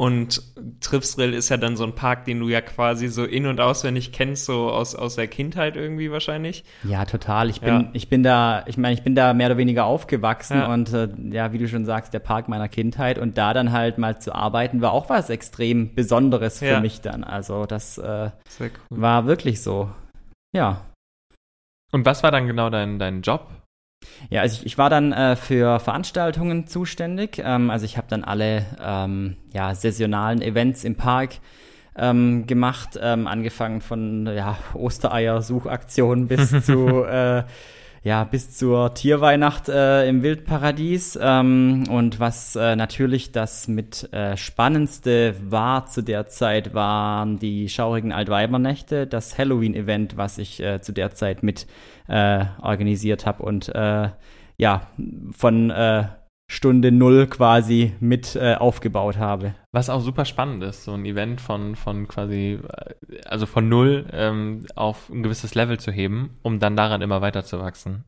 Und 0.01 0.41
Tripsdrill 0.79 1.31
ist 1.35 1.49
ja 1.49 1.57
dann 1.57 1.77
so 1.77 1.83
ein 1.83 1.93
Park, 1.93 2.25
den 2.25 2.39
du 2.39 2.49
ja 2.49 2.59
quasi 2.61 3.07
so 3.07 3.23
in- 3.23 3.45
und 3.45 3.61
auswendig 3.61 4.11
kennst, 4.11 4.45
so 4.45 4.71
aus, 4.71 4.95
aus 4.95 5.13
der 5.15 5.27
Kindheit 5.27 5.75
irgendwie 5.75 6.09
wahrscheinlich. 6.11 6.63
Ja, 6.83 7.05
total. 7.05 7.51
Ich 7.51 7.61
bin, 7.61 7.69
Ja. 7.81 7.89
ich 7.93 8.09
bin 8.09 8.23
da, 8.23 8.63
ich 8.65 8.79
meine, 8.79 8.95
ich 8.95 9.03
bin 9.03 9.13
da 9.13 9.35
mehr 9.35 9.45
oder 9.49 9.57
weniger 9.57 9.85
aufgewachsen 9.85 10.57
Ja. 10.57 10.73
und 10.73 10.91
äh, 10.91 11.07
ja, 11.29 11.53
wie 11.53 11.59
du 11.59 11.67
schon 11.67 11.85
sagst, 11.85 12.15
der 12.15 12.19
Park 12.19 12.49
meiner 12.49 12.67
Kindheit 12.67 13.19
und 13.19 13.37
da 13.37 13.53
dann 13.53 13.71
halt 13.71 13.99
mal 13.99 14.19
zu 14.19 14.33
arbeiten, 14.33 14.81
war 14.81 14.91
auch 14.91 15.07
was 15.07 15.29
extrem 15.29 15.93
Besonderes 15.93 16.57
für 16.57 16.65
Ja. 16.65 16.79
mich 16.79 17.01
dann. 17.01 17.23
Also 17.23 17.67
das 17.67 17.99
äh, 17.99 18.31
cool. 18.59 18.71
war 18.89 19.27
wirklich 19.27 19.61
so. 19.61 19.91
Ja. 20.51 20.81
Und 21.91 22.05
was 22.07 22.23
war 22.23 22.31
dann 22.31 22.47
genau 22.47 22.71
dein, 22.71 22.97
dein 22.97 23.21
Job? 23.21 23.47
Ja, 24.29 24.41
also 24.41 24.59
ich, 24.59 24.65
ich 24.65 24.77
war 24.77 24.89
dann 24.89 25.11
äh, 25.11 25.35
für 25.35 25.79
Veranstaltungen 25.79 26.67
zuständig. 26.67 27.41
Ähm, 27.43 27.69
also 27.69 27.85
ich 27.85 27.97
habe 27.97 28.07
dann 28.09 28.23
alle 28.23 28.65
ähm, 28.83 29.37
ja, 29.53 29.73
saisonalen 29.75 30.41
Events 30.41 30.83
im 30.83 30.95
Park 30.95 31.39
ähm, 31.95 32.47
gemacht, 32.47 32.99
ähm, 33.01 33.27
angefangen 33.27 33.81
von 33.81 34.27
ja, 34.27 34.57
Ostereier-Suchaktionen 34.73 36.27
bis 36.29 36.65
zu 36.65 37.03
äh, 37.03 37.43
ja, 38.03 38.23
bis 38.23 38.57
zur 38.57 38.95
Tierweihnacht 38.95 39.69
äh, 39.69 40.07
im 40.09 40.23
Wildparadies. 40.23 41.19
Ähm, 41.21 41.83
und 41.89 42.19
was 42.19 42.55
äh, 42.55 42.75
natürlich 42.75 43.31
das 43.31 43.67
mit 43.67 44.11
äh, 44.11 44.37
Spannendste 44.37 45.35
war 45.49 45.85
zu 45.85 46.01
der 46.01 46.27
Zeit, 46.27 46.73
waren 46.73 47.37
die 47.37 47.69
schaurigen 47.69 48.11
Altweibernächte, 48.11 49.05
das 49.05 49.37
Halloween-Event, 49.37 50.17
was 50.17 50.39
ich 50.39 50.63
äh, 50.63 50.81
zu 50.81 50.93
der 50.93 51.11
Zeit 51.11 51.43
mit 51.43 51.67
äh, 52.11 52.45
organisiert 52.61 53.25
habe 53.25 53.43
und 53.43 53.69
äh, 53.73 54.09
ja, 54.57 54.81
von 55.31 55.71
äh, 55.71 56.05
Stunde 56.51 56.91
Null 56.91 57.27
quasi 57.27 57.93
mit 58.01 58.35
äh, 58.35 58.55
aufgebaut 58.55 59.17
habe. 59.17 59.55
Was 59.71 59.89
auch 59.89 60.01
super 60.01 60.25
spannend 60.25 60.61
ist, 60.63 60.83
so 60.83 60.93
ein 60.93 61.05
Event 61.05 61.39
von, 61.39 61.77
von 61.77 62.09
quasi, 62.09 62.59
äh, 62.61 63.21
also 63.25 63.45
von 63.45 63.69
null 63.69 64.05
ähm, 64.11 64.65
auf 64.75 65.09
ein 65.09 65.23
gewisses 65.23 65.55
Level 65.55 65.79
zu 65.79 65.91
heben, 65.91 66.37
um 66.41 66.59
dann 66.59 66.75
daran 66.75 67.01
immer 67.01 67.21
weiter 67.21 67.45
zu 67.45 67.59
wachsen. 67.59 68.03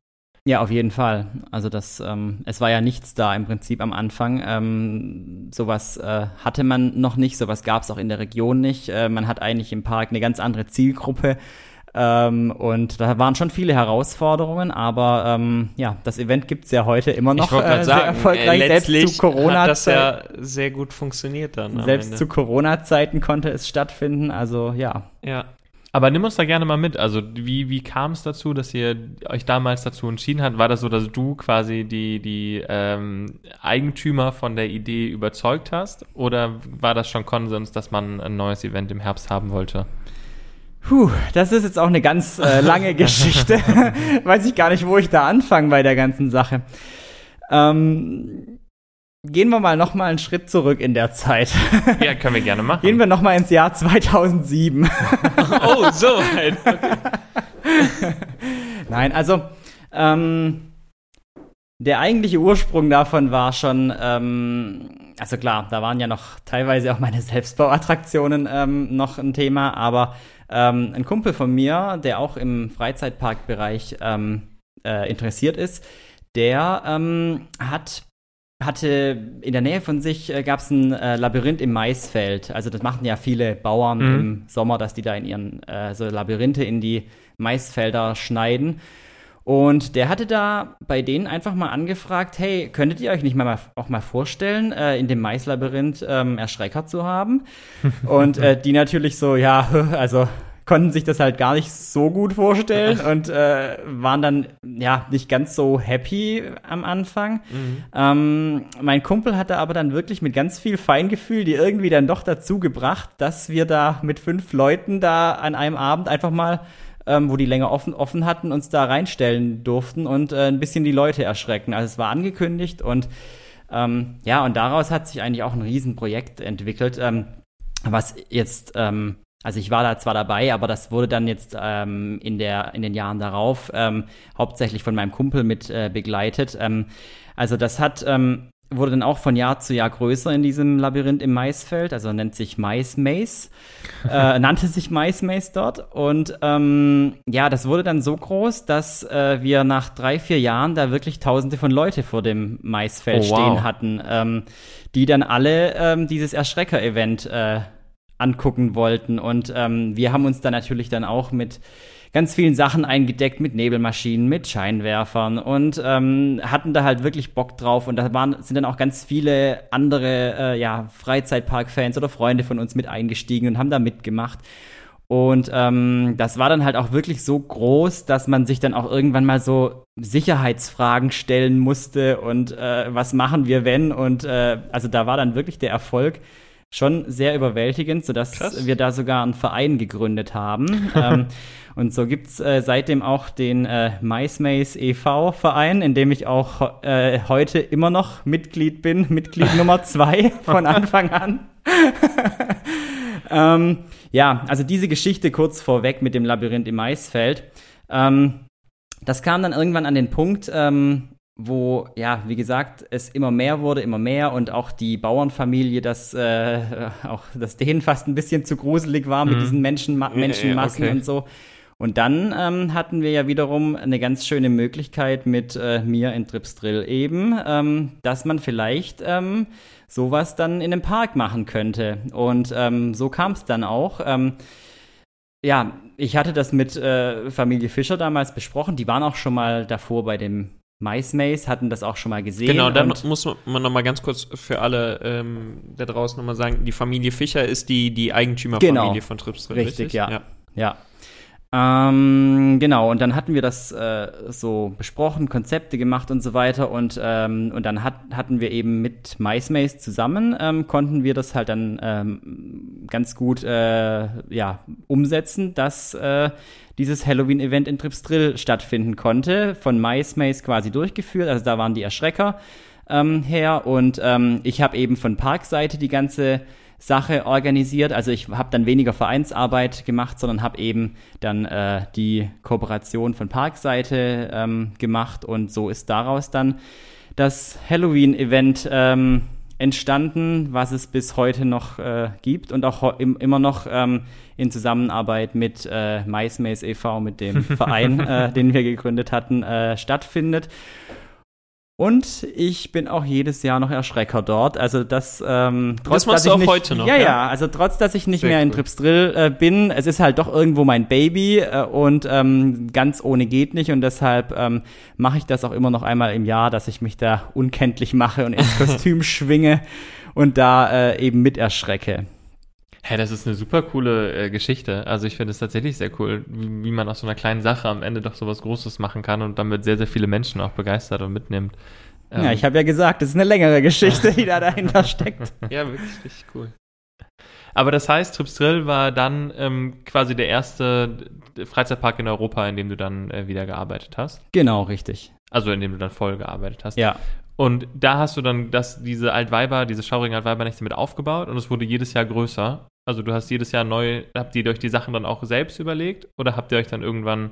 Ja, 0.46 0.60
auf 0.60 0.72
jeden 0.72 0.92
Fall. 0.92 1.28
Also 1.52 1.70
das, 1.70 2.02
ähm, 2.02 2.40
es 2.44 2.60
war 2.60 2.70
ja 2.70 2.82
nichts 2.82 3.14
da 3.14 3.34
im 3.34 3.46
Prinzip 3.46 3.80
am 3.80 3.94
Anfang. 3.94 4.44
Ähm, 4.46 5.50
sowas 5.54 5.96
äh, 5.96 6.28
hatte 6.44 6.66
man 6.66 7.00
noch 7.00 7.16
nicht, 7.16 7.38
sowas 7.38 7.64
gab 7.64 7.84
es 7.84 7.92
auch 7.92 7.98
in 7.98 8.10
der 8.10 8.20
Region 8.20 8.60
nicht. 8.60 8.90
Äh, 8.90 9.08
man 9.08 9.26
hat 9.26 9.42
eigentlich 9.42 9.72
im 9.72 9.84
Park 9.84 10.10
eine 10.10 10.20
ganz 10.20 10.42
andere 10.42 10.66
Zielgruppe. 10.66 11.38
Ähm, 11.96 12.52
und 12.52 13.00
da 13.00 13.20
waren 13.20 13.36
schon 13.36 13.52
viele 13.52 13.74
Herausforderungen, 13.74 14.72
aber 14.72 15.26
ähm, 15.28 15.70
ja, 15.76 15.98
das 16.04 16.18
Event 16.18 16.48
gibt's 16.48 16.72
ja 16.72 16.86
heute 16.86 17.12
immer 17.12 17.36
noch 17.36 17.52
äh, 17.52 17.62
sehr 17.62 17.84
sagen, 17.84 18.06
erfolgreich. 18.08 18.62
äh, 18.62 18.68
selbst 18.68 18.88
letztlich 18.88 19.16
zu 19.16 19.18
corona 19.20 19.62
hat 19.62 19.70
das 19.70 19.86
ja 19.86 20.24
sehr 20.40 20.72
gut 20.72 20.92
funktioniert 20.92 21.56
dann. 21.58 21.84
selbst 21.84 22.06
Ende. 22.06 22.18
zu 22.18 22.28
Corona-Zeiten 22.28 23.22
konnte 23.22 23.50
es 23.50 23.68
stattfinden. 23.68 24.32
Also 24.32 24.74
ja, 24.76 25.04
ja. 25.24 25.46
Aber 25.96 26.10
nimm 26.10 26.24
uns 26.24 26.36
da 26.36 26.44
gerne 26.44 26.66
mal 26.66 26.78
mit. 26.78 26.98
Also 26.98 27.22
wie, 27.36 27.70
wie 27.70 27.82
kam 27.82 28.14
es 28.14 28.24
dazu, 28.24 28.56
dass 28.56 28.74
ihr 28.74 28.98
euch 29.30 29.46
damals 29.46 29.84
dazu 29.84 30.10
entschieden 30.10 30.42
habt? 30.42 30.58
War 30.58 30.68
das 30.68 30.82
so, 30.82 30.90
dass 30.90 31.12
du 31.12 31.36
quasi 31.36 31.84
die, 31.84 32.20
die 32.20 32.64
ähm, 32.68 33.40
Eigentümer 33.62 34.32
von 34.32 34.56
der 34.56 34.70
Idee 34.70 35.08
überzeugt 35.10 35.72
hast? 35.72 36.08
Oder 36.16 36.56
war 36.66 36.96
das 36.96 37.08
schon 37.08 37.28
Konsens, 37.28 37.72
dass 37.72 37.92
man 37.92 38.20
ein 38.22 38.36
neues 38.36 38.64
Event 38.64 38.90
im 38.90 39.02
Herbst 39.02 39.30
haben 39.30 39.52
wollte? 39.52 39.86
Puh, 40.88 41.10
das 41.34 41.52
ist 41.52 41.64
jetzt 41.64 41.80
auch 41.80 41.88
eine 41.88 42.02
ganz 42.02 42.40
äh, 42.40 42.62
lange 42.62 42.94
Geschichte. 42.96 43.56
Weiß 44.24 44.46
ich 44.46 44.56
gar 44.56 44.70
nicht, 44.70 44.86
wo 44.86 44.98
ich 44.98 45.10
da 45.10 45.28
anfange 45.28 45.70
bei 45.70 45.82
der 45.82 45.96
ganzen 45.96 46.30
Sache. 46.30 46.62
Ähm, 47.50 48.60
gehen 49.26 49.50
wir 49.50 49.60
mal 49.60 49.78
noch 49.78 49.94
mal 49.94 50.10
einen 50.10 50.20
Schritt 50.20 50.50
zurück 50.50 50.82
in 50.82 50.94
der 50.94 51.14
Zeit. 51.14 51.54
Ja, 52.02 52.14
können 52.16 52.36
wir 52.36 52.42
gerne 52.42 52.64
machen. 52.64 52.82
Gehen 52.82 53.00
wir 53.00 53.06
noch 53.06 53.22
mal 53.22 53.36
ins 53.36 53.50
Jahr 53.50 53.74
2007. 53.74 54.90
Oh, 55.66 55.90
so 55.92 56.08
weit. 56.08 56.58
Nein, 58.90 59.12
also 59.12 59.42
ähm, 59.92 60.74
der 61.80 62.00
eigentliche 62.00 62.40
Ursprung 62.40 62.90
davon 62.90 63.32
war 63.32 63.54
schon, 63.54 63.94
ähm, 64.00 64.90
also 65.20 65.38
klar, 65.38 65.68
da 65.70 65.82
waren 65.82 66.00
ja 66.00 66.08
noch 66.08 66.40
teilweise 66.46 66.94
auch 66.94 67.00
meine 67.00 67.22
Selbstbauattraktionen 67.22 68.48
ähm, 68.52 68.96
noch 68.96 69.18
ein 69.18 69.34
Thema, 69.34 69.76
aber 69.76 70.16
ähm, 70.50 70.94
ein 70.96 71.06
Kumpel 71.06 71.34
von 71.34 71.54
mir, 71.54 72.00
der 72.04 72.20
auch 72.20 72.38
im 72.38 72.70
Freizeitparkbereich 72.70 73.98
ähm, 74.02 74.44
äh, 74.86 75.10
interessiert 75.10 75.58
ist, 75.58 75.86
der 76.36 76.84
ähm, 76.86 77.48
hat 77.60 78.04
hatte 78.64 79.18
in 79.42 79.52
der 79.52 79.62
Nähe 79.62 79.82
von 79.82 80.02
sich 80.02 80.34
äh, 80.34 80.42
gab 80.42 80.60
es 80.60 80.72
ein 80.72 80.94
äh, 80.94 81.18
Labyrinth 81.18 81.60
im 81.60 81.74
Maisfeld. 81.74 82.52
Also 82.52 82.70
das 82.70 82.82
machen 82.82 83.06
ja 83.06 83.18
viele 83.18 83.56
Bauern 83.56 83.98
Mhm. 83.98 84.20
im 84.20 84.44
Sommer, 84.48 84.78
dass 84.78 84.94
die 84.94 85.02
da 85.02 85.16
in 85.16 85.26
ihren 85.26 85.64
äh, 85.64 85.94
so 85.94 86.06
Labyrinthe 86.06 86.64
in 86.64 86.80
die 86.80 87.10
Maisfelder 87.38 88.16
schneiden. 88.16 88.80
Und 89.44 89.96
der 89.96 90.08
hatte 90.08 90.26
da 90.26 90.78
bei 90.88 91.02
denen 91.02 91.28
einfach 91.28 91.54
mal 91.54 91.70
angefragt, 91.70 92.40
hey, 92.40 92.70
könntet 92.72 93.02
ihr 93.02 93.12
euch 93.12 93.24
nicht 93.24 93.36
mal, 93.36 93.60
auch 93.76 93.90
mal 93.90 94.02
vorstellen, 94.02 94.72
äh, 94.72 94.98
in 94.98 95.08
dem 95.08 95.20
Maislabyrinth 95.20 96.06
ähm, 96.08 96.38
Erschrecker 96.38 96.86
zu 96.86 97.04
haben? 97.04 97.44
Und 98.08 98.38
äh, 98.38 98.60
die 98.60 98.72
natürlich 98.72 99.18
so, 99.18 99.36
ja, 99.36 99.68
also 99.92 100.28
konnten 100.66 100.92
sich 100.92 101.04
das 101.04 101.20
halt 101.20 101.38
gar 101.38 101.56
nicht 101.56 101.72
so 101.72 102.10
gut 102.10 102.34
vorstellen 102.34 103.02
und 103.02 103.28
äh, 103.28 103.78
waren 103.86 104.22
dann 104.22 104.48
ja 104.64 105.06
nicht 105.12 105.28
ganz 105.28 105.56
so 105.56 105.78
happy 105.78 106.44
am 106.68 106.86
Anfang. 106.86 107.42
Ähm, 107.94 108.66
mein 108.82 109.04
Kumpel 109.04 109.36
hatte 109.36 109.58
aber 109.58 109.74
dann 109.74 109.92
wirklich 109.92 110.22
mit 110.22 110.34
ganz 110.34 110.60
viel 110.60 110.78
Feingefühl 110.78 111.44
die 111.44 111.56
irgendwie 111.56 111.90
dann 111.90 112.08
doch 112.08 112.24
dazu 112.24 112.60
gebracht, 112.60 113.10
dass 113.18 113.50
wir 113.50 113.66
da 113.66 114.00
mit 114.04 114.20
fünf 114.20 114.54
Leuten 114.54 115.02
da 115.02 115.34
an 115.34 115.56
einem 115.56 115.76
Abend 115.76 116.08
einfach 116.08 116.32
mal 116.32 116.62
ähm, 117.06 117.30
wo 117.30 117.38
die 117.38 117.46
länger 117.46 117.72
offen, 117.72 117.94
offen 117.94 118.26
hatten, 118.26 118.52
uns 118.52 118.70
da 118.70 118.86
reinstellen 118.86 119.64
durften 119.64 120.08
und 120.08 120.32
äh, 120.32 120.48
ein 120.48 120.60
bisschen 120.60 120.84
die 120.84 120.92
Leute 120.92 121.24
erschrecken. 121.24 121.74
Also 121.74 121.86
es 121.86 121.98
war 121.98 122.10
angekündigt 122.10 122.82
und 122.82 123.08
ähm, 123.72 124.16
ja, 124.24 124.46
und 124.46 124.56
daraus 124.56 124.92
hat 124.92 125.08
sich 125.08 125.22
eigentlich 125.22 125.44
auch 125.44 125.54
ein 125.54 125.62
Riesenprojekt 125.62 126.42
entwickelt, 126.42 126.98
ähm, 127.02 127.26
was 127.84 128.16
jetzt, 128.30 128.74
ähm, 128.76 129.16
also 129.44 129.60
ich 129.60 129.72
war 129.72 129.84
da 129.84 129.98
zwar 129.98 130.14
dabei, 130.14 130.54
aber 130.54 130.68
das 130.68 130.92
wurde 130.92 131.08
dann 131.08 131.28
jetzt 131.28 131.58
ähm, 131.60 132.20
in, 132.22 132.38
der, 132.38 132.74
in 132.76 132.82
den 132.82 132.94
Jahren 132.94 133.20
darauf 133.20 133.72
ähm, 133.74 134.06
hauptsächlich 134.38 134.84
von 134.84 134.96
meinem 134.96 135.12
Kumpel 135.12 135.44
mit 135.44 135.70
äh, 135.70 135.90
begleitet. 135.92 136.58
Ähm, 136.60 136.86
also 137.36 137.58
das 137.58 137.80
hat 137.80 138.06
ähm, 138.08 138.50
wurde 138.76 138.92
dann 138.92 139.04
auch 139.04 139.18
von 139.18 139.36
Jahr 139.36 139.60
zu 139.60 139.74
Jahr 139.74 139.90
größer 139.90 140.32
in 140.32 140.44
diesem 140.44 140.80
Labyrinth 140.80 141.22
im 141.22 141.34
Maisfeld, 141.34 141.94
also 141.94 142.12
nennt 142.14 142.36
sich 142.36 142.58
Mais 142.58 142.98
Maze, 142.98 143.50
äh, 144.10 144.40
nannte 144.40 144.68
sich 144.68 144.92
Mais 144.92 145.22
Maze 145.22 145.52
dort. 145.54 145.94
Und 145.94 146.38
ähm, 146.42 147.16
ja, 147.28 147.50
das 147.50 147.68
wurde 147.68 147.84
dann 147.84 148.02
so 148.02 148.16
groß, 148.16 148.66
dass 148.66 149.04
äh, 149.04 149.42
wir 149.42 149.64
nach 149.64 149.90
drei, 149.90 150.20
vier 150.20 150.40
Jahren 150.40 150.76
da 150.76 150.92
wirklich 150.92 151.20
tausende 151.20 151.58
von 151.58 151.72
Leute 151.72 152.04
vor 152.04 152.22
dem 152.22 152.60
Maisfeld 152.62 153.24
Oh, 153.26 153.30
wow. 153.30 153.40
stehen 153.40 153.64
hatten, 153.64 154.02
ähm, 154.08 154.44
die 154.96 155.06
dann 155.06 155.24
alle 155.24 155.76
ähm, 155.76 156.08
dieses 156.08 156.34
Erschrecker-Event 156.34 157.26
äh, 157.26 157.62
angucken 158.18 158.76
wollten. 158.76 159.20
Und 159.20 159.54
ähm, 159.56 159.96
wir 159.98 160.12
haben 160.14 160.26
uns 160.26 160.42
dann 160.42 160.54
natürlich 160.54 160.90
dann 160.90 161.04
auch 161.04 161.32
mit 161.32 161.60
ganz 162.14 162.36
vielen 162.36 162.54
Sachen 162.54 162.86
eingedeckt 162.86 163.40
mit 163.40 163.56
Nebelmaschinen, 163.56 164.28
mit 164.28 164.48
Scheinwerfern 164.48 165.40
und 165.40 165.82
ähm, 165.84 166.40
hatten 166.44 166.74
da 166.74 166.84
halt 166.84 167.04
wirklich 167.04 167.34
Bock 167.34 167.58
drauf. 167.58 167.88
Und 167.88 167.96
da 167.96 168.14
waren, 168.14 168.38
sind 168.42 168.56
dann 168.56 168.66
auch 168.66 168.78
ganz 168.78 169.04
viele 169.04 169.64
andere 169.72 170.36
äh, 170.38 170.60
ja, 170.60 170.88
Freizeitpark-Fans 170.90 171.98
oder 171.98 172.10
Freunde 172.10 172.44
von 172.44 172.60
uns 172.60 172.76
mit 172.76 172.88
eingestiegen 172.88 173.48
und 173.48 173.58
haben 173.58 173.72
da 173.72 173.80
mitgemacht. 173.80 174.40
Und 175.08 175.50
ähm, 175.54 176.14
das 176.18 176.38
war 176.38 176.50
dann 176.50 176.64
halt 176.64 176.76
auch 176.76 176.92
wirklich 176.92 177.24
so 177.24 177.38
groß, 177.38 178.06
dass 178.06 178.28
man 178.28 178.46
sich 178.46 178.60
dann 178.60 178.74
auch 178.74 178.90
irgendwann 178.90 179.26
mal 179.26 179.40
so 179.40 179.84
Sicherheitsfragen 179.96 181.12
stellen 181.12 181.60
musste 181.60 182.22
und 182.22 182.52
äh, 182.52 182.94
was 182.94 183.14
machen 183.14 183.46
wir 183.46 183.66
wenn? 183.66 183.92
Und 183.92 184.24
äh, 184.24 184.60
also 184.72 184.88
da 184.88 185.06
war 185.06 185.18
dann 185.18 185.36
wirklich 185.36 185.60
der 185.60 185.72
Erfolg 185.72 186.20
schon 186.74 187.06
sehr 187.08 187.36
überwältigend, 187.36 188.04
sodass 188.04 188.32
Krass. 188.32 188.66
wir 188.66 188.76
da 188.76 188.92
sogar 188.92 189.22
einen 189.22 189.36
Verein 189.36 189.78
gegründet 189.78 190.34
haben. 190.34 190.92
ähm, 190.96 191.28
und 191.76 191.94
so 191.94 192.08
gibt's 192.08 192.40
äh, 192.40 192.62
seitdem 192.62 193.02
auch 193.02 193.30
den 193.30 193.66
äh, 193.66 193.92
MySmace 194.02 194.76
e.V. 194.76 195.32
Verein, 195.32 195.82
in 195.82 195.94
dem 195.94 196.12
ich 196.12 196.26
auch 196.26 196.84
äh, 196.84 197.20
heute 197.28 197.60
immer 197.60 197.92
noch 197.92 198.26
Mitglied 198.26 198.82
bin, 198.82 199.06
Mitglied 199.10 199.56
Nummer 199.56 199.84
zwei 199.84 200.32
von 200.44 200.66
Anfang 200.66 201.10
an. 201.12 201.40
ähm, 203.30 203.78
ja, 204.12 204.44
also 204.48 204.64
diese 204.64 204.88
Geschichte 204.88 205.32
kurz 205.32 205.62
vorweg 205.62 206.02
mit 206.02 206.16
dem 206.16 206.26
Labyrinth 206.26 206.68
im 206.68 206.76
Maisfeld. 206.76 207.44
Ähm, 207.90 208.46
das 209.02 209.22
kam 209.22 209.44
dann 209.44 209.54
irgendwann 209.54 209.86
an 209.86 209.96
den 209.96 210.10
Punkt, 210.10 210.52
ähm, 210.54 211.10
wo, 211.36 211.88
ja, 211.96 212.24
wie 212.28 212.36
gesagt, 212.36 212.86
es 212.92 213.10
immer 213.10 213.32
mehr 213.32 213.60
wurde, 213.62 213.82
immer 213.82 213.98
mehr 213.98 214.34
und 214.34 214.52
auch 214.52 214.72
die 214.72 214.98
Bauernfamilie, 214.98 215.82
das, 215.82 216.14
äh, 216.14 216.62
auch, 217.04 217.24
dass 217.34 217.58
denen 217.58 217.82
fast 217.82 218.08
ein 218.08 218.16
bisschen 218.16 218.46
zu 218.46 218.56
gruselig 218.56 219.08
war 219.08 219.26
mit 219.26 219.36
Mhm. 219.38 219.40
diesen 219.40 219.62
Menschenma 219.62 220.08
Ja, 220.10 220.14
ja, 220.14 220.20
Menschenmassen 220.20 220.84
okay. 220.84 220.92
und 220.92 221.06
so. 221.06 221.26
Und 221.80 221.98
dann 221.98 222.34
ähm, 222.38 222.74
hatten 222.74 223.02
wir 223.02 223.12
ja 223.12 223.28
wiederum 223.28 223.76
eine 223.76 224.00
ganz 224.00 224.26
schöne 224.28 224.50
Möglichkeit 224.50 225.26
mit 225.26 225.56
äh, 225.60 225.82
mir 225.82 226.14
in 226.14 226.28
Tripsdrill 226.28 226.86
eben, 226.88 227.38
ähm, 227.46 227.94
dass 228.04 228.26
man 228.26 228.40
vielleicht 228.40 229.02
ähm, 229.06 229.48
sowas 229.88 230.36
dann 230.36 230.62
in 230.62 230.72
einem 230.72 230.82
Park 230.84 231.16
machen 231.16 231.46
könnte. 231.46 231.98
Und 232.14 232.54
ähm, 232.56 232.94
so 232.94 233.10
kam 233.10 233.32
es 233.34 233.44
dann 233.46 233.64
auch. 233.64 234.00
Ähm, 234.06 234.34
ja, 235.44 235.74
ich 235.98 236.16
hatte 236.16 236.32
das 236.32 236.54
mit 236.54 236.78
äh, 236.78 237.30
Familie 237.32 237.70
Fischer 237.70 237.98
damals 237.98 238.34
besprochen. 238.34 238.76
Die 238.76 238.88
waren 238.88 239.04
auch 239.04 239.16
schon 239.16 239.34
mal 239.34 239.66
davor 239.66 240.06
bei 240.06 240.18
dem 240.18 240.52
MySpace, 240.84 241.48
hatten 241.48 241.70
das 241.70 241.82
auch 241.84 241.96
schon 241.98 242.10
mal 242.10 242.22
gesehen. 242.22 242.48
Genau, 242.48 242.70
dann 242.70 242.88
muss 242.88 243.26
man 243.46 243.62
noch 243.62 243.72
mal 243.72 243.84
ganz 243.84 244.02
kurz 244.02 244.28
für 244.34 244.60
alle 244.60 245.00
ähm, 245.04 245.62
da 245.78 245.86
draußen 245.86 246.18
noch 246.18 246.26
mal 246.26 246.36
sagen, 246.36 246.66
die 246.66 246.72
Familie 246.72 247.12
Fischer 247.12 247.46
ist 247.46 247.70
die, 247.70 247.94
die 247.94 248.14
Eigentümerfamilie 248.14 248.92
Genau. 248.94 249.02
von 249.02 249.18
Tripsdrill, 249.18 249.58
Richtig, 249.58 249.86
richtig? 249.86 249.94
ja. 249.94 250.22
Ja. 250.56 250.78
Ähm, 251.56 252.58
genau, 252.60 252.90
und 252.90 253.00
dann 253.00 253.14
hatten 253.14 253.36
wir 253.36 253.44
das 253.44 253.72
äh, 253.72 254.08
so 254.30 254.74
besprochen, 254.76 255.30
Konzepte 255.30 255.78
gemacht 255.78 256.10
und 256.10 256.24
so 256.24 256.34
weiter. 256.34 256.72
Und, 256.72 257.00
ähm, 257.02 257.52
und 257.54 257.64
dann 257.64 257.84
hat, 257.84 257.94
hatten 258.12 258.40
wir 258.40 258.50
eben 258.50 258.82
mit 258.82 259.20
MySpace 259.20 259.78
zusammen, 259.78 260.36
ähm, 260.40 260.66
konnten 260.66 261.04
wir 261.04 261.14
das 261.14 261.36
halt 261.36 261.50
dann 261.50 261.80
ähm, 261.84 262.88
ganz 262.90 263.16
gut 263.16 263.44
äh, 263.44 264.08
ja, 264.34 264.60
umsetzen, 264.88 265.54
dass 265.54 265.94
äh, 265.94 266.32
dieses 266.78 267.06
Halloween-Event 267.06 267.68
in 267.68 267.78
Tripsdrill 267.78 268.38
stattfinden 268.38 268.96
konnte, 268.96 269.56
von 269.56 269.80
MySpace 269.80 270.44
quasi 270.44 270.72
durchgeführt. 270.72 271.30
Also 271.30 271.46
da 271.46 271.58
waren 271.58 271.74
die 271.74 271.84
Erschrecker 271.84 272.40
ähm, 272.90 273.24
her. 273.24 273.68
Und 273.68 274.00
ähm, 274.04 274.42
ich 274.44 274.62
habe 274.62 274.78
eben 274.78 274.98
von 274.98 275.18
Parkseite 275.18 275.78
die 275.78 275.88
ganze 275.88 276.42
Sache 276.80 277.26
organisiert. 277.26 277.94
Also 277.94 278.12
ich 278.12 278.28
habe 278.28 278.50
dann 278.52 278.66
weniger 278.66 278.92
Vereinsarbeit 278.92 279.86
gemacht, 279.86 280.20
sondern 280.20 280.42
habe 280.42 280.58
eben 280.58 280.96
dann 281.22 281.46
äh, 281.46 281.86
die 281.96 282.30
Kooperation 282.42 283.14
von 283.14 283.30
Parkseite 283.30 284.30
ähm, 284.34 284.72
gemacht 284.80 285.24
und 285.24 285.52
so 285.52 285.70
ist 285.70 285.90
daraus 285.90 286.30
dann 286.30 286.60
das 287.16 287.58
Halloween-Event 287.70 288.68
ähm, 288.70 289.22
entstanden, 289.64 290.50
was 290.52 290.74
es 290.74 290.88
bis 290.88 291.16
heute 291.16 291.46
noch 291.46 291.80
äh, 291.80 292.10
gibt 292.22 292.52
und 292.52 292.66
auch 292.66 293.00
im, 293.00 293.16
immer 293.16 293.40
noch 293.40 293.66
ähm, 293.70 294.02
in 294.36 294.52
Zusammenarbeit 294.52 295.36
mit 295.36 295.66
äh, 295.72 296.04
MySpace 296.04 296.64
e.V., 296.64 297.00
mit 297.00 297.22
dem 297.22 297.46
Verein, 297.46 298.00
äh, 298.02 298.30
den 298.30 298.54
wir 298.54 298.62
gegründet 298.64 299.14
hatten, 299.14 299.42
äh, 299.42 299.78
stattfindet. 299.78 300.50
Und 301.76 302.28
ich 302.36 302.72
bin 302.72 302.88
auch 302.88 303.04
jedes 303.04 303.42
Jahr 303.42 303.60
noch 303.60 303.72
Erschrecker 303.72 304.22
dort. 304.22 304.60
Also 304.60 304.84
das, 304.84 305.24
ähm, 305.28 305.76
trotz, 305.84 306.06
machst 306.06 306.18
dass 306.18 306.24
du 306.24 306.30
ich 306.30 306.34
auch 306.36 306.38
nicht, 306.38 306.48
heute 306.48 306.76
noch, 306.76 306.86
Ja, 306.86 306.96
ja? 306.98 307.02
ja. 307.04 307.28
Also 307.28 307.48
trotz, 307.48 307.80
dass 307.80 307.96
ich 307.96 308.06
nicht 308.06 308.22
Sehr 308.22 308.30
mehr 308.30 308.42
in 308.44 308.50
cool. 308.50 308.56
Tripsdrill 308.56 309.14
äh, 309.16 309.30
bin, 309.32 309.72
es 309.72 309.88
ist 309.88 310.00
halt 310.00 310.20
doch 310.20 310.32
irgendwo 310.32 310.66
mein 310.66 310.88
Baby 310.88 311.40
äh, 311.40 311.64
und 311.64 312.08
ähm, 312.08 312.68
ganz 312.72 313.04
ohne 313.04 313.26
geht 313.26 313.56
nicht 313.56 313.72
und 313.72 313.82
deshalb 313.82 314.36
ähm, 314.38 314.62
mache 314.98 315.18
ich 315.18 315.26
das 315.26 315.44
auch 315.44 315.52
immer 315.52 315.72
noch 315.72 315.82
einmal 315.82 316.14
im 316.14 316.26
Jahr, 316.26 316.52
dass 316.52 316.68
ich 316.68 316.82
mich 316.82 316.96
da 316.96 317.24
unkenntlich 317.34 317.96
mache 317.96 318.24
und 318.28 318.34
ins 318.34 318.56
Kostüm 318.60 319.02
schwinge 319.02 319.62
und 320.14 320.38
da 320.38 320.72
äh, 320.92 321.02
eben 321.04 321.24
mit 321.24 321.40
erschrecke. 321.40 322.06
Hä, 322.86 322.98
das 322.98 323.12
ist 323.12 323.26
eine 323.26 323.36
super 323.36 323.62
coole 323.62 324.14
äh, 324.26 324.30
Geschichte. 324.30 324.86
Also 324.88 325.08
ich 325.08 325.16
finde 325.16 325.32
es 325.32 325.40
tatsächlich 325.40 325.78
sehr 325.78 325.90
cool, 326.00 326.26
wie, 326.28 326.66
wie 326.66 326.72
man 326.72 326.90
aus 326.90 327.00
so 327.00 327.08
einer 327.08 327.16
kleinen 327.16 327.42
Sache 327.42 327.70
am 327.70 327.82
Ende 327.82 328.02
doch 328.02 328.14
sowas 328.14 328.42
Großes 328.42 328.78
machen 328.80 329.02
kann 329.02 329.22
und 329.22 329.40
damit 329.40 329.64
sehr, 329.64 329.78
sehr 329.78 329.88
viele 329.88 330.08
Menschen 330.08 330.42
auch 330.42 330.52
begeistert 330.52 331.02
und 331.02 331.14
mitnimmt. 331.14 331.56
Ähm, 332.12 332.26
Ja, 332.26 332.32
ich 332.34 332.44
habe 332.44 332.58
ja 332.58 332.64
gesagt, 332.64 333.02
es 333.02 333.10
ist 333.10 333.16
eine 333.16 333.24
längere 333.24 333.62
Geschichte, 333.62 334.12
die 334.12 334.26
da 334.26 334.40
dahinter 334.42 334.84
steckt. 334.84 335.32
Ja, 335.50 335.66
wirklich 335.66 336.04
richtig 336.04 336.26
cool. 336.36 336.52
aber 337.54 337.72
das 337.72 337.88
heißt, 337.88 338.16
Tripsdrill 338.16 338.66
war 338.66 338.92
dann 338.92 339.32
ähm, 339.38 339.86
quasi 339.86 340.14
der 340.14 340.28
erste 340.28 340.98
Freizeitpark 341.46 342.00
in 342.00 342.08
Europa, 342.10 342.46
in 342.50 342.58
dem 342.58 342.68
du 342.68 342.76
dann 342.76 343.10
äh, 343.12 343.28
wieder 343.28 343.46
gearbeitet 343.46 343.96
hast. 343.98 344.22
Genau, 344.34 344.64
richtig. 344.64 345.14
Also 345.32 345.52
in 345.52 345.62
dem 345.62 345.72
du 345.72 345.78
dann 345.78 345.90
voll 345.90 346.18
gearbeitet 346.18 346.66
hast. 346.66 346.78
Ja. 346.78 346.98
Und 347.36 347.66
da 347.74 347.98
hast 347.98 348.18
du 348.18 348.22
dann 348.22 348.52
das, 348.52 348.84
diese 348.84 349.14
Altweiber, 349.14 349.66
diese 349.66 349.82
schaurigen 349.84 350.16
Altweibernächte 350.16 350.64
mit 350.64 350.74
aufgebaut 350.74 351.30
und 351.30 351.38
es 351.38 351.50
wurde 351.50 351.66
jedes 351.66 351.94
Jahr 351.94 352.06
größer. 352.06 352.68
Also 352.86 353.02
du 353.02 353.14
hast 353.14 353.30
jedes 353.30 353.52
Jahr 353.52 353.64
neu, 353.64 354.04
habt 354.16 354.36
ihr 354.36 354.46
euch 354.48 354.60
die 354.60 354.70
Sachen 354.70 354.94
dann 354.94 355.06
auch 355.06 355.24
selbst 355.24 355.60
überlegt 355.60 356.08
oder 356.18 356.36
habt 356.36 356.52
ihr 356.52 356.58
euch 356.58 356.68
dann 356.68 356.82
irgendwann 356.82 357.32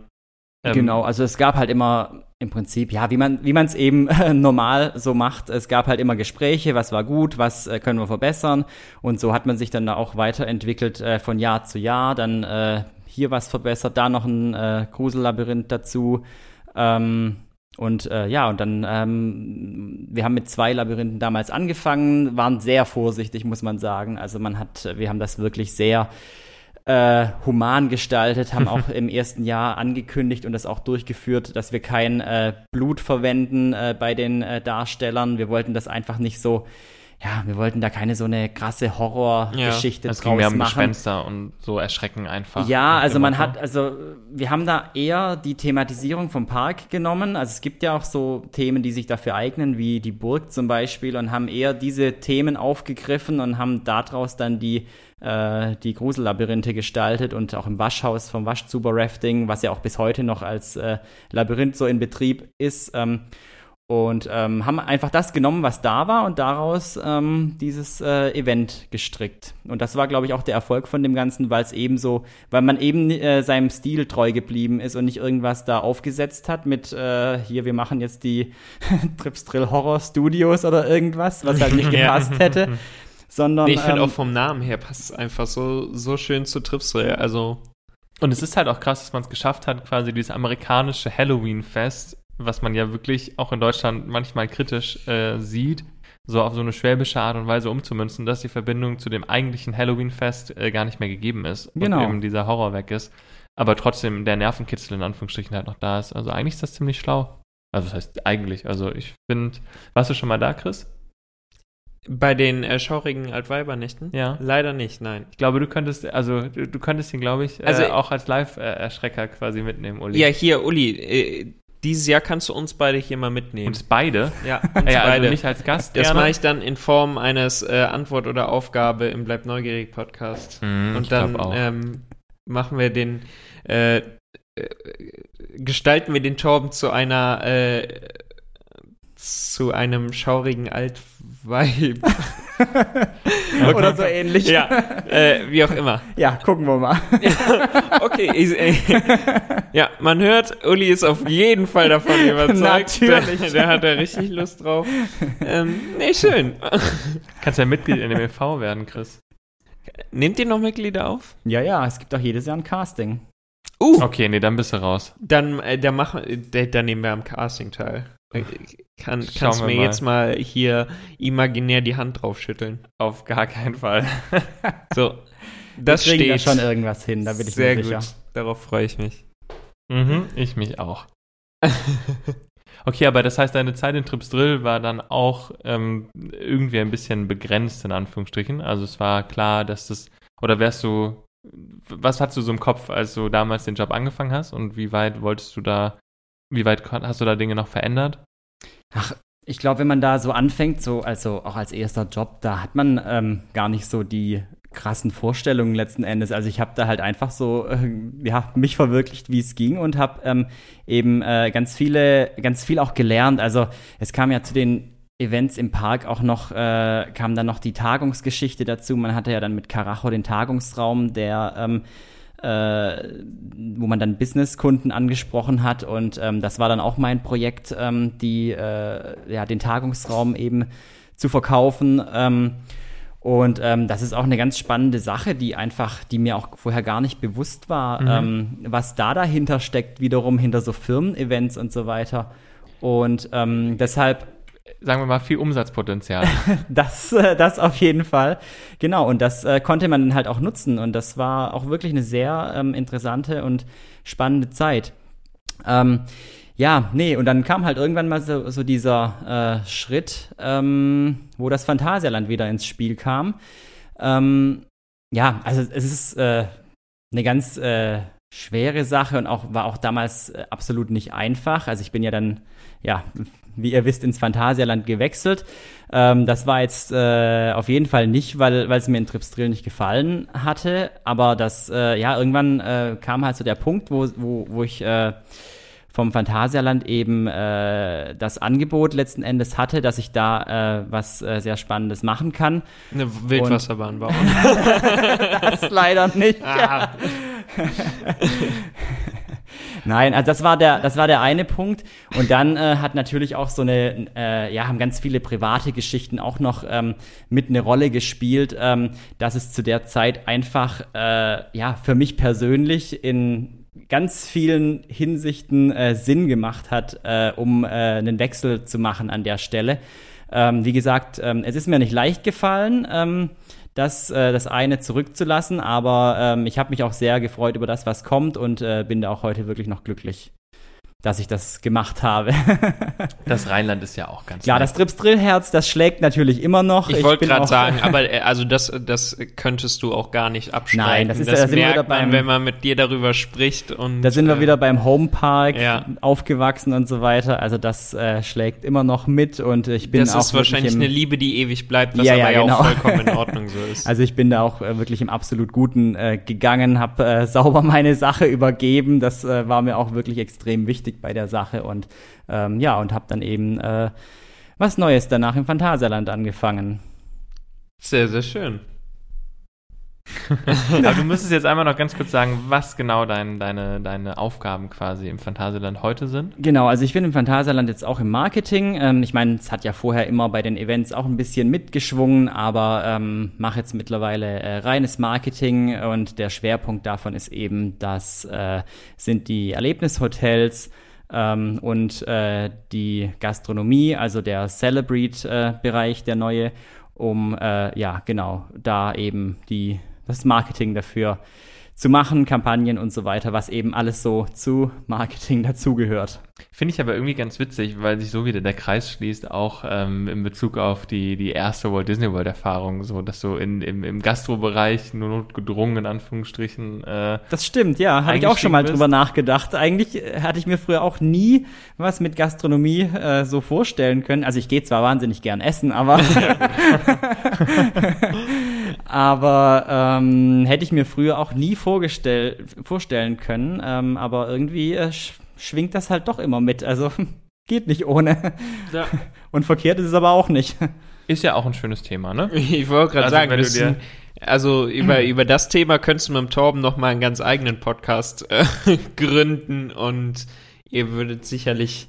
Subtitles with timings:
[0.64, 4.10] ähm, Genau, also es gab halt immer im Prinzip, ja, wie man wie es eben
[4.42, 5.50] normal so macht.
[5.50, 8.66] Es gab halt immer Gespräche, was war gut, was äh, können wir verbessern
[9.02, 12.16] und so hat man sich dann da auch weiterentwickelt äh, von Jahr zu Jahr.
[12.16, 16.24] Dann äh, hier was verbessert, da noch ein äh, Grusellabyrinth dazu.
[16.76, 17.38] Ähm,
[17.78, 22.86] und äh, ja, und dann, ähm, wir haben mit zwei Labyrinthen damals angefangen, waren sehr
[22.86, 24.18] vorsichtig, muss man sagen.
[24.18, 26.10] Also man hat, wir haben das wirklich sehr
[26.86, 31.80] äh, human gestaltet, haben auch im ersten Jahr angekündigt und das auch durchgeführt, dass wir
[31.80, 35.38] kein äh, Blut verwenden äh, bei den äh, Darstellern.
[35.38, 36.68] Wir wollten das einfach nicht so,
[37.24, 40.70] ja, wir wollten da keine so eine krasse Horrorgeschichte Es draus ging mehr um machen.
[40.70, 42.68] Gespenster und so Erschrecken einfach.
[42.68, 43.96] Ja, also man hat, also
[44.32, 47.36] wir haben da eher die Thematisierung vom Park genommen.
[47.36, 50.68] Also es gibt ja auch so Themen, die sich dafür eignen, wie die Burg zum
[50.68, 54.88] Beispiel, und haben eher diese Themen aufgegriffen und haben daraus dann die,
[55.20, 60.24] äh, die Grusellabyrinthe gestaltet und auch im Waschhaus vom Waschzuber-Rafting, was ja auch bis heute
[60.24, 60.98] noch als äh,
[61.32, 62.94] Labyrinth so in Betrieb ist.
[62.96, 63.22] Ähm,
[63.92, 68.88] und ähm, haben einfach das genommen, was da war und daraus ähm, dieses äh, Event
[68.90, 69.54] gestrickt.
[69.66, 72.24] Und das war, glaube ich, auch der Erfolg von dem Ganzen, weil es eben so,
[72.52, 76.66] weil man eben äh, seinem Stil treu geblieben ist und nicht irgendwas da aufgesetzt hat
[76.66, 78.54] mit äh, hier, wir machen jetzt die
[79.18, 82.78] Trips Drill Horror Studios oder irgendwas, was halt nicht gepasst hätte.
[83.28, 86.46] Sondern Nee, ich finde ähm, auch vom Namen her passt es einfach so, so schön
[86.46, 87.12] zu Tripsdrill.
[87.12, 87.58] Also,
[88.22, 92.21] Und es ist halt auch krass, dass man es geschafft hat, quasi dieses amerikanische Halloween-Fest,
[92.38, 95.84] was man ja wirklich auch in Deutschland manchmal kritisch äh, sieht,
[96.28, 99.76] so auf so eine schwäbische Art und Weise umzumünzen, dass die Verbindung zu dem eigentlichen
[99.76, 102.04] Halloween-Fest äh, gar nicht mehr gegeben ist und Genau.
[102.04, 103.14] eben dieser Horror weg ist.
[103.56, 106.14] Aber trotzdem der Nervenkitzel in Anführungsstrichen halt noch da ist.
[106.14, 107.42] Also eigentlich ist das ziemlich schlau.
[107.74, 109.58] Also das heißt eigentlich, also ich finde,
[109.94, 110.88] warst du schon mal da, Chris?
[112.10, 114.10] bei den äh, schaurigen Altweibernächten?
[114.14, 114.36] Ja.
[114.42, 115.28] Leider nicht, nein.
[115.30, 118.28] Ich glaube, du könntest, also du, du könntest ihn, glaube ich, Also- äh, auch als
[118.28, 120.18] Live-Erschrecker quasi mitnehmen, Uli.
[120.18, 121.54] Ja, hier, Uli, äh,
[121.84, 123.68] dieses Jahr kannst du uns beide hier mal mitnehmen.
[123.68, 124.32] Uns beide.
[124.46, 125.12] ja, uns Ja, beide.
[125.14, 125.96] also nicht als Gast.
[125.98, 126.20] das gerne.
[126.20, 130.62] mache ich dann in Form eines äh, Antwort oder Aufgabe im Bleib neugierig Podcast.
[130.62, 132.02] Mhm, Und dann ähm,
[132.46, 133.22] machen wir den,
[133.68, 134.02] äh, äh,
[135.58, 137.88] gestalten wir den Torben zu einer, äh,
[139.22, 142.00] zu einem schaurigen Altweib.
[143.76, 144.48] oder so ähnlich.
[144.48, 144.68] ja,
[145.08, 146.02] äh, wie auch immer.
[146.16, 147.00] ja, gucken wir mal.
[148.02, 148.74] Okay, ich, äh,
[149.74, 153.00] ja, man hört, Uli ist auf jeden Fall davon überzeugt.
[153.02, 153.54] Natürlich.
[153.54, 154.88] Da, da hat er richtig Lust drauf.
[155.46, 156.56] Ähm, nee, schön.
[157.42, 158.60] Kannst ja Mitglied in dem e.V.
[158.60, 159.20] werden, Chris.
[160.12, 161.36] Nehmt ihr noch Mitglieder auf?
[161.46, 163.22] Ja, ja, es gibt auch jedes Jahr ein Casting.
[163.80, 165.14] Uh, Okay, nee, dann bist du raus.
[165.20, 168.06] dann, äh, dann, machen, äh, dann nehmen wir am Casting teil.
[168.34, 168.44] Äh,
[168.98, 169.84] Kann, kannst mir mal.
[169.84, 170.88] jetzt mal hier
[171.18, 172.88] imaginär die Hand drauf schütteln.
[172.98, 174.06] Auf gar keinen Fall.
[174.94, 175.18] So,
[175.78, 176.30] das steht.
[176.30, 178.00] da schon irgendwas hin, da bin ich Sehr mir sicher.
[178.00, 178.16] gut.
[178.34, 179.26] Darauf freue ich mich.
[179.92, 181.06] mhm, ich mich auch.
[182.86, 186.90] Okay, aber das heißt, deine Zeit in Trips Drill war dann auch ähm, irgendwie ein
[186.90, 188.60] bisschen begrenzt, in Anführungsstrichen.
[188.60, 190.10] Also es war klar, dass das,
[190.42, 191.24] oder wärst du,
[191.90, 194.92] was hattest du so im Kopf, als du damals den Job angefangen hast und wie
[194.92, 196.00] weit wolltest du da,
[196.52, 198.24] wie weit hast du da Dinge noch verändert?
[198.94, 199.16] Ach,
[199.46, 202.76] ich glaube, wenn man da so anfängt, so also auch als erster Job, da hat
[202.76, 206.32] man ähm, gar nicht so die krassen Vorstellungen letzten Endes.
[206.32, 207.92] Also ich habe da halt einfach so äh,
[208.24, 210.48] ja mich verwirklicht, wie es ging und habe ähm,
[210.88, 213.42] eben äh, ganz viele, ganz viel auch gelernt.
[213.42, 213.68] Also
[214.00, 217.74] es kam ja zu den Events im Park auch noch, äh, kam dann noch die
[217.74, 218.96] Tagungsgeschichte dazu.
[218.96, 221.88] Man hatte ja dann mit Carajo den Tagungsraum, der ähm, äh,
[222.44, 228.18] wo man dann Businesskunden angesprochen hat und ähm, das war dann auch mein Projekt, ähm,
[228.20, 230.66] die äh, ja den Tagungsraum eben
[231.16, 232.02] zu verkaufen.
[232.14, 232.52] Ähm,
[233.20, 236.82] und ähm, das ist auch eine ganz spannende Sache, die einfach, die mir auch vorher
[236.82, 238.08] gar nicht bewusst war, Mhm.
[238.08, 242.32] ähm, was da dahinter steckt, wiederum hinter so Firmen-Events und so weiter.
[242.80, 244.26] Und ähm, deshalb
[244.80, 246.28] Sagen wir mal, viel Umsatzpotenzial.
[246.70, 248.40] das, äh, das auf jeden Fall.
[248.80, 250.80] Genau, und das äh, konnte man dann halt auch nutzen.
[250.80, 253.66] Und das war auch wirklich eine sehr ähm, interessante und
[254.04, 254.94] spannende Zeit.
[255.66, 256.02] Ähm,
[256.56, 261.50] ja, nee, und dann kam halt irgendwann mal so, so dieser äh, Schritt, ähm, wo
[261.50, 263.36] das Phantasialand wieder ins Spiel kam.
[264.00, 264.66] Ähm,
[265.14, 266.46] ja, also es ist äh,
[267.12, 268.02] eine ganz äh,
[268.34, 271.68] schwere Sache und auch war auch damals äh, absolut nicht einfach.
[271.68, 272.42] Also ich bin ja dann,
[272.82, 273.04] ja,
[273.56, 275.46] wie ihr wisst, ins Phantasialand gewechselt.
[275.92, 279.50] Ähm, das war jetzt äh, auf jeden Fall nicht, weil weil es mir in Tripsdrill
[279.50, 284.08] nicht gefallen hatte, aber das, äh, ja, irgendwann äh, kam halt so der Punkt, wo,
[284.16, 285.14] wo, wo ich äh,
[285.94, 291.42] vom Phantasialand eben äh, das Angebot letzten Endes hatte, dass ich da äh, was äh,
[291.42, 292.62] sehr Spannendes machen kann.
[292.94, 294.16] Eine Wildwasserbahn bauen.
[295.42, 296.42] Das leider nicht.
[296.44, 296.90] ah,
[299.86, 301.84] Nein, also das war der, das war der eine Punkt.
[302.18, 306.20] Und dann äh, hat natürlich auch so eine, äh, ja, haben ganz viele private Geschichten
[306.20, 306.96] auch noch ähm,
[307.30, 312.18] mit eine Rolle gespielt, ähm, dass es zu der Zeit einfach, äh, ja, für mich
[312.18, 318.80] persönlich in ganz vielen Hinsichten äh, Sinn gemacht hat, äh, um äh, einen Wechsel zu
[318.80, 319.80] machen an der Stelle.
[320.32, 322.88] Ähm, wie gesagt, ähm, es ist mir nicht leicht gefallen.
[322.90, 323.30] Ähm,
[323.74, 325.60] das, äh, das eine zurückzulassen.
[325.60, 329.02] Aber ähm, ich habe mich auch sehr gefreut über das, was kommt und äh, bin
[329.02, 330.32] da auch heute wirklich noch glücklich,
[331.02, 332.32] dass ich das gemacht habe.
[333.26, 334.64] Das Rheinland ist ja auch ganz ja, nett.
[334.64, 336.90] das Trips-Drill-Herz, das schlägt natürlich immer noch.
[336.90, 340.54] ich wollte bin gerade sagen, aber äh, also das, das könntest du auch gar nicht
[340.54, 340.86] abstreiten.
[340.92, 342.64] Nein, das ist ja- das da sind wir merkt wieder beim- man, wenn man mit
[342.64, 343.72] dir darüber spricht.
[343.72, 345.86] Und, Da sind wir äh, wieder beim Homepark ja.
[346.02, 347.42] aufgewachsen und so weiter.
[347.42, 350.76] Also das äh, schlägt immer noch mit und ich bin Das auch ist wahrscheinlich wirklich
[350.76, 352.56] eine im, Liebe, die ewig bleibt, was Ja, aber ja, ja, genau.
[352.58, 353.88] auch vollkommen in Ordnung so ist.
[353.88, 357.62] Also ich bin da auch äh, wirklich im absolut Guten äh, gegangen, habe äh, sauber
[357.62, 359.00] meine Sache übergeben.
[359.00, 361.88] Das war mir auch wirklich extrem wichtig bei der Sache und
[362.28, 363.92] ähm, ja und habe dann eben äh,
[364.58, 366.80] was Neues danach im Phantasialand angefangen.
[367.80, 368.60] sehr, sehr schön.
[370.72, 374.70] Aber du müsstest jetzt einmal noch ganz kurz sagen, was genau dein, deine, deine Aufgaben
[374.70, 376.34] quasi im Phantasialand heute sind.
[376.38, 378.78] Genau, also ich bin im Phantasialand jetzt auch im Marketing.
[378.80, 382.30] Ähm, ich meine, es hat ja vorher immer bei den Events auch ein bisschen mitgeschwungen,
[382.30, 388.26] aber ähm, mache jetzt mittlerweile äh, reines Marketing und der Schwerpunkt davon ist eben, das
[388.26, 388.64] äh,
[388.98, 390.72] sind die Erlebnishotels
[391.12, 396.52] ähm, und äh, die Gastronomie, also der Celebrate-Bereich, der neue,
[396.94, 399.80] um äh, ja genau da eben die
[400.12, 401.20] das Marketing dafür
[401.82, 406.20] zu machen, Kampagnen und so weiter, was eben alles so zu Marketing dazugehört.
[406.52, 410.08] Finde ich aber irgendwie ganz witzig, weil sich so wieder der Kreis schließt, auch ähm,
[410.08, 413.84] in Bezug auf die, die erste Walt Disney World Erfahrung, so dass du in, im,
[413.84, 418.60] im Gastrobereich nur notgedrungen in Anführungsstrichen äh, Das stimmt, ja, habe ich auch schon mal
[418.60, 419.56] Eingestiegen drüber nachgedacht.
[419.56, 421.48] Eigentlich äh, hatte ich mir früher auch nie
[421.78, 424.24] was mit Gastronomie äh, so vorstellen können.
[424.24, 425.98] Also ich gehe zwar wahnsinnig gern essen, aber
[428.92, 433.62] aber ähm, hätte ich mir früher auch nie vorgestell vorstellen können.
[433.64, 436.64] Ähm, aber irgendwie äh, sch schwingt das halt doch immer mit.
[436.64, 436.92] Also
[437.48, 438.34] geht nicht ohne.
[438.74, 438.86] Ja.
[439.32, 440.58] Und verkehrt ist es aber auch nicht.
[441.08, 442.30] ist ja auch ein schönes Thema, ne?
[442.34, 443.76] Ich wollte gerade Also, sagen, wenn du dir-
[444.20, 447.60] also über, über das Thema könntest du mit dem Torben noch mal einen ganz eigenen
[447.60, 448.46] Podcast äh,
[448.98, 450.28] gründen und
[450.70, 451.88] ihr würdet sicherlich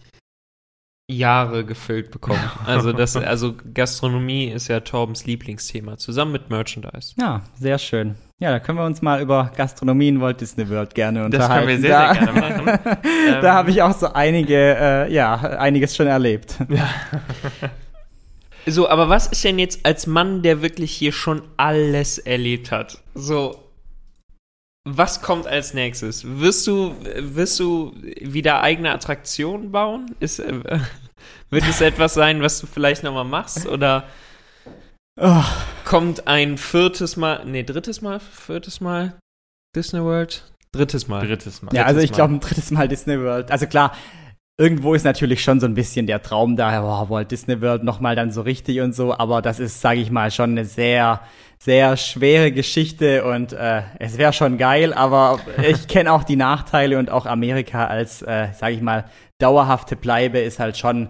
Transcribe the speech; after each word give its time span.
Jahre 1.17 1.65
gefüllt 1.65 2.11
bekommen. 2.11 2.41
Also 2.67 2.93
das, 2.93 3.17
also 3.17 3.55
Gastronomie 3.75 4.47
ist 4.47 4.69
ja 4.69 4.81
Torbens 4.81 5.27
Lieblingsthema, 5.27 5.97
zusammen 5.99 6.33
mit 6.33 6.51
Merchandise. 6.51 7.15
Ja, 7.19 7.43
sehr 7.59 7.79
schön. 7.79 8.15
Ja, 8.39 8.51
da 8.51 8.59
können 8.61 8.79
wir 8.79 8.85
uns 8.85 9.03
mal 9.03 9.21
über 9.21 9.51
Gastronomie 9.57 10.09
in 10.09 10.21
Walt 10.21 10.41
Disney 10.41 10.69
World 10.69 10.95
gerne 10.95 11.21
Das 11.21 11.27
unterhalten. 11.27 11.67
können 11.67 11.83
wir 11.83 11.89
sehr, 11.89 11.99
da, 11.99 12.15
sehr 12.15 12.25
gerne 12.25 12.41
machen. 12.41 12.99
Ähm, 13.29 13.43
da 13.43 13.55
habe 13.55 13.71
ich 13.71 13.83
auch 13.83 13.97
so 13.97 14.13
einige, 14.13 14.57
äh, 14.57 15.13
ja, 15.13 15.35
einiges 15.35 15.95
schon 15.95 16.07
erlebt. 16.09 16.57
So, 18.67 18.89
aber 18.89 19.09
was 19.09 19.27
ist 19.27 19.43
denn 19.45 19.59
jetzt 19.59 19.85
als 19.85 20.07
Mann, 20.07 20.43
der 20.43 20.63
wirklich 20.63 20.93
hier 20.93 21.13
schon 21.13 21.43
alles 21.57 22.19
erlebt 22.19 22.71
hat? 22.71 22.99
So, 23.15 23.63
was 24.85 25.23
kommt 25.23 25.47
als 25.47 25.75
nächstes? 25.75 26.25
Wirst 26.41 26.67
du, 26.67 26.95
wirst 27.19 27.59
du 27.61 27.93
wieder 28.21 28.63
eigene 28.63 28.91
Attraktionen 28.93 29.71
bauen? 29.73 30.15
Ist, 30.21 30.39
äh, 30.41 30.61
wird 31.51 31.65
es 31.69 31.81
etwas 31.81 32.15
sein, 32.15 32.43
was 32.43 32.61
du 32.61 32.67
vielleicht 32.67 33.03
nochmal 33.03 33.25
machst? 33.25 33.67
Oder 33.67 34.05
Oh, 35.21 35.45
kommt 35.85 36.27
ein 36.27 36.57
viertes 36.57 37.17
Mal, 37.19 37.45
nee, 37.45 37.63
drittes 37.65 38.01
Mal, 38.01 38.19
viertes 38.19 38.81
Mal 38.81 39.15
Disney 39.77 40.01
World? 40.03 40.43
Drittes 40.73 41.07
Mal. 41.07 41.27
Drittes 41.27 41.61
Mal. 41.61 41.75
ja, 41.75 41.85
also 41.85 42.01
ich 42.01 42.13
glaube 42.13 42.33
ein 42.35 42.41
drittes 42.41 42.71
Mal 42.71 42.89
Disney 42.89 43.21
World. 43.21 43.51
Also 43.51 43.67
klar, 43.67 43.93
irgendwo 44.59 44.95
ist 44.95 45.05
natürlich 45.05 45.43
schon 45.43 45.61
so 45.61 45.67
ein 45.67 45.75
bisschen 45.75 46.07
der 46.07 46.23
Traum 46.23 46.57
da, 46.57 46.81
boah, 46.81 47.11
Walt 47.11 47.31
Disney 47.31 47.61
World 47.61 47.85
nochmal 47.85 48.17
dann 48.17 48.31
so 48.31 48.41
richtig 48.41 48.81
und 48.81 48.95
so, 48.95 49.13
aber 49.13 49.43
das 49.43 49.61
ist, 49.61 49.83
sage 49.83 50.01
ich 50.01 50.11
mal, 50.11 50.31
schon 50.31 50.53
eine 50.53 50.65
sehr, 50.65 51.21
sehr 51.59 51.99
schwere 51.99 52.51
Geschichte 52.51 53.25
und 53.25 53.53
äh, 53.53 53.83
es 53.99 54.17
wäre 54.17 54.33
schon 54.33 54.57
geil, 54.57 54.95
aber 54.95 55.41
ich 55.63 55.89
kenne 55.89 56.11
auch 56.11 56.25
die 56.25 56.37
Nachteile 56.37 56.99
und 56.99 57.11
auch 57.11 57.27
Amerika 57.27 57.87
als, 57.87 58.23
äh, 58.23 58.49
sage 58.55 58.75
ich 58.75 58.81
mal, 58.81 59.05
dauerhafte 59.43 59.97
Bleibe 59.97 60.39
ist 60.39 60.59
halt 60.59 60.77
schon 60.79 61.09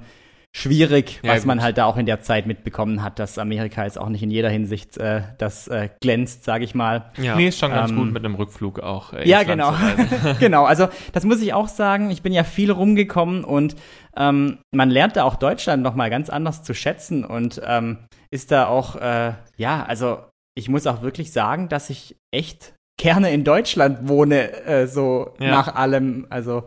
schwierig, 0.54 1.20
Ja, 1.22 1.32
was 1.34 1.46
man 1.46 1.58
gut. 1.58 1.64
halt 1.64 1.78
da 1.78 1.86
auch 1.86 1.96
in 1.96 2.04
der 2.04 2.20
Zeit 2.20 2.46
mitbekommen 2.46 3.02
hat, 3.02 3.18
dass 3.18 3.38
Amerika 3.38 3.84
jetzt 3.84 3.98
auch 3.98 4.10
nicht 4.10 4.22
in 4.22 4.30
jeder 4.30 4.50
Hinsicht 4.50 4.98
äh, 4.98 5.22
das 5.38 5.66
äh, 5.68 5.88
glänzt, 6.02 6.44
sage 6.44 6.64
ich 6.64 6.74
mal. 6.74 7.10
Ja. 7.16 7.36
Nee, 7.36 7.48
ist 7.48 7.58
schon 7.58 7.70
ganz 7.70 7.90
Ähm, 7.90 7.96
gut 7.96 8.12
mit 8.12 8.22
einem 8.22 8.34
Rückflug 8.34 8.80
auch. 8.80 9.14
Äh, 9.14 9.26
Ja, 9.26 9.44
genau. 9.44 9.72
genau, 10.40 10.64
also 10.64 10.88
das 11.14 11.24
muss 11.24 11.40
ich 11.40 11.54
auch 11.54 11.68
sagen. 11.68 12.10
Ich 12.10 12.20
bin 12.20 12.34
ja 12.34 12.44
viel 12.44 12.70
rumgekommen 12.70 13.44
und 13.44 13.76
ähm, 14.14 14.58
man 14.72 14.90
lernt 14.90 15.16
da 15.16 15.24
auch 15.24 15.36
Deutschland 15.36 15.82
noch 15.82 15.94
mal 15.94 16.10
ganz 16.10 16.28
anders 16.28 16.62
zu 16.62 16.74
schätzen 16.74 17.24
und 17.24 17.62
ähm, 17.66 17.96
ist 18.30 18.50
da 18.50 18.66
auch, 18.66 18.96
äh, 18.96 19.32
ja, 19.56 19.84
also 19.84 20.18
ich 20.54 20.68
muss 20.68 20.86
auch 20.86 21.00
wirklich 21.00 21.32
sagen, 21.32 21.70
dass 21.70 21.88
ich 21.88 22.16
echt 22.30 22.74
gerne 23.00 23.32
in 23.32 23.42
Deutschland 23.44 24.06
wohne, 24.06 24.52
äh, 24.66 24.86
so 24.86 25.32
Ja. 25.40 25.50
nach 25.50 25.74
allem, 25.76 26.26
also 26.28 26.64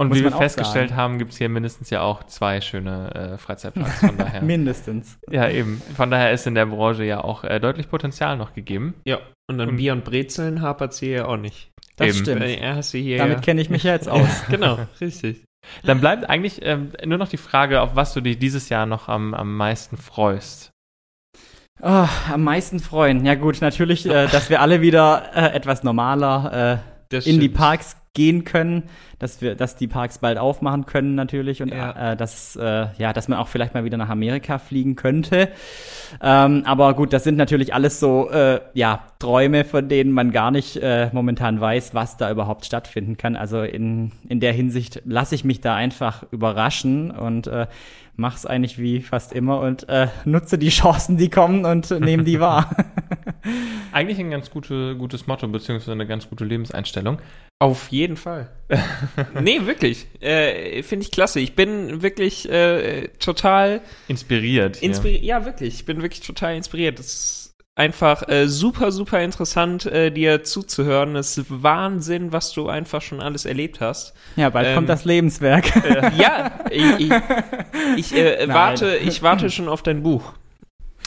Und 0.00 0.08
Muss 0.08 0.18
wie 0.18 0.24
wir 0.24 0.32
festgestellt 0.32 0.88
sagen. 0.90 1.00
haben, 1.00 1.18
gibt 1.18 1.32
es 1.32 1.36
hier 1.38 1.50
mindestens 1.50 1.90
ja 1.90 2.00
auch 2.00 2.24
zwei 2.24 2.62
schöne 2.62 3.14
äh, 3.34 3.36
Freizeitparks. 3.38 4.00
Von 4.00 4.16
daher. 4.16 4.40
mindestens. 4.40 5.18
ja, 5.30 5.46
eben. 5.50 5.82
Von 5.94 6.10
daher 6.10 6.32
ist 6.32 6.46
in 6.46 6.54
der 6.54 6.64
Branche 6.64 7.04
ja 7.04 7.22
auch 7.22 7.44
äh, 7.44 7.60
deutlich 7.60 7.90
Potenzial 7.90 8.38
noch 8.38 8.54
gegeben. 8.54 8.94
Ja, 9.04 9.18
und 9.50 9.58
dann 9.58 9.68
Und- 9.68 9.76
Bier 9.76 9.92
und 9.92 10.04
Brezeln 10.04 10.62
hapert 10.62 10.94
sie 10.94 11.08
hier 11.08 11.28
auch 11.28 11.36
nicht. 11.36 11.70
Das 11.96 12.08
Eben. 12.08 12.18
stimmt. 12.18 12.40
Äh, 12.42 12.54
Er 12.54 12.76
hast 12.76 12.94
du 12.94 12.98
hier. 12.98 13.18
Damit 13.18 13.42
kenne 13.42 13.60
ich 13.60 13.68
mich 13.68 13.82
ja 13.82 13.92
jetzt 13.92 14.08
aus. 14.08 14.44
genau, 14.48 14.78
richtig. 15.02 15.44
Dann 15.82 16.00
bleibt 16.00 16.30
eigentlich 16.30 16.60
ähm, 16.64 16.92
nur 17.04 17.18
noch 17.18 17.28
die 17.28 17.36
Frage, 17.36 17.82
auf 17.82 17.94
was 17.94 18.14
du 18.14 18.22
dich 18.22 18.38
dieses 18.38 18.70
Jahr 18.70 18.86
noch 18.86 19.08
am, 19.10 19.34
am 19.34 19.54
meisten 19.54 19.98
freust. 19.98 20.70
Oh, 21.82 22.06
am 22.32 22.42
meisten 22.44 22.80
freuen. 22.80 23.24
Ja 23.26 23.34
gut, 23.34 23.60
natürlich, 23.60 24.06
äh, 24.06 24.26
dass 24.32 24.48
wir 24.48 24.62
alle 24.62 24.80
wieder 24.80 25.30
äh, 25.34 25.54
etwas 25.54 25.82
normaler 25.82 26.80
äh, 26.82 26.99
Das 27.10 27.26
in 27.26 27.38
die. 27.40 27.48
Parks 27.48 27.96
gehen 28.12 28.42
können, 28.44 28.84
dass 29.20 29.40
wir, 29.40 29.54
dass 29.54 29.76
die 29.76 29.86
Parks 29.86 30.18
bald 30.18 30.36
aufmachen 30.36 30.84
können 30.84 31.14
natürlich 31.14 31.62
und 31.62 31.68
Ja. 31.72 32.12
äh, 32.12 32.16
dass 32.16 32.56
äh, 32.56 32.86
ja, 32.98 33.12
dass 33.12 33.28
man 33.28 33.38
auch 33.38 33.46
vielleicht 33.46 33.72
mal 33.72 33.84
wieder 33.84 33.96
nach 33.96 34.08
Amerika 34.08 34.58
fliegen 34.58 34.96
könnte. 34.96 35.50
Ähm, 36.20 36.62
aber 36.66 36.94
gut, 36.94 37.12
das 37.12 37.22
sind 37.22 37.36
natürlich 37.36 37.72
alles 37.72 38.00
so 38.00 38.28
äh, 38.30 38.60
ja 38.74 39.04
Träume, 39.20 39.64
von 39.64 39.88
denen 39.88 40.10
man 40.10 40.32
gar 40.32 40.50
nicht 40.50 40.76
äh, 40.76 41.08
momentan 41.12 41.60
weiß, 41.60 41.94
was 41.94 42.16
da 42.16 42.30
überhaupt 42.32 42.64
stattfinden 42.64 43.16
kann. 43.16 43.36
Also 43.36 43.62
in 43.62 44.10
in 44.28 44.40
der 44.40 44.52
Hinsicht 44.52 45.02
lasse 45.04 45.36
ich 45.36 45.44
mich 45.44 45.60
da 45.60 45.76
einfach 45.76 46.24
überraschen 46.32 47.12
und 47.12 47.46
äh, 47.46 47.68
mach's 48.16 48.46
eigentlich 48.46 48.78
wie 48.78 49.00
fast 49.00 49.32
immer 49.32 49.60
und 49.60 49.88
äh, 49.88 50.08
nutze 50.24 50.58
die 50.58 50.68
Chancen, 50.68 51.16
die 51.16 51.30
kommen 51.30 51.64
und 51.64 51.90
nehme 51.90 52.24
die 52.24 52.40
wahr. 52.40 52.74
Eigentlich 53.92 54.18
ein 54.18 54.30
ganz 54.30 54.50
gute, 54.50 54.96
gutes 54.96 55.26
Motto, 55.26 55.48
beziehungsweise 55.48 55.92
eine 55.92 56.06
ganz 56.06 56.28
gute 56.28 56.44
Lebenseinstellung. 56.44 57.18
Auf 57.58 57.88
jeden 57.88 58.16
Fall. 58.16 58.50
nee, 59.40 59.66
wirklich. 59.66 60.06
Äh, 60.20 60.82
Finde 60.82 61.04
ich 61.04 61.10
klasse. 61.10 61.40
Ich 61.40 61.54
bin 61.54 62.02
wirklich 62.02 62.48
äh, 62.50 63.08
total 63.18 63.80
Inspiriert. 64.08 64.76
hier. 64.76 64.88
inspiriert. 64.88 65.24
Ja, 65.24 65.44
wirklich. 65.44 65.74
Ich 65.74 65.84
bin 65.84 66.00
wirklich 66.00 66.20
total 66.20 66.56
inspiriert. 66.56 66.98
Es 66.98 67.06
ist 67.06 67.49
einfach 67.80 68.28
äh, 68.28 68.46
super, 68.46 68.92
super 68.92 69.22
interessant, 69.22 69.86
äh, 69.86 70.10
dir 70.10 70.44
zuzuhören. 70.44 71.16
Es 71.16 71.38
ist 71.38 71.46
Wahnsinn, 71.48 72.30
was 72.30 72.52
du 72.52 72.68
einfach 72.68 73.00
schon 73.00 73.20
alles 73.20 73.46
erlebt 73.46 73.80
hast. 73.80 74.14
ja, 74.36 74.50
bald 74.50 74.68
Ähm, 74.68 74.74
kommt 74.74 74.88
das 74.90 75.06
Lebenswerk. 75.06 75.64
ja, 76.18 76.60
ich, 76.70 77.00
ich, 77.00 77.12
ich 77.96 78.14
äh, 78.14 78.46
warte, 78.48 78.96
ich 78.96 79.22
warte 79.22 79.48
schon 79.48 79.66
auf 79.66 79.82
dein 79.82 80.02
Buch. 80.02 80.34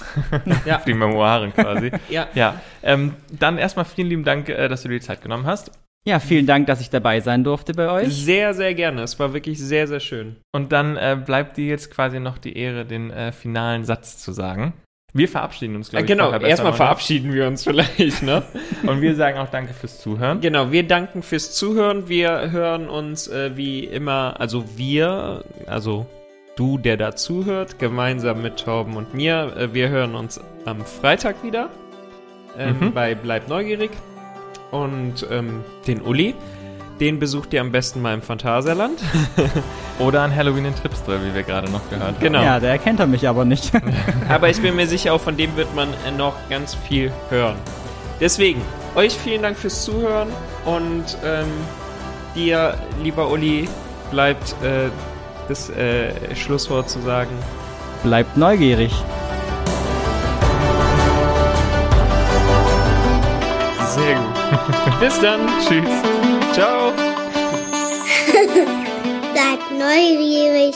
ja, 0.66 0.82
Die 0.86 0.96
Memoiren 0.96 1.54
quasi. 1.54 1.92
ja. 2.10 2.28
ja, 2.34 2.60
ähm, 2.82 3.14
dann 3.30 3.60
erstmal 3.60 3.86
vielen 3.86 4.08
lieben 4.08 4.24
Dank, 4.24 4.50
äh, 4.50 4.68
dass 4.68 4.82
du 4.82 4.90
dir 4.90 5.00
die 5.00 5.06
Zeit 5.06 5.22
genommen 5.22 5.46
hast. 5.46 5.72
Ja, 6.06 6.20
vielen 6.20 6.48
Dank, 6.48 6.66
dass 6.68 6.82
ich 6.82 6.90
dabei 6.90 7.22
sein 7.22 7.44
durfte 7.44 7.74
bei 7.74 7.90
euch. 7.90 8.14
Sehr, 8.14 8.54
sehr 8.56 8.74
gerne. 8.74 9.04
Es 9.04 9.20
war 9.20 9.34
wirklich 9.34 9.60
sehr, 9.60 9.88
sehr 9.88 10.02
schön. 10.02 10.36
Und 10.54 10.72
dann 10.72 10.98
äh, 10.98 11.18
bleibt 11.24 11.56
dir 11.56 11.68
jetzt 11.68 11.92
quasi 11.92 12.20
noch 12.20 12.40
die 12.40 12.58
Ehre, 12.58 12.84
den 12.84 13.12
äh, 13.12 13.32
finalen 13.32 13.86
Satz 13.86 14.18
zu 14.18 14.34
sagen. 14.34 14.74
Wir 15.16 15.30
verabschieden 15.30 15.76
uns, 15.76 15.92
glaube 15.92 16.06
ich. 16.06 16.08
genau, 16.08 16.32
erstmal 16.32 16.74
verabschieden 16.74 17.34
wir 17.34 17.46
uns 17.48 17.64
vielleicht, 17.64 18.24
ne? 18.24 18.42
Und 18.88 19.02
wir 19.02 19.16
sagen 19.16 19.38
auch 19.38 19.50
Danke 19.50 19.74
fürs 19.74 20.00
Zuhören. 20.02 20.42
Genau, 20.42 20.72
wir 20.72 20.84
danken 20.88 21.22
fürs 21.22 21.54
Zuhören. 21.54 22.10
Wir 22.10 22.50
hören 22.52 22.90
uns 22.90 23.28
äh, 23.28 23.56
wie 23.56 23.84
immer, 23.84 24.36
also 24.40 24.66
wir, 24.76 25.44
also 25.68 26.08
du, 26.56 26.80
der 26.80 26.98
da 26.98 27.16
zuhört, 27.16 27.78
gemeinsam 27.78 28.42
mit 28.42 28.58
Torben 28.58 28.96
und 28.98 29.14
mir. 29.14 29.56
Äh, 29.56 29.74
wir 29.76 29.90
hören 29.90 30.16
uns 30.16 30.40
am 30.66 30.84
Freitag 30.84 31.44
wieder 31.44 31.70
ähm, 32.58 32.78
Mhm. 32.80 32.94
bei 32.94 33.14
Bleib 33.14 33.48
Neugierig. 33.48 33.92
Und 34.72 35.28
ähm, 35.30 35.64
den 35.86 36.02
Uli, 36.02 36.34
den 37.00 37.20
besucht 37.20 37.54
ihr 37.54 37.62
am 37.62 37.72
besten 37.72 38.02
mal 38.02 38.14
im 38.14 38.22
Phantasialand. 38.22 39.00
Oder 40.00 40.22
an 40.22 40.36
Halloween 40.36 40.66
in 40.66 40.76
Tripsdrill, 40.76 41.20
wie 41.24 41.34
wir 41.34 41.44
gerade 41.44 41.70
noch 41.70 41.90
gehört 41.90 42.08
haben. 42.08 42.20
Genau. 42.20 42.42
Ja, 42.42 42.60
der 42.60 42.72
erkennt 42.72 43.00
er 43.00 43.08
mich 43.08 43.28
aber 43.28 43.46
nicht. 43.46 43.72
Aber 44.30 44.50
ich 44.50 44.62
bin 44.62 44.76
mir 44.76 44.88
sicher, 44.88 45.14
auch 45.14 45.22
von 45.22 45.38
dem 45.38 45.56
wird 45.56 45.74
man 45.76 45.90
noch 46.18 46.36
ganz 46.50 46.76
viel 46.76 47.12
hören. 47.30 47.56
Deswegen, 48.20 48.62
euch 48.96 49.14
vielen 49.14 49.42
Dank 49.42 49.58
fürs 49.58 49.84
Zuhören 49.84 50.30
und 50.66 51.18
ähm, 51.26 51.48
dir, 52.36 52.76
lieber 53.02 53.30
Uli, 53.30 53.68
bleibt 54.12 54.56
äh, 54.64 54.90
das 55.48 55.70
äh, 55.72 56.14
Schlusswort 56.36 56.90
zu 56.90 57.02
sagen. 57.02 57.32
Bleibt 58.04 58.38
neugierig. 58.38 58.94
Sehr 63.88 64.16
gut. 64.16 65.00
Bis 65.00 65.20
dann. 65.20 65.42
Tschüss. 65.68 66.23
Ciao. 66.54 66.94
Bleibt 69.34 69.72
neugierig. 69.72 70.76